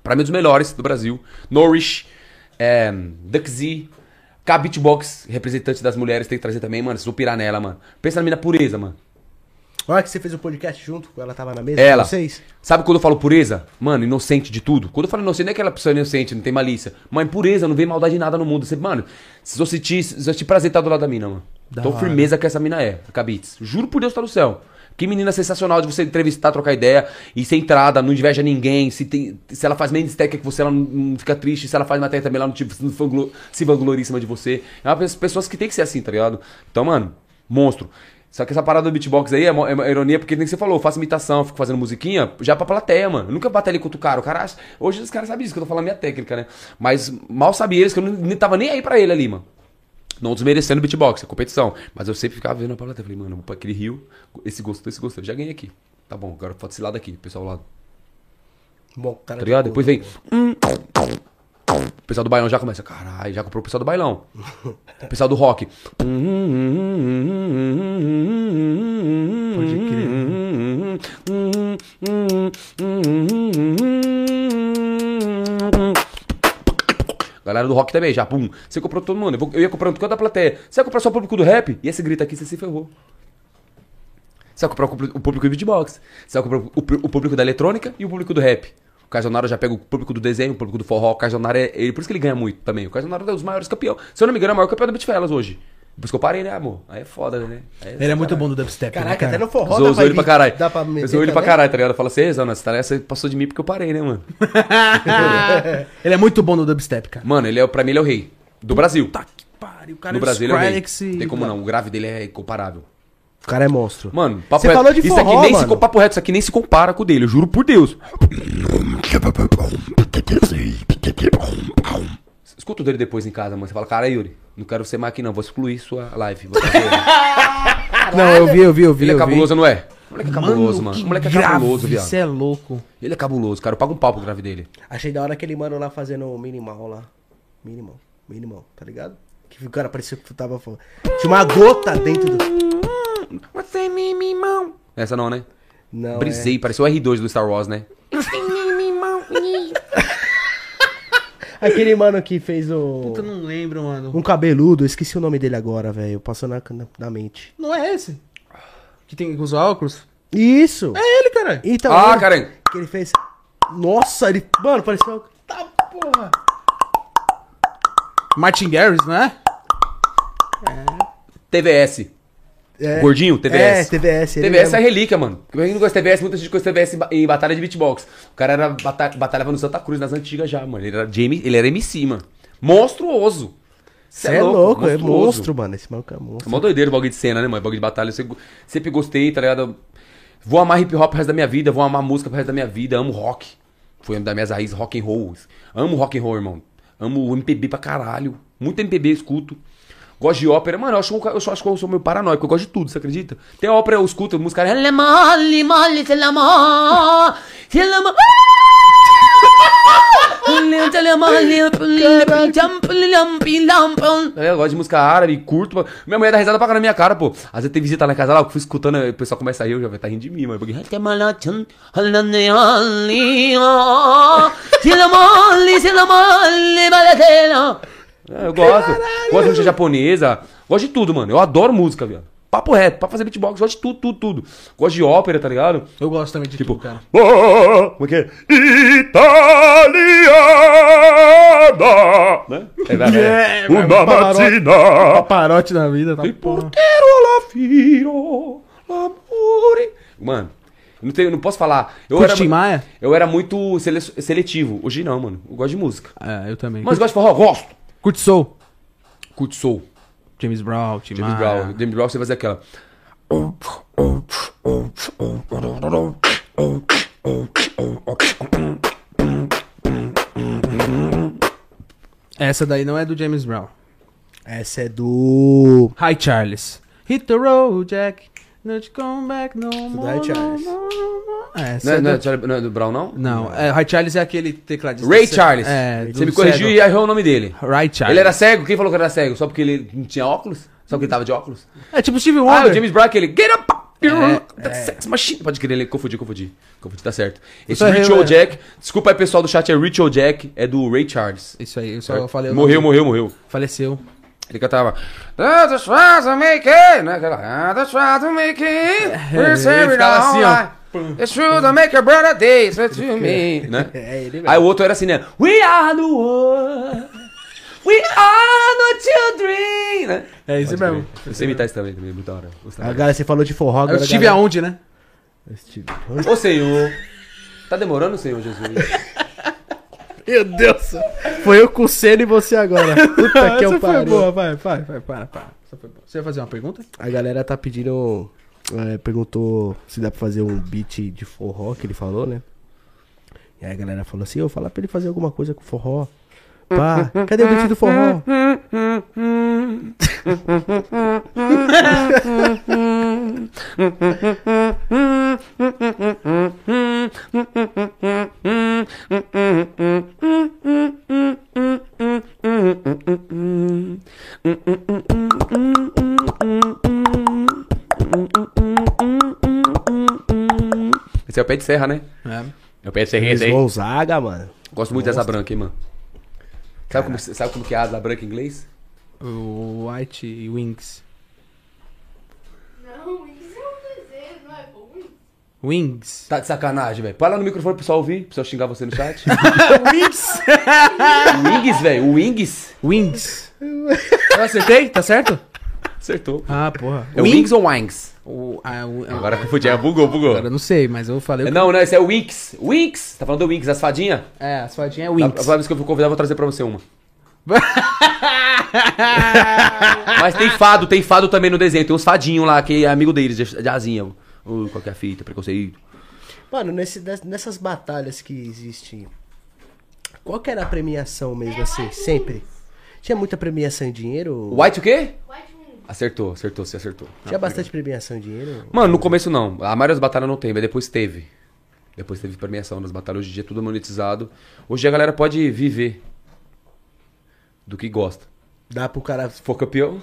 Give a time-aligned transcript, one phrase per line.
[0.02, 1.20] Pra mim, um dos melhores do Brasil.
[1.50, 2.06] Norrish,
[2.58, 2.92] é,
[3.24, 3.88] Duck Z,
[4.44, 6.96] K Beatbox, representante das mulheres, tem que trazer também, mano.
[6.96, 7.76] Vocês vão pirar nela, mano.
[8.00, 8.94] Pensa na mina pureza, mano.
[9.88, 12.02] Olha que você fez o podcast junto, ela tava na mesa Ela.
[12.02, 12.42] com vocês.
[12.60, 13.66] Sabe quando eu falo pureza?
[13.78, 14.88] Mano, inocente de tudo.
[14.88, 16.92] Quando eu falo inocente, não é aquela pessoa inocente, não tem malícia.
[17.08, 18.66] Mãe, pureza, não vê maldade em nada no mundo.
[18.66, 19.04] Você, mano,
[19.44, 21.42] vocês vão sentir, vocês vão sentir prazer estar do lado da mina, mano.
[21.70, 22.00] Da Tão hora.
[22.00, 23.56] firmeza que essa mina é, a Kabitz.
[23.60, 24.60] Juro por Deus, tá no céu.
[24.96, 27.06] Que menina sensacional de você entrevistar, trocar ideia
[27.36, 28.90] e ser entrada, não inveja ninguém.
[28.90, 31.68] Se, tem, se ela faz menos técnica que você, ela não, fica triste.
[31.68, 34.62] Se ela faz matéria também, ela não, tipo, vanglo- se vangloria em cima de você.
[34.82, 36.40] É uma das pessoas que tem que ser assim, tá ligado?
[36.72, 37.14] Então, mano,
[37.48, 37.90] monstro.
[38.36, 40.50] Só que essa parada do beatbox aí é uma, é uma ironia, porque nem que
[40.50, 43.30] você falou, eu faço imitação, eu fico fazendo musiquinha já pra plateia, mano.
[43.30, 44.20] Eu nunca batalhei contra o cara.
[44.20, 46.46] O cara acha- Hoje os caras sabem isso, que eu tô falando minha técnica, né?
[46.78, 49.42] Mas mal sabia eles que eu não, nem tava nem aí pra ele ali, mano.
[50.20, 51.72] Não desmerecendo beatbox, a competição.
[51.94, 53.02] Mas eu sempre ficava vendo a plateia.
[53.02, 54.06] Falei, mano, pra aquele rio,
[54.44, 55.24] esse gostou, esse gostou.
[55.24, 55.72] Já ganhei aqui.
[56.06, 57.58] Tá bom, agora pode esse lado aqui, pessoal lá.
[58.94, 59.40] Bom, cara.
[59.40, 59.64] Tá ligado?
[59.64, 60.02] de Depois vem.
[61.78, 62.82] O pessoal do bailão já começa.
[62.82, 64.24] Caralho, já comprou o pessoal do bailão.
[65.02, 65.66] O pessoal do rock.
[69.54, 70.06] Pode crer.
[77.44, 78.48] Galera do rock também, já, pum.
[78.68, 79.34] Você comprou todo mundo.
[79.34, 80.58] Eu, vou- eu ia comprando toda a plateia.
[80.68, 81.78] Você vai comprar só o público do rap?
[81.82, 82.90] E esse grito aqui, você se ferrou.
[84.54, 84.88] Você vai comprar o
[85.20, 86.00] público- do beatbox.
[86.26, 86.70] Você vai comprar
[87.04, 88.72] o público da eletrônica e o público do rap.
[89.06, 91.12] O Cajonaro já pega o público do desenho, o público do forró.
[91.12, 91.70] O Cajonaro é.
[91.74, 92.86] Ele, por isso que ele ganha muito também.
[92.86, 93.98] O Cajonaro é um dos maiores campeões.
[94.14, 95.58] Se eu não me engano, é o maior campeão do Beatfellas hoje.
[95.98, 96.80] Por isso que eu parei, né, amor?
[96.88, 97.60] Aí é foda, né?
[97.80, 98.94] Aí Ele é muito bom no dubstep.
[98.94, 99.36] né, Caraca, cara?
[99.36, 100.54] até no forró Zoou ele pra caralho.
[100.58, 101.44] Dá pra Zoou ele pra também?
[101.44, 101.94] caralho, tá ligado?
[101.94, 104.22] Fala assim, Zona, essa tarefa você passou de mim porque eu parei, né, mano?
[106.04, 107.24] ele é muito bom no dubstep, cara.
[107.26, 108.30] Mano, ele é, pra mim ele é o rei.
[108.62, 109.08] Do Brasil.
[109.10, 110.82] Tá que pariu, o cara no é Brasil ele é o rei.
[111.18, 112.84] Tem como não, o grave dele é incomparável.
[113.46, 114.10] O cara é monstro.
[114.12, 114.76] Mano, papo Você reto.
[114.76, 115.68] falou de isso forró, aqui nem se, mano.
[115.68, 117.96] co- papo reto, isso aqui nem se compara com o dele, eu juro por Deus.
[122.58, 123.68] Escuta o dele depois em casa, mano.
[123.68, 126.48] Você fala, cara, Yuri, não quero ser mais aqui não, vou excluir sua live.
[126.48, 126.60] Vou.
[128.16, 129.04] Não, eu vi, eu vi, eu vi.
[129.04, 129.24] Ele é eu vi.
[129.24, 129.84] cabuloso, não é?
[130.08, 131.02] O moleque é cabuloso, mano.
[131.02, 132.04] O moleque é grave, cabuloso, viado.
[132.04, 132.80] Você é louco.
[133.02, 133.74] Ele é cabuloso, cara.
[133.74, 134.68] Eu pago um pau pro grave dele.
[134.88, 137.02] Achei da hora aquele mano lá fazendo o minimal lá.
[137.64, 137.96] Minimal.
[138.28, 139.16] Minimal, tá ligado?
[139.50, 140.78] Que o cara parecia que tava falando.
[141.20, 142.44] Tinha uma gota dentro do.
[143.54, 144.74] Você é mimimão.
[144.96, 145.44] Essa não, né?
[145.92, 146.18] Não.
[146.18, 147.84] Brisei, pareceu o R2 do Star Wars, né?
[148.12, 148.16] É...
[151.66, 153.00] Aquele mano que fez o.
[153.02, 154.12] Puta, não lembro, mano.
[154.14, 156.20] Um cabeludo, eu esqueci o nome dele agora, velho.
[156.20, 157.54] Passou na, na, na mente.
[157.58, 158.20] Não é esse?
[159.06, 160.02] Que tem os óculos?
[160.32, 160.92] Isso!
[160.94, 161.60] É ele, cara.
[161.64, 162.52] Então, Ah, ele- cara.
[162.70, 163.10] que ele fez.
[163.72, 164.46] Nossa, ele.
[164.62, 165.20] Mano, parecia.
[165.46, 166.30] Tá porra!
[168.36, 169.34] Martin Garrix, não é?
[171.50, 172.06] TVS.
[172.78, 173.00] É.
[173.00, 173.60] Gordinho, TVS.
[173.60, 174.34] É, TVS.
[174.34, 175.42] TVS é relíquia, mano.
[175.50, 177.60] Quem não gosta de TVS, muita gente gosta de TVS em ba- em batalha de
[177.60, 178.06] beatbox.
[178.32, 180.84] O cara era bata batalhava no Santa Cruz, nas antigas já, mano.
[180.84, 182.22] Ele era Jamie, ele era MC, mano.
[182.60, 183.54] Monstruoso.
[184.10, 185.74] Cê é louco, é monstro, mano.
[185.74, 186.50] Esse maluco é É monstro.
[186.50, 187.62] mó doideiro o bagulho de cena, né, mano?
[187.62, 188.08] Bagulho de batalha.
[188.08, 188.36] Eu sempre,
[188.66, 189.76] sempre gostei, tá ligado?
[190.44, 192.52] Vou amar hip hop pro resto da minha vida, vou amar música pro resto da
[192.52, 193.46] minha vida, amo rock.
[194.00, 195.34] Foi uma das minhas raízes, rock and roll.
[195.74, 196.62] Amo rock and roll, irmão.
[197.00, 198.36] Amo MPB pra caralho.
[198.58, 199.56] Muito MPB eu escuto.
[200.20, 200.78] Gosto de ópera.
[200.78, 202.44] Mano, eu acho, eu só- acho que eu sou meio paranoico.
[202.44, 203.36] Eu gosto de tudo, você acredita?
[203.60, 204.62] Tem ópera, eu escuto, música.
[204.62, 204.82] É mole.
[214.36, 215.84] É, Eu gosto de música árabe, curto.
[216.06, 217.28] Minha mulher dá risada pra caramba na minha cara, pô.
[217.52, 219.72] Às vezes tem visita em casa lá, eu fui escutando, o pessoal começa a rir,
[219.72, 220.58] eu já vai estar rindo de mim, mano.
[220.58, 220.72] Porque...
[228.30, 228.88] É, eu gosto.
[229.30, 230.40] Gosto de música japonesa.
[230.68, 231.30] Gosto de tudo, mano.
[231.32, 232.24] Eu adoro música, viado.
[232.50, 234.44] Papo reto, pra fazer beatbox, gosto de tudo, tudo, tudo.
[234.78, 235.82] Gosto de ópera, tá ligado?
[236.00, 237.00] Eu gosto também de Tipo, tudo, cara.
[237.12, 238.30] Ah, como é que é?
[241.66, 242.44] Italiana!
[242.48, 242.66] Né?
[242.88, 243.20] É, vai, vai.
[243.20, 244.40] É, Una Pavarotti.
[244.42, 244.72] mattina.
[245.14, 246.62] Paparote da vida, tá E porra.
[246.62, 249.90] portero la firo, l'amore.
[250.18, 250.50] Mano,
[251.02, 251.94] eu não, tenho, não posso falar.
[252.08, 252.84] Eu Curte era, Maia?
[253.02, 254.80] eu era muito sele- seletivo.
[254.82, 255.40] Hoje não, mano.
[255.50, 256.10] Eu gosto de música.
[256.20, 256.82] É, eu também.
[256.82, 257.66] Mas gosto de forró, gosto.
[258.06, 258.56] Curte Soul.
[259.34, 259.82] Curto soul.
[260.38, 261.38] James Brown, Tim James Maia.
[261.38, 261.76] Brown.
[261.76, 262.62] James Brown, você vai fazer aquela.
[272.38, 273.66] Essa daí não é do James Brown.
[274.44, 275.90] Essa é do.
[276.00, 276.80] Hi, Charles.
[277.06, 278.30] Hit the road, Jack.
[278.64, 280.16] Don't come back no do more.
[280.16, 280.64] Hi, Charles.
[280.64, 281.35] no more, no more.
[281.56, 282.46] É, Não é, é não, é, do...
[282.48, 283.12] Não é do Brown, não?
[283.16, 285.08] Não, é, Hi Charles é aquele tecladista.
[285.08, 285.66] Ray Charles.
[285.66, 286.70] É, Você me corrigiu cego.
[286.70, 287.54] e errou o nome dele.
[287.60, 288.12] Ray Charles.
[288.12, 288.64] Ele era cego?
[288.64, 289.36] Quem falou que ele era cego?
[289.36, 290.58] Só porque ele não tinha óculos?
[290.86, 291.66] Só porque ele tava de óculos?
[291.92, 292.70] É tipo Steve Ah, Wonder.
[292.70, 293.28] o James Brown, aquele.
[293.28, 293.76] Get up!
[294.02, 295.42] É, the sex machine.
[295.42, 296.52] Pode crer, ele confundi, confundi.
[296.80, 297.40] Confundi, tá certo.
[297.66, 298.24] Esse só errei, Ritual é.
[298.24, 301.56] Jack, desculpa aí pessoal do chat, é Ritual Jack, é do Ray Charles.
[301.58, 302.28] Isso aí, eu só certo?
[302.28, 303.32] falei morreu, morreu, morreu.
[303.48, 303.98] Faleceu.
[304.48, 304.94] Ele cantava.
[305.36, 307.02] "That's try to make it.
[307.02, 307.14] Né?
[307.14, 307.74] Aquela.
[307.74, 309.34] That's try to make it.
[309.34, 310.66] We're ele ficava assim, ó.
[311.18, 312.72] It's true to make a brother day.
[312.72, 313.60] So to me.
[313.68, 313.86] Né?
[313.94, 314.50] É ele mesmo.
[314.50, 315.24] Aí o outro era assim, né?
[315.40, 317.06] We are the world.
[317.84, 320.06] We are the children.
[320.08, 320.24] Né?
[320.48, 321.06] É isso Pode mesmo.
[321.14, 321.26] crer.
[321.26, 322.50] Eu sei imitar isso também, também, muito da hora.
[322.64, 322.90] Gostava.
[322.90, 323.96] Agora você falou de forró, Eu agora.
[323.98, 324.78] estive galera- aonde, né?
[325.52, 325.86] Estive-
[326.28, 326.92] Ô Senhor,
[327.70, 328.58] tá demorando, Senhor Jesus?
[330.26, 330.92] Meu Deus!
[331.44, 332.96] Foi eu com o Senna e você agora.
[333.14, 334.04] Puta que eu Essa foi pariu.
[334.06, 335.46] boa, vai, vai, vai, para, para.
[336.04, 336.82] Você vai fazer uma pergunta?
[336.98, 338.28] A galera tá pedindo.
[338.74, 342.42] É, perguntou se dá pra fazer um beat de forró que ele falou, né?
[343.60, 346.06] E aí a galera falou assim: eu falar pra ele fazer alguma coisa com forró.
[346.68, 348.22] Pá, cadê o beat do forró?
[371.36, 372.00] Esse é o pé de serra, né?
[372.24, 372.44] É.
[372.82, 373.50] É o pé de esse aí.
[373.50, 374.48] Gonzaga, mano.
[374.72, 375.72] Gosto muito dessa branca, hein, mano.
[376.88, 378.66] Sabe como, sabe como que é a asa branca em inglês?
[379.20, 381.02] O White Wings.
[382.82, 384.64] Não, isso é um desenho, não é?
[385.62, 386.24] Wings.
[386.26, 387.14] Tá de sacanagem, velho.
[387.14, 389.22] Põe lá no microfone pro pessoal ouvir, pro pessoal xingar você no chat.
[389.92, 390.40] Wings!
[391.44, 392.04] Wings, velho.
[392.04, 392.74] O Wings.
[392.82, 393.52] Wings.
[393.60, 394.88] Eu acertei?
[394.88, 395.38] Tá certo?
[396.00, 396.42] Acertou.
[396.48, 397.06] Ah, porra.
[397.14, 398.15] É o Wings ou Wings?
[398.28, 399.68] O, ah, o, Agora confundi.
[399.68, 400.30] É, bugou, bugou.
[400.32, 401.44] Agora eu não sei, mas eu falei.
[401.44, 402.56] o É, que- Não, não, esse é o Winx.
[402.60, 403.14] Winx.
[403.16, 404.22] Tá falando do Winx, as fadinhas?
[404.40, 405.32] É, as fadinhas é A Wings.
[405.32, 406.80] próxima vez que eu for convidar, eu vou trazer pra você uma.
[410.20, 411.84] Mas tem fado, tem fado também no desenho.
[411.86, 414.04] Tem uns fadinhos lá que é amigo deles, de, asinha.
[414.44, 415.78] Uh, qualquer fita, preconceito.
[416.50, 419.06] Mano, nesse, nessas batalhas que existem,
[420.24, 421.90] qual que era a premiação mesmo assim?
[421.92, 422.42] Sempre?
[423.02, 424.50] Tinha muita premiação em dinheiro?
[424.52, 425.10] White o quê?
[425.28, 425.55] White.
[425.88, 427.08] Acertou, acertou, você acertou.
[427.24, 428.64] Tinha bastante premiação em dinheiro?
[428.72, 429.56] Mano, no começo não.
[429.60, 431.26] A maioria das batalhas não tem, mas depois teve.
[431.96, 433.20] Depois teve premiação nas batalhas.
[433.20, 434.30] Hoje em dia é tudo monetizado.
[434.68, 436.02] Hoje a galera pode viver
[437.66, 438.26] do que gosta.
[438.68, 439.30] Dá pro cara.
[439.30, 440.02] Se for campeão,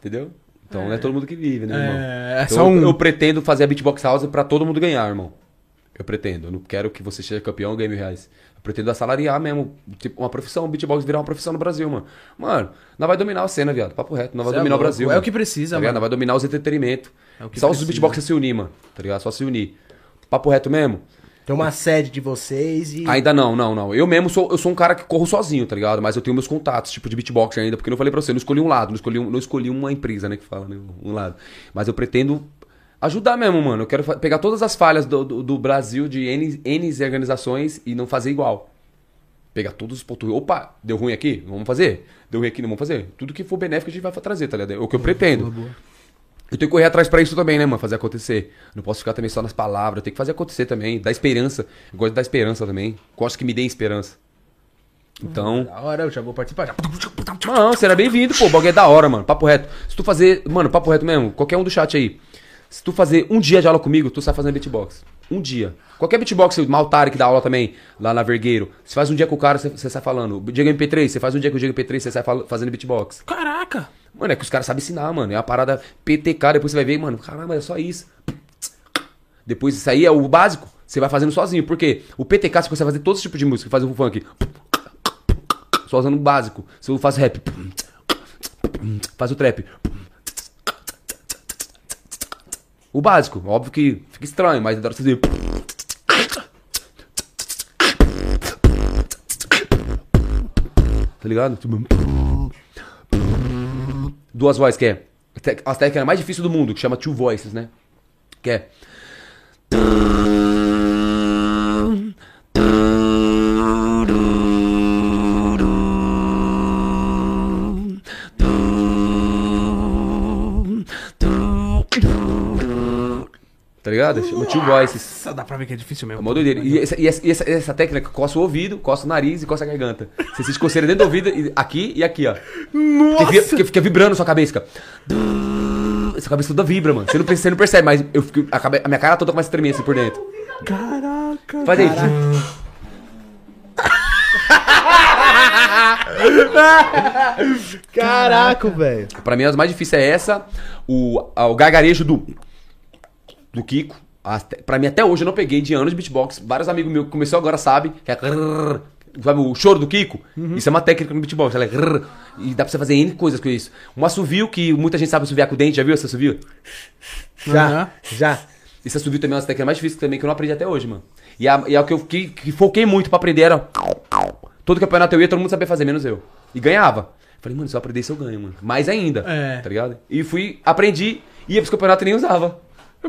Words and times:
entendeu? 0.00 0.30
Então 0.66 0.86
não 0.86 0.92
é 0.92 0.98
todo 0.98 1.12
mundo 1.12 1.26
que 1.26 1.36
vive, 1.36 1.66
né, 1.66 1.74
irmão? 1.76 2.00
É, 2.00 2.40
é 2.40 2.42
Então, 2.44 2.56
só 2.56 2.66
um. 2.66 2.76
eu, 2.76 2.82
eu 2.84 2.94
pretendo 2.94 3.42
fazer 3.42 3.64
a 3.64 3.66
Beatbox 3.66 4.02
House 4.02 4.26
pra 4.26 4.42
todo 4.42 4.64
mundo 4.66 4.80
ganhar, 4.80 5.06
irmão. 5.06 5.32
Eu 5.96 6.04
pretendo. 6.04 6.48
Eu 6.48 6.50
não 6.52 6.58
quero 6.58 6.90
que 6.90 7.02
você 7.02 7.22
seja 7.22 7.40
campeão 7.40 7.74
e 7.74 7.76
ganhe 7.76 7.88
mil 7.90 7.98
reais. 7.98 8.28
Pretendo 8.64 8.90
assalariar 8.90 9.38
mesmo. 9.38 9.76
Tipo, 9.98 10.22
uma 10.22 10.28
profissão. 10.30 10.66
Beatbox 10.66 11.04
virar 11.04 11.18
uma 11.18 11.24
profissão 11.24 11.52
no 11.52 11.58
Brasil, 11.58 11.88
mano. 11.88 12.06
Mano, 12.36 12.70
nós 12.98 13.06
vai 13.06 13.16
dominar 13.16 13.42
a 13.44 13.48
cena, 13.48 13.72
viado. 13.72 13.94
Papo 13.94 14.14
reto. 14.14 14.36
Nós 14.36 14.44
vai 14.46 14.54
Cê 14.54 14.56
é 14.56 14.58
dominar 14.60 14.74
o. 14.76 14.78
Brasil. 14.78 15.04
É 15.04 15.08
mano. 15.10 15.20
o 15.20 15.22
que 15.22 15.30
precisa, 15.30 15.76
tá 15.76 15.80
mano. 15.80 15.92
Nós 15.92 16.00
vai 16.00 16.08
dominar 16.10 16.34
os 16.34 16.42
entretenimentos. 16.44 17.10
É 17.38 17.44
o 17.44 17.50
que 17.50 17.60
Só 17.60 17.66
os 17.66 17.76
precisa. 17.76 17.86
beatboxers 17.92 18.24
se 18.24 18.32
unir, 18.32 18.54
mano. 18.54 18.70
Tá 18.94 19.02
ligado? 19.02 19.20
Só 19.20 19.30
se 19.30 19.44
unir. 19.44 19.76
Papo 20.30 20.48
reto 20.50 20.70
mesmo. 20.70 21.02
Tem 21.46 21.54
uma 21.54 21.70
sede 21.70 22.08
de 22.10 22.22
vocês 22.22 22.94
e. 22.94 23.04
Ainda 23.06 23.34
não, 23.34 23.54
não, 23.54 23.74
não. 23.74 23.94
Eu 23.94 24.06
mesmo 24.06 24.30
sou, 24.30 24.50
eu 24.50 24.56
sou 24.56 24.72
um 24.72 24.74
cara 24.74 24.94
que 24.94 25.04
corro 25.04 25.26
sozinho, 25.26 25.66
tá 25.66 25.74
ligado? 25.74 26.00
Mas 26.00 26.16
eu 26.16 26.22
tenho 26.22 26.32
meus 26.34 26.48
contatos, 26.48 26.90
tipo 26.90 27.06
de 27.06 27.14
beatbox 27.14 27.58
ainda, 27.58 27.76
porque 27.76 27.90
eu 27.90 27.92
não 27.92 27.98
falei 27.98 28.10
pra 28.10 28.22
você, 28.22 28.30
eu 28.30 28.34
não 28.34 28.38
escolhi 28.38 28.60
um 28.62 28.66
lado, 28.66 28.88
não 28.88 28.94
escolhi, 28.94 29.18
um- 29.18 29.28
não 29.28 29.38
escolhi 29.38 29.68
uma 29.68 29.92
empresa, 29.92 30.26
né, 30.26 30.38
que 30.38 30.44
fala, 30.46 30.66
né, 30.66 30.78
um 31.02 31.12
lado. 31.12 31.34
Mas 31.74 31.86
eu 31.86 31.92
pretendo 31.92 32.42
ajudar 33.04 33.36
mesmo, 33.36 33.60
mano. 33.62 33.82
Eu 33.82 33.86
quero 33.86 34.02
pegar 34.18 34.38
todas 34.38 34.62
as 34.62 34.74
falhas 34.74 35.06
do, 35.06 35.24
do, 35.24 35.42
do 35.42 35.58
Brasil 35.58 36.08
de 36.08 36.24
N, 36.26 36.60
N 36.64 37.04
organizações 37.04 37.80
e 37.84 37.94
não 37.94 38.06
fazer 38.06 38.30
igual. 38.30 38.70
Pegar 39.52 39.72
todos 39.72 39.98
os 39.98 40.02
pontos. 40.02 40.28
Opa, 40.30 40.74
deu 40.82 40.96
ruim 40.96 41.12
aqui? 41.12 41.44
Vamos 41.46 41.66
fazer. 41.66 42.06
Deu 42.30 42.40
ruim 42.40 42.48
aqui, 42.48 42.60
não 42.60 42.68
vamos 42.68 42.78
fazer. 42.78 43.08
Tudo 43.16 43.32
que 43.32 43.44
for 43.44 43.56
benéfico 43.56 43.90
a 43.90 43.92
gente 43.92 44.02
vai 44.02 44.12
trazer, 44.12 44.48
tá 44.48 44.56
ligado? 44.56 44.72
É 44.72 44.78
o 44.78 44.88
que 44.88 44.96
eu 44.96 45.00
pretendo. 45.00 45.54
Eu 46.50 46.58
tenho 46.58 46.68
que 46.68 46.72
correr 46.72 46.84
atrás 46.84 47.08
pra 47.08 47.22
isso 47.22 47.34
também, 47.36 47.58
né, 47.58 47.66
mano? 47.66 47.78
Fazer 47.78 47.94
acontecer. 47.94 48.52
Não 48.74 48.82
posso 48.82 49.00
ficar 49.00 49.12
também 49.12 49.28
só 49.28 49.40
nas 49.40 49.52
palavras. 49.52 49.98
Eu 49.98 50.02
tenho 50.02 50.12
que 50.12 50.18
fazer 50.18 50.32
acontecer 50.32 50.66
também. 50.66 51.00
Dar 51.00 51.10
esperança. 51.10 51.66
Eu 51.92 51.98
gosto 51.98 52.10
de 52.10 52.16
dar 52.16 52.22
esperança 52.22 52.66
também. 52.66 52.96
Gosto 53.16 53.38
que 53.38 53.44
me 53.44 53.54
deem 53.54 53.66
esperança. 53.66 54.16
Então. 55.22 55.64
Da 55.64 55.80
hora, 55.80 56.02
eu 56.02 56.10
já 56.10 56.20
vou 56.20 56.34
participar. 56.34 56.66
Já. 56.66 56.74
Não, 57.46 57.72
será 57.74 57.94
bem-vindo, 57.94 58.34
pô. 58.34 58.46
O 58.46 58.50
bagulho 58.50 58.68
é 58.68 58.72
da 58.72 58.86
hora, 58.86 59.08
mano. 59.08 59.24
Papo 59.24 59.46
reto. 59.46 59.68
Se 59.88 59.96
tu 59.96 60.02
fazer. 60.02 60.42
Mano, 60.48 60.68
papo 60.68 60.90
reto 60.90 61.04
mesmo. 61.04 61.30
Qualquer 61.30 61.56
um 61.56 61.64
do 61.64 61.70
chat 61.70 61.96
aí. 61.96 62.20
Se 62.74 62.82
tu 62.82 62.90
fazer 62.90 63.24
um 63.30 63.38
dia 63.38 63.60
de 63.60 63.68
aula 63.68 63.78
comigo, 63.78 64.10
tu 64.10 64.20
sai 64.20 64.34
fazendo 64.34 64.52
beatbox. 64.54 65.04
Um 65.30 65.40
dia. 65.40 65.76
Qualquer 65.96 66.18
beatbox, 66.18 66.58
o 66.58 66.68
Maltari 66.68 67.08
que 67.12 67.16
dá 67.16 67.24
aula 67.24 67.40
também, 67.40 67.74
lá 68.00 68.12
na 68.12 68.24
Vergueiro. 68.24 68.68
Você 68.84 68.96
faz 68.96 69.08
um 69.10 69.14
dia 69.14 69.28
com 69.28 69.36
o 69.36 69.38
cara, 69.38 69.58
você, 69.58 69.68
você 69.68 69.88
sai 69.88 70.02
falando. 70.02 70.38
O 70.38 70.50
Diego 70.50 70.68
MP3, 70.70 71.06
você 71.08 71.20
faz 71.20 71.36
um 71.36 71.38
dia 71.38 71.52
com 71.52 71.56
o 71.56 71.60
Diego 71.60 71.72
MP3, 71.72 72.00
você 72.00 72.10
sai 72.10 72.24
fal- 72.24 72.44
fazendo 72.48 72.72
beatbox. 72.72 73.22
Caraca! 73.24 73.88
Mano, 74.12 74.32
é 74.32 74.34
que 74.34 74.42
os 74.42 74.50
caras 74.50 74.66
sabem 74.66 74.82
ensinar, 74.82 75.12
mano. 75.12 75.32
É 75.32 75.36
uma 75.36 75.42
parada 75.44 75.80
PTK, 76.04 76.54
depois 76.54 76.72
você 76.72 76.76
vai 76.78 76.84
ver, 76.84 76.98
mano, 76.98 77.16
caramba, 77.16 77.54
é 77.54 77.60
só 77.60 77.78
isso. 77.78 78.06
Depois 79.46 79.76
isso 79.76 79.88
aí 79.88 80.04
é 80.04 80.10
o 80.10 80.26
básico. 80.26 80.68
Você 80.84 80.98
vai 80.98 81.08
fazendo 81.08 81.30
sozinho. 81.30 81.62
Por 81.62 81.76
quê? 81.76 82.02
O 82.18 82.24
PTK 82.24 82.60
você 82.60 82.68
consegue 82.70 82.88
fazer 82.90 82.98
todo 82.98 83.20
tipo 83.20 83.38
de 83.38 83.44
música. 83.46 83.70
Faz 83.70 83.84
o 83.84 83.94
funk. 83.94 84.20
Só 85.86 86.00
usando 86.00 86.14
o 86.14 86.18
básico. 86.18 86.66
Se 86.80 86.90
eu 86.90 86.98
faço 86.98 87.20
rap. 87.20 87.40
Faz 89.16 89.30
o 89.30 89.36
trap. 89.36 89.64
O 92.94 93.02
básico. 93.02 93.42
Óbvio 93.44 93.72
que 93.72 94.04
fica 94.08 94.24
estranho, 94.24 94.62
mas 94.62 94.80
dá 94.80 94.88
você 94.88 95.02
dizer. 95.02 95.18
Tá 101.18 101.28
ligado? 101.28 101.58
Duas 104.32 104.56
vozes, 104.56 104.76
que 104.76 104.86
é. 104.86 105.06
As 105.64 105.76
técnicas 105.76 106.06
mais 106.06 106.20
difíceis 106.20 106.42
do 106.44 106.48
mundo, 106.48 106.72
que 106.72 106.78
chama 106.78 106.96
Two 106.96 107.12
Voices, 107.12 107.52
né? 107.52 107.68
Que 108.40 108.50
é. 108.50 108.68
Ligado? 124.12 124.28
Chama 124.28 124.44
Two 124.46 124.60
Voices. 124.62 125.00
Só 125.02 125.32
dá 125.32 125.44
pra 125.44 125.56
ver 125.56 125.66
que 125.66 125.72
é 125.74 125.76
difícil 125.76 126.06
É 126.06 126.08
mesmo. 126.08 126.20
uma 126.22 126.34
doideira. 126.34 126.60
E, 126.60 126.78
essa, 126.78 127.00
e 127.00 127.06
essa- 127.08 127.26
e 127.26 127.30
essa- 127.30 127.50
essa 127.50 127.74
técnica 127.74 128.08
coça 128.10 128.38
o 128.38 128.42
ouvido, 128.42 128.78
coça 128.78 129.04
o 129.04 129.08
nariz 129.08 129.42
e 129.42 129.46
coça 129.46 129.64
a 129.64 129.66
garganta. 129.66 130.08
Você 130.36 130.42
sente 130.44 130.58
coceira 130.58 130.86
dentro 130.86 131.04
do 131.04 131.06
ouvido, 131.06 131.28
e 131.28 131.52
aqui 131.56 131.92
e 131.96 132.04
aqui, 132.04 132.26
ó. 132.26 132.34
Nossa! 132.72 133.26
Fica, 133.26 133.42
fica- 133.42 133.64
fica 133.64 133.80
vibrando 133.80 134.14
sua 134.14 134.24
cabeça. 134.26 134.52
Fica... 134.52 134.66
Sua 136.20 136.30
cabeça 136.30 136.48
toda 136.48 136.62
vibra, 136.62 136.92
mano. 136.94 137.06
Você 137.10 137.18
não, 137.18 137.24
você 137.26 137.50
não 137.50 137.56
percebe, 137.56 137.84
mas 137.84 138.04
eu 138.14 138.22
fico, 138.22 138.46
a, 138.52 138.60
cabe- 138.60 138.80
a 138.84 138.88
minha 138.88 139.00
cara 139.00 139.16
toda 139.16 139.32
começa 139.32 139.48
a 139.48 139.52
tremer 139.52 139.70
assim 139.74 139.82
por 139.82 139.94
dentro. 139.94 140.22
Caraca. 140.64 141.64
Faz 141.66 141.80
aí. 141.80 141.88
Caraca, 147.92 148.68
velho. 148.70 149.08
Pra 149.22 149.36
mim, 149.36 149.44
as 149.44 149.56
mais 149.56 149.70
difíceis 149.70 150.02
é 150.02 150.06
essa, 150.08 150.46
o, 150.86 151.18
o 151.36 151.54
gargarejo 151.54 152.04
do, 152.04 152.26
do 153.54 153.62
Kiko. 153.64 153.96
Até, 154.22 154.56
pra 154.56 154.78
mim, 154.78 154.86
até 154.86 155.04
hoje, 155.04 155.22
eu 155.22 155.26
não 155.26 155.32
peguei 155.32 155.60
de 155.60 155.74
anos 155.74 155.90
de 155.90 155.96
beatbox. 155.96 156.42
Vários 156.44 156.68
amigos 156.68 156.90
meus 156.92 157.04
que 157.06 157.10
começou 157.10 157.38
agora 157.38 157.56
sabem, 157.58 157.92
que 158.04 158.10
é... 158.10 158.18
Sabe 159.22 159.38
o 159.38 159.54
choro 159.54 159.78
do 159.78 159.86
Kiko? 159.86 160.20
Isso 160.56 160.68
é 160.68 160.70
uma 160.70 160.80
técnica 160.80 161.14
no 161.14 161.20
beatbox. 161.20 161.54
Ela 161.54 161.66
é 161.66 161.68
e 162.38 162.52
dá 162.52 162.64
pra 162.64 162.68
você 162.68 162.78
fazer 162.78 162.94
N 162.94 163.12
coisas 163.12 163.38
com 163.38 163.48
isso. 163.48 163.70
Um 163.96 164.04
assovio 164.04 164.48
que 164.48 164.72
muita 164.72 164.98
gente 164.98 165.08
sabe 165.08 165.22
assoviar 165.22 165.46
com 165.46 165.54
o 165.54 165.56
dente. 165.58 165.76
Já 165.76 165.84
viu 165.84 165.94
esse 165.94 166.04
assovio? 166.04 166.40
Já, 167.46 167.66
Aham. 167.66 167.90
já. 168.10 168.40
Esse 168.84 168.96
assovio 168.96 169.20
também 169.20 169.34
é 169.34 169.36
uma 169.36 169.40
das 169.40 169.46
técnicas 169.46 169.66
mais 169.66 169.78
difíceis 169.78 170.00
também 170.00 170.18
que 170.18 170.24
eu 170.24 170.26
não 170.26 170.32
aprendi 170.32 170.52
até 170.52 170.66
hoje, 170.66 170.86
mano. 170.88 171.02
E 171.38 171.46
a, 171.46 171.62
e 171.68 171.76
a 171.76 171.84
que 171.84 171.92
eu 171.92 172.00
que, 172.00 172.28
que 172.28 172.50
foquei 172.50 172.84
muito 172.84 173.08
pra 173.08 173.16
aprender 173.18 173.42
era. 173.42 173.68
Todo 174.64 174.80
campeonato 174.80 175.14
eu 175.14 175.20
ia, 175.20 175.28
todo 175.28 175.38
mundo 175.38 175.50
sabia 175.50 175.66
fazer, 175.66 175.84
menos 175.84 176.04
eu. 176.04 176.22
E 176.54 176.58
ganhava. 176.58 177.12
Falei, 177.40 177.56
mano, 177.56 177.68
se 177.68 177.76
eu 177.76 177.78
aprender 177.78 178.00
isso 178.00 178.12
eu 178.12 178.16
ganho, 178.16 178.40
mano. 178.40 178.54
Mais 178.60 178.88
ainda. 178.88 179.24
É. 179.28 179.60
Tá 179.60 179.68
ligado? 179.68 179.96
E 180.10 180.24
fui, 180.24 180.58
aprendi, 180.64 181.20
ia 181.48 181.60
pros 181.60 181.70
campeonatos 181.70 182.02
e 182.02 182.04
nem 182.06 182.14
usava. 182.14 182.58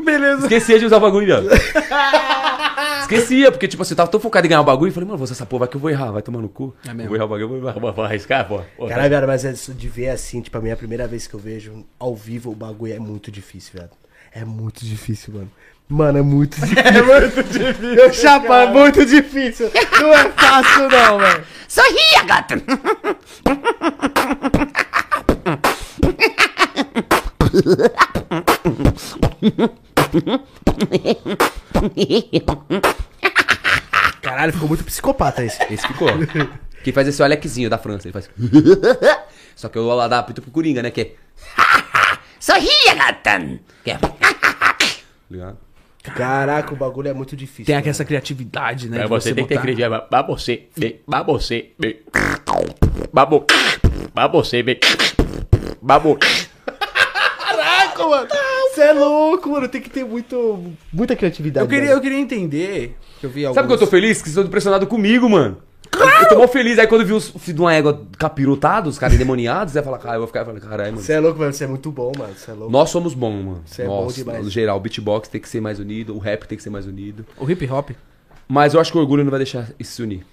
Beleza. 0.02 0.42
Esquecia 0.42 0.78
de 0.78 0.86
usar 0.86 0.96
o 0.98 1.00
bagulho, 1.00 1.26
viado. 1.26 1.48
Esquecia, 3.02 3.52
porque, 3.52 3.68
tipo 3.68 3.82
assim, 3.82 3.92
eu 3.92 3.96
tava 3.96 4.10
tão 4.10 4.18
focado 4.18 4.46
em 4.46 4.50
ganhar 4.50 4.60
o 4.60 4.64
bagulho. 4.64 4.92
Falei, 4.92 5.06
mano, 5.06 5.18
vou 5.18 5.24
usar 5.24 5.34
essa 5.34 5.46
porra, 5.46 5.60
vai 5.60 5.68
que 5.68 5.76
eu 5.76 5.80
vou 5.80 5.90
errar, 5.90 6.10
vai 6.10 6.22
tomar 6.22 6.40
no 6.40 6.48
cu. 6.48 6.74
É 6.84 6.88
mesmo. 6.88 7.02
Eu 7.02 7.08
vou 7.08 7.16
errar 7.16 7.24
o 7.24 7.28
bagulho, 7.28 7.56
eu 7.56 7.60
vou, 7.60 7.72
vou, 7.80 7.92
vou 7.92 8.04
arriscar, 8.04 8.46
pô. 8.46 8.60
Caralho, 8.88 9.10
velho, 9.10 9.26
mas 9.26 9.44
é 9.44 9.52
isso 9.52 9.72
de 9.72 9.88
ver 9.88 10.08
assim, 10.08 10.40
tipo, 10.40 10.58
a 10.58 10.60
minha 10.60 10.76
primeira 10.76 11.06
vez 11.06 11.26
que 11.26 11.34
eu 11.34 11.40
vejo 11.40 11.84
ao 11.98 12.14
vivo 12.14 12.50
o 12.50 12.54
bagulho 12.54 12.92
é 12.94 12.98
muito 12.98 13.30
difícil, 13.30 13.74
velho. 13.74 13.90
É 14.32 14.44
muito 14.44 14.84
difícil, 14.84 15.34
mano. 15.34 15.50
Mano, 15.88 16.18
é 16.18 16.22
muito 16.22 16.60
difícil. 16.60 16.82
É 16.84 17.02
muito 17.02 17.42
difícil. 17.44 17.94
Eu 17.94 18.12
chapa, 18.12 18.56
é 18.62 18.66
muito 18.66 19.06
difícil. 19.06 19.70
Não 20.00 20.12
é 20.12 20.28
fácil, 20.30 20.88
não, 20.90 21.18
velho. 21.18 21.44
Sorria, 21.68 22.22
gata! 22.26 22.56
Caralho, 34.22 34.52
ficou 34.52 34.68
muito 34.68 34.84
psicopata 34.84 35.44
esse. 35.44 35.62
Esse 35.72 35.86
ficou. 35.86 36.08
Quem 36.82 36.92
faz 36.92 37.08
esse 37.08 37.20
o 37.20 37.24
Alexzinho 37.24 37.70
da 37.70 37.78
França. 37.78 38.08
Ele 38.08 38.12
faz. 38.12 38.28
Só 39.54 39.68
que 39.68 39.78
eu 39.78 39.86
lá 39.86 40.04
adapto 40.04 40.42
pro 40.42 40.50
Coringa, 40.50 40.82
né? 40.82 40.90
Que 40.90 41.00
é. 41.00 41.12
Sorria, 42.38 42.94
gata! 42.94 43.40
Que 43.82 43.90
é. 43.92 43.98
Ligado? 45.30 45.58
Caraca, 46.14 46.72
o 46.72 46.76
bagulho 46.76 47.08
é 47.08 47.12
muito 47.12 47.34
difícil. 47.36 47.64
Tem 47.64 47.74
mano. 47.74 47.80
aqui 47.80 47.88
essa 47.88 48.04
criatividade, 48.04 48.88
né? 48.88 48.98
Pra 48.98 49.04
de 49.06 49.10
você 49.10 49.34
tem 49.34 49.42
que 49.44 49.48
ter 49.48 49.54
botar- 49.56 49.62
credibilidade. 49.62 50.08
Pra 50.08 50.22
você, 50.22 50.68
bem. 50.76 51.00
Pra 51.04 51.22
você, 51.22 51.70
bem. 51.78 52.00
Babo. 53.12 53.44
Pra 54.14 54.28
você, 54.28 54.62
bem. 54.62 54.78
Babo. 55.82 56.16
Caraca, 57.40 58.06
mano. 58.06 58.28
Você 58.76 58.82
é 58.82 58.92
louco, 58.92 59.48
mano. 59.48 59.66
Tem 59.68 59.80
que 59.80 59.88
ter 59.88 60.04
muito, 60.04 60.62
muita 60.92 61.16
criatividade. 61.16 61.64
Eu 61.64 61.68
queria, 61.68 61.86
velho. 61.86 61.96
eu 61.96 62.00
queria 62.02 62.18
entender. 62.18 62.98
Que 63.18 63.24
eu 63.24 63.30
vi 63.30 63.44
Sabe 63.54 63.66
que 63.66 63.72
eu 63.72 63.78
tô 63.78 63.86
feliz? 63.86 64.18
Que 64.18 64.24
vocês 64.24 64.36
estão 64.36 64.44
impressionados 64.44 64.86
comigo, 64.86 65.26
mano. 65.30 65.56
Eu, 65.94 66.06
eu 66.06 66.28
tô 66.28 66.36
mó 66.36 66.46
feliz. 66.46 66.78
Aí 66.78 66.86
quando 66.86 67.00
eu 67.00 67.06
vi 67.06 67.14
os 67.14 67.30
filhos 67.30 67.54
de 67.54 67.60
uma 67.60 67.72
égua 67.72 68.06
capirotados, 68.18 68.92
os 68.92 68.98
caras 68.98 69.14
endemoniados, 69.14 69.72
você 69.72 69.78
vai 69.78 69.84
falar, 69.84 69.98
cara, 69.98 70.16
eu 70.16 70.20
vou 70.20 70.26
ficar 70.26 70.44
falando, 70.44 70.60
caralho, 70.60 70.92
mano. 70.92 71.02
Você 71.02 71.14
é 71.14 71.20
louco, 71.20 71.38
velho. 71.38 71.54
Você 71.54 71.64
é 71.64 71.66
muito 71.66 71.90
bom, 71.90 72.12
mano. 72.18 72.34
Você 72.36 72.50
é 72.50 72.54
louco. 72.54 72.70
Nós 72.70 72.90
somos 72.90 73.14
bons, 73.14 73.42
mano. 73.42 73.62
Cê 73.64 73.82
é 73.82 73.86
bom 73.86 74.04
Nossa, 74.04 74.16
demais. 74.16 74.44
no 74.44 74.50
geral, 74.50 74.76
o 74.76 74.80
beatbox 74.80 75.26
tem 75.26 75.40
que 75.40 75.48
ser 75.48 75.62
mais 75.62 75.78
unido, 75.78 76.14
o 76.14 76.18
rap 76.18 76.46
tem 76.46 76.58
que 76.58 76.62
ser 76.62 76.68
mais 76.68 76.86
unido. 76.86 77.24
O 77.40 77.50
hip 77.50 77.66
hop. 77.70 77.92
Mas 78.46 78.74
eu 78.74 78.80
acho 78.80 78.92
que 78.92 78.98
o 78.98 79.00
orgulho 79.00 79.24
não 79.24 79.30
vai 79.30 79.38
deixar 79.38 79.70
isso 79.78 79.92
se 79.92 80.02
unir. 80.02 80.26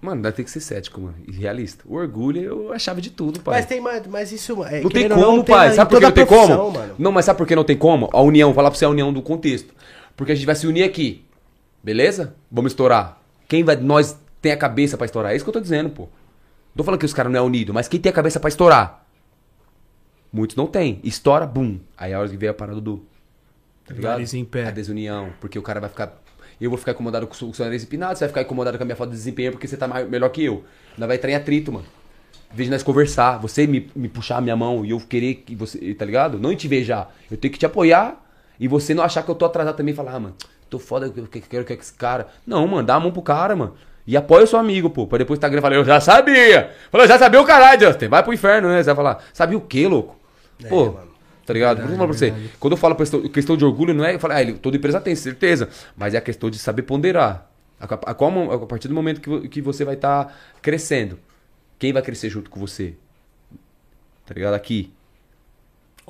Mano, 0.00 0.22
vai 0.22 0.32
ter 0.32 0.44
que 0.44 0.50
ser 0.50 0.60
cético, 0.60 0.98
mano. 1.00 1.16
E 1.28 1.32
realista. 1.32 1.84
O 1.86 1.94
orgulho 1.94 2.72
é 2.72 2.76
a 2.76 2.78
chave 2.78 3.02
de 3.02 3.10
tudo, 3.10 3.40
pai. 3.40 3.56
Mas 3.56 3.66
tem 3.66 3.80
mais, 3.80 4.06
mas 4.06 4.32
isso 4.32 4.64
é, 4.64 4.80
Não 4.80 4.88
tem 4.88 5.08
como, 5.08 5.20
não, 5.20 5.42
tem 5.42 5.54
pai. 5.54 5.68
na- 5.68 5.74
Sabe 5.74 5.90
por 5.90 5.98
que 5.98 6.04
não 6.06 6.12
tem 6.12 6.26
como? 6.26 6.70
Mano. 6.72 6.94
Não, 6.98 7.12
mas 7.12 7.24
sabe 7.26 7.36
por 7.36 7.46
que 7.46 7.54
não 7.54 7.64
tem 7.64 7.76
como? 7.76 8.08
A 8.12 8.20
união, 8.22 8.48
vou 8.48 8.54
falar 8.54 8.70
pra 8.70 8.78
você 8.78 8.84
a 8.86 8.88
união 8.88 9.12
do 9.12 9.20
contexto. 9.20 9.74
Porque 10.16 10.32
a 10.32 10.34
gente 10.34 10.46
vai 10.46 10.54
se 10.54 10.66
unir 10.66 10.84
aqui. 10.84 11.24
Beleza? 11.84 12.34
Vamos 12.50 12.72
estourar. 12.72 13.20
Quem 13.46 13.62
vai. 13.62 13.76
Nós 13.76 14.16
tem 14.40 14.52
a 14.52 14.56
cabeça 14.56 14.96
pra 14.96 15.04
estourar. 15.04 15.32
É 15.32 15.36
isso 15.36 15.44
que 15.44 15.48
eu 15.50 15.52
tô 15.54 15.60
dizendo, 15.60 15.90
pô. 15.90 16.02
Não 16.04 16.76
tô 16.78 16.84
falando 16.84 17.00
que 17.00 17.06
os 17.06 17.12
caras 17.12 17.30
não 17.32 17.38
é 17.38 17.42
unido, 17.42 17.74
mas 17.74 17.86
quem 17.88 18.00
tem 18.00 18.08
a 18.10 18.12
cabeça 18.14 18.38
pra 18.40 18.48
estourar? 18.48 19.04
Muitos 20.32 20.56
não 20.56 20.66
tem. 20.66 21.00
Estoura, 21.02 21.44
bum. 21.46 21.78
Aí 21.96 22.12
é 22.12 22.14
a 22.14 22.20
hora 22.20 22.28
que 22.28 22.36
vem 22.36 22.48
a 22.48 22.54
parada 22.54 22.80
do. 22.80 23.02
Tá 23.84 23.94
ligado? 23.94 24.22
Em 24.34 24.44
pé. 24.44 24.68
A 24.68 24.70
desunião. 24.70 25.30
Porque 25.40 25.58
o 25.58 25.62
cara 25.62 25.80
vai 25.80 25.90
ficar. 25.90 26.19
Eu 26.60 26.68
vou 26.70 26.78
ficar 26.78 26.92
incomodado 26.92 27.26
com 27.26 27.32
o 27.46 27.54
seu 27.54 27.64
nariz 27.64 27.82
empinado, 27.82 28.14
você 28.18 28.24
vai 28.24 28.28
ficar 28.28 28.42
incomodado 28.42 28.76
com 28.76 28.82
a 28.82 28.86
minha 28.86 28.96
falta 28.96 29.12
de 29.12 29.16
desempenho 29.16 29.52
porque 29.52 29.66
você 29.66 29.76
tá 29.76 29.88
mais- 29.88 30.08
melhor 30.08 30.28
que 30.28 30.44
eu. 30.44 30.62
Nós 30.98 31.06
vai 31.06 31.16
entrar 31.16 31.30
em 31.30 31.34
atrito, 31.34 31.72
mano. 31.72 31.86
Em 32.52 32.56
vez 32.56 32.66
de 32.68 32.72
nós 32.72 32.82
conversar, 32.82 33.38
você 33.38 33.66
me, 33.66 33.90
me 33.94 34.08
puxar 34.08 34.36
a 34.38 34.40
minha 34.40 34.56
mão 34.56 34.84
e 34.84 34.90
eu 34.90 35.00
querer 35.00 35.34
que 35.36 35.54
você. 35.54 35.94
Tá 35.94 36.04
ligado? 36.04 36.38
Não 36.38 36.54
te 36.54 36.66
invejar. 36.66 37.08
Eu 37.30 37.36
tenho 37.36 37.52
que 37.52 37.58
te 37.58 37.64
apoiar 37.64 38.20
e 38.58 38.66
você 38.68 38.92
não 38.92 39.02
achar 39.04 39.22
que 39.22 39.30
eu 39.30 39.34
tô 39.34 39.44
atrasado 39.46 39.76
também 39.76 39.94
e 39.94 39.96
falar, 39.96 40.14
ah, 40.16 40.20
mano, 40.20 40.34
tô 40.68 40.78
foda, 40.78 41.10
eu 41.16 41.26
que- 41.26 41.40
quero 41.40 41.64
que 41.64 41.72
esse 41.72 41.94
cara. 41.94 42.26
Não, 42.46 42.66
mano, 42.66 42.82
dá 42.86 42.96
a 42.96 43.00
mão 43.00 43.10
pro 43.12 43.22
cara, 43.22 43.54
mano. 43.56 43.74
E 44.06 44.16
apoia 44.16 44.44
o 44.44 44.46
seu 44.46 44.58
amigo, 44.58 44.90
pô. 44.90 45.06
Pra 45.06 45.18
depois 45.18 45.36
o 45.36 45.38
Instagram 45.38 45.60
falar, 45.62 45.76
eu 45.76 45.84
já 45.84 46.00
sabia. 46.00 46.72
Falou, 46.90 47.06
já 47.06 47.16
sabia 47.18 47.40
o 47.40 47.44
caralho, 47.44 47.80
Justin. 47.86 48.08
Vai 48.08 48.22
pro 48.22 48.34
inferno, 48.34 48.68
né? 48.68 48.78
Você 48.82 48.86
vai 48.86 48.96
falar, 48.96 49.24
sabia 49.32 49.56
o 49.56 49.60
quê, 49.60 49.86
louco? 49.86 50.16
Pô, 50.68 50.86
mano. 50.92 51.09
Tá 51.50 51.54
ligado? 51.54 51.80
Eu 51.80 51.96
falo 51.96 52.08
pra 52.08 52.16
você. 52.18 52.30
Quando 52.58 52.72
eu 52.72 52.76
falo 52.76 52.94
questão, 52.94 53.22
questão 53.28 53.56
de 53.56 53.64
orgulho, 53.64 53.92
não 53.92 54.04
é. 54.04 54.14
Eu 54.14 54.20
falo, 54.20 54.34
ah, 54.34 54.40
ele, 54.42 54.52
toda 54.54 54.76
empresa 54.76 55.00
tem, 55.00 55.14
certeza. 55.16 55.68
Mas 55.96 56.14
é 56.14 56.18
a 56.18 56.20
questão 56.20 56.48
de 56.48 56.58
saber 56.58 56.82
ponderar. 56.82 57.50
A, 57.80 57.86
a, 58.12 58.30
mo- 58.30 58.52
a 58.52 58.66
partir 58.66 58.88
do 58.88 58.94
momento 58.94 59.20
que, 59.20 59.48
que 59.48 59.60
você 59.62 59.84
vai 59.84 59.94
estar 59.94 60.36
crescendo, 60.62 61.18
quem 61.78 61.92
vai 61.92 62.02
crescer 62.02 62.28
junto 62.28 62.50
com 62.50 62.60
você? 62.60 62.94
Tá 64.26 64.34
ligado? 64.34 64.54
Aqui. 64.54 64.92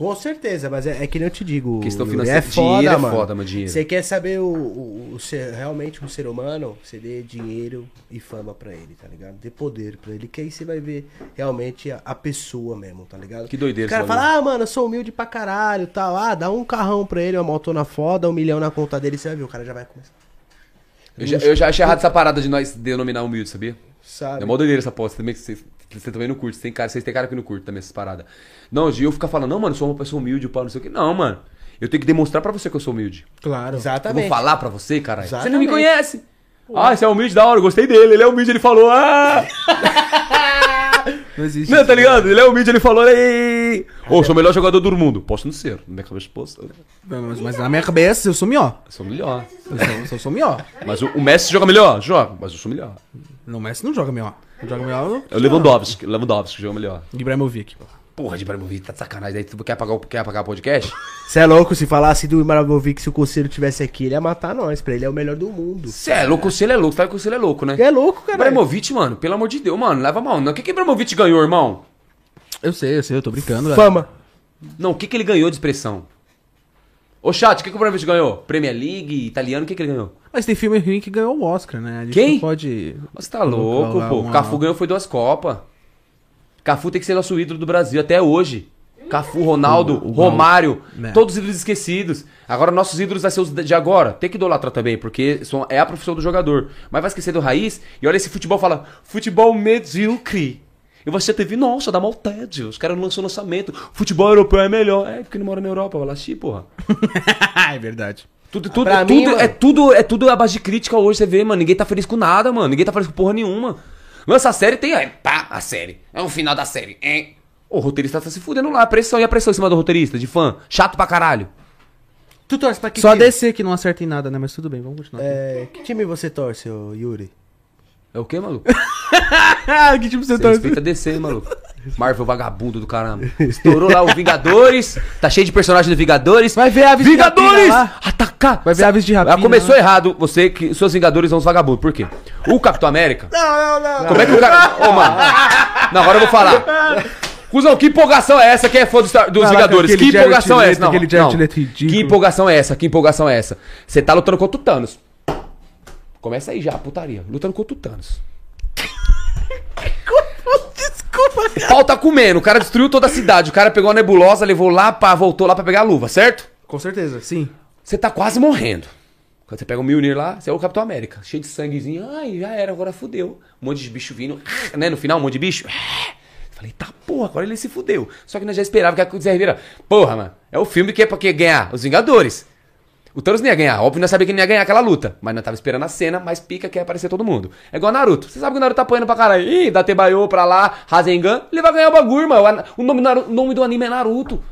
Com 0.01 0.17
certeza, 0.17 0.71
mas 0.71 0.87
é, 0.87 1.05
é 1.05 1.07
que 1.07 1.19
nem 1.19 1.29
eu 1.29 1.31
te 1.31 1.45
digo. 1.45 1.79
Questão 1.81 2.07
financeira, 2.07 2.39
é 2.39 2.41
foda, 2.41 2.69
dinheiro 2.79 2.95
é 2.95 2.97
mano. 2.97 3.15
foda, 3.15 3.35
mano, 3.35 3.47
dinheiro. 3.47 3.71
Você 3.71 3.85
quer 3.85 4.01
saber 4.01 4.41
o, 4.41 4.47
o, 4.47 5.13
o 5.13 5.21
ser, 5.21 5.53
realmente 5.53 6.03
um 6.03 6.09
ser 6.09 6.27
humano, 6.27 6.79
você 6.83 6.97
dê 6.97 7.21
dinheiro 7.21 7.87
e 8.11 8.19
fama 8.19 8.55
pra 8.55 8.73
ele, 8.73 8.97
tá 8.99 9.07
ligado? 9.07 9.35
Dê 9.35 9.51
poder 9.51 9.99
pra 9.99 10.15
ele, 10.15 10.27
que 10.27 10.41
aí 10.41 10.51
você 10.51 10.65
vai 10.65 10.81
ver 10.81 11.07
realmente 11.35 11.93
a, 11.93 12.01
a 12.03 12.15
pessoa 12.15 12.75
mesmo, 12.79 13.05
tá 13.05 13.19
ligado? 13.19 13.47
Que 13.47 13.59
doideira 13.59 13.89
O 13.89 13.91
cara 13.91 14.05
esse 14.05 14.09
fala, 14.09 14.37
ah, 14.37 14.41
mano, 14.41 14.63
eu 14.63 14.67
sou 14.67 14.87
humilde 14.87 15.13
pra 15.13 15.27
caralho, 15.27 15.87
tal. 15.87 16.17
Ah, 16.17 16.35
dá 16.35 16.51
um 16.51 16.65
carrão 16.65 17.05
pra 17.05 17.21
ele, 17.21 17.37
uma 17.37 17.45
motona 17.45 17.85
foda, 17.85 18.27
um 18.27 18.33
milhão 18.33 18.59
na 18.59 18.71
conta 18.71 18.99
dele, 18.99 19.19
você 19.19 19.29
vai 19.29 19.37
ver, 19.37 19.43
o 19.43 19.49
cara 19.49 19.67
já 19.67 19.75
vai 19.75 19.85
começar. 19.85 20.15
Eu 21.19 21.27
já, 21.27 21.37
eu 21.37 21.55
já 21.55 21.69
achei 21.69 21.85
errado 21.85 21.99
essa 21.99 22.11
parada 22.11 22.41
de 22.41 22.49
nós 22.49 22.73
denominar 22.73 23.23
humilde, 23.23 23.51
sabia? 23.51 23.77
Sabe? 24.03 24.45
É 24.45 24.47
mó 24.47 24.57
doideira 24.57 24.81
essa 24.81 24.89
aposta 24.89 25.19
também, 25.19 25.35
que 25.35 25.41
vocês, 25.41 25.63
você 25.99 26.11
também 26.11 26.29
não 26.29 26.35
curte. 26.35 26.59
Tem 26.59 26.73
cara, 26.73 26.89
vocês 26.89 27.03
têm 27.03 27.13
cara 27.13 27.27
que 27.27 27.35
não 27.35 27.43
curte 27.43 27.65
também 27.65 27.79
essas 27.79 27.93
paradas. 27.93 28.27
Não, 28.71 28.91
de 28.91 29.05
eu 29.05 29.13
ficar 29.13 29.29
falando, 29.29 29.51
não, 29.51 29.59
mano, 29.59 29.75
eu 29.75 29.79
sou 29.79 29.89
uma 29.89 29.97
pessoa 29.97 30.21
humilde, 30.21 30.49
pau, 30.49 30.63
não 30.63 30.71
sei 30.71 30.81
o 30.81 30.83
que. 30.83 30.89
Não, 30.91 31.13
mano. 31.15 31.39
Eu 31.81 31.89
tenho 31.89 32.01
que 32.01 32.07
demonstrar 32.07 32.43
pra 32.43 32.53
você 32.53 32.69
que 32.69 32.77
eu 32.77 32.81
sou 32.81 32.93
humilde. 32.93 33.27
Claro. 33.43 33.77
Eu 33.77 33.81
Exatamente. 33.81 34.29
vou 34.29 34.37
falar 34.37 34.57
pra 34.59 34.69
você, 34.69 35.01
caralho. 35.01 35.29
Você 35.29 35.49
não 35.49 35.59
me 35.59 35.67
conhece. 35.67 36.23
Ah, 36.75 36.95
você 36.95 37.05
é 37.05 37.09
humilde, 37.09 37.35
da 37.35 37.45
hora, 37.45 37.59
eu 37.59 37.63
gostei 37.63 37.87
dele. 37.87 38.15
Ele 38.15 38.23
é 38.23 38.27
humilde, 38.27 38.51
ele 38.51 38.61
falou, 38.61 38.91
ah! 38.91 39.45
Não 41.41 41.47
existe. 41.47 41.73
Não, 41.73 41.87
tá 41.87 41.95
ligado? 41.95 42.29
Ele 42.29 42.39
é 42.39 42.45
humilde, 42.45 42.69
ele 42.69 42.81
falou, 42.81 43.09
ei! 43.09 43.87
Ô, 44.11 44.23
sou 44.23 44.35
o 44.35 44.37
melhor 44.37 44.53
jogador 44.53 44.79
do 44.79 44.93
mundo. 44.93 45.23
Posso 45.23 45.47
não 45.47 45.53
ser. 45.53 45.77
Na 45.89 45.95
minha 45.95 46.05
cabeça, 46.05 46.29
posso. 46.33 46.61
Eu 46.61 47.23
Mas, 47.23 47.41
mas 47.41 47.59
na 47.59 47.69
minha 47.69 47.83
cabeça 47.83 48.29
eu 48.29 48.35
sou 48.35 48.47
mió. 48.47 48.73
sou 48.91 49.07
melhor. 49.07 49.47
Eu 49.71 49.79
sou, 49.79 50.17
eu 50.17 50.19
sou 50.19 50.31
mió. 50.33 50.59
Mas 50.87 51.01
o, 51.01 51.07
o 51.07 51.21
Messi 51.23 51.51
joga 51.51 51.65
melhor? 51.65 52.03
Joga, 52.03 52.37
mas 52.39 52.53
eu 52.53 52.59
sou 52.59 52.71
melhor. 52.71 52.95
Não, 53.47 53.59
o 53.59 53.63
Messi 53.63 53.85
não 53.85 53.95
joga 53.95 54.13
mió. 54.13 54.33
Não 54.63 54.69
joga 54.69 54.85
mió 54.85 55.23
É 55.31 55.37
o 55.37 55.41
Lewandowski, 55.41 56.05
Lewandowski 56.05 56.57
que 56.57 56.63
joga 56.63 56.75
melhor. 56.75 57.03
Ibrahimovic. 57.15 57.75
Porra, 58.21 58.37
de 58.37 58.43
Ibrahimovic, 58.45 58.83
tá 58.83 58.93
de 58.93 58.99
sacanagem. 58.99 59.33
Daí 59.35 59.45
tu 59.45 59.57
quer 59.65 59.73
apagar, 59.73 59.97
o- 59.97 60.01
quer 60.01 60.19
apagar 60.19 60.43
o 60.43 60.45
podcast? 60.45 60.93
Você 61.27 61.39
é 61.41 61.47
louco 61.47 61.75
se 61.75 61.87
falasse 61.87 62.29
do 62.29 62.39
Ibrahimovic, 62.43 63.01
se 63.01 63.09
o 63.09 63.13
Conselho 63.13 63.49
tivesse 63.49 63.83
aqui, 63.83 64.05
ele 64.05 64.15
ia 64.15 64.21
matar 64.21 64.55
nós, 64.55 64.83
pra 64.83 64.95
ele 64.95 65.07
é 65.07 65.09
o 65.09 65.13
melhor 65.13 65.37
do 65.37 65.49
mundo. 65.49 65.89
Você 65.89 66.11
é 66.11 66.27
louco, 66.27 66.51
se 66.51 66.65
ele 66.65 66.75
é 66.75 66.77
louco, 66.77 66.95
sabe 66.95 67.09
que 67.09 67.17
o 67.17 67.27
ele 67.29 67.35
é 67.37 67.39
louco, 67.39 67.65
né? 67.65 67.77
É 67.81 67.91
louco, 67.91 68.21
cara. 68.23 68.35
Ibrahimovic, 68.37 68.93
mano, 68.93 69.17
pelo 69.17 69.33
amor 69.35 69.49
de 69.49 69.61
Deus, 69.61 69.79
mano, 69.79 70.03
leva 70.03 70.19
a 70.19 70.23
mão. 70.23 70.45
O 70.45 70.53
que 70.53 70.61
que 70.61 70.71
Ibrahimovic 70.71 71.15
ganhou, 71.15 71.41
irmão? 71.41 71.85
Eu 72.63 72.75
sei, 72.75 72.99
eu 72.99 73.03
sei, 73.03 73.17
eu 73.17 73.23
tô 73.23 73.31
brincando. 73.31 73.71
velho. 73.71 73.75
Fama. 73.77 74.07
Não, 74.79 74.91
o 74.91 74.95
que 74.95 75.07
que 75.07 75.17
ele 75.17 75.25
ganhou 75.25 75.49
de 75.49 75.57
expressão? 75.57 76.05
Ô, 77.23 77.33
chat, 77.33 77.61
o 77.61 77.65
que 77.65 77.71
que 77.71 77.77
o 77.77 77.79
Ibrahimovic 77.79 78.05
ganhou? 78.05 78.37
Premier 78.39 78.75
League, 78.75 79.27
italiano, 79.29 79.65
o 79.65 79.67
que 79.67 79.75
que 79.75 79.83
ele 79.83 79.93
ganhou? 79.93 80.13
Mas 80.31 80.45
tem 80.45 80.55
filme 80.55 80.79
ruim 80.79 81.01
que 81.01 81.09
ganhou 81.11 81.39
o 81.39 81.43
Oscar, 81.43 81.81
né? 81.81 82.01
A 82.01 82.05
gente 82.05 82.15
Quem? 82.15 82.33
não 82.35 82.41
pode. 82.41 82.97
Você 83.15 83.31
tá 83.31 83.43
louco, 83.45 83.99
pô. 84.11 84.21
uma- 84.21 84.31
Cafu 84.33 84.59
ganhou 84.59 84.75
foi 84.75 84.87
duas 84.87 85.07
Copas. 85.07 85.57
Cafu 86.65 86.91
tem 86.91 87.01
que 87.01 87.07
ser 87.07 87.15
nosso 87.15 87.39
ídolo 87.39 87.59
do 87.59 87.67
Brasil 87.67 88.01
até 88.01 88.21
hoje. 88.21 88.69
Cafu, 89.09 89.43
Ronaldo, 89.43 89.95
O- 90.05 90.09
o- 90.09 90.13
Romário, 90.13 90.83
né. 90.95 91.11
todos 91.11 91.35
os 91.35 91.39
ídolos 91.39 91.57
esquecidos. 91.57 92.25
Agora 92.47 92.71
nossos 92.71 93.01
ídolos 93.01 93.23
vai 93.23 93.31
ser 93.33 93.41
os 93.41 93.51
de 93.53 93.75
agora. 93.75 94.13
Tem 94.13 94.31
que 94.31 94.37
idolatrar 94.37 94.71
também, 94.71 94.97
porque 94.97 95.45
são- 95.45 95.67
é 95.69 95.81
a 95.81 95.87
profissão 95.87 96.15
do 96.15 96.21
jogador. 96.21 96.69
Mas 96.93 97.03
vai 97.03 97.09
esquecer 97.09 97.33
do 97.33 97.41
raiz 97.41 97.81
e 98.01 98.07
olha 98.07 98.17
esse 98.17 98.29
futebol 98.29 98.57
e 98.59 98.61
fala: 98.61 98.85
futebol 99.03 99.53
medíocre. 99.53 100.63
E 101.05 101.11
você 101.11 101.33
teve, 101.35 101.57
nossa, 101.57 101.91
dá 101.91 101.99
mal 101.99 102.13
tédio. 102.15 102.69
Os 102.69 102.77
caras 102.79 102.97
não 102.97 103.05
lançam 103.05 103.23
lançamento. 103.23 103.73
Futebol 103.93 104.29
europeu 104.29 104.61
é 104.61 104.69
melhor. 104.69 105.09
É, 105.09 105.23
porque 105.23 105.39
não 105.39 105.47
mora 105.47 105.61
na 105.61 105.69
Europa, 105.69 105.99
vai 105.99 106.07
lá 106.07 106.15
porra. 106.39 106.67
é 107.75 107.79
verdade. 107.79 108.27
Tudo, 108.53 108.69
tudo, 108.69 108.91
tudo, 108.91 109.15
mim, 109.15 109.25
mano- 109.27 109.39
é 109.41 109.49
tudo, 109.49 109.93
é 109.95 110.03
tudo 110.03 110.29
a 110.29 110.37
base 110.37 110.53
de 110.55 110.61
crítica 110.61 110.97
hoje, 110.99 111.19
você 111.19 111.27
vê, 111.27 111.43
mano. 111.43 111.59
Ninguém 111.61 111.75
tá 111.75 111.85
feliz 111.85 112.05
com 112.05 112.17
nada, 112.17 112.53
mano. 112.53 112.69
Ninguém 112.69 112.85
tá 112.85 112.93
feliz 112.93 113.07
com 113.09 113.13
porra 113.15 113.33
nenhuma. 113.33 113.77
Lança 114.31 114.49
a 114.49 114.53
série, 114.53 114.77
tem 114.77 114.95
aí, 114.95 115.09
pá, 115.25 115.49
a 115.51 115.61
série. 115.61 115.99
É 116.15 116.23
o 116.23 116.29
final 116.29 116.55
da 116.55 116.65
série, 116.65 116.97
hein? 117.03 117.35
O 117.69 117.81
roteirista 117.81 118.21
tá 118.21 118.31
se 118.31 118.39
fudendo 118.39 118.71
lá, 118.71 118.83
a 118.83 118.87
pressão 118.87 119.19
e 119.19 119.25
a 119.25 119.29
pressão 119.29 119.51
em 119.51 119.55
cima 119.55 119.69
do 119.69 119.75
roteirista, 119.75 120.21
de 120.21 120.29
fã. 120.29 120.59
Chato 120.69 120.97
pra 120.97 121.05
caralho. 121.05 121.49
Tu 122.47 122.57
torce 122.57 122.79
pra 122.79 122.91
que 122.91 123.01
Só 123.01 123.09
a 123.09 123.13
time? 123.15 123.25
DC 123.25 123.53
que 123.53 123.65
não 123.65 123.73
acerta 123.73 124.05
em 124.05 124.07
nada, 124.07 124.31
né? 124.31 124.39
Mas 124.39 124.53
tudo 124.53 124.71
bem, 124.71 124.81
vamos 124.81 125.01
continuar. 125.01 125.25
É, 125.25 125.67
que 125.73 125.83
time 125.83 126.05
você 126.05 126.31
torce, 126.31 126.71
ô 126.71 126.95
Yuri? 126.95 127.29
É 128.15 128.21
o 128.21 128.25
quê, 128.25 128.39
maluco? 128.39 128.67
Ah, 129.67 129.99
que 129.99 130.09
tipo 130.09 130.25
você 130.25 130.37
Você 130.37 130.49
respeita 130.49 130.81
DC, 130.81 131.19
maluco. 131.19 131.49
Marvel 131.97 132.25
vagabundo 132.25 132.79
do 132.81 132.87
caramba. 132.87 133.25
Estourou 133.41 133.91
lá 133.91 134.03
o 134.03 134.15
Vingadores. 134.15 134.99
Tá 135.21 135.31
cheio 135.31 135.45
de 135.45 135.53
personagens 135.53 135.89
do 135.95 135.99
Vingadores. 135.99 136.55
Vai 136.55 136.71
ver 136.71 136.85
aves 136.85 137.05
de 137.05 137.13
Vingadores! 137.13 137.69
rapina 137.69 137.75
lá. 137.75 137.97
Atacar! 138.05 138.63
Vai 138.65 138.75
ver 138.75 138.85
aves 138.85 139.05
de 139.05 139.15
rapina 139.15 139.37
Ah, 139.37 139.41
Começou 139.41 139.71
lá. 139.71 139.79
errado 139.79 140.15
você 140.19 140.51
que 140.51 140.75
seus 140.75 140.93
Vingadores 140.93 141.31
são 141.31 141.39
os 141.39 141.45
vagabundos. 141.45 141.81
Por 141.81 141.93
quê? 141.93 142.07
O 142.47 142.61
Capitão 142.61 142.89
América. 142.89 143.29
Não, 143.33 143.81
não, 143.81 143.99
não. 144.01 144.07
Como 144.07 144.21
é 144.21 144.27
que 144.27 144.33
o 144.33 144.39
cara. 144.39 144.89
Ô, 144.89 144.93
mano. 144.93 145.17
Não, 145.93 146.03
agora 146.03 146.17
eu 146.17 146.21
vou 146.21 146.29
falar. 146.29 146.65
Cusão, 147.51 147.77
que 147.77 147.87
empolgação 147.87 148.39
é 148.41 148.53
essa? 148.53 148.69
Quem 148.69 148.83
é 148.83 148.87
fã 148.87 149.01
dos, 149.03 149.13
dos 149.33 149.51
Vingadores? 149.51 149.97
Que 149.97 150.05
empolgação 150.05 150.59
Jared 150.59 150.69
é 150.69 150.73
essa? 150.73 150.81
Não, 150.81 150.89
aquele 150.89 151.17
não. 151.19 151.31
Ridículo. 151.31 151.91
Que 151.91 152.01
empolgação 152.01 152.49
é 152.49 152.57
essa? 152.57 152.77
Que 152.77 152.87
empolgação 152.87 153.29
é 153.29 153.37
essa? 153.39 153.59
Você 153.87 154.01
tá 154.01 154.15
lutando 154.15 154.39
contra 154.39 154.61
o 154.61 154.63
Thanos. 154.63 154.99
Começa 156.21 156.53
aí 156.53 156.61
já, 156.61 156.73
putaria. 156.73 157.25
Lutando 157.29 157.53
contra 157.55 157.75
o 157.75 157.77
Thanos. 157.77 158.21
Desculpa, 160.77 161.43
O 161.57 161.69
pau 161.69 161.85
tá 161.85 161.97
comendo, 161.97 162.39
o 162.39 162.43
cara 162.43 162.59
destruiu 162.59 162.89
toda 162.89 163.07
a 163.07 163.11
cidade. 163.11 163.51
O 163.51 163.53
cara 163.53 163.71
pegou 163.71 163.91
a 163.91 163.95
nebulosa, 163.95 164.45
levou 164.45 164.69
lá, 164.69 164.93
pá, 164.93 165.15
voltou 165.15 165.47
lá 165.47 165.55
pra 165.55 165.65
pegar 165.65 165.81
a 165.81 165.85
luva, 165.85 166.09
certo? 166.09 166.49
Com 166.67 166.79
certeza, 166.79 167.21
sim. 167.21 167.49
Você 167.83 167.99
tá 167.99 168.11
quase 168.11 168.39
morrendo. 168.39 168.87
Quando 169.47 169.59
você 169.59 169.65
pega 169.65 169.81
o 169.81 169.83
Mjolnir 169.83 170.17
lá, 170.17 170.41
você 170.41 170.49
é 170.49 170.53
o 170.53 170.59
Capitão 170.61 170.83
América. 170.83 171.21
Cheio 171.25 171.41
de 171.41 171.49
sanguezinho. 171.49 172.09
Ai, 172.09 172.39
já 172.39 172.51
era, 172.51 172.71
agora 172.71 172.93
fudeu. 172.93 173.41
Um 173.61 173.67
monte 173.67 173.83
de 173.83 173.91
bicho 173.91 174.15
vindo. 174.15 174.41
Né? 174.77 174.89
No 174.89 174.97
final, 174.97 175.19
um 175.19 175.23
monte 175.23 175.33
de 175.33 175.39
bicho. 175.41 175.67
Falei, 176.53 176.73
tá 176.77 176.89
porra, 177.05 177.27
agora 177.31 177.45
ele 177.45 177.57
se 177.57 177.69
fudeu. 177.69 178.09
Só 178.27 178.39
que 178.39 178.45
nós 178.45 178.55
já 178.55 178.63
esperava 178.63 178.95
que 178.95 179.17
a 179.17 179.21
Zé 179.21 179.33
Rivera. 179.33 179.59
Porra, 179.89 180.15
mano. 180.15 180.31
É 180.53 180.59
o 180.59 180.65
filme 180.65 180.93
que 180.93 181.03
é 181.03 181.07
pra 181.07 181.19
que 181.19 181.33
ganhar? 181.33 181.75
Os 181.75 181.83
Vingadores. 181.83 182.47
O 183.15 183.21
Thanos 183.21 183.41
não 183.41 183.49
ia 183.49 183.55
ganhar. 183.55 183.83
Óbvio, 183.83 184.01
nós 184.01 184.11
sabia 184.11 184.25
que 184.25 184.31
ele 184.33 184.37
não 184.37 184.43
ia 184.43 184.47
ganhar 184.47 184.63
aquela 184.63 184.81
luta. 184.81 185.17
Mas 185.21 185.35
nós 185.35 185.45
tava 185.45 185.55
esperando 185.55 185.83
a 185.85 185.89
cena 185.89 186.21
mais 186.21 186.39
pica 186.39 186.69
que 186.69 186.79
ia 186.79 186.83
aparecer 186.83 187.09
todo 187.09 187.25
mundo. 187.25 187.51
É 187.73 187.77
igual 187.77 187.91
Naruto. 187.93 188.29
Você 188.29 188.39
sabe 188.39 188.53
que 188.53 188.59
o 188.59 188.61
Naruto 188.61 188.77
tá 188.77 188.83
apanhando 188.83 189.07
pra 189.07 189.17
caralho. 189.17 189.43
Ih, 189.49 189.71
dá 189.71 189.83
Tebayo 189.83 190.29
pra 190.29 190.45
lá, 190.45 190.75
Rasengan. 190.87 191.43
Ele 191.53 191.61
vai 191.61 191.73
ganhar 191.73 191.89
o 191.89 191.93
bagulho, 191.93 192.29
mano. 192.29 192.63
O 192.77 192.83
nome, 192.85 193.01
o 193.01 193.31
nome 193.33 193.55
do 193.55 193.63
anime 193.65 193.87
é 193.87 193.89
Naruto. 193.89 194.43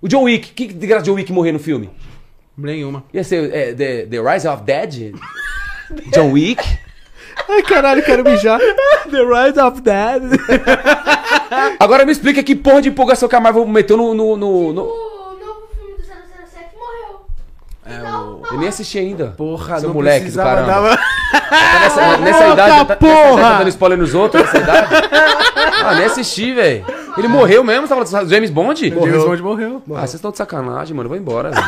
O 0.00 0.08
John 0.08 0.22
Wick. 0.22 0.52
Que 0.52 0.66
de 0.72 0.86
graça 0.86 1.04
John 1.04 1.14
Wick 1.14 1.30
morrer 1.32 1.52
no 1.52 1.58
filme? 1.58 1.90
Nenhuma. 2.56 3.04
Ia 3.12 3.22
ser 3.22 3.54
é, 3.54 3.74
the, 3.74 4.06
the 4.06 4.20
Rise 4.20 4.48
of 4.48 4.62
Dead? 4.62 5.14
John 6.14 6.32
Wick? 6.32 6.62
Ai, 7.48 7.62
caralho, 7.62 8.02
quero 8.02 8.24
mijar. 8.24 8.58
The 9.10 9.22
Rise 9.22 9.60
of 9.60 9.82
Dead. 9.82 10.22
Agora 11.78 12.04
me 12.06 12.12
explica 12.12 12.42
que 12.42 12.56
porra 12.56 12.80
de 12.80 12.88
empolgação 12.88 13.28
que 13.28 13.36
a 13.36 13.40
Marvel 13.40 13.66
meteu 13.66 13.96
no. 13.96 14.14
no, 14.14 14.36
no- 14.36 14.72
no- 14.72 15.15
Então, 17.88 18.42
Eu 18.52 18.58
nem 18.58 18.68
assisti 18.68 18.98
ainda. 18.98 19.34
Porra, 19.36 19.78
Seu 19.78 19.88
não 19.88 19.94
moleque 19.94 20.30
do 20.30 20.36
caramba. 20.36 20.66
dar- 20.66 20.96
Tá 20.96 21.80
nessa, 21.80 22.16
nessa 22.18 22.46
idade, 22.48 22.86
tá, 22.86 22.96
nessa 23.06 23.32
idade 23.32 23.40
tá 23.42 23.58
dando 23.58 23.68
spoiler 23.68 23.98
nos 23.98 24.14
outros, 24.14 24.42
nessa 24.42 24.58
idade. 24.58 24.88
Ah, 25.84 25.94
nem 25.94 26.04
assisti, 26.06 26.52
velho. 26.52 26.84
Ele 27.16 27.28
morreu 27.28 27.62
mesmo? 27.64 27.82
Você 27.86 27.94
tava 27.94 28.04
falando 28.06 28.26
do 28.26 28.30
James 28.34 28.50
Bond? 28.50 28.88
James 28.90 29.24
Bond 29.24 29.42
morreu. 29.42 29.82
Ah, 29.90 30.00
vocês 30.00 30.14
estão 30.14 30.30
de 30.30 30.36
sacanagem, 30.36 30.94
mano. 30.96 31.06
Eu 31.06 31.10
vou 31.10 31.18
embora, 31.18 31.50
velho. 31.54 31.66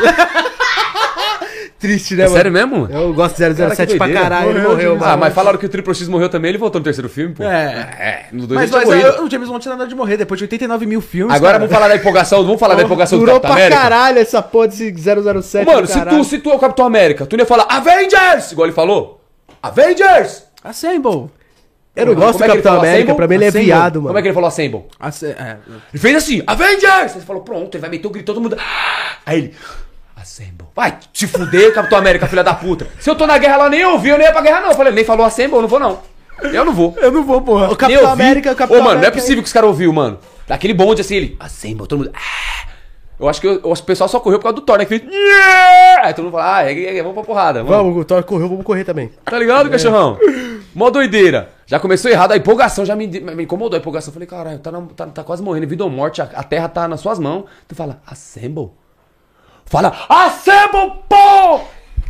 Triste, 1.79 2.17
né, 2.17 2.23
É 2.23 2.27
mano? 2.27 2.37
sério 2.37 2.51
mesmo? 2.53 2.89
Eu 2.91 3.15
gosto 3.15 3.37
de 3.37 3.55
Cara, 3.55 3.75
007 3.75 3.93
que 3.93 3.99
pra 3.99 4.13
caralho, 4.13 4.51
ele 4.51 4.55
Morreu, 4.59 4.71
morreu, 4.71 4.87
James 4.91 5.01
mano. 5.01 5.13
Ah, 5.13 5.17
mas 5.17 5.33
falaram 5.33 5.57
que 5.59 5.67
o 5.67 5.69
Triple 5.69 5.95
X 5.95 6.09
morreu 6.09 6.29
também, 6.29 6.49
ele 6.49 6.59
voltou 6.59 6.81
no 6.81 6.85
terceiro 6.85 7.09
filme, 7.09 7.35
pô. 7.35 7.45
É. 7.45 7.47
É, 7.99 8.27
no 8.33 8.49
dois 8.49 8.69
Mas, 8.69 8.71
mas 8.87 9.05
é, 9.05 9.21
o 9.21 9.31
James 9.31 9.49
Bond 9.49 9.61
tinha 9.63 9.77
nada 9.77 9.89
de 9.89 9.95
morrer 9.95 10.17
depois 10.17 10.39
de 10.39 10.45
89 10.45 10.87
mil 10.87 11.01
filmes. 11.01 11.33
Agora 11.33 11.53
cara. 11.53 11.59
vamos 11.61 11.73
falar 11.75 11.87
da 11.89 11.95
empolgação, 11.97 12.43
vamos 12.45 12.59
falar 12.59 12.75
da 12.75 12.83
empolgação 12.83 13.17
do 13.19 13.25
Durou 13.25 13.41
Capitão 13.41 13.55
pra 13.55 13.65
América? 13.65 13.81
caralho 13.81 14.19
essa 14.19 14.43
porra 14.43 14.67
desse 14.69 14.93
007 14.93 15.65
Mano, 15.67 15.87
se 15.87 16.01
tu, 16.05 16.25
se 16.25 16.39
tu 16.41 16.51
é 16.51 16.55
o 16.55 16.59
Capitão 16.59 16.85
América, 16.85 17.25
tu 17.27 17.37
não 17.37 17.43
ia 17.43 17.47
falar 17.47 17.67
Avengers! 17.71 18.51
Igual 18.51 18.67
ele 18.67 18.75
falou. 18.75 19.21
Avengers! 19.63 20.45
Assemble. 20.65 21.31
Eu 21.95 22.07
não 22.07 22.15
gosto 22.15 22.37
é 22.37 22.39
do 22.39 22.45
ele 22.45 22.53
Capitão 22.55 22.77
América, 22.79 22.97
Assemble? 22.99 23.15
pra 23.17 23.29
mim 23.29 23.35
ele 23.37 23.45
é 23.45 23.49
Assemble? 23.49 23.67
viado, 23.67 23.95
mano. 23.97 24.07
Como 24.09 24.19
é 24.19 24.23
que 24.23 24.29
ele 24.29 24.35
falou 24.35 24.49
Assemble? 24.49 24.85
Asse- 24.99 25.27
é. 25.27 25.57
Ele 25.93 26.01
fez 26.01 26.17
assim, 26.17 26.43
Avengers! 26.47 27.13
Você 27.13 27.21
falou, 27.21 27.43
pronto, 27.43 27.75
ele 27.77 27.81
vai 27.81 27.91
meter 27.91 28.07
o 28.07 28.11
grito, 28.11 28.27
todo 28.27 28.41
mundo... 28.41 28.57
Aí 29.27 29.39
ele, 29.39 29.55
Assemble. 30.21 30.67
Vai 30.75 30.99
te 31.13 31.27
fuder, 31.27 31.73
Capitão 31.75 31.99
América, 31.99 32.27
filha 32.27 32.43
da 32.45 32.55
puta. 32.55 32.87
Se 32.99 33.09
eu 33.11 33.15
tô 33.17 33.27
na 33.27 33.39
guerra 33.39 33.57
lá, 33.57 33.69
nem 33.69 33.85
ouvi, 33.85 34.09
eu 34.11 34.19
nem 34.19 34.27
ia 34.27 34.33
pra 34.33 34.41
guerra 34.43 34.61
não. 34.61 34.71
Eu 34.71 34.75
falei, 34.77 34.93
nem 34.93 35.05
falou 35.05 35.25
Assemble, 35.27 35.57
eu 35.57 35.63
não 35.63 35.69
vou 35.69 35.79
não. 35.81 36.01
Eu 36.43 36.65
não 36.65 36.73
vou. 36.73 36.95
Eu 36.99 37.11
não 37.11 37.25
vou, 37.25 37.41
porra. 37.43 37.65
O 37.65 37.69
Nem 37.69 37.77
Capitão 37.77 38.11
ouvi. 38.11 38.23
América, 38.23 38.51
o 38.51 38.53
Ô, 38.53 38.57
Capitão 38.57 38.79
mano, 38.79 38.89
não 38.91 38.97
é 38.97 39.07
América 39.07 39.21
possível 39.21 39.43
que 39.43 39.47
os 39.47 39.53
caras 39.53 39.69
ouviram, 39.69 39.93
mano. 39.93 40.19
Daquele 40.47 40.73
bonde 40.75 41.01
assim, 41.01 41.17
ele, 41.17 41.37
Assemble, 41.41 41.87
todo 41.87 41.99
mundo... 41.99 42.11
"Ah". 42.15 42.69
Eu 43.21 43.29
acho 43.29 43.41
que 43.41 43.49
eu- 43.49 43.61
o 43.65 43.83
pessoal 43.83 44.09
só 44.09 44.21
correu 44.21 44.39
por 44.39 44.45
causa 44.45 44.55
do 44.55 44.61
Thor, 44.63 44.79
né? 44.79 44.85
Que 44.85 44.97
fez... 44.99 45.03
"Yeah!" 45.13 46.07
Aí 46.07 46.15
todo 46.15 46.27
mundo 46.27 46.33
fala, 46.35 46.57
ah, 46.59 46.71
é, 46.71 46.73
é, 46.73 46.97
é, 46.99 47.03
vamos 47.03 47.15
pra 47.15 47.25
porrada. 47.25 47.65
Vamos. 47.65 47.77
Vamos, 47.77 48.03
o 48.03 48.05
Thor 48.05 48.23
correu, 48.23 48.49
vamos 48.49 48.65
correr 48.65 48.85
também. 48.85 49.11
Tá 49.25 49.37
ligado, 49.39 49.69
cachorrão? 49.69 50.17
Mó 50.73 50.89
doideira. 50.91 51.51
Já 51.67 51.81
começou 51.81 52.09
errado, 52.11 52.31
a 52.33 52.37
empolgação 52.37 52.85
já 52.87 52.95
me, 52.95 53.09
me 53.09 53.43
incomodou. 53.43 53.77
A 53.77 53.81
empolgação, 53.81 54.13
falei, 54.13 54.29
caralho, 54.29 54.61
tá, 54.61 54.71
na- 54.71 54.83
tá, 54.95 55.07
tá 55.07 55.25
quase 55.25 55.43
morrendo, 55.43 55.67
vida 55.67 55.83
ou 55.83 55.91
morte, 55.91 56.23
a, 56.23 56.29
a 56.33 56.43
terra 56.45 56.69
tá 56.69 56.87
nas 56.87 57.01
suas 57.01 57.19
mãos. 57.19 57.45
Tu 57.67 57.75
fala, 57.75 58.01
assemble. 58.07 58.71
Fala, 59.71 59.93
assemble, 60.09 60.93
pô! 61.09 61.61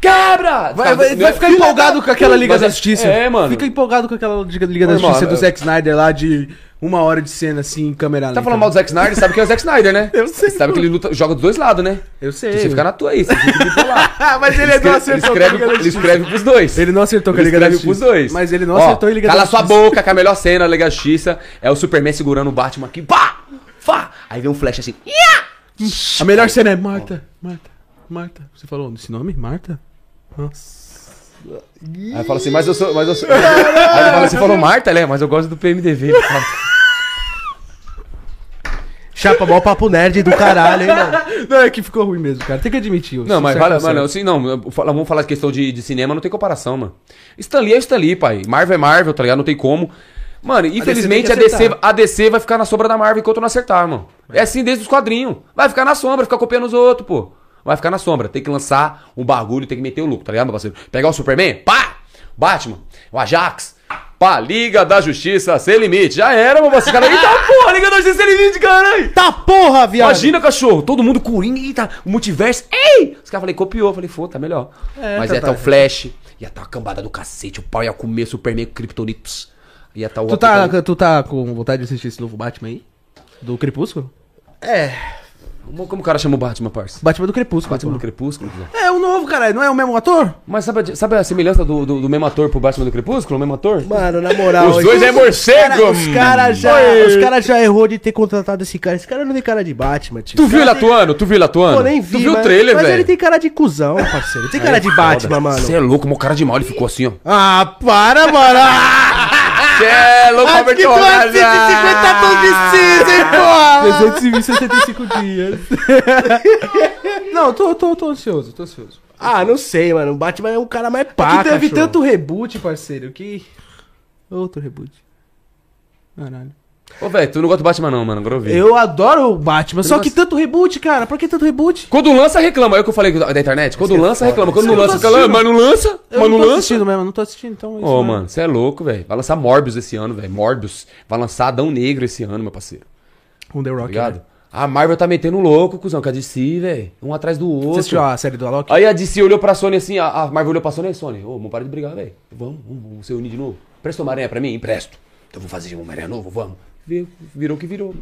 Quebra! 0.00 0.72
Vai, 0.74 0.94
vai, 0.94 1.08
Tá- 1.10 1.14
vai 1.22 1.32
ficar 1.32 1.46
Filha 1.48 1.56
empolgado 1.58 2.00
com 2.02 2.10
aquela 2.10 2.36
Liga 2.36 2.54
Mas 2.54 2.60
da 2.60 2.68
é- 2.68 2.70
Justiça. 2.70 3.08
É, 3.08 3.28
mano. 3.28 3.48
Fica 3.48 3.66
empolgado 3.66 4.08
com 4.08 4.14
aquela 4.14 4.44
Liga 4.44 4.64
Liga 4.66 4.86
da 4.86 4.92
Ô, 4.92 4.96
irmão, 4.96 5.10
Justiça 5.10 5.26
do 5.26 5.34
eu- 5.34 5.38
Zack 5.40 5.58
Snyder 5.58 5.96
lá 5.96 6.12
de 6.12 6.48
uma 6.80 7.02
hora 7.02 7.20
de 7.20 7.28
cena 7.28 7.62
assim, 7.62 7.88
em 7.88 7.94
câmera 7.94 8.26
Tá 8.26 8.30
lenta. 8.30 8.42
falando 8.42 8.60
mal 8.60 8.70
do 8.70 8.74
Zack 8.74 8.88
Snyder, 8.90 9.16
sabe 9.16 9.34
que 9.34 9.40
é 9.40 9.42
o 9.42 9.46
Zack 9.46 9.60
Snyder, 9.60 9.92
né? 9.92 10.08
Eu 10.14 10.28
sei, 10.28 10.50
sabe 10.50 10.72
que 10.72 10.78
ele 10.78 10.88
luta, 10.88 11.12
joga 11.12 11.34
dos 11.34 11.42
dois 11.42 11.56
lados, 11.56 11.82
né? 11.82 11.98
Eu 12.22 12.30
sei. 12.30 12.52
Você 12.52 12.68
fica 12.70 12.84
na 12.84 12.92
tua 12.92 13.10
aí, 13.10 13.24
você 13.24 13.34
fica 13.34 13.64
bipolar. 13.64 14.14
Ah, 14.20 14.38
mas 14.38 14.54
ele, 14.56 14.66
não 14.66 14.74
ele, 14.74 14.88
acertou 14.90 15.20
com 15.20 15.26
a 15.26 15.30
escreve, 15.32 15.52
Liga 15.54 15.66
da 15.66 15.72
ele 15.72 15.82
Justiça. 15.82 15.98
escreve 15.98 16.24
pros 16.26 16.42
dois. 16.44 16.78
Ele 16.78 16.92
não 16.92 17.02
acertou 17.02 17.34
com 17.34 17.38
a 17.38 17.42
Ele 17.42 17.50
Liga 17.50 17.60
da 17.60 17.66
escreve 17.68 17.84
Justiça. 17.88 18.04
pros 18.06 18.18
dois. 18.20 18.32
Mas 18.32 18.52
ele 18.52 18.66
não 18.66 18.74
Ó, 18.76 18.84
acertou 18.86 19.08
a 19.08 19.12
Liga 19.12 19.26
cala 19.28 19.40
da 19.40 19.46
sua 19.46 19.60
Justiça. 19.60 19.80
boca, 19.82 20.02
que 20.04 20.10
a 20.10 20.14
melhor 20.14 20.36
cena 20.36 20.60
da 20.60 20.68
Liga 20.70 20.84
da 20.84 20.90
Justiça 20.90 21.40
é 21.60 21.68
o 21.68 21.74
Superman 21.74 22.12
segurando 22.12 22.46
o 22.48 22.52
Batman 22.52 22.86
aqui. 22.86 23.02
Pá! 23.02 23.38
Fá! 23.80 24.10
Aí 24.30 24.40
vem 24.40 24.48
um 24.50 24.54
flash 24.54 24.78
assim. 24.78 24.94
Ia! 25.04 25.47
A 26.20 26.24
melhor 26.24 26.50
cena 26.50 26.70
é 26.70 26.76
Marta, 26.76 27.24
Marta, 27.40 27.70
Marta. 28.08 28.50
Você 28.54 28.66
falou 28.66 28.92
esse 28.94 29.12
nome? 29.12 29.34
Marta? 29.34 29.78
Nossa. 30.36 30.88
Aí 32.14 32.24
fala 32.24 32.38
assim, 32.38 32.50
mas 32.50 32.66
eu 32.66 32.74
sou. 32.74 32.92
Mas 32.92 33.06
eu 33.06 33.14
sou... 33.14 33.28
Aí 33.30 33.36
ele 33.36 34.10
fala 34.10 34.24
assim, 34.24 34.36
falou 34.36 34.56
Marta, 34.56 34.92
né? 34.92 35.06
Mas 35.06 35.20
eu 35.20 35.28
gosto 35.28 35.48
do 35.48 35.56
PMDV. 35.56 36.12
Chapa, 39.14 39.44
mó 39.44 39.60
papo 39.60 39.88
nerd 39.88 40.22
do 40.22 40.30
caralho, 40.30 40.82
hein, 40.82 40.88
mano. 40.94 41.18
Não, 41.48 41.56
é 41.62 41.70
que 41.70 41.82
ficou 41.82 42.04
ruim 42.04 42.20
mesmo, 42.20 42.44
cara. 42.44 42.60
Tem 42.60 42.70
que 42.70 42.78
admitir. 42.78 43.18
Não, 43.18 43.40
mas 43.40 43.58
fala, 43.58 43.80
mano, 43.80 44.02
assim, 44.02 44.22
não, 44.22 44.60
vamos 44.60 45.08
falar 45.08 45.22
de 45.22 45.26
questão 45.26 45.50
de, 45.50 45.72
de 45.72 45.82
cinema, 45.82 46.14
não 46.14 46.20
tem 46.20 46.30
comparação, 46.30 46.76
mano. 46.76 46.94
Stan 47.36 47.58
Lee 47.58 47.74
é 47.74 47.78
Stan 47.78 47.96
Lee, 47.96 48.14
pai. 48.14 48.42
Marvel 48.46 48.76
é 48.76 48.78
Marvel, 48.78 49.12
tá 49.12 49.24
ligado? 49.24 49.38
Não 49.38 49.44
tem 49.44 49.56
como. 49.56 49.90
Mano, 50.42 50.66
infelizmente 50.66 51.32
a 51.32 51.34
DC, 51.34 51.54
acertar. 51.54 51.78
a 51.82 51.92
DC 51.92 52.30
vai 52.30 52.40
ficar 52.40 52.58
na 52.58 52.64
sombra 52.64 52.88
da 52.88 52.96
Marvel 52.96 53.20
enquanto 53.20 53.40
não 53.40 53.46
acertar, 53.46 53.86
mano. 53.88 54.08
É 54.32 54.40
assim 54.40 54.62
desde 54.62 54.82
os 54.82 54.88
quadrinhos. 54.88 55.36
Vai 55.54 55.68
ficar 55.68 55.84
na 55.84 55.94
sombra, 55.94 56.24
ficar 56.24 56.38
copiando 56.38 56.64
os 56.64 56.72
outros, 56.72 57.06
pô. 57.06 57.32
Vai 57.64 57.76
ficar 57.76 57.90
na 57.90 57.98
sombra. 57.98 58.28
Tem 58.28 58.42
que 58.42 58.48
lançar 58.48 59.10
um 59.16 59.24
bagulho, 59.24 59.66
tem 59.66 59.76
que 59.76 59.82
meter 59.82 60.00
o 60.00 60.06
lucro, 60.06 60.24
tá 60.24 60.32
ligado, 60.32 60.46
meu 60.46 60.52
parceiro? 60.52 60.76
Pegar 60.90 61.08
o 61.08 61.12
Superman, 61.12 61.54
pá! 61.64 61.96
Batman, 62.36 62.78
o 63.10 63.18
Ajax, 63.18 63.74
pá, 64.16 64.38
Liga 64.38 64.84
da 64.84 65.00
Justiça 65.00 65.58
Sem 65.58 65.76
Limite. 65.76 66.14
Já 66.14 66.32
era, 66.32 66.62
meu 66.62 66.70
parceiro. 66.70 67.00
Cara, 67.00 67.12
eita 67.12 67.28
porra, 67.46 67.72
Liga 67.72 67.90
da 67.90 67.96
Justiça 67.96 68.22
Sem 68.22 68.36
Limite, 68.36 68.60
caralho! 68.60 69.12
Tá 69.12 69.32
porra, 69.32 69.86
viado. 69.88 70.08
Imagina, 70.10 70.40
cachorro, 70.40 70.82
todo 70.82 71.02
mundo 71.02 71.18
Coringa, 71.20 71.58
eita, 71.58 71.90
o 72.06 72.10
multiverso, 72.10 72.64
ei! 72.72 73.18
Os 73.22 73.28
caras 73.28 73.42
falei, 73.42 73.54
copiou, 73.54 73.92
falei, 73.92 74.08
foda, 74.08 74.34
tá 74.34 74.38
melhor. 74.38 74.70
É, 74.96 75.18
Mas 75.18 75.28
tá, 75.28 75.34
ia 75.34 75.40
tá. 75.40 75.50
estar 75.50 75.60
o 75.60 75.62
Flash, 75.62 76.04
ia 76.40 76.46
estar 76.46 76.62
a 76.62 76.66
cambada 76.66 77.02
do 77.02 77.10
cacete, 77.10 77.58
o 77.58 77.62
pau 77.64 77.82
ia 77.82 77.92
comer 77.92 78.26
Superman 78.26 78.66
com 78.66 78.72
Kryptonitos. 78.72 79.50
Estar 79.94 80.22
o 80.22 80.26
Tu 80.26 80.36
tá, 80.36 80.82
tu 80.82 80.96
tá 80.96 81.22
com 81.22 81.54
vontade 81.54 81.78
de 81.82 81.84
assistir 81.86 82.08
esse 82.08 82.20
novo 82.20 82.36
Batman 82.36 82.68
aí? 82.68 82.82
Do 83.42 83.56
Crepúsculo? 83.58 84.10
É. 84.60 84.92
Como, 85.66 85.86
como 85.86 86.00
o 86.00 86.04
cara 86.04 86.18
chama 86.18 86.34
o 86.34 86.38
Batman, 86.38 86.70
parça? 86.70 86.98
Batman 87.02 87.26
do 87.26 87.32
Crepúsculo. 87.32 87.74
Batman 87.74 87.92
do. 87.92 87.98
Crepúsculo? 87.98 88.50
É 88.72 88.90
o 88.90 88.98
novo, 88.98 89.26
cara. 89.26 89.52
Não 89.52 89.62
é 89.62 89.68
o 89.68 89.74
mesmo 89.74 89.94
ator? 89.94 90.34
Mas 90.46 90.64
sabe, 90.64 90.80
a- 90.80 90.96
sabe 90.96 91.16
a 91.16 91.22
semelhança 91.22 91.62
do, 91.62 91.84
do, 91.84 92.00
do 92.00 92.08
mesmo 92.08 92.24
ator 92.24 92.48
pro 92.48 92.58
Batman 92.58 92.86
do 92.86 92.90
Crepúsculo? 92.90 93.36
O 93.36 93.38
mesmo 93.38 93.52
ator? 93.52 93.84
Mano, 93.84 94.22
na 94.22 94.32
moral. 94.32 94.70
Os 94.70 94.82
dois 94.82 95.02
é 95.02 95.12
morcego. 95.12 95.68
Cara, 95.68 95.90
os 95.90 96.08
caras 96.08 96.58
já, 96.58 96.72
os 97.06 97.16
cara 97.16 97.42
já 97.42 97.62
errou 97.62 97.86
de 97.86 97.98
ter 97.98 98.12
contratado 98.12 98.62
esse 98.62 98.78
cara. 98.78 98.96
Esse 98.96 99.06
cara 99.06 99.26
não 99.26 99.34
tem 99.34 99.42
cara 99.42 99.62
de 99.62 99.74
Batman, 99.74 100.22
tio. 100.22 100.36
Tu 100.38 100.46
viu 100.46 100.60
ele 100.60 100.66
cara 100.66 100.78
atuando? 100.78 101.14
Tu 101.14 101.26
viu 101.26 101.34
ele 101.36 101.44
atuando? 101.44 101.76
Pô, 101.76 101.82
nem 101.82 102.00
vi, 102.00 102.12
Tu 102.12 102.18
viu 102.18 102.32
mas, 102.32 102.40
o 102.40 102.42
trailer, 102.42 102.74
mas 102.74 102.82
velho? 102.84 102.94
ele 102.96 103.04
tem 103.04 103.16
cara 103.18 103.36
de 103.36 103.50
cuzão, 103.50 103.96
parceiro. 103.96 104.46
Ele 104.46 104.52
tem 104.52 104.60
cara 104.62 104.78
de 104.78 104.96
Batman, 104.96 105.40
mano. 105.40 105.58
Você 105.60 105.74
é 105.74 105.80
louco, 105.80 106.08
meu 106.08 106.16
cara 106.16 106.34
de 106.34 106.46
mal, 106.46 106.56
ele 106.56 106.64
ficou 106.64 106.86
assim, 106.86 107.06
ó. 107.06 107.12
Ah, 107.26 107.76
para, 107.84 108.32
mano. 108.32 108.58
Ah, 109.78 109.80
Você 109.80 109.84
é 109.84 110.30
louco, 110.32 110.50
acho 110.50 110.64
que 110.64 110.82
tu 110.82 110.88
é 110.88 111.32
150 111.32 112.20
tons 112.20 112.40
de 112.40 112.48
cinza, 112.70 113.12
hein, 113.14 113.24
porra. 113.30 114.12
365 114.18 115.06
dias. 115.20 115.60
não, 117.32 117.52
tô, 117.52 117.74
tô, 117.74 117.94
tô 117.94 118.10
ansioso, 118.10 118.52
tô 118.52 118.64
ansioso. 118.64 119.00
Ah, 119.18 119.44
não 119.44 119.56
sei, 119.56 119.92
mano. 119.94 120.12
O 120.12 120.16
Batman 120.16 120.50
é 120.50 120.58
um 120.58 120.66
cara 120.66 120.90
mais 120.90 121.06
pá, 121.16 121.38
que 121.38 121.50
teve 121.50 121.70
cachorro. 121.70 121.86
tanto 121.86 122.00
reboot, 122.02 122.58
parceiro, 122.58 123.10
que... 123.12 123.44
Outro 124.30 124.60
reboot. 124.60 124.92
Caralho. 126.16 126.52
Ô, 127.00 127.08
velho, 127.08 127.30
tu 127.30 127.40
não 127.40 127.48
gosta 127.48 127.62
do 127.62 127.64
Batman 127.64 127.90
não, 127.92 128.04
mano, 128.04 128.20
agora 128.20 128.34
eu 128.36 128.40
vi. 128.40 128.52
Eu 128.56 128.74
adoro 128.74 129.32
o 129.32 129.36
Batman, 129.36 129.82
só 129.84 129.98
que 130.00 130.10
tanto 130.10 130.34
reboot, 130.34 130.80
cara. 130.80 131.06
Por 131.06 131.16
que 131.16 131.28
tanto 131.28 131.44
reboot? 131.44 131.86
Quando 131.88 132.12
lança, 132.12 132.40
reclama. 132.40 132.76
É 132.76 132.80
o 132.80 132.84
que 132.84 132.90
eu 132.90 132.94
falei 132.94 133.12
da 133.12 133.40
internet. 133.40 133.78
Quando 133.78 133.94
lança, 133.96 134.26
reclama. 134.26 134.52
Quando 134.52 134.66
não 134.66 134.72
Eu 134.74 134.78
não 134.78 134.86
tô 134.86 134.92
lança, 134.92 134.98
fica 134.98 135.10
lá, 135.10 135.18
assistindo. 135.18 135.32
mas 135.32 135.44
não 135.44 135.56
lança, 135.56 135.88
Eu 136.10 136.20
mas 136.20 136.20
não 136.20 136.28
não 136.28 136.38
tô 136.38 136.44
lança. 136.44 136.58
assistindo 136.58 136.86
mesmo, 136.86 137.04
não 137.04 137.12
tô 137.12 137.20
assistindo, 137.20 137.52
então... 137.52 137.70
é 137.70 137.74
Ô, 137.74 137.78
mesmo. 137.98 138.04
mano, 138.04 138.28
você 138.28 138.40
é 138.40 138.46
louco, 138.46 138.82
velho. 138.82 139.04
Vai 139.06 139.16
lançar 139.16 139.36
Morbius 139.36 139.76
esse 139.76 139.94
ano, 139.96 140.14
velho. 140.14 140.30
Morbius. 140.30 140.86
Vai 141.08 141.18
lançar 141.20 141.48
Adão 141.48 141.70
Negro 141.70 142.04
esse 142.04 142.24
ano, 142.24 142.38
meu 142.40 142.50
parceiro. 142.50 142.84
Com 143.52 143.62
The 143.62 143.70
Rock, 143.70 143.88
ligado? 143.88 144.14
né? 144.16 144.20
A 144.50 144.66
Marvel 144.66 144.96
tá 144.96 145.06
metendo 145.06 145.38
louco, 145.38 145.78
cuzão, 145.78 146.00
com 146.02 146.08
a 146.08 146.12
DC, 146.12 146.58
velho. 146.60 146.90
Um 147.02 147.12
atrás 147.12 147.36
do 147.38 147.48
outro. 147.48 147.74
Você 147.74 147.80
assistiu 147.80 148.02
a 148.02 148.16
série 148.16 148.36
do 148.38 148.46
Alok? 148.46 148.72
Aí 148.72 148.86
a 148.86 148.92
DC 148.94 149.22
olhou 149.22 149.38
pra 149.38 149.54
Sony 149.54 149.76
assim, 149.76 149.98
a, 149.98 150.26
Marvel 150.32 150.50
olhou 150.50 150.62
pra 150.62 150.70
Sony 150.70 150.92
Sony, 150.94 151.22
ô, 151.22 151.34
vamos 151.34 151.50
parar 151.50 151.64
de 151.64 151.70
brigar, 151.70 151.94
velho. 151.94 152.12
Vamos, 152.32 152.56
vamos, 152.66 152.82
vamos 152.82 153.06
se 153.06 153.12
unir 153.12 153.30
de 153.30 153.36
novo. 153.36 153.56
Presta 153.82 154.02
uma 154.02 154.10
aranha 154.12 154.28
pra 154.28 154.40
mim? 154.40 154.54
Empresto. 154.54 154.98
Então 155.28 155.38
vamos 155.40 155.50
fazer 155.52 155.76
um 155.76 155.80
Homem-Aranha 155.82 156.08
novo, 156.08 156.30
vamos. 156.30 156.54
Virou, 157.34 157.56
o 157.56 157.60
que 157.60 157.66
virou. 157.66 157.94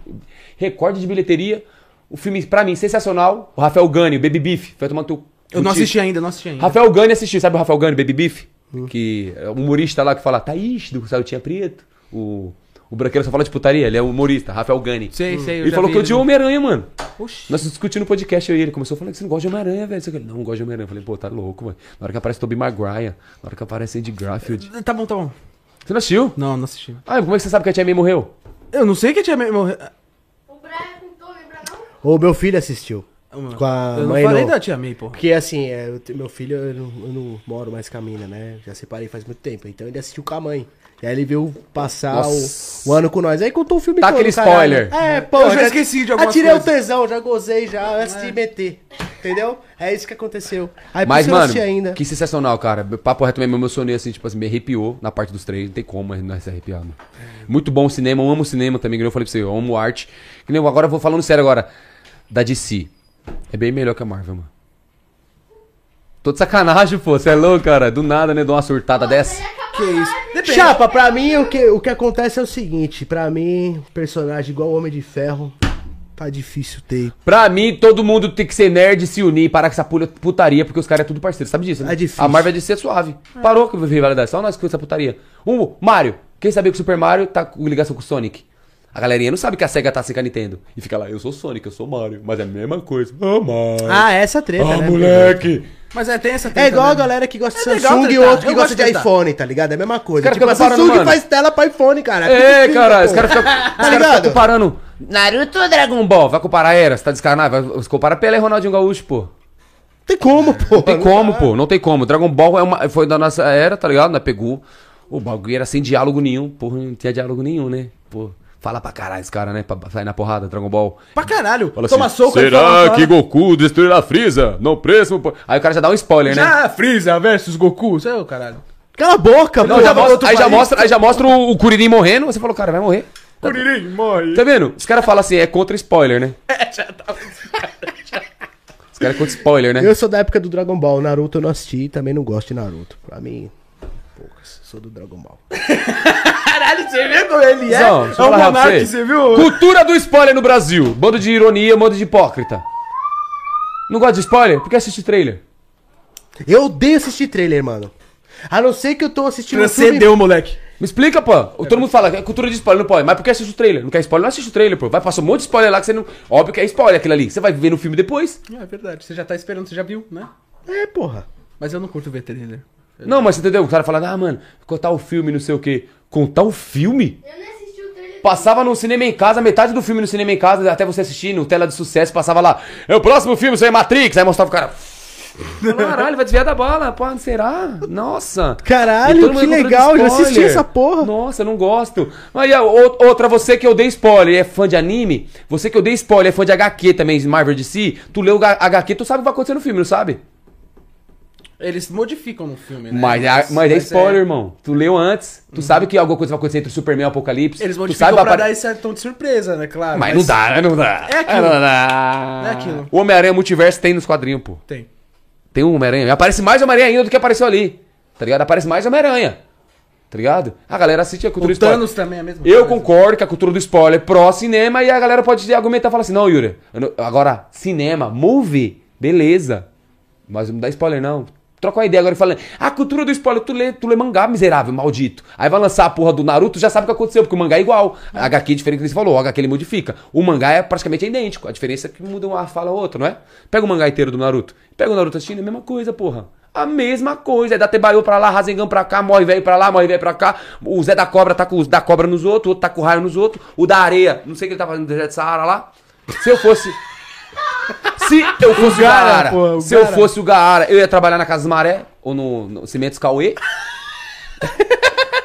Recorde 0.56 1.00
de 1.00 1.06
bilheteria. 1.06 1.64
O 2.08 2.16
filme, 2.16 2.44
pra 2.46 2.64
mim, 2.64 2.74
sensacional. 2.76 3.52
O 3.56 3.60
Rafael 3.60 3.88
Gani, 3.88 4.16
o 4.16 4.20
Baby 4.20 4.38
Beef. 4.38 4.72
Vai 4.78 4.88
tomar 4.88 5.02
no 5.02 5.06
teu. 5.08 5.24
Eu 5.52 5.62
não 5.62 5.70
assisti 5.70 5.98
ainda, 6.00 6.20
não 6.20 6.28
assisti 6.28 6.48
ainda. 6.50 6.62
Rafael 6.62 6.90
Gani 6.90 7.12
assistiu, 7.12 7.40
sabe 7.40 7.56
o 7.56 7.58
Rafael 7.58 7.78
Gani, 7.78 7.96
Baby 7.96 8.12
Beef? 8.12 8.44
Que 8.88 9.32
é 9.36 9.48
um 9.50 9.54
humorista 9.54 10.02
lá 10.02 10.14
que 10.14 10.22
fala, 10.22 10.40
Thaís, 10.40 10.90
do 10.92 11.06
Saltinha 11.06 11.40
Preto. 11.40 11.84
O, 12.12 12.52
o 12.90 12.96
branqueiro 12.96 13.24
só 13.24 13.30
fala 13.30 13.42
de 13.44 13.50
putaria, 13.50 13.86
ele 13.86 13.96
é 13.96 14.02
um 14.02 14.10
humorista, 14.10 14.52
Rafael 14.52 14.78
Gani. 14.80 15.08
Sei, 15.12 15.38
sei, 15.38 15.60
eu 15.60 15.64
Ele 15.66 15.70
falou 15.72 15.86
vi 15.88 15.94
que 15.94 15.98
odiou 16.00 16.18
no- 16.18 16.22
Homem-Aranha, 16.22 16.60
mano. 16.60 16.86
Oxi. 17.18 17.50
Nós 17.50 17.62
discutindo 17.62 18.00
no 18.00 18.06
podcast, 18.06 18.50
eu 18.50 18.56
e 18.58 18.60
ele. 18.60 18.70
Começou 18.70 18.96
falando 18.96 19.12
que 19.12 19.18
você 19.18 19.24
não 19.24 19.28
gosta 19.30 19.48
de 19.48 19.54
Homem-Aranha, 19.54 19.86
velho. 19.86 20.02
Não, 20.26 20.34
não 20.36 20.42
gosto 20.44 20.56
de 20.58 20.62
Homem-Aranha. 20.64 20.84
Eu 20.84 20.88
falei, 20.88 21.02
pô, 21.02 21.16
tá 21.16 21.28
louco, 21.28 21.64
mano. 21.64 21.76
Na 21.98 22.04
hora 22.04 22.12
que 22.12 22.18
aparece 22.18 22.38
Tobey 22.40 22.56
Maguire, 22.58 23.14
na 23.42 23.46
hora 23.48 23.56
que 23.56 23.62
aparece 23.62 23.98
Andy 23.98 24.10
Garfield. 24.12 24.68
Tá 24.82 24.92
bom, 24.92 25.06
tá 25.06 25.14
bom. 25.14 25.30
Você 25.84 25.92
não 25.92 25.98
assistiu? 25.98 26.32
Não, 26.36 26.56
não 26.56 26.64
assisti. 26.64 26.94
Ah, 27.06 27.20
como 27.20 27.34
é 27.34 27.36
que 27.38 27.42
você 27.44 27.48
sabe 27.48 27.62
que 27.62 27.70
a 27.70 27.72
Tia 27.72 27.84
May 27.84 27.94
morreu? 27.94 28.34
Eu 28.76 28.86
não 28.86 28.94
sei 28.94 29.12
que 29.14 29.22
tinha 29.22 29.36
morrido. 29.36 29.78
O 30.48 30.54
Brian 30.56 30.76
contou, 31.00 31.28
lembra 31.34 31.58
não? 32.02 32.14
O 32.14 32.18
meu 32.18 32.34
filho 32.34 32.58
assistiu. 32.58 33.04
Com 33.30 33.64
a 33.64 33.94
Eu 33.98 34.02
não 34.04 34.08
mãe 34.08 34.24
falei 34.24 34.42
no- 34.44 34.48
da 34.50 34.58
Tia 34.60 34.76
May, 34.78 34.94
pô. 34.94 35.10
Porque 35.10 35.32
assim, 35.32 35.66
é, 35.66 35.88
eu 36.08 36.16
meu 36.16 36.28
filho, 36.28 36.56
eu 36.56 36.74
não, 36.74 36.92
eu 37.06 37.12
não 37.12 37.40
moro 37.46 37.70
mais 37.70 37.88
com 37.88 37.98
a 37.98 38.00
mina, 38.00 38.26
né? 38.26 38.58
Já 38.64 38.74
separei 38.74 39.08
faz 39.08 39.24
muito 39.24 39.38
tempo. 39.38 39.68
Então 39.68 39.86
ele 39.86 39.98
assistiu 39.98 40.22
com 40.22 40.34
a 40.34 40.40
mãe. 40.40 40.66
E 41.02 41.06
aí 41.06 41.12
ele 41.12 41.26
veio 41.26 41.54
passar 41.74 42.26
o, 42.26 42.46
o 42.86 42.92
ano 42.94 43.10
com 43.10 43.20
nós. 43.20 43.42
Aí 43.42 43.50
contou 43.50 43.76
o 43.76 43.80
filme 43.80 44.00
Tá 44.00 44.08
todo, 44.08 44.16
aquele 44.20 44.32
caralho. 44.32 44.84
spoiler. 44.84 44.94
É, 44.94 45.20
pô. 45.20 45.42
Eu 45.42 45.50
já 45.50 45.62
esqueci 45.64 46.06
de 46.06 46.12
algumas 46.12 46.30
Atirei 46.30 46.50
coisas. 46.52 46.66
o 46.66 46.70
tesão, 46.70 47.08
já 47.08 47.20
gozei 47.20 47.66
já 47.68 47.96
antes 48.00 48.18
de 48.20 48.32
meter. 48.32 48.80
Entendeu? 49.18 49.58
É 49.78 49.92
isso 49.92 50.06
que 50.06 50.14
aconteceu. 50.14 50.70
Aí 50.94 51.04
Mas, 51.04 51.26
mano, 51.26 51.52
ainda. 51.60 51.92
que 51.92 52.04
sensacional, 52.04 52.58
cara. 52.58 52.82
Papo 52.84 53.24
reto 53.26 53.40
mesmo, 53.40 53.54
eu 53.54 53.58
emocionei 53.58 53.94
assim, 53.94 54.10
tipo 54.10 54.26
assim, 54.26 54.38
me 54.38 54.46
arrepiou 54.46 54.98
na 55.02 55.10
parte 55.10 55.32
dos 55.32 55.44
três. 55.44 55.66
Não 55.66 55.74
tem 55.74 55.84
como 55.84 56.14
não 56.16 56.40
se 56.40 56.48
arrepiar, 56.48 56.80
mano. 56.80 56.94
Muito 57.46 57.70
bom 57.70 57.84
o 57.84 57.90
cinema, 57.90 58.22
eu 58.22 58.30
amo 58.30 58.40
o 58.42 58.44
cinema 58.46 58.78
também, 58.78 58.98
que 58.98 59.04
eu 59.04 59.10
falei 59.10 59.26
pra 59.26 59.32
você, 59.32 59.42
eu 59.42 59.54
amo 59.54 59.76
arte. 59.76 60.08
Que 60.46 60.52
nem 60.52 60.66
agora 60.66 60.86
eu 60.86 60.90
vou 60.90 60.98
falando 61.00 61.22
sério 61.22 61.42
agora. 61.42 61.68
Da 62.30 62.42
DC. 62.42 62.88
É 63.52 63.56
bem 63.56 63.70
melhor 63.70 63.94
que 63.94 64.02
a 64.02 64.06
Marvel, 64.06 64.36
mano. 64.36 64.55
Tô 66.26 66.32
de 66.32 66.38
sacanagem, 66.38 66.98
pô. 66.98 67.16
Você 67.16 67.30
é 67.30 67.36
louco, 67.36 67.64
cara. 67.66 67.88
Do 67.88 68.02
nada, 68.02 68.34
né? 68.34 68.42
Dou 68.42 68.56
uma 68.56 68.60
surtada 68.62 69.06
dessa. 69.06 69.40
Que 69.76 69.84
isso? 69.84 70.12
Depende. 70.34 70.54
Chapa, 70.54 70.88
pra 70.88 71.08
mim 71.12 71.36
o 71.36 71.46
que, 71.46 71.66
o 71.66 71.78
que 71.78 71.88
acontece 71.88 72.40
é 72.40 72.42
o 72.42 72.46
seguinte, 72.46 73.06
pra 73.06 73.30
mim, 73.30 73.80
personagem 73.94 74.50
igual 74.50 74.70
o 74.70 74.76
Homem 74.76 74.90
de 74.90 75.00
Ferro, 75.02 75.52
tá 76.16 76.28
difícil 76.28 76.80
ter. 76.88 77.12
Pra 77.24 77.48
mim, 77.48 77.76
todo 77.76 78.02
mundo 78.02 78.28
tem 78.32 78.44
que 78.44 78.56
ser 78.56 78.68
nerd 78.68 79.04
e 79.04 79.06
se 79.06 79.22
unir 79.22 79.44
e 79.44 79.48
parar 79.48 79.68
com 79.70 79.74
essa 79.74 79.84
putaria, 79.84 80.64
porque 80.64 80.80
os 80.80 80.86
caras 80.88 81.04
é 81.04 81.06
tudo 81.06 81.20
parceiro. 81.20 81.48
Sabe 81.48 81.64
disso, 81.64 81.84
né? 81.84 81.92
É 81.92 81.94
difícil. 81.94 82.24
A 82.24 82.26
Marvel 82.26 82.50
é 82.50 82.54
de 82.54 82.60
ser 82.60 82.76
suave. 82.76 83.14
Parou 83.40 83.68
com 83.68 83.76
a 83.76 83.86
rivalidade. 83.86 84.28
Só 84.28 84.42
nós 84.42 84.56
com 84.56 84.66
essa 84.66 84.80
putaria. 84.80 85.18
Um, 85.46 85.74
Mario. 85.80 86.16
Quem 86.40 86.50
sabia 86.50 86.72
que 86.72 86.76
o 86.76 86.78
Super 86.78 86.96
Mario 86.96 87.28
tá 87.28 87.44
com 87.44 87.68
ligação 87.68 87.94
com 87.94 88.00
o 88.02 88.04
Sonic? 88.04 88.44
A 88.92 89.00
galerinha 89.00 89.30
não 89.30 89.38
sabe 89.38 89.56
que 89.56 89.62
a 89.62 89.68
SEGA 89.68 89.92
tá 89.92 90.02
sem 90.02 90.12
com 90.12 90.18
a 90.18 90.22
Nintendo. 90.24 90.58
E 90.76 90.80
fica 90.80 90.98
lá, 90.98 91.08
eu 91.08 91.20
sou 91.20 91.30
Sonic, 91.30 91.66
eu 91.66 91.70
sou 91.70 91.86
Mario. 91.86 92.20
Mas 92.24 92.40
é 92.40 92.42
a 92.42 92.46
mesma 92.46 92.80
coisa. 92.80 93.14
Ah, 93.20 93.38
Mario. 93.38 93.86
Ah, 93.88 94.12
essa 94.12 94.42
treta, 94.42 94.64
Ah, 94.64 94.78
né? 94.78 94.90
moleque. 94.90 95.64
Mas 95.96 96.10
é, 96.10 96.18
tem 96.18 96.32
essa 96.32 96.52
É 96.54 96.66
igual 96.66 96.88
a 96.88 96.94
galera 96.94 97.26
que 97.26 97.38
gosta 97.38 97.58
de 97.58 97.70
É 97.70 97.74
legal 97.74 97.92
Samsung 97.92 98.12
e 98.12 98.18
outro 98.18 98.46
que 98.46 98.52
eu 98.52 98.54
gosta 98.54 98.74
de 98.74 98.84
de 98.84 98.90
iPhone, 98.90 99.32
tá 99.32 99.46
ligado? 99.46 99.72
É 99.72 99.74
a 99.76 99.78
mesma 99.78 99.98
coisa. 99.98 100.22
cara 100.22 100.34
Tipo, 100.34 100.50
a 100.50 100.54
Samsung 100.54 100.88
mano. 100.88 101.04
faz 101.06 101.24
tela 101.24 101.50
pra 101.50 101.64
iPhone, 101.64 102.02
cara. 102.02 102.30
É, 102.30 102.66
Tudo 102.66 102.74
cara, 102.74 103.06
os 103.06 103.12
caras 103.12 103.32
ficam 103.32 103.42
ficam 103.42 104.22
comparando 104.22 104.78
Naruto 105.00 105.58
ou 105.58 105.68
Dragon 105.70 106.06
Ball? 106.06 106.28
Vai 106.28 106.38
comparar 106.40 106.68
a 106.68 106.74
era, 106.74 106.98
você 106.98 107.04
tá 107.04 107.12
descarnado? 107.12 107.50
Vai, 107.50 107.62
você 107.62 107.88
compara 107.88 108.14
Pelé 108.14 108.36
e 108.36 108.40
Ronaldinho 108.40 108.72
Gaúcho, 108.72 109.04
pô. 109.04 109.26
Tem 110.06 110.18
como, 110.18 110.52
pô. 110.52 110.76
Não 110.76 110.82
tem 110.82 111.00
como, 111.00 111.34
pô, 111.34 111.56
não 111.56 111.66
tem 111.66 111.80
como. 111.80 112.04
Dragon 112.04 112.28
Ball 112.28 112.58
é 112.58 112.62
uma, 112.62 112.88
foi 112.90 113.06
da 113.06 113.18
nossa 113.18 113.42
era, 113.44 113.74
tá 113.74 113.88
ligado? 113.88 114.12
Nós 114.12 114.22
pegou. 114.22 114.62
O 115.08 115.18
bagulho 115.18 115.56
era 115.56 115.64
sem 115.64 115.80
diálogo 115.80 116.20
nenhum, 116.20 116.50
porra, 116.50 116.76
não 116.76 116.94
tinha 116.94 117.12
diálogo 117.12 117.42
nenhum, 117.42 117.70
né? 117.70 117.88
Pô. 118.10 118.30
Fala 118.60 118.80
pra 118.80 118.90
caralho 118.90 119.20
esse 119.20 119.30
cara, 119.30 119.52
né? 119.52 119.62
Pra 119.62 119.78
sair 119.90 120.04
na 120.04 120.12
porrada, 120.14 120.48
Dragon 120.48 120.68
Ball. 120.68 120.98
Pra 121.14 121.24
caralho. 121.24 121.70
Fala 121.74 121.88
Toma 121.88 122.06
assim, 122.06 122.16
soco 122.16 122.32
Será 122.40 122.58
fala, 122.58 122.90
que 122.90 123.06
fala. 123.06 123.06
Goku 123.22 123.56
destruirá 123.56 124.02
Freeza? 124.02 124.56
Não 124.60 124.76
preço. 124.76 125.20
Aí 125.46 125.58
o 125.58 125.62
cara 125.62 125.74
já 125.74 125.80
dá 125.80 125.88
um 125.90 125.94
spoiler, 125.94 126.34
né? 126.34 126.42
Já, 126.42 126.68
Freeza 126.68 127.18
versus 127.20 127.54
Goku. 127.56 127.98
Isso 127.98 128.08
aí, 128.08 128.14
ô 128.14 128.24
caralho. 128.24 128.56
Cala 128.96 129.14
a 129.14 129.18
boca, 129.18 129.62
Não, 129.62 129.76
pô. 129.76 129.82
já 129.82 129.92
mostra- 129.94 130.28
aí, 130.30 130.36
já 130.36 130.48
mostra, 130.48 130.80
aí 130.82 130.88
já 130.88 130.98
mostra 130.98 131.26
o, 131.26 131.50
o 131.50 131.56
Kuririn 131.58 131.88
morrendo. 131.88 132.26
Você 132.26 132.40
falou, 132.40 132.56
cara, 132.56 132.72
vai 132.72 132.80
morrer. 132.80 133.04
Kuririn, 133.42 133.90
morre. 133.90 134.34
Tá 134.34 134.42
vendo? 134.42 134.72
Os 134.76 134.86
caras 134.86 135.04
falam 135.04 135.20
assim, 135.20 135.36
é 135.36 135.46
contra 135.46 135.76
spoiler, 135.76 136.18
né? 136.18 136.32
Os 138.92 138.98
caras 138.98 139.14
é 139.14 139.18
contra 139.18 139.34
spoiler, 139.34 139.74
né? 139.74 139.80
Eu 139.86 139.94
sou 139.94 140.08
da 140.08 140.18
época 140.18 140.40
do 140.40 140.48
Dragon 140.48 140.78
Ball. 140.78 141.00
Naruto 141.02 141.38
eu 141.38 141.42
não 141.42 141.50
assisti 141.50 141.84
e 141.84 141.88
também 141.88 142.14
não 142.14 142.24
gosto 142.24 142.48
de 142.48 142.54
Naruto. 142.54 142.96
Pra 143.06 143.20
mim, 143.20 143.50
poucas. 144.16 144.60
Sou 144.62 144.80
do 144.80 144.88
Dragon 144.90 145.16
Ball. 145.20 145.38
Caralho, 146.44 146.88
você 146.88 147.08
viu 147.08 147.28
como 147.28 147.42
ele 147.42 147.74
é? 147.74 147.80
Não, 147.80 148.10
é 148.10 148.14
pra 148.14 148.30
monarca, 148.30 148.70
você. 148.80 148.86
você 148.86 149.04
viu? 149.04 149.34
Cultura 149.34 149.84
do 149.84 149.94
spoiler 149.94 150.34
no 150.34 150.42
Brasil. 150.42 150.94
Bando 150.94 151.18
de 151.18 151.30
ironia, 151.30 151.76
bando 151.76 151.96
de 151.96 152.02
hipócrita. 152.02 152.62
Não 153.90 154.00
gosta 154.00 154.14
de 154.14 154.20
spoiler? 154.20 154.60
Por 154.60 154.68
que 154.70 154.76
assiste 154.76 155.02
trailer? 155.02 155.42
Eu 156.46 156.64
odeio 156.64 156.96
assistir 156.96 157.28
trailer, 157.28 157.62
mano. 157.62 157.90
A 158.50 158.60
não 158.60 158.72
ser 158.72 158.94
que 158.94 159.04
eu 159.04 159.10
tô 159.10 159.26
assistindo 159.26 159.62
um 159.64 159.68
filme- 159.68 159.88
Transcendeu, 159.88 160.16
moleque. 160.16 160.56
Me 160.78 160.84
explica, 160.84 161.22
pô. 161.22 161.32
Todo 161.44 161.78
mundo 161.78 161.88
fala 161.90 162.10
que 162.10 162.16
é 162.18 162.22
cultura 162.22 162.48
de 162.50 162.54
spoiler, 162.56 162.82
não 162.82 162.88
pode. 162.88 163.06
Mas 163.06 163.16
por 163.16 163.22
que 163.22 163.30
assiste 163.30 163.50
o 163.50 163.54
trailer? 163.54 163.82
Não 163.82 163.88
quer 163.90 164.00
spoiler? 164.00 164.22
Não 164.22 164.28
assiste 164.28 164.48
o 164.48 164.52
trailer, 164.52 164.76
pô. 164.78 164.90
Vai 164.90 165.00
passar 165.00 165.22
um 165.22 165.24
monte 165.24 165.38
de 165.40 165.44
spoiler 165.46 165.70
lá 165.70 165.80
que 165.80 165.86
você 165.86 165.92
não. 165.94 166.04
Óbvio 166.28 166.52
que 166.52 166.60
é 166.60 166.64
spoiler 166.64 166.96
aquilo 166.96 167.14
ali. 167.14 167.30
Você 167.30 167.40
vai 167.40 167.52
ver 167.52 167.70
no 167.70 167.78
filme 167.78 167.96
depois. 167.96 168.40
É 168.52 168.66
verdade, 168.66 169.02
você 169.04 169.14
já 169.14 169.24
tá 169.24 169.34
esperando, 169.34 169.66
você 169.68 169.74
já 169.74 169.82
viu, 169.82 170.06
né? 170.10 170.28
É, 170.68 170.86
porra. 170.86 171.26
Mas 171.58 171.72
eu 171.72 171.80
não 171.80 171.88
curto 171.88 172.10
ver 172.10 172.20
trailer. 172.22 172.60
Não, 172.98 173.20
mas 173.20 173.36
você 173.36 173.40
entendeu? 173.40 173.62
O 173.62 173.68
cara 173.68 173.84
fala, 173.84 174.08
ah, 174.08 174.16
mano, 174.16 174.40
contar 174.66 174.90
o 174.90 174.98
filme, 174.98 175.30
não 175.32 175.40
sei 175.40 175.54
o 175.54 175.58
quê. 175.58 175.86
Contar 176.08 176.42
o 176.42 176.50
filme? 176.50 177.20
Eu 177.24 177.38
nem 177.38 177.48
assisti 177.50 177.82
o 177.82 177.94
trailer. 177.94 178.20
Passava 178.22 178.64
no 178.64 178.74
cinema 178.74 179.04
em 179.04 179.12
casa, 179.12 179.40
metade 179.40 179.72
do 179.72 179.82
filme 179.82 180.00
no 180.00 180.06
cinema 180.06 180.32
em 180.32 180.38
casa, 180.38 180.70
até 180.70 180.84
você 180.84 181.02
assistir, 181.02 181.34
no 181.34 181.44
tela 181.44 181.66
de 181.66 181.74
sucesso, 181.74 182.12
passava 182.12 182.40
lá. 182.40 182.62
É 182.88 182.96
o 182.96 183.00
próximo 183.00 183.36
filme, 183.36 183.54
isso 183.54 183.64
aí 183.64 183.68
é 183.68 183.72
Matrix. 183.72 184.16
Aí 184.16 184.24
mostrava 184.24 184.48
o 184.48 184.52
cara. 184.52 184.72
Caralho, 185.76 186.16
vai 186.16 186.24
desviar 186.24 186.44
da 186.44 186.54
bala. 186.54 186.92
Pô, 186.92 187.04
será? 187.18 187.78
Nossa. 187.88 188.56
Caralho, 188.64 189.34
que 189.34 189.46
legal, 189.46 189.96
já 189.96 190.06
assisti 190.06 190.30
spoiler. 190.30 190.50
essa 190.50 190.64
porra. 190.64 191.04
Nossa, 191.04 191.42
eu 191.42 191.46
não 191.46 191.56
gosto. 191.56 192.10
Aí, 192.34 192.52
outra, 192.54 193.28
você 193.28 193.58
que 193.58 193.68
odeia 193.68 193.88
spoiler 193.88 194.34
e 194.34 194.38
é 194.38 194.44
fã 194.44 194.66
de 194.66 194.76
anime, 194.76 195.28
você 195.48 195.68
que 195.68 195.76
odeia 195.76 195.94
spoiler, 195.94 196.30
é 196.30 196.32
fã 196.32 196.44
de 196.44 196.52
HQ 196.52 196.94
também, 196.94 197.20
Marvel 197.26 197.54
DC, 197.54 197.96
tu 198.12 198.22
leu 198.22 198.38
o 198.38 198.44
HQ, 198.44 198.94
tu 198.94 199.04
sabe 199.04 199.18
o 199.18 199.20
que 199.20 199.24
vai 199.24 199.32
acontecer 199.32 199.54
no 199.54 199.60
filme, 199.60 199.78
não 199.78 199.84
sabe? 199.84 200.20
Eles 201.58 201.90
modificam 201.90 202.46
no 202.46 202.56
filme, 202.56 202.92
né? 202.92 202.98
Mas, 203.00 203.24
é- 203.24 203.46
mas 203.50 203.72
é 203.72 203.76
spoiler, 203.78 204.20
irmão. 204.20 204.54
Tu 204.62 204.74
leu 204.74 204.94
antes, 204.96 205.42
tu 205.54 205.62
sabe 205.62 205.86
que 205.86 205.96
alguma 205.96 206.18
coisa 206.18 206.30
vai 206.32 206.38
acontecer 206.38 206.58
entre 206.58 206.68
o 206.70 206.72
Superman 206.72 207.04
e 207.04 207.06
o 207.06 207.08
Apocalipse. 207.08 207.62
Eles 207.62 207.76
tu 207.76 207.80
modificam 207.80 208.06
sabe 208.08 208.14
pra 208.20 208.22
apare- 208.34 208.42
dar 208.42 208.50
esse 208.50 208.74
tom 208.76 208.92
de 208.92 209.00
surpresa, 209.00 209.56
né? 209.56 209.66
Claro. 209.66 209.98
Mas, 209.98 210.14
não 210.14 210.22
dá, 210.24 210.50
né? 210.50 210.60
Não 210.60 210.76
dá. 210.76 211.06
É 211.10 211.18
aquilo. 211.20 211.40
Não 211.42 211.48
dá. 211.60 212.42
É 212.46 212.50
aquilo. 212.50 212.88
O 212.90 212.98
Homem-Aranha 212.98 213.32
Multiverso 213.32 213.80
tem 213.80 213.94
nos 213.94 214.04
quadrinhos, 214.04 214.42
pô. 214.42 214.58
Tem. 214.66 214.86
Tem 215.52 215.64
um 215.64 215.74
Homem-Aranha. 215.74 216.12
Aparece 216.12 216.42
mais 216.42 216.60
Homem-Aranha 216.60 216.88
ainda 216.88 217.04
do 217.04 217.10
que 217.10 217.16
apareceu 217.16 217.46
ali. 217.46 217.80
Tá 218.18 218.24
ligado? 218.26 218.42
Aparece 218.42 218.68
mais 218.68 218.84
Homem-Aranha. 218.84 219.38
Tá 220.10 220.18
ligado? 220.18 220.52
A 220.68 220.76
galera 220.78 221.02
assiste 221.02 221.26
a 221.26 221.30
cultura 221.30 221.46
O 221.46 221.48
do 221.48 221.52
spoiler. 221.54 221.76
Thanos 221.78 221.92
também 221.94 222.18
é 222.18 222.20
a 222.20 222.24
mesma 222.24 222.46
Eu 222.46 222.66
coisa. 222.66 222.68
concordo 222.68 223.16
que 223.16 223.24
a 223.24 223.26
cultura 223.26 223.50
do 223.50 223.58
spoiler 223.58 223.98
é 223.98 224.02
pró-cinema 224.04 224.82
e 224.84 224.90
a 224.90 225.00
galera 225.00 225.22
pode 225.22 225.52
argumentar 225.54 225.88
e 225.88 225.90
falar 225.90 226.02
assim: 226.02 226.12
não, 226.12 226.28
Yuri, 226.28 226.56
agora, 226.98 227.46
cinema, 227.50 228.08
movie, 228.10 228.82
beleza. 229.00 229.66
Mas 230.28 230.48
não 230.50 230.58
dá 230.60 230.68
spoiler, 230.68 231.00
não. 231.00 231.26
Troca 231.60 231.80
uma 231.80 231.86
ideia 231.86 232.00
agora 232.00 232.14
e 232.14 232.18
fala: 232.18 232.36
a 232.58 232.70
cultura 232.70 233.04
do 233.04 233.10
spoiler, 233.10 233.42
tu 233.42 233.52
lê, 233.52 233.72
tu 233.72 233.86
lê 233.86 233.96
mangá, 233.96 234.28
miserável, 234.28 234.72
maldito. 234.72 235.24
Aí 235.38 235.48
vai 235.48 235.60
lançar 235.60 235.86
a 235.86 235.90
porra 235.90 236.12
do 236.12 236.22
Naruto, 236.22 236.58
já 236.58 236.68
sabe 236.68 236.84
o 236.84 236.86
que 236.86 236.92
aconteceu, 236.92 237.22
porque 237.22 237.34
o 237.34 237.38
mangá 237.38 237.56
é 237.56 237.60
igual. 237.60 237.96
A 238.12 238.26
HQ 238.26 238.52
é 238.52 238.54
diferente 238.54 238.80
do 238.80 238.82
que 238.82 238.88
você 238.88 238.94
falou, 238.94 239.14
o 239.14 239.18
HQ 239.18 239.40
ele 239.40 239.48
modifica. 239.48 239.96
O 240.12 240.22
mangá 240.22 240.50
é 240.50 240.62
praticamente 240.62 241.06
idêntico. 241.06 241.48
A 241.48 241.52
diferença 241.52 241.86
é 241.86 241.90
que 241.90 242.02
muda 242.02 242.26
uma 242.26 242.46
fala 242.46 242.70
ou 242.70 242.78
outra, 242.78 242.98
não 242.98 243.06
é? 243.06 243.16
Pega 243.50 243.64
o 243.64 243.68
mangá 243.68 243.88
inteiro 243.88 244.10
do 244.10 244.18
Naruto. 244.18 244.54
Pega 244.76 244.90
o 244.90 244.94
Naruto 244.94 245.16
assistindo, 245.16 245.38
é 245.38 245.40
a 245.40 245.44
mesma 245.44 245.62
coisa, 245.62 245.92
porra. 245.92 246.26
A 246.52 246.64
mesma 246.64 247.16
coisa. 247.16 247.54
É 247.54 247.58
da 247.58 247.68
Tebaio 247.68 248.02
pra 248.02 248.18
lá, 248.18 248.30
Rasengan 248.30 248.66
pra 248.66 248.84
cá, 248.84 249.02
morre 249.02 249.24
velho 249.24 249.42
pra 249.42 249.56
lá, 249.56 249.70
morre 249.70 249.86
velho 249.86 250.00
pra 250.00 250.14
cá. 250.14 250.36
O 250.64 250.82
Zé 250.82 250.94
da 250.94 251.06
Cobra 251.06 251.34
tá 251.34 251.44
com 251.44 251.58
o 251.58 251.66
da 251.66 251.80
Cobra 251.80 252.06
nos 252.06 252.24
outros, 252.24 252.46
o 252.46 252.48
outro 252.50 252.60
tá 252.60 252.68
com 252.68 252.80
o 252.80 252.84
raio 252.84 253.00
nos 253.00 253.16
outros. 253.16 253.44
O 253.56 253.66
da 253.66 253.78
areia, 253.78 254.22
não 254.24 254.34
sei 254.34 254.46
o 254.46 254.48
que 254.48 254.52
ele 254.54 254.58
tá 254.58 254.66
fazendo 254.66 254.82
no 254.82 254.88
deserto 254.88 255.08
de 255.08 255.14
Saara 255.14 255.44
lá. 255.44 255.72
Se 256.22 256.30
eu 256.30 256.36
fosse. 256.36 256.70
Se 258.08 258.24
eu 258.40 258.54
fosse 258.54 258.78
o 258.78 258.82
Gaara, 258.82 259.04
Gaara, 259.10 259.30
pô, 259.30 259.42
o 259.56 259.60
se 259.60 259.74
eu 259.74 259.82
Gaara. 259.82 259.94
fosse 259.96 260.20
o 260.20 260.22
Gaara, 260.22 260.64
eu 260.70 260.78
ia 260.78 260.88
trabalhar 260.88 261.18
na 261.18 261.26
Casa 261.26 261.48
Maré 261.48 261.82
ou 262.02 262.14
no, 262.14 262.48
no 262.48 262.66
Cimentos 262.66 262.98
Cauê. 262.98 263.34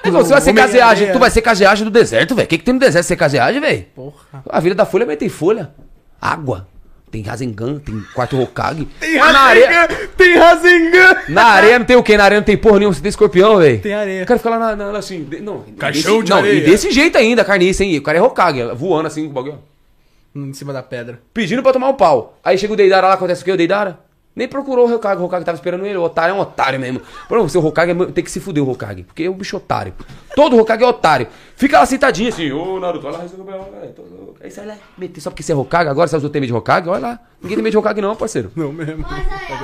Pô, 0.03 0.11
Você 0.11 0.33
vai 0.33 0.41
ser 0.41 0.53
caseagem, 0.53 1.11
tu 1.11 1.19
vai 1.19 1.29
ser 1.29 1.41
caseagem 1.41 1.85
do 1.85 1.91
deserto, 1.91 2.33
velho. 2.33 2.45
O 2.45 2.49
que, 2.49 2.57
que 2.57 2.63
tem 2.63 2.73
no 2.73 2.79
deserto 2.79 3.05
ser 3.05 3.15
caseagem, 3.15 3.61
velho? 3.61 3.85
Porra. 3.95 4.43
A 4.49 4.59
vida 4.59 4.73
da 4.73 4.83
Folha 4.85 5.05
mas 5.05 5.17
tem 5.17 5.29
folha. 5.29 5.71
Água. 6.19 6.67
Tem 7.11 7.21
Rasengan, 7.21 7.77
tem 7.77 8.01
quarto 8.15 8.41
Hokage. 8.41 8.85
Tem 8.99 9.19
Mas 9.19 9.33
na 9.33 9.39
areia! 9.41 9.87
Tem 10.17 10.37
Rasengan! 10.37 11.17
na 11.27 11.43
areia 11.43 11.77
não 11.77 11.85
tem 11.85 11.95
o 11.97 12.01
quê? 12.03 12.15
Na 12.15 12.23
areia 12.23 12.39
não 12.39 12.45
tem 12.45 12.55
porra 12.55 12.79
nenhuma, 12.79 12.93
você 12.95 13.01
tem 13.01 13.09
escorpião, 13.09 13.57
velho. 13.57 13.79
Tem 13.81 13.93
areia. 13.93 14.23
O 14.23 14.25
cara 14.25 14.37
fica 14.39 14.49
lá 14.49 14.57
na, 14.75 14.91
na- 14.91 14.97
assim, 14.97 15.23
de- 15.25 15.41
não. 15.41 15.61
Caixão 15.77 16.13
desse, 16.15 16.23
de 16.23 16.29
não, 16.31 16.37
areia. 16.37 16.53
E 16.57 16.61
desse 16.65 16.89
jeito 16.89 17.17
ainda, 17.17 17.43
carniça, 17.43 17.83
hein? 17.83 17.97
O 17.97 18.01
cara 18.01 18.17
é 18.17 18.21
Hokage, 18.21 18.63
voando 18.75 19.07
assim 19.07 19.25
com 19.25 19.29
o 19.29 19.33
bagulho. 19.33 19.59
Em 20.35 20.53
cima 20.53 20.71
da 20.71 20.81
pedra. 20.81 21.19
Pedindo 21.33 21.61
pra 21.61 21.73
tomar 21.73 21.89
um 21.89 21.93
pau. 21.95 22.37
Aí 22.43 22.57
chega 22.57 22.73
o 22.73 22.75
Deidara 22.75 23.07
lá, 23.07 23.13
acontece 23.15 23.41
o 23.41 23.45
que? 23.45 23.51
O 23.51 23.57
Deidara? 23.57 23.99
Nem 24.33 24.47
procurou 24.47 24.87
o 24.89 24.95
Hokage, 24.95 25.21
o 25.21 25.25
Hokage 25.25 25.43
tava 25.43 25.57
esperando 25.57 25.85
ele. 25.85 25.97
O 25.97 26.03
otário 26.03 26.31
é 26.31 26.35
um 26.35 26.39
otário 26.39 26.79
mesmo. 26.79 27.01
Pô, 27.27 27.49
seu 27.49 27.63
Hokage 27.65 27.91
é- 27.91 28.05
tem 28.05 28.23
que 28.23 28.31
se 28.31 28.39
fuder 28.39 28.63
o 28.63 28.69
Hokage, 28.71 29.03
porque 29.03 29.23
é 29.23 29.29
um 29.29 29.33
bicho 29.33 29.57
otário. 29.57 29.93
Todo 30.33 30.57
Hokage 30.57 30.83
é 30.83 30.87
otário. 30.87 31.27
Fica 31.57 31.77
lá 31.77 31.85
sentadinho 31.85 32.29
assim, 32.29 32.49
ô 32.49 32.79
Naruto, 32.79 33.07
olha 33.07 33.17
lá, 33.17 33.23
resolve 33.23 33.43
Aí 34.41 34.49
sai 34.49 34.65
lá, 34.65 34.77
meter 34.97 35.19
só 35.19 35.29
porque 35.29 35.43
você 35.43 35.51
é 35.51 35.55
Hokage, 35.55 35.89
agora 35.89 36.07
você 36.07 36.15
usou 36.15 36.29
o 36.29 36.31
tema 36.31 36.45
de 36.47 36.53
Hokage, 36.53 36.87
olha 36.87 36.99
lá. 36.99 37.19
Ninguém 37.41 37.57
tem 37.57 37.63
medo 37.63 37.71
de 37.71 37.77
Hokage 37.77 37.99
não, 37.99 38.15
parceiro. 38.15 38.51
Não 38.55 38.71
mesmo. 38.71 39.05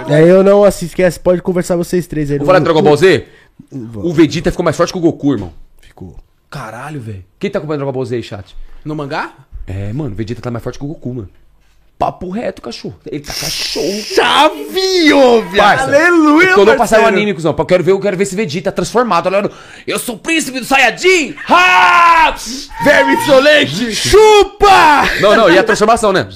É, 0.10 0.22
É, 0.22 0.30
eu 0.30 0.44
não 0.44 0.66
assisto, 0.66 0.88
esquece, 0.88 1.18
pode 1.18 1.42
conversar 1.42 1.78
vocês 1.78 2.06
três 2.06 2.30
aí. 2.30 2.38
Vou 2.38 2.46
falar 2.46 2.60
de 2.60 2.66
Dragon 2.66 2.82
Ball 2.82 2.98
Z? 2.98 3.26
O 3.72 4.14
Vegeta 4.14 4.52
ficou 4.52 4.66
mais 4.66 4.76
forte 4.76 4.92
que 4.92 5.00
o 5.00 5.02
Goku, 5.02 5.32
irmão. 5.32 5.54
Ficou. 5.80 6.18
Caralho, 6.50 7.00
velho. 7.00 7.24
Quem 7.40 7.50
tá 7.50 7.58
acompanhando 7.60 7.80
Dragon 7.80 7.94
Ball 7.94 8.06
Z 8.06 8.18
aí, 8.18 8.24
chat? 8.24 8.54
No 8.84 8.96
mangá? 8.96 9.32
É, 9.68 9.92
mano, 9.94 10.12
o 10.12 10.16
Vegeta 10.16 10.42
tá 10.42 10.50
mais 10.50 10.64
forte 10.64 10.80
que 10.80 10.86
o 10.86 10.88
Goku, 10.88 11.14
mano. 11.14 11.30
Papo 12.00 12.30
reto, 12.30 12.62
cachorro. 12.62 12.96
Ele 13.08 13.20
tá 13.22 13.34
cachorro. 13.34 14.02
Chavinho, 14.04 15.44
Parça, 15.58 15.86
Aleluia, 15.86 16.50
Eu 16.50 16.56
tô 16.56 16.64
louco 16.64 16.78
pra 16.78 16.86
sair 16.86 17.04
o 17.04 17.08
anime, 17.08 17.34
cuzão. 17.34 17.56
Eu 17.58 17.66
quero 17.66 17.84
ver, 17.84 17.92
eu 17.92 18.00
quero 18.00 18.16
ver 18.16 18.22
esse 18.24 18.36
Vegeta 18.36 18.72
transformado. 18.72 19.26
Olha, 19.28 19.50
eu 19.86 19.98
sou 19.98 20.16
o 20.16 20.20
príncipe 20.20 20.60
do 20.60 20.66
Saiyajin! 20.66 21.36
Ha! 21.50 22.36
Verme 22.84 23.16
insolente! 23.16 23.96
Chupa! 23.96 25.06
Não, 25.22 25.36
não, 25.36 25.50
e 25.50 25.58
a 25.58 25.64
transformação, 25.64 26.14
né? 26.14 26.28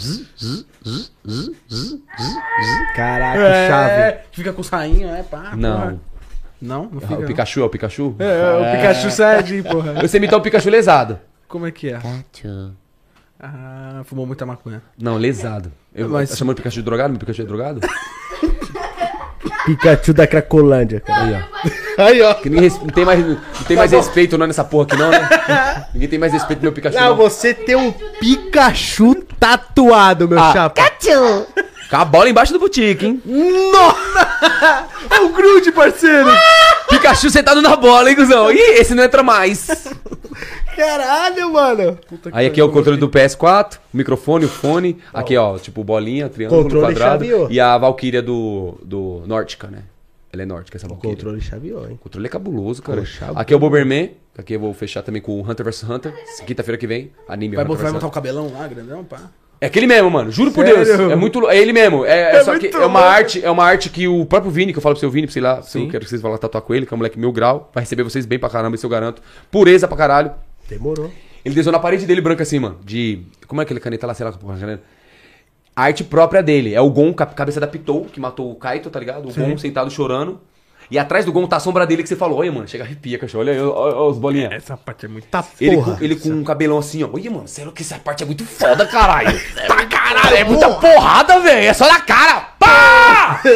Caraca, 2.96 3.40
É, 3.40 3.68
chave. 3.70 4.18
fica 4.32 4.54
com 4.54 4.62
os 4.62 4.70
rainhos, 4.70 5.12
é 5.12 5.24
pá. 5.24 5.52
Não. 5.56 5.80
porra. 5.80 5.98
Não, 6.62 6.90
não 6.92 7.02
fica. 7.02 7.16
O 7.16 7.20
não. 7.22 7.28
Pikachu 7.28 7.60
é 7.62 7.64
o 7.64 7.70
Pikachu? 7.70 8.16
É, 8.20 8.52
o 8.58 8.76
Pikachu 8.78 9.12
Saiyajin, 9.12 9.64
porra. 9.64 9.94
Você 10.02 10.18
imitar 10.18 10.40
o 10.40 10.42
Pikachu 10.42 10.70
lesado. 10.70 11.20
Como 11.48 11.68
é 11.68 11.72
que 11.72 11.90
é? 11.90 12.00
Ah, 13.44 14.02
fumou 14.06 14.26
muita 14.28 14.46
maconha. 14.46 14.82
Não, 15.02 15.18
lesado. 15.18 15.72
Eu, 15.96 16.08
Mas- 16.10 16.30
Tá 16.30 16.36
chamando 16.36 16.54
o 16.54 16.58
Pikachu 16.58 16.76
de 16.78 16.84
drogado? 16.84 17.10
Meu 17.10 17.20
Pikachu 17.20 17.42
é 17.42 17.46
drogado? 17.46 17.82
Pikachu 19.66 20.14
da 20.14 20.26
Cracolândia, 20.28 21.00
cara. 21.00 21.24
Aí, 21.24 21.34
ó. 21.98 22.04
Aí, 22.06 22.22
ó. 22.22 22.34
Que 22.36 22.50
ninguém 22.50 22.64
res- 22.70 22.80
não 22.80 22.88
tem 22.88 23.06
mais, 23.06 23.26
não 23.26 23.38
tem 23.68 23.78
mais 23.78 23.92
respeito 23.92 24.38
não 24.38 24.48
nessa 24.48 24.64
porra 24.64 24.84
aqui 24.86 24.96
não, 24.96 25.10
né? 25.12 25.30
Ninguém 25.94 26.10
tem 26.10 26.20
mais 26.20 26.34
respeito 26.34 26.60
do 26.60 26.64
meu 26.64 26.72
Pikachu 26.72 26.96
Não, 26.98 27.10
não. 27.10 27.16
você 27.16 27.54
tem 27.54 27.76
um 27.76 27.92
Pikachu 27.92 29.16
tatuado, 29.40 30.28
meu 30.28 30.40
Ah. 30.40 30.52
chapa. 30.54 30.82
Com 31.92 31.98
a 31.98 32.06
bola 32.06 32.30
embaixo 32.30 32.54
do 32.54 32.60
boutique, 32.60 33.06
hein? 33.06 33.22
É 35.10 35.20
o 35.20 35.30
Grude, 35.30 35.74
parceiro! 35.74 36.30
Pikachu 36.90 37.30
sentado 37.30 37.62
na 37.62 37.76
bola, 37.76 38.10
hein, 38.10 38.16
cuzão? 38.16 38.50
Ih, 38.50 38.58
esse 38.80 38.96
não 38.96 39.04
entra 39.04 39.22
mais. 39.22 39.68
Caralho, 40.74 41.52
mano. 41.52 42.00
Aí 42.32 42.48
aqui 42.48 42.62
é 42.62 42.64
o 42.64 42.70
controle 42.72 42.98
do 42.98 43.10
PS4, 43.10 43.76
o 43.94 43.98
microfone, 43.98 44.46
o 44.46 44.48
fone. 44.50 45.00
Aqui, 45.14 45.36
ó, 45.36 45.58
tipo 45.58 45.84
bolinha, 45.84 46.30
triângulo, 46.30 46.64
Controle 46.64 46.86
quadrado. 46.86 47.26
chaveou. 47.26 47.52
E 47.52 47.60
a 47.60 47.78
Valkyria 47.78 48.22
do, 48.22 48.78
do 48.82 49.24
Nórtica, 49.28 49.68
né? 49.68 49.84
Ela 50.32 50.44
é 50.44 50.46
nórdica, 50.46 50.78
essa 50.78 50.88
Valkyria. 50.88 51.14
Controle 51.18 51.42
chaveou, 51.42 51.86
hein? 51.90 51.96
O 51.96 51.98
controle 51.98 52.26
é 52.26 52.30
cabuloso, 52.30 52.82
cara. 52.82 53.04
Aqui 53.36 53.54
é 53.54 53.56
o 53.56 53.60
Bomberman. 53.60 54.12
Aqui 54.38 54.54
eu 54.54 54.62
vou 54.62 54.74
fechar 54.74 55.02
também 55.04 55.22
com 55.22 55.34
o 55.34 55.42
Hunter 55.42 55.66
vs 55.66 55.84
Hunter. 55.84 56.14
Quinta-feira 56.48 56.78
que 56.78 56.88
vem, 56.88 57.12
anime 57.28 57.58
Vai, 57.58 57.66
Hunter 57.66 57.76
botar, 57.76 57.84
vai 57.84 57.92
botar 57.92 58.08
o 58.08 58.12
cabelão 58.12 58.50
lá, 58.54 58.66
grandão, 58.66 59.04
pá. 59.04 59.30
É 59.64 59.68
aquele 59.68 59.86
mesmo, 59.86 60.10
mano. 60.10 60.32
Juro 60.32 60.52
por 60.52 60.66
Sério? 60.66 60.84
Deus. 60.84 61.12
É 61.12 61.16
muito 61.16 61.48
É 61.48 61.56
ele 61.56 61.72
mesmo. 61.72 62.04
É, 62.04 62.32
é 62.34 62.36
É 62.38 62.44
só 62.44 62.58
que 62.58 62.68
é 62.68 62.78
uma 62.86 63.00
arte, 63.02 63.46
é 63.46 63.50
uma 63.52 63.64
arte 63.64 63.92
que 63.92 64.08
o 64.08 64.26
próprio 64.26 64.52
Vini, 64.52 64.74
que 64.74 64.80
eu 64.80 64.82
falo 64.82 64.96
pro 64.96 65.00
seu 65.00 65.12
Vini, 65.12 65.28
sei 65.30 65.40
lá, 65.42 65.62
se 65.62 65.78
eu 65.78 65.84
Sim. 65.84 65.88
quero 65.90 66.04
que 66.04 66.10
vocês 66.10 66.20
vão 66.22 66.32
lá 66.32 66.38
tatuar 66.40 66.64
com 66.64 66.74
ele, 66.74 66.86
que 66.88 66.94
é 66.94 66.96
um 66.96 66.98
moleque 66.98 67.20
mil 67.20 67.32
grau, 67.32 67.70
vai 67.72 67.84
receber 67.84 68.02
vocês 68.02 68.26
bem 68.26 68.40
pra 68.40 68.50
caramba, 68.50 68.76
isso 68.76 68.86
eu 68.86 68.90
garanto. 68.90 69.22
Pureza 69.52 69.88
pra 69.88 69.96
caralho. 69.96 70.32
Demorou. 70.68 71.12
Ele 71.46 71.54
desenhou 71.54 71.74
na 71.74 71.80
parede 71.80 72.08
dele 72.08 72.22
branca 72.22 72.42
assim, 72.44 72.58
mano. 72.60 72.80
De. 72.84 73.22
Como 73.48 73.62
é 73.62 73.64
aquele 73.64 73.80
caneta 73.80 74.08
lá, 74.08 74.14
sei 74.16 74.26
lá, 74.26 74.32
porra, 74.32 74.58
caneta? 74.58 74.82
A 75.76 75.84
arte 75.84 76.04
própria 76.04 76.42
dele. 76.42 76.74
É 76.74 76.82
o 76.82 76.90
Gon, 76.90 77.14
ca- 77.14 77.26
cabeça 77.28 77.60
da 77.60 77.68
Pitou, 77.68 78.06
que 78.06 78.20
matou 78.20 78.52
o 78.52 78.56
Kaito, 78.56 78.90
tá 78.90 79.00
ligado? 79.00 79.30
O 79.30 79.34
Gon 79.34 79.58
sentado 79.58 79.90
chorando. 79.92 80.40
E 80.92 81.00
atrás 81.00 81.24
do 81.24 81.32
Gon 81.32 81.48
tá 81.48 81.56
a 81.56 81.60
sombra 81.62 81.88
dele 81.88 82.04
que 82.04 82.10
você 82.10 82.18
falou, 82.18 82.40
olha, 82.40 82.52
mano, 82.52 82.68
chega 82.68 82.84
arrepia, 82.84 83.18
cachorro. 83.18 83.44
Olha 83.46 83.66
ó, 83.66 84.04
ó 84.04 84.10
os 84.10 84.18
bolinhas. 84.18 84.52
Essa 84.52 84.76
parte 84.76 85.06
é 85.06 85.10
muito. 85.10 85.26
Tá 85.28 85.42
Ele, 85.60 85.78
porra. 85.78 85.96
com, 85.96 86.04
ele 86.04 86.16
com 86.18 86.30
um 86.30 86.44
cabelão 86.44 86.78
assim, 86.78 87.02
ó. 87.02 87.10
Olha, 87.14 87.32
mano, 87.32 87.48
sério 87.48 87.72
que 87.72 87.82
essa 87.82 87.98
parte 87.98 88.24
é 88.24 88.26
muito 88.26 88.46
foda, 88.46 88.86
caralho. 88.86 89.32
Pra 89.68 89.86
caralho, 89.86 90.36
é 90.36 90.44
muita 90.44 90.70
porrada, 90.70 91.40
velho. 91.40 91.70
É 91.70 91.74
só 91.74 91.88
na 91.88 92.02
cara. 92.02 92.42
Pá! 92.60 93.42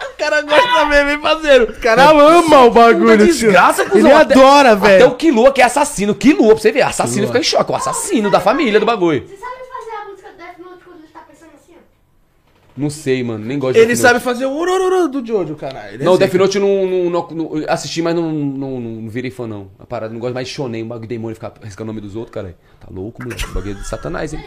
O 0.00 0.18
cara 0.18 0.42
gosta 0.42 0.84
mesmo, 0.86 1.10
hein, 1.10 1.20
parceiro? 1.20 1.64
O 1.70 1.80
cara 1.80 2.10
ama 2.10 2.64
o 2.64 2.70
bagulho. 2.72 3.16
Desgraça, 3.24 3.82
Ele 3.82 3.90
cuzão. 3.90 4.16
Até- 4.16 4.34
adora, 4.34 4.72
Até 4.72 4.88
velho. 4.98 5.06
o 5.10 5.14
Killua, 5.14 5.52
que 5.52 5.62
é 5.62 5.64
assassino. 5.64 6.12
Killua, 6.12 6.48
pra 6.54 6.56
você 6.60 6.72
ver. 6.72 6.82
Assassino 6.82 7.28
fica 7.28 7.38
em 7.38 7.42
choque. 7.44 7.70
O 7.70 7.76
assassino 7.76 8.28
da 8.28 8.40
família 8.40 8.80
do 8.80 8.84
bagulho. 8.86 9.20
Você 9.28 9.36
sabe 9.36 9.52
fazer 9.70 9.96
a 9.96 10.04
música 10.10 10.28
do 10.30 10.36
Death 10.36 10.58
Note 10.58 10.84
quando 10.84 10.98
ele 10.98 11.08
tá 11.12 11.20
pensando 11.20 11.50
assim, 11.54 11.74
ó? 11.76 11.78
Não 12.78 12.88
sei, 12.90 13.22
mano. 13.24 13.44
Nem 13.44 13.58
gosto 13.58 13.74
de 13.74 13.80
Ele 13.80 13.88
Death 13.88 13.98
sabe 13.98 14.14
Note. 14.14 14.24
fazer 14.24 14.46
o 14.46 14.52
urururu 14.52 15.08
do 15.08 15.26
Jojo, 15.26 15.56
caralho. 15.56 15.94
Ele 15.94 16.02
é 16.02 16.06
Não, 16.06 16.12
o 16.12 16.16
zica. 16.16 16.26
Death 16.28 16.40
Note 16.40 16.56
eu 16.58 16.62
não, 16.62 16.86
não, 16.86 17.10
não- 17.10 17.28
não- 17.58 17.64
assisti, 17.68 18.00
mas 18.00 18.14
não, 18.14 18.30
não, 18.32 18.80
não, 18.80 18.92
não 19.02 19.08
virei 19.10 19.30
fã, 19.30 19.46
não. 19.46 19.68
A 19.78 19.84
parada, 19.84 20.12
não 20.12 20.20
gosto 20.20 20.34
mais 20.34 20.46
de 20.48 20.54
shonen, 20.54 20.84
um 20.84 20.88
bagulho 20.88 21.08
de 21.08 21.14
demônio 21.16 21.34
ficar 21.34 21.52
riscando 21.62 21.90
o 21.90 21.94
nome 21.94 22.00
dos 22.06 22.14
outros, 22.16 22.32
cara. 22.32 22.56
Tá 22.80 22.86
louco, 22.90 23.22
mano. 23.22 23.34
O 23.50 23.52
bagulho 23.54 23.72
é 23.72 23.74
de 23.74 23.86
satanás, 23.88 24.32
hein? 24.32 24.40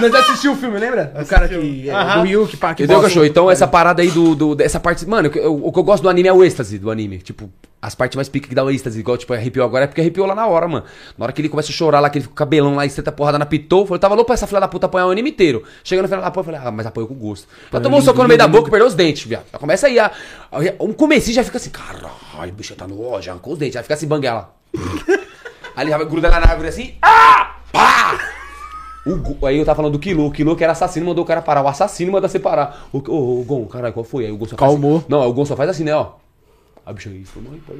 Nós 0.00 0.14
assistimos 0.14 0.58
o 0.58 0.60
filme, 0.60 0.78
lembra? 0.78 1.12
O 1.20 1.24
cara 1.26 1.46
que. 1.48 1.88
É, 1.88 2.14
do 2.16 2.22
Ryu, 2.22 2.46
que 2.48 2.56
pá, 2.56 2.74
que 2.74 2.82
Entendeu, 2.82 2.96
bosta. 2.96 3.08
cachorro? 3.10 3.26
Então, 3.26 3.50
essa 3.50 3.66
parada 3.66 4.02
aí 4.02 4.10
do, 4.10 4.34
do- 4.34 4.54
dessa 4.54 4.80
parte. 4.80 5.06
Mano, 5.08 5.28
o 5.28 5.30
que 5.30 5.38
eu- 5.38 5.66
o 5.66 5.72
que 5.72 5.78
eu 5.78 5.82
gosto 5.84 6.02
do 6.02 6.08
anime 6.08 6.28
é 6.28 6.32
o 6.32 6.42
êxtase 6.42 6.78
do 6.78 6.90
anime. 6.90 7.18
Tipo, 7.18 7.48
as 7.80 7.94
partes 7.94 8.16
mais 8.16 8.28
pique 8.28 8.48
que 8.48 8.54
dá 8.54 8.64
o 8.64 8.70
êxtase, 8.70 8.98
igual, 8.98 9.16
tipo, 9.16 9.32
arrepiou 9.32 9.64
agora, 9.64 9.84
é 9.84 9.86
porque 9.86 10.00
arrepiou 10.00 10.26
lá 10.26 10.34
na 10.34 10.46
hora, 10.46 10.66
mano. 10.66 10.84
Na 11.16 11.24
hora 11.26 11.32
que 11.32 11.40
ele 11.40 11.48
começa 11.48 11.70
a 11.70 11.72
chorar 11.72 12.00
lá, 12.00 12.10
que 12.10 12.18
ele 12.18 12.22
fica 12.24 12.30
com 12.32 12.34
o 12.34 12.38
cabelão 12.38 12.74
lá 12.74 12.84
e 12.86 12.90
senta 12.90 13.12
porrada 13.12 13.38
na 13.38 13.46
pitou, 13.46 13.82
eu 13.82 13.86
falei, 13.86 14.00
tava 14.00 14.14
louco 14.14 14.26
pra 14.26 14.34
essa 14.34 14.46
filha 14.46 14.60
da 14.60 14.66
puta 14.68 14.86
apanhar 14.86 15.06
o 15.06 15.10
anime 15.10 15.30
inteiro. 15.30 15.62
Chega 15.84 16.02
no 16.02 16.08
final 16.08 16.22
da 16.22 16.30
porra, 16.30 16.40
eu 16.50 16.52
falei, 16.54 16.68
ah, 16.68 16.72
mas 16.72 16.86
apanhou 16.86 17.06
com 17.08 17.14
gosto. 17.14 17.46
Já 17.72 17.80
tomou 17.80 17.98
um 18.00 18.02
soco 18.02 18.20
no 18.22 18.28
meio 18.28 18.38
da 18.38 18.48
boca, 18.48 18.70
perdeu 18.70 18.86
os 18.88 18.94
dentes, 18.94 19.24
viado. 19.26 19.44
Já 19.52 19.58
começa 19.58 19.86
aí 19.86 19.98
a. 19.98 20.06
a- 20.06 20.58
Um 20.80 20.92
comecinho 20.92 21.34
já 21.36 21.44
fica 21.44 21.58
assim, 21.58 21.70
caralho, 21.70 22.50
o 22.50 22.54
bicho 22.54 22.74
tá 22.74 22.86
no 22.86 23.00
ó, 23.06 23.20
já 23.20 23.32
arrancou 23.32 23.52
os 23.52 23.58
dentes, 23.58 23.74
já 23.74 23.82
fica 23.82 23.94
assim, 23.94 24.06
banguela. 24.08 24.54
aí 25.76 25.84
ele 25.84 25.90
já 25.90 25.98
gruda 26.04 26.28
lá 26.30 26.40
na 26.40 26.46
árvore 26.48 26.68
assim, 26.68 26.94
ah! 27.02 27.56
Pá! 27.72 28.18
O 29.06 29.46
aí 29.46 29.58
eu 29.58 29.64
tava 29.64 29.76
falando 29.76 29.92
do 29.92 29.98
Kilo, 29.98 30.26
o 30.26 30.30
Kilo 30.30 30.56
que 30.56 30.64
era 30.64 30.72
assassino, 30.72 31.04
mandou 31.06 31.24
o 31.24 31.26
cara 31.26 31.42
parar. 31.42 31.62
O 31.62 31.68
assassino 31.68 32.10
manda 32.12 32.28
separar. 32.28 32.88
O, 32.92 32.98
o, 32.98 33.40
o 33.40 33.44
Gon, 33.44 33.66
caralho, 33.66 33.92
qual 33.92 34.04
foi? 34.04 34.24
Aí 34.26 34.32
o 34.32 34.36
Gon 34.36 34.46
só 34.46 34.56
faz 34.56 34.70
Calmou. 34.72 34.96
assim. 34.98 35.06
Não, 35.08 35.28
o 35.28 35.32
Gon 35.32 35.44
só 35.44 35.54
faz 35.56 35.68
assim, 35.70 35.84
né, 35.84 35.94
ó. 35.94 36.12
Aí 36.86 36.92
o 36.92 36.94
bicho 36.94 37.08
aí, 37.10 37.24
foi 37.24 37.42
morrer, 37.42 37.60
pô. 37.66 37.74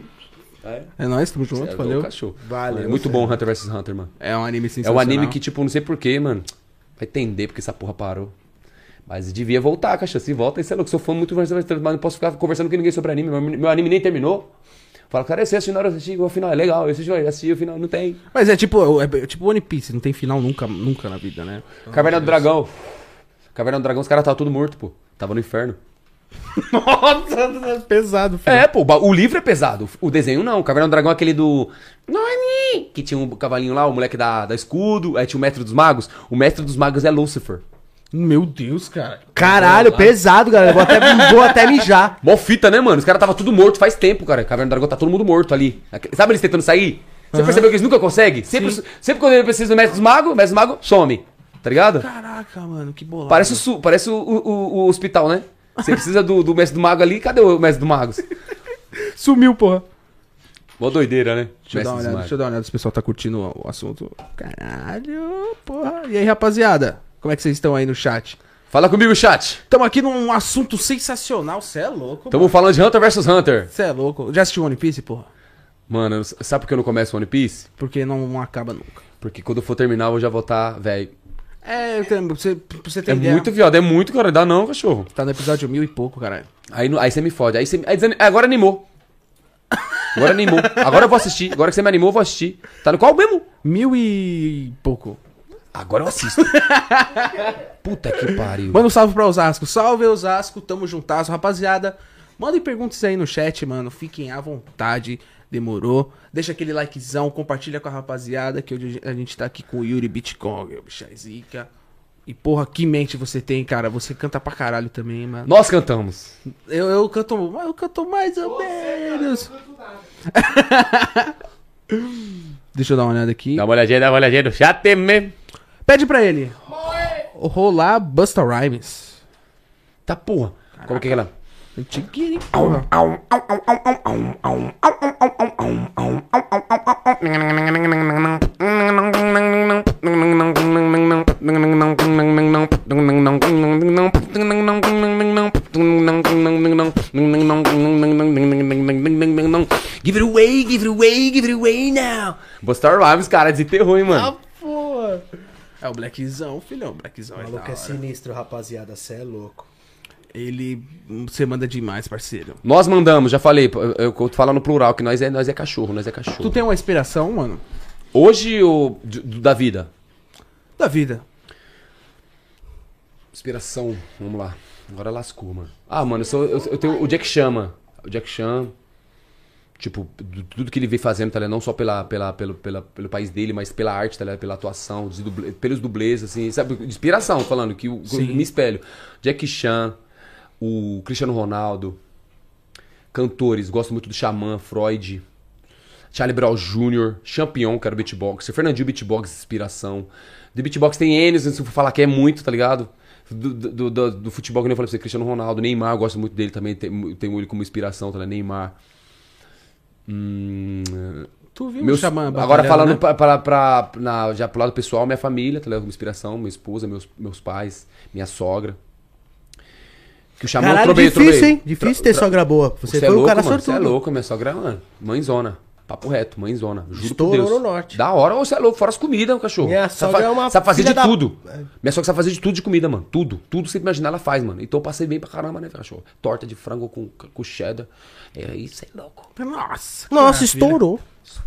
É, 0.67 0.83
É 0.99 1.07
nóis, 1.07 1.31
tamo 1.31 1.45
junto, 1.45 1.71
é, 1.73 1.77
valeu. 1.77 2.03
cachorro. 2.03 2.35
Valeu, 2.49 2.85
É 2.85 2.89
muito 2.89 3.09
bom 3.09 3.25
Hunter 3.31 3.47
vs 3.49 3.69
Hunter, 3.69 3.95
mano. 3.95 4.09
É 4.19 4.37
um 4.37 4.45
anime 4.45 4.67
É 4.67 4.71
sensacional. 4.71 4.97
um 4.97 5.01
anime 5.01 5.27
que, 5.29 5.39
tipo, 5.39 5.61
não 5.63 5.69
sei 5.69 5.81
porquê, 5.81 6.19
mano. 6.19 6.43
Vai 6.99 7.07
entender 7.09 7.47
porque 7.49 7.61
essa 7.61 7.73
porra 7.73 7.93
parou. 7.95 8.31
Mas 9.07 9.31
devia 9.33 9.61
voltar, 9.61 9.99
cachorro. 9.99 10.25
Se 10.25 10.33
volta, 10.33 10.61
isso 10.61 10.73
é 10.73 10.77
louco. 10.77 10.91
Sou 10.91 10.99
fã 10.99 11.13
muito 11.13 11.35
mais, 11.35 11.51
mas 11.53 11.67
não 11.69 11.99
posso 11.99 12.17
ficar 12.17 12.33
conversando 12.33 12.71
com 12.71 12.77
ninguém 12.77 12.93
sobre 12.93 13.13
anime. 13.13 13.29
Meu, 13.29 13.41
meu 13.41 13.69
anime 13.69 13.91
nem 13.91 14.01
terminou. 14.01 14.51
Fala, 15.09 15.25
cara, 15.25 15.45
você 15.45 15.57
assistiu 15.57 15.75
na 15.75 15.81
hora 15.81 15.91
de 15.91 15.97
assistir 15.97 16.21
o 16.21 16.29
final, 16.29 16.51
é 16.51 16.55
legal. 16.55 16.85
Eu 16.85 16.91
assisti, 16.91 17.11
eu 17.11 17.29
assisti 17.29 17.53
o 17.53 17.57
final, 17.57 17.79
não 17.79 17.89
tem. 17.89 18.17
Mas 18.33 18.49
é 18.49 18.57
tipo, 18.57 19.01
é 19.01 19.27
tipo 19.27 19.49
One 19.49 19.61
Piece, 19.61 19.93
não 19.93 20.01
tem 20.01 20.13
final 20.13 20.41
nunca, 20.41 20.67
nunca 20.67 21.09
na 21.09 21.17
vida, 21.17 21.45
né? 21.45 21.63
Caverna 21.93 22.21
do 22.21 22.27
Dragão. 22.27 22.69
Caverna 23.55 23.79
do 23.79 23.83
Dragão, 23.83 24.01
os 24.03 24.09
caras 24.09 24.23
estavam 24.23 24.37
tudo 24.37 24.51
morto, 24.51 24.77
pô. 24.77 24.93
Tava 25.17 25.35
no 25.35 25.41
inferno. 25.41 25.77
Nossa, 26.73 27.81
pesado, 27.87 28.39
filho. 28.39 28.57
É, 28.57 28.67
pô, 28.67 28.83
o 28.83 29.09
o 29.09 29.13
livro 29.13 29.39
é 29.39 29.41
pesado. 29.41 29.89
O 30.01 30.11
desenho 30.11 30.43
não. 30.43 30.61
O 30.61 30.65
Caverna 30.65 30.89
do 30.89 30.91
Dragão 30.91 31.11
é 31.11 31.15
aquele 31.15 31.33
do. 31.33 31.69
Nani! 32.09 32.91
Que 32.93 33.03
tinha 33.03 33.19
um 33.19 33.29
cavalinho 33.31 33.75
lá, 33.75 33.87
o 33.87 33.93
moleque 33.93 34.17
da, 34.17 34.47
da 34.47 34.55
escudo. 34.55 35.17
Aí 35.17 35.27
tinha 35.27 35.39
o 35.39 35.41
Mestre 35.41 35.63
dos 35.63 35.73
Magos. 35.73 36.11
O 36.31 36.37
Mestre 36.37 36.65
dos 36.65 36.77
Magos 36.77 37.05
é 37.05 37.11
Lucifer. 37.11 37.61
Meu 38.17 38.47
Deus, 38.47 38.89
cara. 38.89 39.19
Caralho, 39.35 39.91
pesado, 39.93 40.49
galera. 40.49 40.73
Vou 40.73 40.83
até, 40.83 41.01
vou 41.33 41.43
até 41.43 41.67
mijar. 41.67 42.19
Mó 42.23 42.37
fita, 42.37 42.71
né, 42.71 42.81
mano? 42.81 42.99
Os 42.99 43.05
caras 43.05 43.19
tava 43.19 43.35
tudo 43.35 43.51
morto 43.51 43.77
faz 43.77 43.97
tempo, 43.97 44.25
cara. 44.25 44.45
Caverna 44.45 44.67
do 44.69 44.71
Dragão 44.71 44.89
tá 44.89 44.97
todo 44.97 45.11
mundo 45.11 45.25
morto 45.25 45.53
ali. 45.53 45.83
Sabe 46.13 46.31
eles 46.33 46.41
tentando 46.41 46.63
sair? 46.63 47.03
Você 47.33 47.43
percebeu 47.43 47.69
que 47.69 47.75
eles 47.75 47.83
nunca 47.83 47.99
conseguem? 47.99 48.45
Sempre, 48.45 48.71
sempre 49.01 49.19
quando 49.19 49.33
ele 49.33 49.43
precisa 49.43 49.75
do 49.75 49.77
Mestre 49.77 49.95
dos 49.95 50.01
Magos, 50.01 50.31
o 50.33 50.37
Mestre 50.37 50.55
dos 50.55 50.65
Magos 50.65 50.87
some. 50.87 51.25
Tá 51.61 51.69
ligado? 51.71 52.01
Caraca, 52.03 52.61
mano, 52.61 52.93
que 52.93 53.05
bolado. 53.05 53.31
Parece 53.31 53.69
o, 53.71 53.81
parece 53.81 54.09
o, 54.09 54.15
o- 54.15 54.75
o 54.85 54.89
hospital, 54.89 55.29
né? 55.29 55.43
Você 55.77 55.91
precisa 55.91 56.23
do, 56.23 56.45
do 56.45 56.55
Mestre 56.55 56.75
do 56.77 56.81
Mago 56.81 57.03
ali, 57.03 57.19
cadê 57.19 57.41
o 57.41 57.59
Mestre 57.59 57.81
do 57.81 57.87
Magos? 57.87 58.21
Sumiu, 59.17 59.57
porra. 59.57 59.83
Mó 60.79 60.91
doideira, 60.91 61.35
né? 61.35 61.49
Deixa 61.63 61.79
eu, 61.81 61.85
dar 61.85 61.91
uma 61.91 62.01
olhada, 62.01 62.17
deixa 62.19 62.35
eu 62.35 62.39
dar 62.39 62.45
uma 62.45 62.51
olhada 62.51 62.63
se 62.65 62.69
o 62.69 62.73
pessoal 62.73 62.93
tá 62.93 63.03
curtindo 63.03 63.41
o 63.41 63.69
assunto. 63.69 64.13
Caralho, 64.37 65.57
porra. 65.65 66.03
E 66.09 66.17
aí, 66.17 66.25
rapaziada? 66.25 67.01
Como 67.25 67.33
é 67.33 67.37
que 67.37 67.41
vocês 67.43 67.57
estão 67.57 67.75
aí 67.75 67.87
no 67.87 67.95
chat? 67.95 68.37
Fala 68.69 68.87
comigo, 68.87 69.15
chat. 69.15 69.61
Estamos 69.63 69.87
aqui 69.87 70.03
num 70.03 70.31
assunto 70.31 70.77
sensacional. 70.77 71.63
Você 71.63 71.79
é 71.79 71.89
louco, 71.89 72.29
Tamo 72.29 72.51
falando 72.51 72.75
de 72.75 72.83
Hunter 72.83 73.01
vs 73.01 73.27
Hunter. 73.27 73.67
Você 73.71 73.83
é 73.85 73.93
louco. 73.93 74.31
Já 74.31 74.43
assistiu 74.43 74.63
One 74.65 74.77
Piece, 74.77 75.01
porra? 75.01 75.25
Mano, 75.89 76.23
sabe 76.23 76.61
por 76.65 76.69
que 76.69 76.75
eu 76.75 76.77
não 76.77 76.85
começo 76.85 77.17
One 77.17 77.25
Piece? 77.25 77.69
Porque 77.79 78.05
não, 78.05 78.29
não 78.29 78.43
acaba 78.43 78.75
nunca. 78.75 79.01
Porque 79.19 79.41
quando 79.41 79.57
eu 79.57 79.63
for 79.63 79.75
terminar, 79.75 80.11
eu 80.13 80.21
já 80.21 80.29
vou 80.29 80.43
estar, 80.43 80.73
velho. 80.79 81.09
É, 81.63 81.99
eu 81.99 82.05
tenho- 82.05 82.29
você, 82.29 82.59
você 82.85 83.01
ter 83.01 83.13
É 83.13 83.15
ideia, 83.15 83.33
muito 83.33 83.51
viado, 83.51 83.75
é 83.75 83.81
muito, 83.81 84.13
cara. 84.13 84.31
Dá 84.31 84.45
não, 84.45 84.67
cachorro. 84.67 85.07
Tá 85.15 85.25
no 85.25 85.31
episódio 85.31 85.67
mil 85.67 85.83
e 85.83 85.89
pouco, 85.89 86.21
caralho. 86.21 86.45
Aí, 86.71 86.91
aí 86.99 87.11
você 87.11 87.23
me 87.23 87.31
fode. 87.31 87.57
Aí 87.57 87.65
você. 87.67 87.83
Aí 87.87 87.97
desan- 87.97 88.17
agora 88.19 88.45
animou. 88.45 88.87
Agora 90.15 90.33
animou. 90.33 90.59
Agora 90.77 91.07
eu 91.07 91.09
vou 91.09 91.17
assistir. 91.17 91.51
Agora 91.55 91.71
que 91.71 91.75
você 91.75 91.81
me 91.81 91.89
animou, 91.89 92.11
eu 92.11 92.13
vou 92.13 92.21
assistir. 92.21 92.61
Tá 92.85 92.93
no 92.93 92.99
qual 92.99 93.15
mesmo? 93.15 93.41
Mil 93.65 93.97
e 93.97 94.75
pouco. 94.83 95.17
Agora 95.75 96.05
eu 96.05 96.09
assisto. 96.09 96.41
Puta 97.83 98.13
que 98.13 98.33
pariu. 98.35 98.73
Manda 98.73 98.87
um 98.87 98.91
salve 98.91 99.13
pra 99.13 99.27
Osasco. 99.27 99.67
Salve, 99.67 100.07
Osasco. 100.07 100.61
Tamo 100.61 100.87
juntasso, 100.87 101.33
rapaziada. 101.33 101.99
Mandem 102.39 102.61
perguntas 102.61 103.03
aí 103.03 103.17
no 103.17 103.27
chat, 103.27 103.67
mano. 103.67 103.91
Fiquem 103.91 104.31
à 104.31 104.41
vontade. 104.41 105.19
Demorou. 105.51 106.13
Deixa 106.33 106.53
aquele 106.53 106.73
likezão, 106.73 107.29
compartilha 107.29 107.81
com 107.81 107.89
a 107.89 107.91
rapaziada 107.91 108.63
que 108.63 108.75
hoje 108.75 109.01
a 109.05 109.13
gente 109.13 109.37
tá 109.37 109.45
aqui 109.45 109.63
com 109.63 109.81
o 109.81 109.85
Yuri 109.85 110.09
Bitcoin, 110.09 110.77
o 110.77 110.83
bicho 110.83 111.05
é 111.05 111.15
zica. 111.15 111.69
E 112.27 112.33
porra, 112.33 112.67
que 112.67 112.87
mente 112.87 113.17
você 113.17 113.41
tem, 113.41 113.65
cara. 113.65 113.91
Você 113.91 114.15
canta 114.15 114.41
pra 114.41 114.55
caralho 114.55 114.89
também, 114.89 115.27
mano. 115.27 115.45
Nós 115.47 115.69
cantamos. 115.69 116.35
Eu, 116.67 116.89
eu 116.89 117.09
canto, 117.09 117.61
eu 117.63 117.75
canto 117.75 118.09
mais 118.09 118.37
ou 118.37 118.59
menos. 118.59 119.51
Deixa 122.75 122.93
eu 122.93 122.97
dar 122.97 123.05
uma 123.05 123.13
olhada 123.13 123.31
aqui. 123.31 123.57
Dá 123.57 123.65
uma 123.65 123.73
olhadinha, 123.73 124.01
dá 124.01 124.11
uma 124.11 124.17
olhadinha 124.17 124.43
no 124.45 124.53
chat 124.53 124.95
mesmo. 124.95 125.33
Pede 125.87 126.07
pra 126.07 126.23
ele. 126.23 126.51
Rolar 127.35 128.01
Busta 128.01 128.43
Rhymes. 128.43 129.23
Tá 130.07 130.17
porra. 130.17 130.53
Como 130.87 130.99
que 130.99 131.09
é 131.09 131.13
ela? 131.13 131.31
Porra. 132.53 132.87
Give 150.05 150.17
it 150.17 150.23
away, 150.23 150.65
give 150.65 150.83
it 150.83 150.87
away, 150.87 151.31
give 151.31 151.45
it 151.45 151.53
away 151.53 151.91
now. 151.91 152.37
Buster 152.63 152.99
Rhymes, 152.99 153.27
cara, 153.27 153.51
desenterrou, 153.51 153.99
hein, 153.99 154.05
mano. 154.05 154.39
Porra. 154.61 155.23
É 155.85 155.89
o 155.89 155.93
Blackzão, 155.93 156.61
filhão. 156.63 156.93
O 156.93 156.95
Blackzão 156.95 157.37
O 157.37 157.41
é 157.41 157.45
da 157.45 157.51
maluco 157.51 157.71
é 157.71 157.77
sinistro, 157.77 158.33
rapaziada. 158.33 158.97
Cê 158.97 159.17
é 159.17 159.23
louco. 159.23 159.67
Ele. 160.33 160.83
Você 161.29 161.45
manda 161.45 161.69
demais, 161.69 162.09
parceiro. 162.09 162.55
Nós 162.65 162.89
mandamos, 162.89 163.31
já 163.31 163.39
falei, 163.39 163.71
eu, 163.73 163.93
eu 163.99 164.13
tô 164.13 164.29
falando 164.31 164.55
no 164.57 164.61
plural, 164.63 164.95
que 164.95 165.03
nós 165.03 165.21
é, 165.21 165.29
nós 165.29 165.47
é 165.49 165.53
cachorro, 165.53 165.93
nós 165.93 166.07
é 166.07 166.11
cachorro. 166.11 166.39
Tu 166.43 166.51
tem 166.51 166.63
uma 166.63 166.73
inspiração, 166.73 167.31
mano? 167.33 167.61
Hoje, 168.15 168.63
o 168.63 168.97
do- 169.05 169.23
do- 169.23 169.41
da 169.41 169.53
vida? 169.53 169.91
Da 170.79 170.89
vida. 170.89 171.21
Inspiração, 173.33 173.97
vamos 174.19 174.39
lá. 174.39 174.57
Agora 174.89 175.11
lascou, 175.11 175.53
mano. 175.53 175.71
Ah, 175.89 176.05
mano, 176.05 176.23
eu, 176.23 176.27
sou- 176.27 176.45
eu- 176.47 176.59
eu 176.67 176.79
tenho 176.79 177.03
o 177.03 177.07
Jack 177.07 177.27
Chan, 177.27 177.51
mano. 177.51 177.75
O 178.05 178.09
Jack 178.11 178.29
Chan, 178.29 178.69
tipo, 179.79 180.09
tudo 180.51 180.71
que 180.71 180.79
ele 180.79 180.87
vem 180.87 180.99
fazendo, 180.99 181.31
tá 181.31 181.39
ligado? 181.39 181.51
Não 181.51 181.61
só 181.61 181.73
pela, 181.73 182.05
pela, 182.05 182.33
pelo, 182.33 182.55
pela, 182.55 182.83
pelo 182.83 183.09
país 183.09 183.31
dele, 183.31 183.53
mas 183.53 183.71
pela 183.73 183.93
arte, 183.93 184.19
tá 184.19 184.25
ligado? 184.25 184.39
Pela 184.41 184.55
atuação, 184.55 185.09
duble- 185.09 185.53
pelos 185.53 185.81
dublês, 185.81 186.23
assim, 186.23 186.51
sabe? 186.51 186.75
Inspiração, 186.85 187.41
falando, 187.41 187.75
que, 187.75 187.89
o- 187.89 188.03
me 188.21 188.43
espelho. 188.43 188.81
Jack 189.21 189.47
Chan, 189.47 189.95
o 190.61 191.03
Cristiano 191.05 191.33
Ronaldo, 191.33 191.99
cantores, 193.13 193.71
gosto 193.71 193.93
muito 193.93 194.09
do 194.09 194.15
Xamã, 194.15 194.59
Freud, 194.59 195.23
Charlie 196.13 196.35
Brown 196.35 196.55
Jr., 196.55 197.17
Champion, 197.25 197.79
que 197.79 197.87
era 197.89 197.95
o 197.95 197.97
beatboxer, 197.97 198.55
Fernandinho 198.55 198.87
Beatbox, 198.87 199.31
inspiração. 199.39 200.07
De 200.55 200.63
beatbox 200.63 200.97
tem 200.97 201.17
N, 201.17 201.39
se 201.39 201.49
eu 201.49 201.65
for 201.65 201.73
falar 201.73 201.93
que 201.93 202.03
é 202.03 202.07
muito, 202.07 202.43
tá 202.45 202.51
ligado? 202.51 202.89
Do, 203.31 203.53
do, 203.55 203.91
do, 203.91 204.11
do 204.11 204.31
futebol, 204.31 204.63
que 204.63 204.71
eu 204.71 204.77
falei 204.77 204.87
pra 204.87 204.91
você, 204.91 204.99
Cristiano 204.99 205.25
Ronaldo, 205.25 205.61
Neymar, 205.61 205.95
eu 205.95 205.99
gosto 205.99 206.19
muito 206.19 206.35
dele 206.35 206.51
também, 206.51 206.75
tem- 206.75 207.15
tenho 207.17 207.39
ele 207.41 207.47
como 207.47 207.63
inspiração, 207.63 208.13
tá 208.13 208.19
ligado? 208.19 208.29
Neymar. 208.31 208.75
Hum, 210.09 210.83
Tu 211.55 211.69
viu 211.71 211.85
meus, 211.85 212.01
Xamã 212.01 212.29
agora 212.37 212.65
falando 212.65 212.89
né? 212.91 212.97
pra, 212.97 213.15
pra, 213.15 213.39
pra- 213.39 213.91
na, 213.97 214.33
já 214.35 214.49
pro 214.49 214.59
lado 214.59 214.73
pessoal, 214.73 215.07
minha 215.07 215.17
família, 215.17 215.61
tá 215.61 215.67
ligado? 215.67 215.83
Como 215.83 215.89
inspiração, 215.89 216.37
minha 216.37 216.49
esposa, 216.49 216.87
meus, 216.89 217.09
meus 217.17 217.39
pais, 217.41 217.87
minha 218.13 218.27
sogra. 218.27 218.77
Que 220.39 220.47
o 220.47 220.49
Xamã 220.49 220.67
Caralho, 220.69 220.85
trobei, 220.87 221.05
difícil, 221.09 221.31
trobei. 221.33 221.51
hein? 221.51 221.63
Difícil 221.65 222.03
ter 222.03 222.13
sogra 222.15 222.45
boa. 222.45 222.77
Você 222.81 222.99
Você 222.99 222.99
foi 223.01 223.09
é 223.09 223.11
um 223.13 223.15
louco, 223.15 223.29
cara 223.29 223.43
mano. 223.43 223.61
Você 223.61 223.71
é 223.71 223.73
sortudo. 223.75 223.89
louco, 223.91 224.11
minha 224.11 224.23
sogra, 224.25 224.53
mano. 224.53 224.83
Mãezona. 225.01 225.59
Papo 225.87 226.09
reto, 226.09 226.41
mãezona. 226.41 226.87
Juro 226.91 227.07
Estourou 227.07 227.31
por 227.33 227.37
Deus. 227.37 227.51
no 227.51 227.59
norte. 227.59 227.99
Da 227.99 228.11
hora, 228.13 228.35
você 228.35 228.55
é 228.55 228.59
louco. 228.59 228.79
Fora 228.79 228.89
as 228.89 228.97
comidas, 228.97 229.37
o 229.37 229.41
cachorro. 229.41 229.69
Minha 229.69 229.89
Sabe 229.91 230.13
sogra 230.13 230.19
fa- 230.19 230.25
é 230.25 230.31
uma 230.31 230.51
Sabe 230.51 230.65
fazer 230.65 230.83
de 230.83 230.95
da- 230.95 231.03
tudo. 231.05 231.39
Minha 231.83 231.93
sogra 231.93 232.05
sabe 232.07 232.17
fazer 232.17 232.31
de 232.31 232.41
tudo 232.41 232.55
de 232.55 232.63
comida, 232.63 232.89
mano. 232.89 233.07
Tudo. 233.11 233.39
Tudo 233.51 233.65
que 233.65 233.71
você 233.71 233.79
imaginar, 233.79 234.09
ela 234.09 234.19
faz, 234.19 234.43
mano. 234.43 234.63
Então 234.63 234.79
eu 234.79 234.83
passei 234.83 235.07
bem 235.07 235.21
pra 235.21 235.29
caramba, 235.29 235.61
né, 235.61 235.69
cachorro? 235.69 236.03
Torta 236.23 236.47
de 236.47 236.55
frango 236.55 236.89
com, 236.89 237.11
com 237.35 237.45
cheddar. 237.45 237.87
É 238.35 238.55
isso, 238.57 238.83
é 238.85 238.89
louco. 238.99 239.31
Nossa. 239.39 240.09
Nossa, 240.11 240.45
maravilha. 240.57 240.99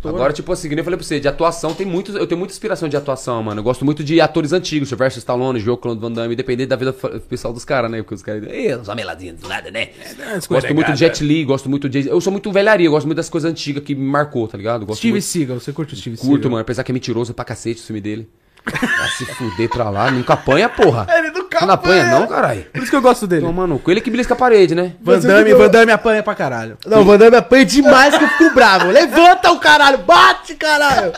Agora, 0.04 0.32
tipo 0.32 0.52
assim, 0.52 0.68
eu 0.68 0.84
falei 0.84 0.96
pra 0.96 1.06
você, 1.06 1.20
de 1.20 1.28
atuação 1.28 1.74
tem 1.74 1.86
muitos. 1.86 2.14
Eu 2.14 2.26
tenho 2.26 2.38
muita 2.38 2.52
inspiração 2.52 2.88
de 2.88 2.96
atuação, 2.96 3.42
mano. 3.42 3.60
Eu 3.60 3.64
gosto 3.64 3.84
muito 3.84 4.04
de 4.04 4.20
atores 4.20 4.52
antigos, 4.52 4.88
Sylvester 4.88 5.18
Stallone, 5.18 5.58
Joe 5.60 5.76
Claude 5.76 6.00
Van 6.00 6.12
Damme, 6.12 6.34
independente 6.34 6.68
da 6.68 6.76
vida 6.76 6.92
pessoal 6.92 7.52
dos 7.52 7.64
caras, 7.64 7.90
né? 7.90 7.98
Porque 7.98 8.14
os 8.14 8.22
caras. 8.22 8.44
Ei, 8.48 8.76
Só 8.84 8.94
meladinha 8.94 9.34
do 9.34 9.48
nada, 9.48 9.70
né? 9.70 9.90
Gosto 10.48 10.74
muito 10.74 10.92
de 10.92 10.98
Jet 10.98 11.24
Li, 11.24 11.44
gosto 11.44 11.68
muito 11.68 11.88
de. 11.88 12.08
Eu 12.08 12.20
sou 12.20 12.32
muito 12.32 12.50
velharia, 12.52 12.86
eu 12.86 12.92
gosto 12.92 13.06
muito 13.06 13.16
das 13.16 13.28
coisas 13.28 13.50
antigas 13.50 13.82
que 13.82 13.94
me 13.94 14.04
marcou, 14.04 14.46
tá 14.46 14.56
ligado? 14.56 14.86
Gosto 14.86 14.98
Steve 14.98 15.12
muito... 15.12 15.24
Seagal, 15.24 15.60
você 15.60 15.72
curte 15.72 15.94
o 15.94 15.96
Steve 15.96 16.16
Curto, 16.16 16.32
Seagal? 16.32 16.50
mano, 16.50 16.62
apesar 16.62 16.84
que 16.84 16.92
é 16.92 16.94
mentiroso 16.94 17.34
pra 17.34 17.44
cacete 17.44 17.80
o 17.80 17.84
filme 17.84 18.00
dele. 18.00 18.28
Vai 18.70 19.08
se 19.16 19.24
fuder 19.26 19.68
pra 19.68 19.90
lá, 19.90 20.10
nunca 20.10 20.34
apanha, 20.34 20.68
porra. 20.68 21.06
Ele 21.16 21.30
nunca 21.30 21.58
Você 21.58 21.66
não 21.66 21.74
apanha, 21.74 22.02
apanha. 22.04 22.20
não, 22.20 22.26
caralho? 22.26 22.64
Por 22.72 22.82
isso 22.82 22.90
que 22.90 22.96
eu 22.96 23.00
gosto 23.02 23.26
dele. 23.26 23.46
Mano, 23.50 23.78
com 23.78 23.90
ele 23.90 24.00
que 24.00 24.10
belisca 24.10 24.34
a 24.34 24.36
parede, 24.36 24.74
né? 24.74 24.92
Van 25.02 25.18
Damme, 25.18 25.54
Van 25.54 25.68
Damme 25.68 25.92
apanha 25.92 26.22
pra 26.22 26.34
caralho. 26.34 26.76
Não, 26.86 27.00
o 27.00 27.04
Van 27.04 27.16
Damme 27.18 27.36
apanha 27.36 27.64
demais 27.64 28.16
que 28.16 28.24
eu 28.24 28.28
fico 28.28 28.54
bravo. 28.54 28.88
Levanta 28.90 29.50
o 29.52 29.58
caralho, 29.58 29.98
bate, 29.98 30.54
caralho. 30.54 31.12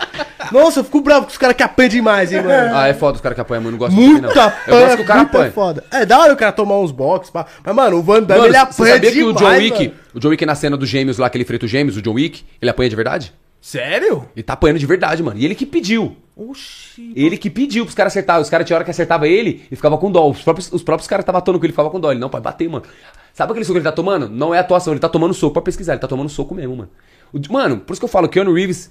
Nossa, 0.52 0.80
eu 0.80 0.84
fico 0.84 1.00
bravo 1.00 1.26
com 1.26 1.32
os 1.32 1.38
caras 1.38 1.56
que 1.56 1.62
apanham 1.62 1.88
demais, 1.90 2.32
hein, 2.32 2.42
mano. 2.42 2.74
Ah, 2.76 2.88
é 2.88 2.94
foda 2.94 3.16
os 3.16 3.20
caras 3.20 3.34
que 3.34 3.40
apanham, 3.40 3.62
mano. 3.62 3.72
Não 3.72 3.78
gosto 3.78 3.94
Muito 3.94 4.22
não. 4.22 4.30
apanha, 4.30 4.52
Eu 4.66 4.80
gosto 4.80 4.96
que 4.96 5.02
o 5.02 5.06
cara 5.06 5.18
muito 5.20 5.36
apanha. 5.36 5.52
foda. 5.52 5.84
É, 5.90 6.06
da 6.06 6.18
hora 6.18 6.32
o 6.32 6.36
cara 6.36 6.52
tomar 6.52 6.78
uns 6.78 6.92
boxes, 6.92 7.30
pá. 7.30 7.46
Mas, 7.64 7.74
mano, 7.74 7.98
o 7.98 8.02
Van 8.02 8.22
Damme, 8.22 8.40
Mano, 8.42 8.44
ele 8.46 8.52
você 8.52 8.58
apanha 8.82 8.94
sabia 8.94 9.10
que 9.10 9.16
demais, 9.18 9.36
o 9.36 9.38
John 9.38 9.48
Wick, 9.56 9.78
mano. 9.88 9.94
o 10.14 10.20
John 10.20 10.28
Wick 10.30 10.46
na 10.46 10.54
cena 10.54 10.76
dos 10.76 10.88
gêmeos 10.88 11.18
lá, 11.18 11.28
que 11.28 11.36
ele 11.36 11.44
enfrenta 11.44 11.66
os 11.66 11.70
gêmeos, 11.70 11.96
o 11.96 12.02
John 12.02 12.12
Wick, 12.14 12.44
ele 12.60 12.70
apanha 12.70 12.88
de 12.88 12.96
verdade? 12.96 13.32
Sério? 13.60 14.26
Ele 14.34 14.42
tá 14.42 14.54
apanhando 14.54 14.78
de 14.78 14.86
verdade, 14.86 15.22
mano. 15.22 15.38
E 15.38 15.44
ele 15.44 15.54
que 15.54 15.66
pediu. 15.66 16.16
Oxi. 16.34 17.12
Ele 17.14 17.36
que 17.36 17.50
pediu 17.50 17.84
pros 17.84 17.94
caras 17.94 18.12
acertarem. 18.12 18.40
Os 18.42 18.48
caras 18.48 18.66
tinha 18.66 18.74
hora 18.76 18.84
que 18.84 18.90
acertava 18.90 19.28
ele 19.28 19.62
e 19.70 19.76
ficava 19.76 19.98
com 19.98 20.10
dó. 20.10 20.28
Os 20.30 20.42
próprios, 20.42 20.72
os 20.72 20.82
próprios 20.82 21.06
caras 21.06 21.22
estavam 21.22 21.38
atuando 21.38 21.58
com 21.58 21.66
ele, 21.66 21.72
ficava 21.72 21.90
com 21.90 22.00
dó. 22.00 22.10
Ele, 22.10 22.20
não, 22.20 22.30
pode 22.30 22.42
bater, 22.42 22.68
mano. 22.68 22.84
Sabe 23.34 23.52
aquele 23.52 23.64
soco 23.64 23.74
que 23.74 23.78
ele 23.78 23.84
tá 23.84 23.92
tomando? 23.92 24.28
Não 24.28 24.54
é 24.54 24.58
atuação, 24.58 24.92
ele 24.92 25.00
tá 25.00 25.08
tomando 25.08 25.34
soco. 25.34 25.52
Pode 25.54 25.64
pesquisar, 25.64 25.92
ele 25.92 26.00
tá 26.00 26.08
tomando 26.08 26.30
soco 26.30 26.54
mesmo, 26.54 26.74
mano. 26.76 26.90
O- 27.32 27.52
mano, 27.52 27.78
por 27.78 27.92
isso 27.92 28.00
que 28.00 28.04
eu 28.04 28.08
falo, 28.08 28.28
Keanu 28.28 28.52
Reeves. 28.54 28.90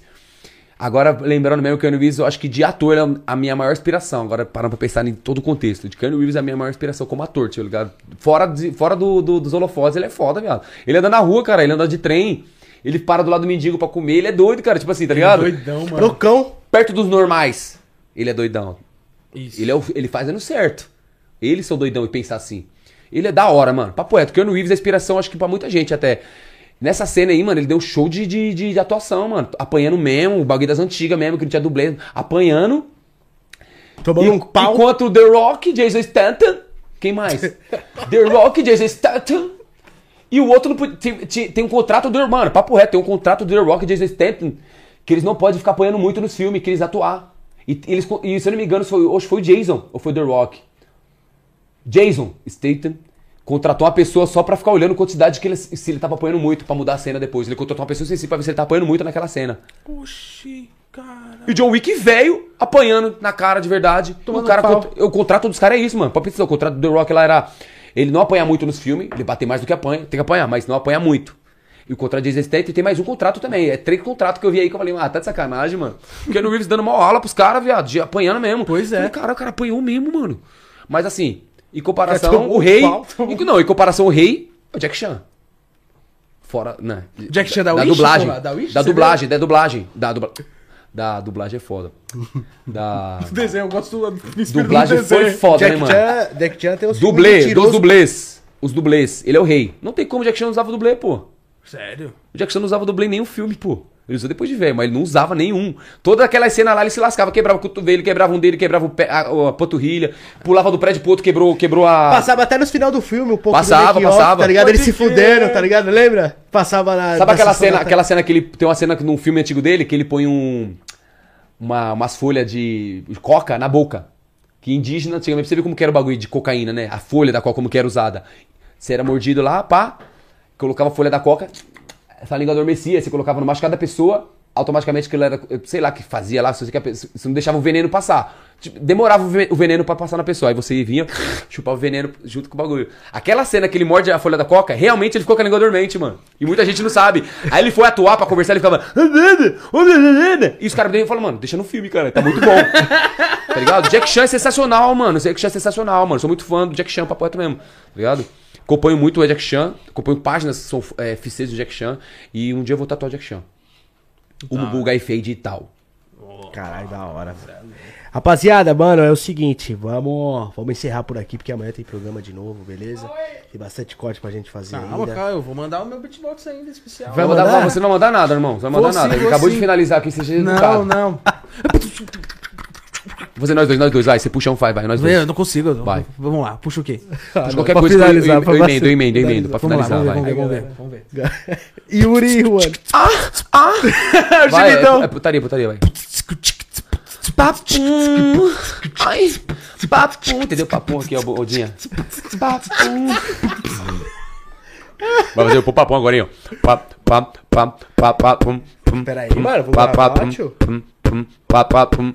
Agora, 0.78 1.18
lembrando 1.20 1.60
mesmo, 1.62 1.76
Keanu 1.76 1.98
Reeves, 1.98 2.18
eu 2.20 2.24
acho 2.24 2.38
que 2.38 2.48
de 2.48 2.64
ator 2.64 2.96
é 2.96 3.20
a 3.26 3.36
minha 3.36 3.54
maior 3.54 3.72
inspiração. 3.72 4.22
Agora, 4.22 4.46
parando 4.46 4.70
pra 4.76 4.78
pensar 4.86 5.06
em 5.06 5.12
todo 5.14 5.38
o 5.38 5.42
contexto. 5.42 5.88
De 5.88 5.96
Keanu 5.96 6.16
Reeves 6.18 6.36
é 6.36 6.38
a 6.38 6.42
minha 6.42 6.56
maior 6.56 6.70
inspiração 6.70 7.06
como 7.06 7.22
ator, 7.22 7.50
tá 7.50 7.62
ligado? 7.62 7.90
Fora, 8.18 8.46
de- 8.46 8.70
fora 8.72 8.94
do, 8.96 9.20
do- 9.20 9.40
dos 9.40 9.52
holofotes, 9.52 9.96
ele 9.96 10.06
é 10.06 10.10
foda, 10.10 10.40
viado. 10.40 10.62
Ele 10.86 10.96
anda 10.96 11.10
na 11.10 11.18
rua, 11.18 11.42
cara, 11.42 11.62
ele 11.64 11.72
anda 11.72 11.86
de 11.88 11.98
trem. 11.98 12.44
Ele 12.84 12.98
para 12.98 13.22
do 13.22 13.30
lado 13.30 13.42
do 13.42 13.46
mendigo 13.46 13.76
pra 13.78 13.88
comer, 13.88 14.14
ele 14.16 14.28
é 14.28 14.32
doido, 14.32 14.62
cara. 14.62 14.78
Tipo 14.78 14.90
assim, 14.92 15.06
tá 15.06 15.14
ligado? 15.14 15.40
Doidão, 15.42 15.84
mano. 15.84 16.00
Loucão. 16.00 16.52
Perto 16.70 16.92
dos 16.92 17.06
normais, 17.06 17.78
ele 18.14 18.30
é 18.30 18.34
doidão. 18.34 18.76
Isso. 19.34 19.60
Ele, 19.60 19.70
é 19.70 19.74
o, 19.74 19.82
ele 19.94 20.08
fazendo 20.08 20.38
certo. 20.40 20.88
Eles 21.42 21.66
são 21.66 21.76
doidão 21.76 22.04
e 22.04 22.08
pensar 22.08 22.36
assim. 22.36 22.66
Ele 23.12 23.26
é 23.28 23.32
da 23.32 23.48
hora, 23.48 23.72
mano. 23.72 23.92
Papo 23.92 24.16
reto. 24.16 24.32
Keanu 24.32 24.52
Reeves 24.52 24.70
é 24.70 24.74
inspiração, 24.74 25.18
acho 25.18 25.30
que 25.30 25.36
pra 25.36 25.48
muita 25.48 25.68
gente 25.68 25.92
até. 25.92 26.22
Nessa 26.80 27.04
cena 27.06 27.32
aí, 27.32 27.42
mano, 27.42 27.60
ele 27.60 27.66
deu 27.66 27.76
um 27.76 27.80
show 27.80 28.08
de, 28.08 28.26
de, 28.26 28.54
de- 28.54 28.72
de 28.72 28.78
atuação, 28.78 29.28
mano. 29.28 29.48
Apanhando 29.58 29.98
mesmo, 29.98 30.40
o 30.40 30.44
bagulho 30.44 30.68
das 30.68 30.78
antigas 30.78 31.18
mesmo, 31.18 31.36
que 31.36 31.44
não 31.44 31.50
tinha 31.50 31.60
dublê. 31.60 31.96
Apanhando. 32.14 32.86
Tomando 34.02 34.26
E 34.26 34.30
um 34.30 34.38
pau. 34.38 34.74
Enquanto 34.74 35.06
o 35.06 35.10
The 35.10 35.24
Rock, 35.28 35.72
Jason 35.72 35.98
Stanton. 35.98 36.56
Quem 36.98 37.12
mais? 37.12 37.40
The 38.10 38.22
Rock, 38.30 38.62
Jason 38.62 38.84
Stanton. 38.84 39.50
E 40.30 40.40
o 40.40 40.48
outro 40.48 40.68
não 40.70 40.76
podia- 40.76 40.96
tem, 41.26 41.50
tem, 41.50 41.64
um 41.64 41.68
contrato 41.68 42.08
do. 42.08 42.28
Mano, 42.28 42.50
papo 42.50 42.76
reto, 42.76 42.92
tem 42.92 43.00
um 43.00 43.04
contrato 43.04 43.44
do 43.44 43.52
The 43.54 43.60
Rock 43.60 43.84
e 43.84 43.86
Jason 43.86 44.04
Stanton. 44.04 44.52
Que 45.04 45.14
eles 45.14 45.24
não 45.24 45.34
podem 45.34 45.58
ficar 45.58 45.72
apanhando 45.72 45.98
muito 45.98 46.20
nos 46.20 46.36
filmes, 46.36 46.62
que 46.62 46.70
eles 46.70 46.82
atuar. 46.82 47.34
E, 47.66 47.80
eles, 47.88 48.06
e 48.22 48.38
se 48.38 48.48
eu 48.48 48.52
não 48.52 48.58
me 48.58 48.64
engano, 48.64 48.84
foi, 48.84 49.00
hoje 49.04 49.26
foi 49.26 49.40
o 49.40 49.42
Jason 49.42 49.86
ou 49.92 49.98
foi 49.98 50.12
o 50.12 50.14
The 50.14 50.20
Rock? 50.22 50.60
Jason 51.84 52.32
Statham 52.48 52.94
contratou 53.44 53.86
uma 53.86 53.92
pessoa 53.92 54.26
só 54.26 54.42
pra 54.42 54.56
ficar 54.56 54.70
olhando 54.70 54.92
a 54.92 54.96
quantidade 54.96 55.40
que 55.40 55.48
ele, 55.48 55.56
se 55.56 55.90
ele 55.90 55.98
tava 55.98 56.14
apanhando 56.14 56.38
muito 56.38 56.64
pra 56.64 56.74
mudar 56.76 56.94
a 56.94 56.98
cena 56.98 57.18
depois. 57.18 57.48
Ele 57.48 57.56
contratou 57.56 57.82
uma 57.82 57.88
pessoa 57.88 58.04
específica 58.04 58.28
pra 58.28 58.36
ver 58.36 58.42
se 58.44 58.50
ele 58.50 58.56
tá 58.56 58.62
apanhando 58.62 58.86
muito 58.86 59.02
naquela 59.02 59.26
cena. 59.26 59.58
Oxi, 59.88 60.70
cara. 60.92 61.40
E 61.48 61.50
o 61.50 61.54
John 61.54 61.70
Wick 61.70 61.92
velho 61.94 62.50
apanhando 62.58 63.16
na 63.20 63.32
cara 63.32 63.58
de 63.60 63.68
verdade. 63.68 64.14
Tomando 64.24 64.44
o 64.44 64.46
cara 64.46 64.62
pau. 64.62 64.82
contra- 64.82 65.04
o 65.04 65.10
contrato 65.10 65.48
dos 65.48 65.58
caras 65.58 65.78
é 65.78 65.80
isso, 65.80 65.98
mano. 65.98 66.10
Pode 66.10 66.30
pensar, 66.30 66.44
o 66.44 66.46
contrato 66.46 66.74
do 66.74 66.80
The 66.88 66.94
Rock 66.94 67.12
lá 67.12 67.24
era 67.24 67.50
ele 67.94 68.10
não 68.10 68.20
apanhar 68.20 68.44
muito 68.44 68.64
nos 68.66 68.78
filmes, 68.78 69.08
ele 69.12 69.24
bater 69.24 69.46
mais 69.46 69.60
do 69.60 69.66
que 69.66 69.72
apanha, 69.72 70.00
tem 70.00 70.10
que 70.18 70.20
apanhar, 70.20 70.46
mas 70.48 70.66
não 70.66 70.74
apanhar 70.76 71.00
muito. 71.00 71.36
E 71.88 71.92
o 71.92 71.96
contrato 71.96 72.22
de 72.22 72.42
Statham 72.42 72.72
tem 72.72 72.84
mais 72.84 73.00
um 73.00 73.04
contrato 73.04 73.40
também. 73.40 73.68
É 73.68 73.76
três 73.76 74.00
contratos 74.00 74.40
que 74.40 74.46
eu 74.46 74.50
vi 74.52 74.60
aí 74.60 74.68
que 74.68 74.74
eu 74.74 74.78
falei, 74.78 74.94
ah, 74.96 75.08
tá 75.08 75.18
de 75.18 75.24
sacanagem, 75.24 75.76
mano. 75.76 75.96
O 76.26 76.30
Keanu 76.30 76.48
Reeves 76.48 76.68
dando 76.68 76.84
mal 76.84 76.94
aula 77.02 77.18
pros 77.20 77.32
caras, 77.34 77.64
viado, 77.64 77.88
de 77.88 78.00
apanhando 78.00 78.38
mesmo. 78.38 78.64
Pois 78.64 78.92
é. 78.92 78.96
Falei, 78.96 79.10
cara, 79.10 79.32
o 79.32 79.36
cara 79.36 79.50
apanhou 79.50 79.82
mesmo, 79.82 80.12
mano. 80.12 80.40
Mas 80.88 81.04
assim, 81.04 81.42
em 81.74 81.80
comparação, 81.82 82.48
o 82.48 82.58
rei. 82.58 82.84
em- 82.84 83.44
não, 83.44 83.60
em 83.60 83.64
comparação, 83.66 84.06
o 84.06 84.08
rei 84.08 84.52
é 84.72 84.76
o 84.76 84.80
Jack 84.80 84.96
Chan. 84.96 85.22
Fora, 86.42 86.76
né? 86.80 87.04
Jack 87.30 87.50
Chan 87.50 87.64
da 87.64 87.72
da 87.72 87.82
Wish, 87.82 87.88
dublagem. 87.88 88.26
porra? 88.28 88.40
Da 88.40 88.50
Wish, 88.52 88.72
da 88.74 88.82
você 88.82 88.88
dublagem, 88.88 89.28
da 89.28 89.38
dublagem. 89.38 89.88
Da 89.94 90.12
dubla... 90.12 90.32
Da 90.92 91.20
dublagem 91.20 91.56
é 91.56 91.60
foda. 91.60 91.92
Da. 92.66 93.20
Desenho, 93.30 93.64
eu 93.64 93.68
gosto 93.68 93.96
do 93.98 94.52
Dublagem 94.52 94.98
foi 95.02 95.30
foda, 95.30 95.68
né, 95.68 95.70
Jack 95.70 95.80
mano? 95.80 95.92
Chan, 95.92 96.38
Jack 96.38 96.62
Chan 96.62 96.76
tem 96.76 96.88
filmes 96.88 96.98
Dublê, 96.98 97.54
dos 97.54 97.72
dublês. 97.72 98.42
Os 98.60 98.72
dublês. 98.72 99.22
Ele 99.26 99.36
é 99.36 99.40
o 99.40 99.44
rei. 99.44 99.74
Não 99.80 99.92
tem 99.92 100.04
como 100.06 100.22
o 100.22 100.24
Jack 100.24 100.38
Chan 100.38 100.48
usava 100.48 100.70
dublê, 100.70 100.96
pô. 100.96 101.22
Sério? 101.64 102.12
O 102.34 102.38
Jack 102.38 102.52
Chan 102.52 102.58
não 102.60 102.66
usava 102.66 102.84
dublê 102.84 103.06
em 103.06 103.10
nenhum 103.10 103.24
filme, 103.24 103.54
pô. 103.54 103.82
Ele 104.10 104.16
usou 104.16 104.28
depois 104.28 104.50
de 104.50 104.56
velho, 104.56 104.74
mas 104.74 104.86
ele 104.86 104.94
não 104.94 105.02
usava 105.02 105.36
nenhum. 105.36 105.72
Toda 106.02 106.24
aquela 106.24 106.50
cena 106.50 106.74
lá, 106.74 106.80
ele 106.80 106.90
se 106.90 106.98
lascava, 106.98 107.30
quebrava 107.30 107.58
o 107.60 107.62
cotovelo, 107.62 108.02
quebrava 108.02 108.34
um 108.34 108.40
dele, 108.40 108.56
quebrava 108.56 108.84
o 108.86 108.90
pé, 108.90 109.08
a, 109.08 109.20
a 109.48 109.52
panturrilha, 109.52 110.12
pulava 110.42 110.68
do 110.68 110.80
prédio 110.80 111.00
pro 111.00 111.10
outro, 111.10 111.22
quebrou, 111.22 111.54
quebrou 111.54 111.86
a. 111.86 112.10
Passava 112.10 112.42
até 112.42 112.58
nos 112.58 112.72
final 112.72 112.90
do 112.90 113.00
filme 113.00 113.30
um 113.32 113.36
pouco 113.36 113.56
Passava, 113.56 114.00
do 114.00 114.04
passava. 114.06 114.40
tá 114.42 114.46
ligado? 114.48 114.68
Ele 114.68 114.78
Pode 114.78 114.90
se 114.90 114.96
crer. 114.96 115.08
fudendo, 115.10 115.52
tá 115.52 115.60
ligado? 115.60 115.88
Lembra? 115.90 116.36
Passava 116.50 116.96
na... 116.96 117.16
Sabe 117.18 117.26
na 117.26 117.32
aquela 117.34 117.54
cena, 117.54 117.76
da- 117.76 117.82
aquela 117.82 118.02
cena 118.02 118.22
que 118.24 118.32
ele. 118.32 118.40
Tem 118.42 118.66
uma 118.66 118.74
cena 118.74 118.98
num 119.00 119.16
filme 119.16 119.40
antigo 119.40 119.62
dele 119.62 119.84
que 119.84 119.94
ele 119.94 120.04
põe 120.04 120.26
um. 120.26 120.74
Uma, 121.58 121.92
umas 121.92 122.16
folhas 122.16 122.50
de 122.50 123.04
coca 123.22 123.58
na 123.58 123.68
boca. 123.68 124.06
Que 124.60 124.74
indígena, 124.74 125.16
antigamente, 125.18 125.48
você 125.48 125.54
vê 125.56 125.62
como 125.62 125.76
que 125.76 125.82
era 125.84 125.90
o 125.90 125.94
bagulho 125.94 126.16
de 126.16 126.26
cocaína, 126.26 126.72
né? 126.72 126.88
A 126.90 126.98
folha 126.98 127.32
da 127.32 127.40
coca, 127.40 127.54
como 127.54 127.68
que 127.68 127.78
era 127.78 127.86
usada. 127.86 128.24
Você 128.78 128.94
era 128.94 129.04
mordido 129.04 129.40
lá, 129.42 129.62
pá, 129.62 129.98
colocava 130.58 130.88
a 130.90 130.92
folha 130.92 131.10
da 131.10 131.20
coca, 131.20 131.48
essa 132.20 132.36
língua 132.36 132.52
adormecia, 132.52 133.00
você 133.00 133.10
colocava 133.10 133.40
no 133.40 133.46
machucado 133.46 133.72
da 133.72 133.78
pessoa, 133.78 134.28
automaticamente 134.54 135.08
ele 135.12 135.24
era, 135.24 135.40
sei 135.64 135.80
lá, 135.80 135.90
que 135.92 136.02
fazia 136.02 136.42
lá, 136.42 136.52
você, 136.52 136.70
não 137.24 137.32
deixava 137.32 137.56
o 137.56 137.60
veneno 137.60 137.88
passar. 137.88 138.48
Tipo, 138.60 138.78
demorava 138.78 139.24
o 139.24 139.28
ve- 139.28 139.48
o 139.50 139.54
veneno 139.56 139.82
pra 139.82 139.96
passar 139.96 140.18
na 140.18 140.24
pessoa. 140.24 140.50
Aí 140.50 140.54
você 140.54 140.84
vinha, 140.84 141.06
chupava 141.48 141.78
o 141.78 141.80
veneno 141.80 142.10
junto 142.22 142.50
com 142.50 142.56
o 142.56 142.58
bagulho. 142.58 142.88
Aquela 143.10 143.42
cena 143.46 143.66
que 143.68 143.78
ele 143.78 143.86
morde 143.86 144.12
a 144.12 144.18
folha 144.18 144.36
da 144.36 144.44
coca, 144.44 144.74
realmente 144.74 145.16
ele 145.16 145.22
ficou 145.24 145.34
com 145.34 145.40
a 145.40 145.44
língua 145.44 145.58
dormente, 145.58 145.98
mano. 145.98 146.18
E 146.38 146.44
muita 146.44 146.62
gente 146.66 146.82
não 146.82 146.90
sabe. 146.90 147.24
Aí 147.50 147.62
ele 147.62 147.70
foi 147.70 147.86
atuar 147.86 148.18
pra 148.18 148.26
conversar, 148.26 148.52
ele 148.52 148.60
ficava. 148.60 148.84
E 150.60 150.66
os 150.66 150.74
caras 150.74 150.92
dele 150.92 151.06
falam, 151.06 151.22
mano, 151.22 151.38
deixa 151.38 151.56
no 151.56 151.64
filme, 151.64 151.88
cara, 151.88 152.12
tá 152.12 152.20
muito 152.20 152.38
bom. 152.40 152.54
tá 153.48 153.54
ligado? 153.58 153.88
Jack 153.88 154.08
Chan 154.08 154.24
é 154.24 154.26
sensacional, 154.26 154.94
mano. 154.94 155.18
Jack 155.18 155.40
Chan 155.40 155.46
é 155.46 155.50
sensacional, 155.50 156.06
mano. 156.06 156.20
Sou 156.20 156.28
muito 156.28 156.44
fã 156.44 156.66
do 156.68 156.74
Jack 156.74 156.90
Chan, 156.90 157.06
papo 157.06 157.24
reto 157.24 157.38
mesmo. 157.38 157.56
Tá 157.56 157.62
ligado? 157.96 158.24
Acompanho 158.64 158.96
muito 158.96 159.20
o 159.20 159.26
Jack 159.26 159.40
Chan, 159.42 159.74
acompanho 159.88 160.20
páginas 160.20 160.58
que 160.58 160.64
são 160.64 160.82
é, 160.98 161.16
FCs 161.16 161.50
do 161.50 161.56
Jack 161.56 161.72
Chan. 161.72 161.98
E 162.32 162.54
um 162.54 162.62
dia 162.62 162.74
eu 162.74 162.78
vou 162.78 162.86
tatuar 162.86 163.08
o 163.08 163.10
Jack 163.12 163.24
Chan. 163.24 163.42
O 164.48 164.56
Bubu 164.56 164.84
Guy 164.84 164.98
Fade 164.98 165.30
e 165.32 165.36
tal. 165.36 165.70
Caralho, 166.52 166.88
da 166.88 167.04
hora, 167.04 167.32
velho. 167.32 167.58
Rapaziada, 168.12 168.74
mano, 168.74 169.02
é 169.02 169.10
o 169.10 169.14
seguinte, 169.14 169.72
vamos, 169.72 170.52
vamos 170.56 170.72
encerrar 170.72 171.04
por 171.04 171.16
aqui, 171.16 171.36
porque 171.36 171.52
amanhã 171.52 171.70
tem 171.70 171.84
programa 171.84 172.20
de 172.20 172.32
novo, 172.32 172.64
beleza? 172.64 173.08
Tem 173.52 173.60
bastante 173.60 173.96
corte 173.96 174.20
pra 174.20 174.32
gente 174.32 174.50
fazer 174.50 174.72
Calma, 174.76 174.96
ainda. 174.98 175.14
calma, 175.14 175.30
eu 175.30 175.40
vou 175.42 175.54
mandar 175.54 175.80
o 175.82 175.86
meu 175.86 176.00
beatbox 176.00 176.44
ainda 176.48 176.70
especial. 176.70 177.12
Vai 177.12 177.24
Não 177.24 177.28
mandar- 177.30 177.44
mandar? 177.52 177.70
você 177.70 177.78
não 177.78 177.88
vai 177.88 177.94
mandar 177.96 178.10
nada, 178.10 178.34
irmão. 178.34 178.54
Você 178.58 178.64
não 178.64 178.72
vai 178.72 178.80
Vou 178.80 178.88
mandar 178.88 179.00
nada. 179.02 179.10
sim, 179.10 179.14
Ele 179.16 179.24
vou 179.24 179.28
acabou 179.32 179.48
sim. 179.48 179.54
de 179.54 179.60
finalizar 179.60 179.98
aqui, 179.98 180.10
você 180.10 180.24
seja 180.24 180.42
Não, 180.42 180.52
educado. 180.52 180.84
não. 180.84 181.20
Vou 183.06 183.40
fazer 183.40 183.54
nós 183.54 183.66
dois, 183.66 183.78
nós 183.78 183.90
dois, 183.90 184.04
vai. 184.06 184.18
Você 184.18 184.28
puxa 184.28 184.50
um, 184.50 184.54
vai, 184.54 184.72
vai, 184.72 184.86
nós 184.86 185.00
dois. 185.00 185.12
Eu 185.14 185.26
não 185.26 185.34
consigo. 185.34 185.70
eu- 185.70 185.84
Vai. 185.84 186.04
Vamos 186.18 186.42
lá, 186.42 186.56
puxa 186.58 186.80
o 186.80 186.84
quê? 186.84 187.00
Puxa 187.32 187.54
qualquer 187.54 187.72
pra 187.72 187.80
coisa 187.80 187.96
que 187.96 188.02
eu, 188.02 188.06
finalizar, 188.06 188.36
eu, 188.36 188.42
pra 188.42 188.52
eu 188.52 188.64
emendo, 188.64 188.86
eu 188.86 188.92
emendo, 188.92 189.18
eu 189.18 189.22
emendo. 189.30 189.48
Pra 189.48 189.58
Vamos 189.58 189.76
lá, 189.78 189.84
finalizar, 189.84 190.14
vamos 190.14 190.28
ver, 190.28 190.34
vai. 190.34 190.44
vamos 190.44 190.50
ver, 190.50 190.72
vamos 190.76 190.92
ver, 190.92 191.04
vamos 191.08 191.30
ver. 191.46 191.60
Yuri 191.92 192.40
Juan. 192.40 192.72
Vai, 194.50 194.70
gemidão. 194.70 195.00
é, 195.00 195.04
é 195.04 195.08
putaria, 195.08 195.40
putaria, 195.40 195.68
vai. 195.68 195.78
Papum. 197.36 198.50
Ai. 199.00 199.34
Papum. 199.88 200.42
Entendeu? 200.42 200.66
Papum 200.66 201.00
aqui, 201.00 201.16
ó, 201.16 201.20
Odinha. 201.40 201.74
Papum. 202.38 203.06
Vai 205.34 205.46
fazer 205.46 205.58
o 205.58 205.62
papum 205.72 205.94
agora, 205.94 206.16
hein, 206.16 206.22
ó. 206.22 206.56
Pap, 206.62 206.82
pap, 207.04 207.38
pap, 207.48 207.82
pap, 207.96 208.44
pum, 208.84 209.04
Pera 209.04 209.22
aí, 209.22 209.28
pum, 209.30 209.40
mano, 209.40 209.64
vou 209.64 209.72
pap, 209.72 209.92
gravar, 209.94 210.28
tio. 210.28 210.50
pum, 210.58 210.82
pum, 211.02 211.24
pum, 211.48 211.86
pum, 211.96 212.14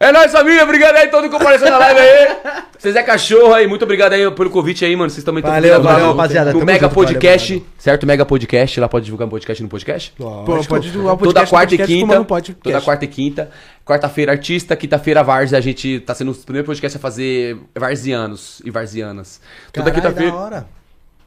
É 0.00 0.12
nóis, 0.12 0.30
família. 0.30 0.62
Obrigado 0.62 0.94
aí, 0.94 1.08
todo 1.08 1.22
mundo 1.22 1.32
que 1.32 1.38
compareceu 1.38 1.68
na 1.70 1.78
live 1.78 1.98
aí. 2.00 2.36
Vocês 2.78 2.94
é 2.94 3.02
cachorro 3.02 3.52
aí. 3.52 3.66
Muito 3.66 3.82
obrigado 3.82 4.12
aí 4.12 4.30
pelo 4.30 4.48
convite 4.48 4.84
aí, 4.84 4.94
mano. 4.94 5.10
Vocês 5.10 5.24
também 5.24 5.40
estão 5.40 5.52
Valeu, 5.52 5.82
valeu, 5.82 6.06
rapaziada. 6.10 6.52
No 6.52 6.60
Tamo 6.60 6.66
Mega 6.66 6.86
junto, 6.86 6.94
valeu, 6.94 7.08
Podcast, 7.14 7.64
certo? 7.76 8.06
Mega 8.06 8.24
Podcast. 8.24 8.78
Lá 8.80 8.88
pode 8.88 9.04
divulgar 9.06 9.26
um 9.26 9.30
podcast 9.30 9.60
no 9.60 9.68
podcast? 9.68 10.12
Pô, 10.16 10.44
pode 10.68 10.90
divulgar 10.90 11.14
o 11.14 11.18
Toda 11.18 11.40
podcast, 11.40 11.50
quarta 11.50 11.74
e 11.74 11.78
podcast, 11.78 11.92
quinta. 11.92 12.06
como 12.06 12.18
não 12.18 12.24
pode 12.24 12.54
Toda 12.54 12.80
quarta 12.80 13.04
e 13.04 13.08
quinta. 13.08 13.50
Quarta-feira, 13.84 14.30
artista. 14.30 14.76
Quinta-feira, 14.76 15.24
Várzea. 15.24 15.58
A 15.58 15.60
gente 15.60 15.98
tá 16.00 16.14
sendo 16.14 16.30
o 16.30 16.34
primeiro 16.36 16.66
podcast 16.66 16.96
a 16.96 17.00
fazer 17.00 17.58
varzianos 17.76 18.62
e 18.64 18.70
varzianas. 18.70 19.40
Toda 19.72 19.90
quinta-feira. 19.90 20.77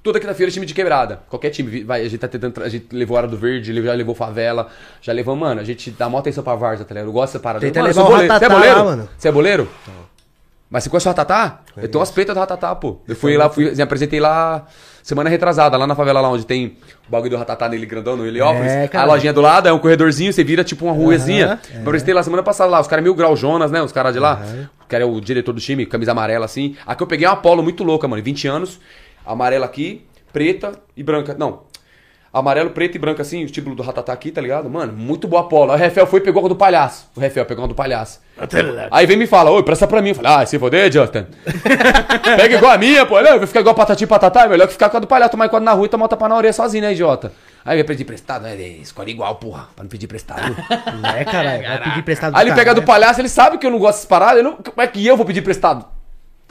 Toda 0.03 0.19
quinta-feira, 0.19 0.51
time 0.51 0.65
de 0.65 0.73
quebrada. 0.73 1.21
Qualquer 1.29 1.51
time. 1.51 1.83
Vai, 1.83 2.01
a 2.01 2.09
gente 2.09 2.17
tá 2.17 2.27
tentando. 2.27 2.63
A 2.63 2.69
gente 2.69 2.87
levou 2.91 3.15
Hora 3.17 3.27
do 3.27 3.37
Verde, 3.37 3.73
já 3.83 3.93
levou 3.93 4.15
Favela. 4.15 4.67
Já 5.01 5.13
levou, 5.13 5.35
mano. 5.35 5.61
A 5.61 5.63
gente 5.63 5.91
dá 5.91 6.09
maior 6.09 6.21
atenção 6.21 6.43
pra 6.43 6.55
Várzea, 6.55 6.85
tá 6.85 6.93
ligado? 6.95 7.09
Eu 7.09 7.13
gosto 7.13 7.33
dessa 7.33 7.39
parada. 7.43 7.63
Tenta 7.65 7.79
mano, 7.81 7.87
levar 7.89 8.01
o 8.01 8.05
boleiro. 8.07 8.27
Você 8.27 8.31
é 8.33 8.33
Ratatá 8.33 8.55
boleiro? 8.55 8.83
mano. 8.85 9.09
Você 9.17 9.27
é 9.27 9.31
boleiro? 9.31 9.69
Mas 10.71 10.85
você 10.85 10.89
conhece 10.89 11.05
o 11.05 11.09
Ratatá? 11.09 11.59
Eu 11.75 11.87
tenho 11.89 11.99
umas 11.99 12.09
peitas 12.11 12.33
do 12.33 12.39
Ratatá, 12.39 12.73
pô. 12.73 12.97
Eu 13.05 13.15
fui 13.15 13.35
lá, 13.35 13.49
fui, 13.49 13.75
me 13.75 13.81
apresentei 13.81 14.21
lá 14.21 14.65
semana 15.03 15.29
retrasada, 15.29 15.75
lá 15.75 15.85
na 15.85 15.95
favela 15.95 16.21
lá 16.21 16.29
onde 16.29 16.45
tem 16.45 16.77
o 17.07 17.11
bagulho 17.11 17.31
do 17.31 17.37
Ratatá 17.37 17.67
nele 17.67 17.85
grandão, 17.85 18.15
no 18.15 18.25
Heliópolis. 18.25 18.71
É, 18.71 18.89
a 18.93 19.03
lojinha 19.03 19.33
do 19.33 19.41
lado 19.41 19.67
é 19.67 19.73
um 19.73 19.79
corredorzinho, 19.79 20.31
você 20.31 20.43
vira 20.45 20.63
tipo 20.63 20.85
uma 20.85 20.93
ruazinha. 20.93 21.59
é. 21.73 21.77
Me 21.77 21.81
apresentei 21.83 22.13
lá 22.13 22.23
semana 22.23 22.41
passada 22.41 22.69
lá, 22.69 22.79
os 22.79 22.87
caras 22.87 23.03
mil 23.03 23.13
grau 23.13 23.35
Jonas, 23.35 23.69
né? 23.69 23.81
Os 23.81 23.91
caras 23.91 24.13
de 24.13 24.19
lá. 24.19 24.41
O 24.81 24.85
cara 24.87 25.03
é 25.03 25.05
o 25.05 25.19
diretor 25.19 25.51
do 25.51 25.59
time, 25.59 25.85
camisa 25.85 26.11
amarela 26.11 26.45
assim. 26.45 26.75
Aqui 26.87 27.03
eu 27.03 27.07
peguei 27.07 27.27
uma 27.27 27.35
polo 27.35 27.61
muito 27.61 27.83
louca, 27.83 28.07
mano, 28.07 28.23
20 28.23 28.47
anos. 28.47 28.79
Amarela 29.25 29.65
aqui, 29.65 30.05
preta 30.31 30.73
e 30.95 31.03
branca. 31.03 31.35
Não. 31.37 31.71
Amarelo, 32.33 32.69
preto 32.69 32.95
e 32.95 32.99
branco 32.99 33.21
assim, 33.21 33.43
o 33.43 33.47
título 33.47 33.75
do 33.75 33.83
Ratatá 33.83 34.13
aqui, 34.13 34.31
tá 34.31 34.39
ligado? 34.39 34.69
Mano, 34.69 34.93
muito 34.93 35.27
boa 35.27 35.49
polo. 35.49 35.73
Aí 35.73 35.77
o 35.77 35.79
Refel 35.81 36.07
foi 36.07 36.21
e 36.21 36.23
pegou 36.23 36.45
a 36.45 36.47
do 36.47 36.55
palhaço. 36.55 37.09
O 37.13 37.19
Refel 37.19 37.45
pegou 37.45 37.65
a 37.65 37.67
do 37.67 37.75
palhaço. 37.75 38.21
Aí 38.89 39.05
vem 39.05 39.17
e 39.17 39.19
me 39.19 39.27
fala, 39.27 39.51
oi, 39.51 39.61
presta 39.63 39.85
pra 39.85 40.01
mim. 40.01 40.09
Eu 40.09 40.15
falei, 40.15 40.31
ah, 40.31 40.45
se 40.45 40.57
foder, 40.57 40.89
Justin. 40.89 41.25
Pega 42.37 42.55
igual 42.55 42.71
a 42.71 42.77
minha, 42.77 43.05
pô. 43.05 43.21
Não, 43.21 43.31
eu 43.31 43.37
vou 43.39 43.47
ficar 43.47 43.59
igual 43.59 43.75
patati 43.75 44.05
e 44.05 44.07
patatá. 44.07 44.45
É 44.45 44.47
melhor 44.47 44.65
que 44.65 44.71
ficar 44.71 44.89
com 44.89 44.95
a 44.95 44.99
do 45.01 45.07
palhaço, 45.07 45.31
tomar 45.31 45.47
enquanto 45.47 45.65
na 45.65 45.73
rua 45.73 45.87
e 45.87 45.89
tomar 45.89 46.07
tapa 46.07 46.29
na 46.29 46.37
orelha 46.37 46.53
sozinho, 46.53 46.83
né, 46.85 46.93
idiota? 46.93 47.33
Aí 47.65 47.75
vai 47.75 47.83
pedir 47.83 48.03
emprestado, 48.03 48.43
né? 48.43 48.55
Escolhe 48.55 49.11
igual, 49.11 49.35
porra, 49.35 49.67
pra 49.75 49.83
não 49.83 49.89
pedir 49.89 50.05
emprestado. 50.05 50.55
É, 51.13 51.25
caralho. 51.25 51.63
Vai 51.67 51.83
pedir 51.83 51.99
emprestado 51.99 52.35
Aí 52.37 52.43
ele 52.43 52.51
do 52.51 52.55
pega 52.55 52.71
a 52.71 52.73
do 52.73 52.83
palhaço, 52.83 53.19
ele 53.19 53.29
sabe 53.29 53.57
que 53.57 53.67
eu 53.67 53.71
não 53.71 53.77
gosto 53.77 53.97
dessas 53.97 54.05
paradas. 54.05 54.41
Não, 54.41 54.53
como 54.53 54.81
é 54.81 54.87
que 54.87 55.05
eu 55.05 55.17
vou 55.17 55.25
pedir 55.25 55.41
emprestado? 55.41 55.85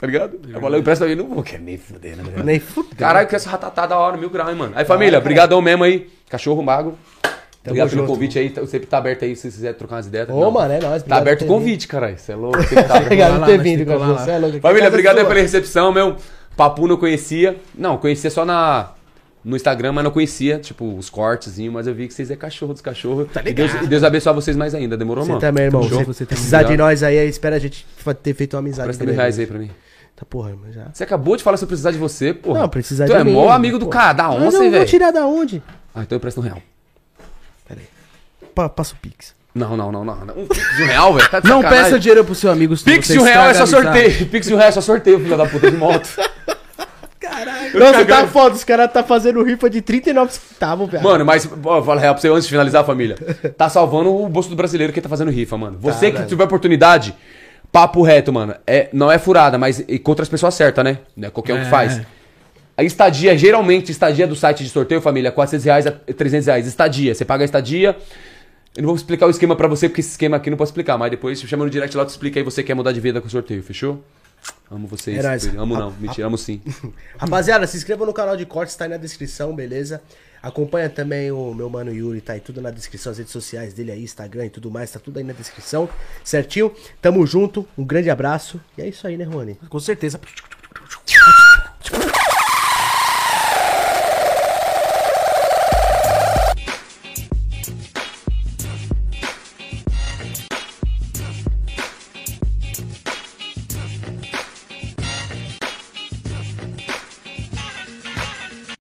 Tá 0.01 0.07
ligado? 0.07 0.39
Eu 0.51 0.59
falei, 0.59 0.81
pra 0.81 0.95
ele, 1.05 1.15
não 1.15 1.27
vou 1.27 1.43
querer 1.43 1.61
nem 1.61 1.77
fuder, 1.77 2.17
né? 2.17 2.23
Nem 2.43 2.59
fudeu. 2.59 2.89
Caralho, 2.97 3.27
que 3.27 3.35
essa 3.35 3.47
ratatá 3.47 3.85
da 3.85 3.95
hora, 3.95 4.17
mil 4.17 4.31
graus, 4.31 4.49
hein, 4.49 4.55
mano. 4.55 4.73
Aí, 4.75 4.83
família, 4.83 5.21
brigadão 5.21 5.61
mesmo 5.61 5.83
aí. 5.83 6.09
Cachorro 6.27 6.63
mago. 6.63 6.97
Obrigado 7.63 7.89
pelo 7.91 8.01
junto. 8.01 8.11
convite 8.13 8.39
aí. 8.39 8.49
tá- 8.49 8.65
Sempre 8.65 8.87
tá 8.87 8.97
aberto 8.97 9.23
aí, 9.23 9.35
se 9.35 9.43
vocês 9.43 9.53
quiserem 9.53 9.77
trocar 9.77 9.97
umas 9.97 10.07
ideias. 10.07 10.27
Ô, 10.27 10.49
mano, 10.49 10.73
é 10.73 10.79
nóis, 10.79 11.03
Tá 11.03 11.17
aberto 11.17 11.43
o 11.43 11.45
convite, 11.45 11.87
caralho. 11.87 12.17
Você 12.17 12.31
é 12.31 12.35
louco. 12.35 12.57
Você 12.63 12.75
que 12.75 12.83
tá. 12.83 12.97
Obrigado 12.97 13.37
por 13.39 13.45
ter 13.45 13.57
vindo, 13.59 13.85
colar 13.85 13.99
cachorro. 13.99 14.17
Você 14.25 14.31
é 14.31 14.37
louco. 14.39 14.59
Família, 14.59 14.87
obrigado 14.87 15.17
aí 15.19 15.25
pela 15.25 15.39
recepção, 15.39 15.93
meu. 15.93 16.15
Papu 16.57 16.87
não 16.87 16.97
conhecia. 16.97 17.57
Não, 17.75 17.95
conhecia 17.97 18.31
só 18.31 18.43
na. 18.43 18.89
No 19.43 19.55
Instagram, 19.55 19.91
mas 19.91 20.03
não 20.03 20.11
conhecia, 20.11 20.59
tipo, 20.59 20.95
os 20.97 21.09
cortezinhos, 21.09 21.73
mas 21.73 21.87
eu 21.87 21.95
vi 21.95 22.07
que 22.07 22.13
vocês 22.13 22.29
é 22.29 22.35
cachorro 22.35 22.73
dos 22.73 22.81
cachorros. 22.81 23.27
Tá 23.31 23.41
e, 23.43 23.51
Deus, 23.53 23.73
e 23.73 23.87
Deus 23.87 24.03
abençoe 24.03 24.33
vocês 24.35 24.55
mais 24.55 24.75
ainda. 24.75 24.95
Demorou, 24.95 25.23
Você 25.23 25.29
mano? 25.31 25.41
também, 25.41 25.65
irmão. 25.65 25.81
Se 25.83 26.03
Você 26.03 26.25
precisar 26.25 26.63
de 26.63 26.75
nós 26.77 27.01
aí, 27.03 27.27
espera 27.27 27.55
a 27.55 27.59
gente 27.59 27.85
ter 28.23 28.33
feito 28.35 28.53
uma 28.55 28.59
amizade. 28.59 28.87
Presta 28.87 29.03
mil 29.03 29.13
reais 29.15 29.37
aí 29.39 29.45
pra 29.47 29.57
mim. 29.59 29.71
Tá 30.21 30.25
porra, 30.29 30.51
mas 30.63 30.75
já. 30.75 30.85
Você 30.93 31.03
acabou 31.03 31.35
de 31.35 31.41
falar 31.41 31.57
se 31.57 31.63
eu 31.63 31.67
precisar 31.67 31.89
de 31.89 31.97
você, 31.97 32.31
porra. 32.31 32.59
Não, 32.59 32.69
precisar 32.69 33.05
tu 33.07 33.13
de 33.13 33.17
é 33.17 33.23
mim. 33.23 33.33
mó 33.33 33.49
amigo 33.49 33.79
do 33.79 33.85
pô. 33.85 33.91
cara, 33.91 34.13
da 34.13 34.27
Mas 34.27 34.37
onça, 34.43 34.57
eu 34.57 34.63
hein, 34.65 34.69
vou 34.69 34.79
velho? 34.79 34.85
tirar 34.85 35.09
da 35.09 35.25
onde? 35.25 35.63
Ah, 35.95 36.03
então 36.03 36.15
eu 36.15 36.19
presto 36.19 36.39
um 36.39 36.43
real. 36.43 36.61
Pa 38.53 38.69
passa 38.69 38.93
o 38.93 38.97
Pix. 38.97 39.33
Não, 39.55 39.75
não, 39.75 39.91
não, 39.91 40.05
não. 40.05 40.15
Um 40.37 40.45
pix 40.45 40.75
de 40.77 40.83
um 40.83 40.85
real, 40.85 41.13
velho. 41.15 41.29
Tá 41.29 41.39
de 41.39 41.47
Não 41.49 41.61
peça 41.61 41.99
dinheiro 41.99 42.23
pro 42.23 42.35
seu 42.35 42.51
amigo. 42.51 42.75
Pix 42.77 43.07
de 43.07 43.17
um 43.17 43.23
real 43.23 43.45
é 43.49 43.53
só 43.55 43.65
sorteio. 43.65 44.27
Pix 44.27 44.45
de 44.47 44.53
um 44.53 44.57
real 44.57 44.69
é 44.69 44.71
só 44.71 44.81
sorteio, 44.81 45.19
filho 45.19 45.35
da 45.37 45.45
puta 45.47 45.71
de 45.71 45.75
moto. 45.77 46.07
Caralho. 47.19 47.79
Nossa, 47.79 48.05
tá 48.05 48.27
foda. 48.27 48.55
Os 48.55 48.63
caras 48.63 48.91
tá 48.93 49.03
fazendo 49.03 49.41
rifa 49.43 49.69
de 49.69 49.81
39 49.81 50.33
centavos, 50.33 50.89
velho. 50.89 51.03
Mano, 51.03 51.25
mas, 51.25 51.49
ó, 51.65 51.81
fala 51.81 51.99
real 51.99 52.13
pra 52.13 52.21
você 52.21 52.29
antes 52.29 52.43
de 52.43 52.49
finalizar, 52.49 52.85
família. 52.85 53.15
Tá 53.57 53.69
salvando 53.69 54.13
o 54.15 54.29
bolso 54.29 54.49
do 54.49 54.55
brasileiro 54.55 54.93
que 54.93 55.01
tá 55.01 55.09
fazendo 55.09 55.31
rifa, 55.31 55.57
mano. 55.57 55.77
Você 55.79 56.11
que 56.11 56.17
velho. 56.17 56.29
tiver 56.29 56.43
oportunidade, 56.43 57.15
papo 57.71 58.01
reto, 58.01 58.33
mano. 58.33 58.55
É, 58.67 58.89
não 58.91 59.11
é 59.11 59.17
furada, 59.17 59.57
mas 59.57 59.83
e 59.87 59.97
contra 59.97 60.23
as 60.23 60.29
pessoas 60.29 60.53
certas, 60.53 60.83
né? 60.83 60.99
Não 61.15 61.27
é 61.27 61.31
qualquer 61.31 61.53
um 61.53 61.63
que 61.63 61.69
faz. 61.69 62.01
A 62.75 62.83
estadia, 62.83 63.37
geralmente, 63.37 63.91
estadia 63.91 64.25
do 64.25 64.35
site 64.35 64.63
de 64.63 64.69
sorteio, 64.69 65.01
família, 65.01 65.29
é 65.29 65.31
400 65.31 65.65
reais 65.65 65.87
a 65.87 65.91
300 65.91 66.47
reais. 66.47 66.67
Estadia, 66.67 67.13
você 67.13 67.23
paga 67.23 67.43
a 67.43 67.45
estadia. 67.45 67.95
Eu 68.75 68.81
não 68.81 68.87
vou 68.87 68.95
explicar 68.95 69.27
o 69.27 69.29
esquema 69.29 69.55
pra 69.55 69.67
você, 69.67 69.89
porque 69.89 70.01
esse 70.01 70.11
esquema 70.11 70.37
aqui 70.37 70.49
não 70.49 70.57
posso 70.57 70.71
explicar, 70.71 70.97
mas 70.97 71.11
depois 71.11 71.39
chama 71.41 71.65
no 71.65 71.69
direct 71.69 71.95
lá, 71.95 72.05
tu 72.05 72.09
explica 72.09 72.39
aí 72.39 72.43
você 72.43 72.63
quer 72.63 72.73
mudar 72.73 72.93
de 72.93 73.01
vida 73.01 73.19
com 73.19 73.27
o 73.27 73.29
sorteio, 73.29 73.61
fechou? 73.61 74.01
Amo 74.69 74.87
vocês. 74.87 75.17
É 75.17 75.21
nóis. 75.21 75.57
Amo 75.57 75.77
não, 75.77 75.93
mentira, 75.99 76.27
amo 76.27 76.37
sim. 76.37 76.61
Rapaziada, 77.19 77.67
se 77.67 77.75
inscreva 77.77 78.05
no 78.05 78.13
canal 78.13 78.37
de 78.37 78.45
cortes, 78.45 78.75
tá 78.75 78.85
aí 78.85 78.89
na 78.89 78.97
descrição, 78.97 79.53
beleza? 79.53 80.01
Acompanha 80.41 80.89
também 80.89 81.31
o 81.31 81.53
meu 81.53 81.69
mano 81.69 81.93
Yuri, 81.93 82.19
tá 82.19 82.33
aí 82.33 82.39
tudo 82.39 82.61
na 82.61 82.71
descrição, 82.71 83.11
as 83.11 83.19
redes 83.19 83.31
sociais 83.31 83.73
dele 83.73 83.91
aí, 83.91 84.03
Instagram 84.03 84.47
e 84.47 84.49
tudo 84.49 84.71
mais, 84.71 84.91
tá 84.91 84.99
tudo 84.99 85.17
aí 85.17 85.23
na 85.23 85.33
descrição, 85.33 85.87
certinho? 86.23 86.73
Tamo 87.01 87.25
junto, 87.27 87.67
um 87.77 87.85
grande 87.85 88.09
abraço. 88.09 88.59
E 88.77 88.81
é 88.81 88.87
isso 88.87 89.05
aí, 89.05 89.17
né, 89.17 89.23
Rony? 89.23 89.55
Com 89.69 89.79
certeza. 89.79 90.19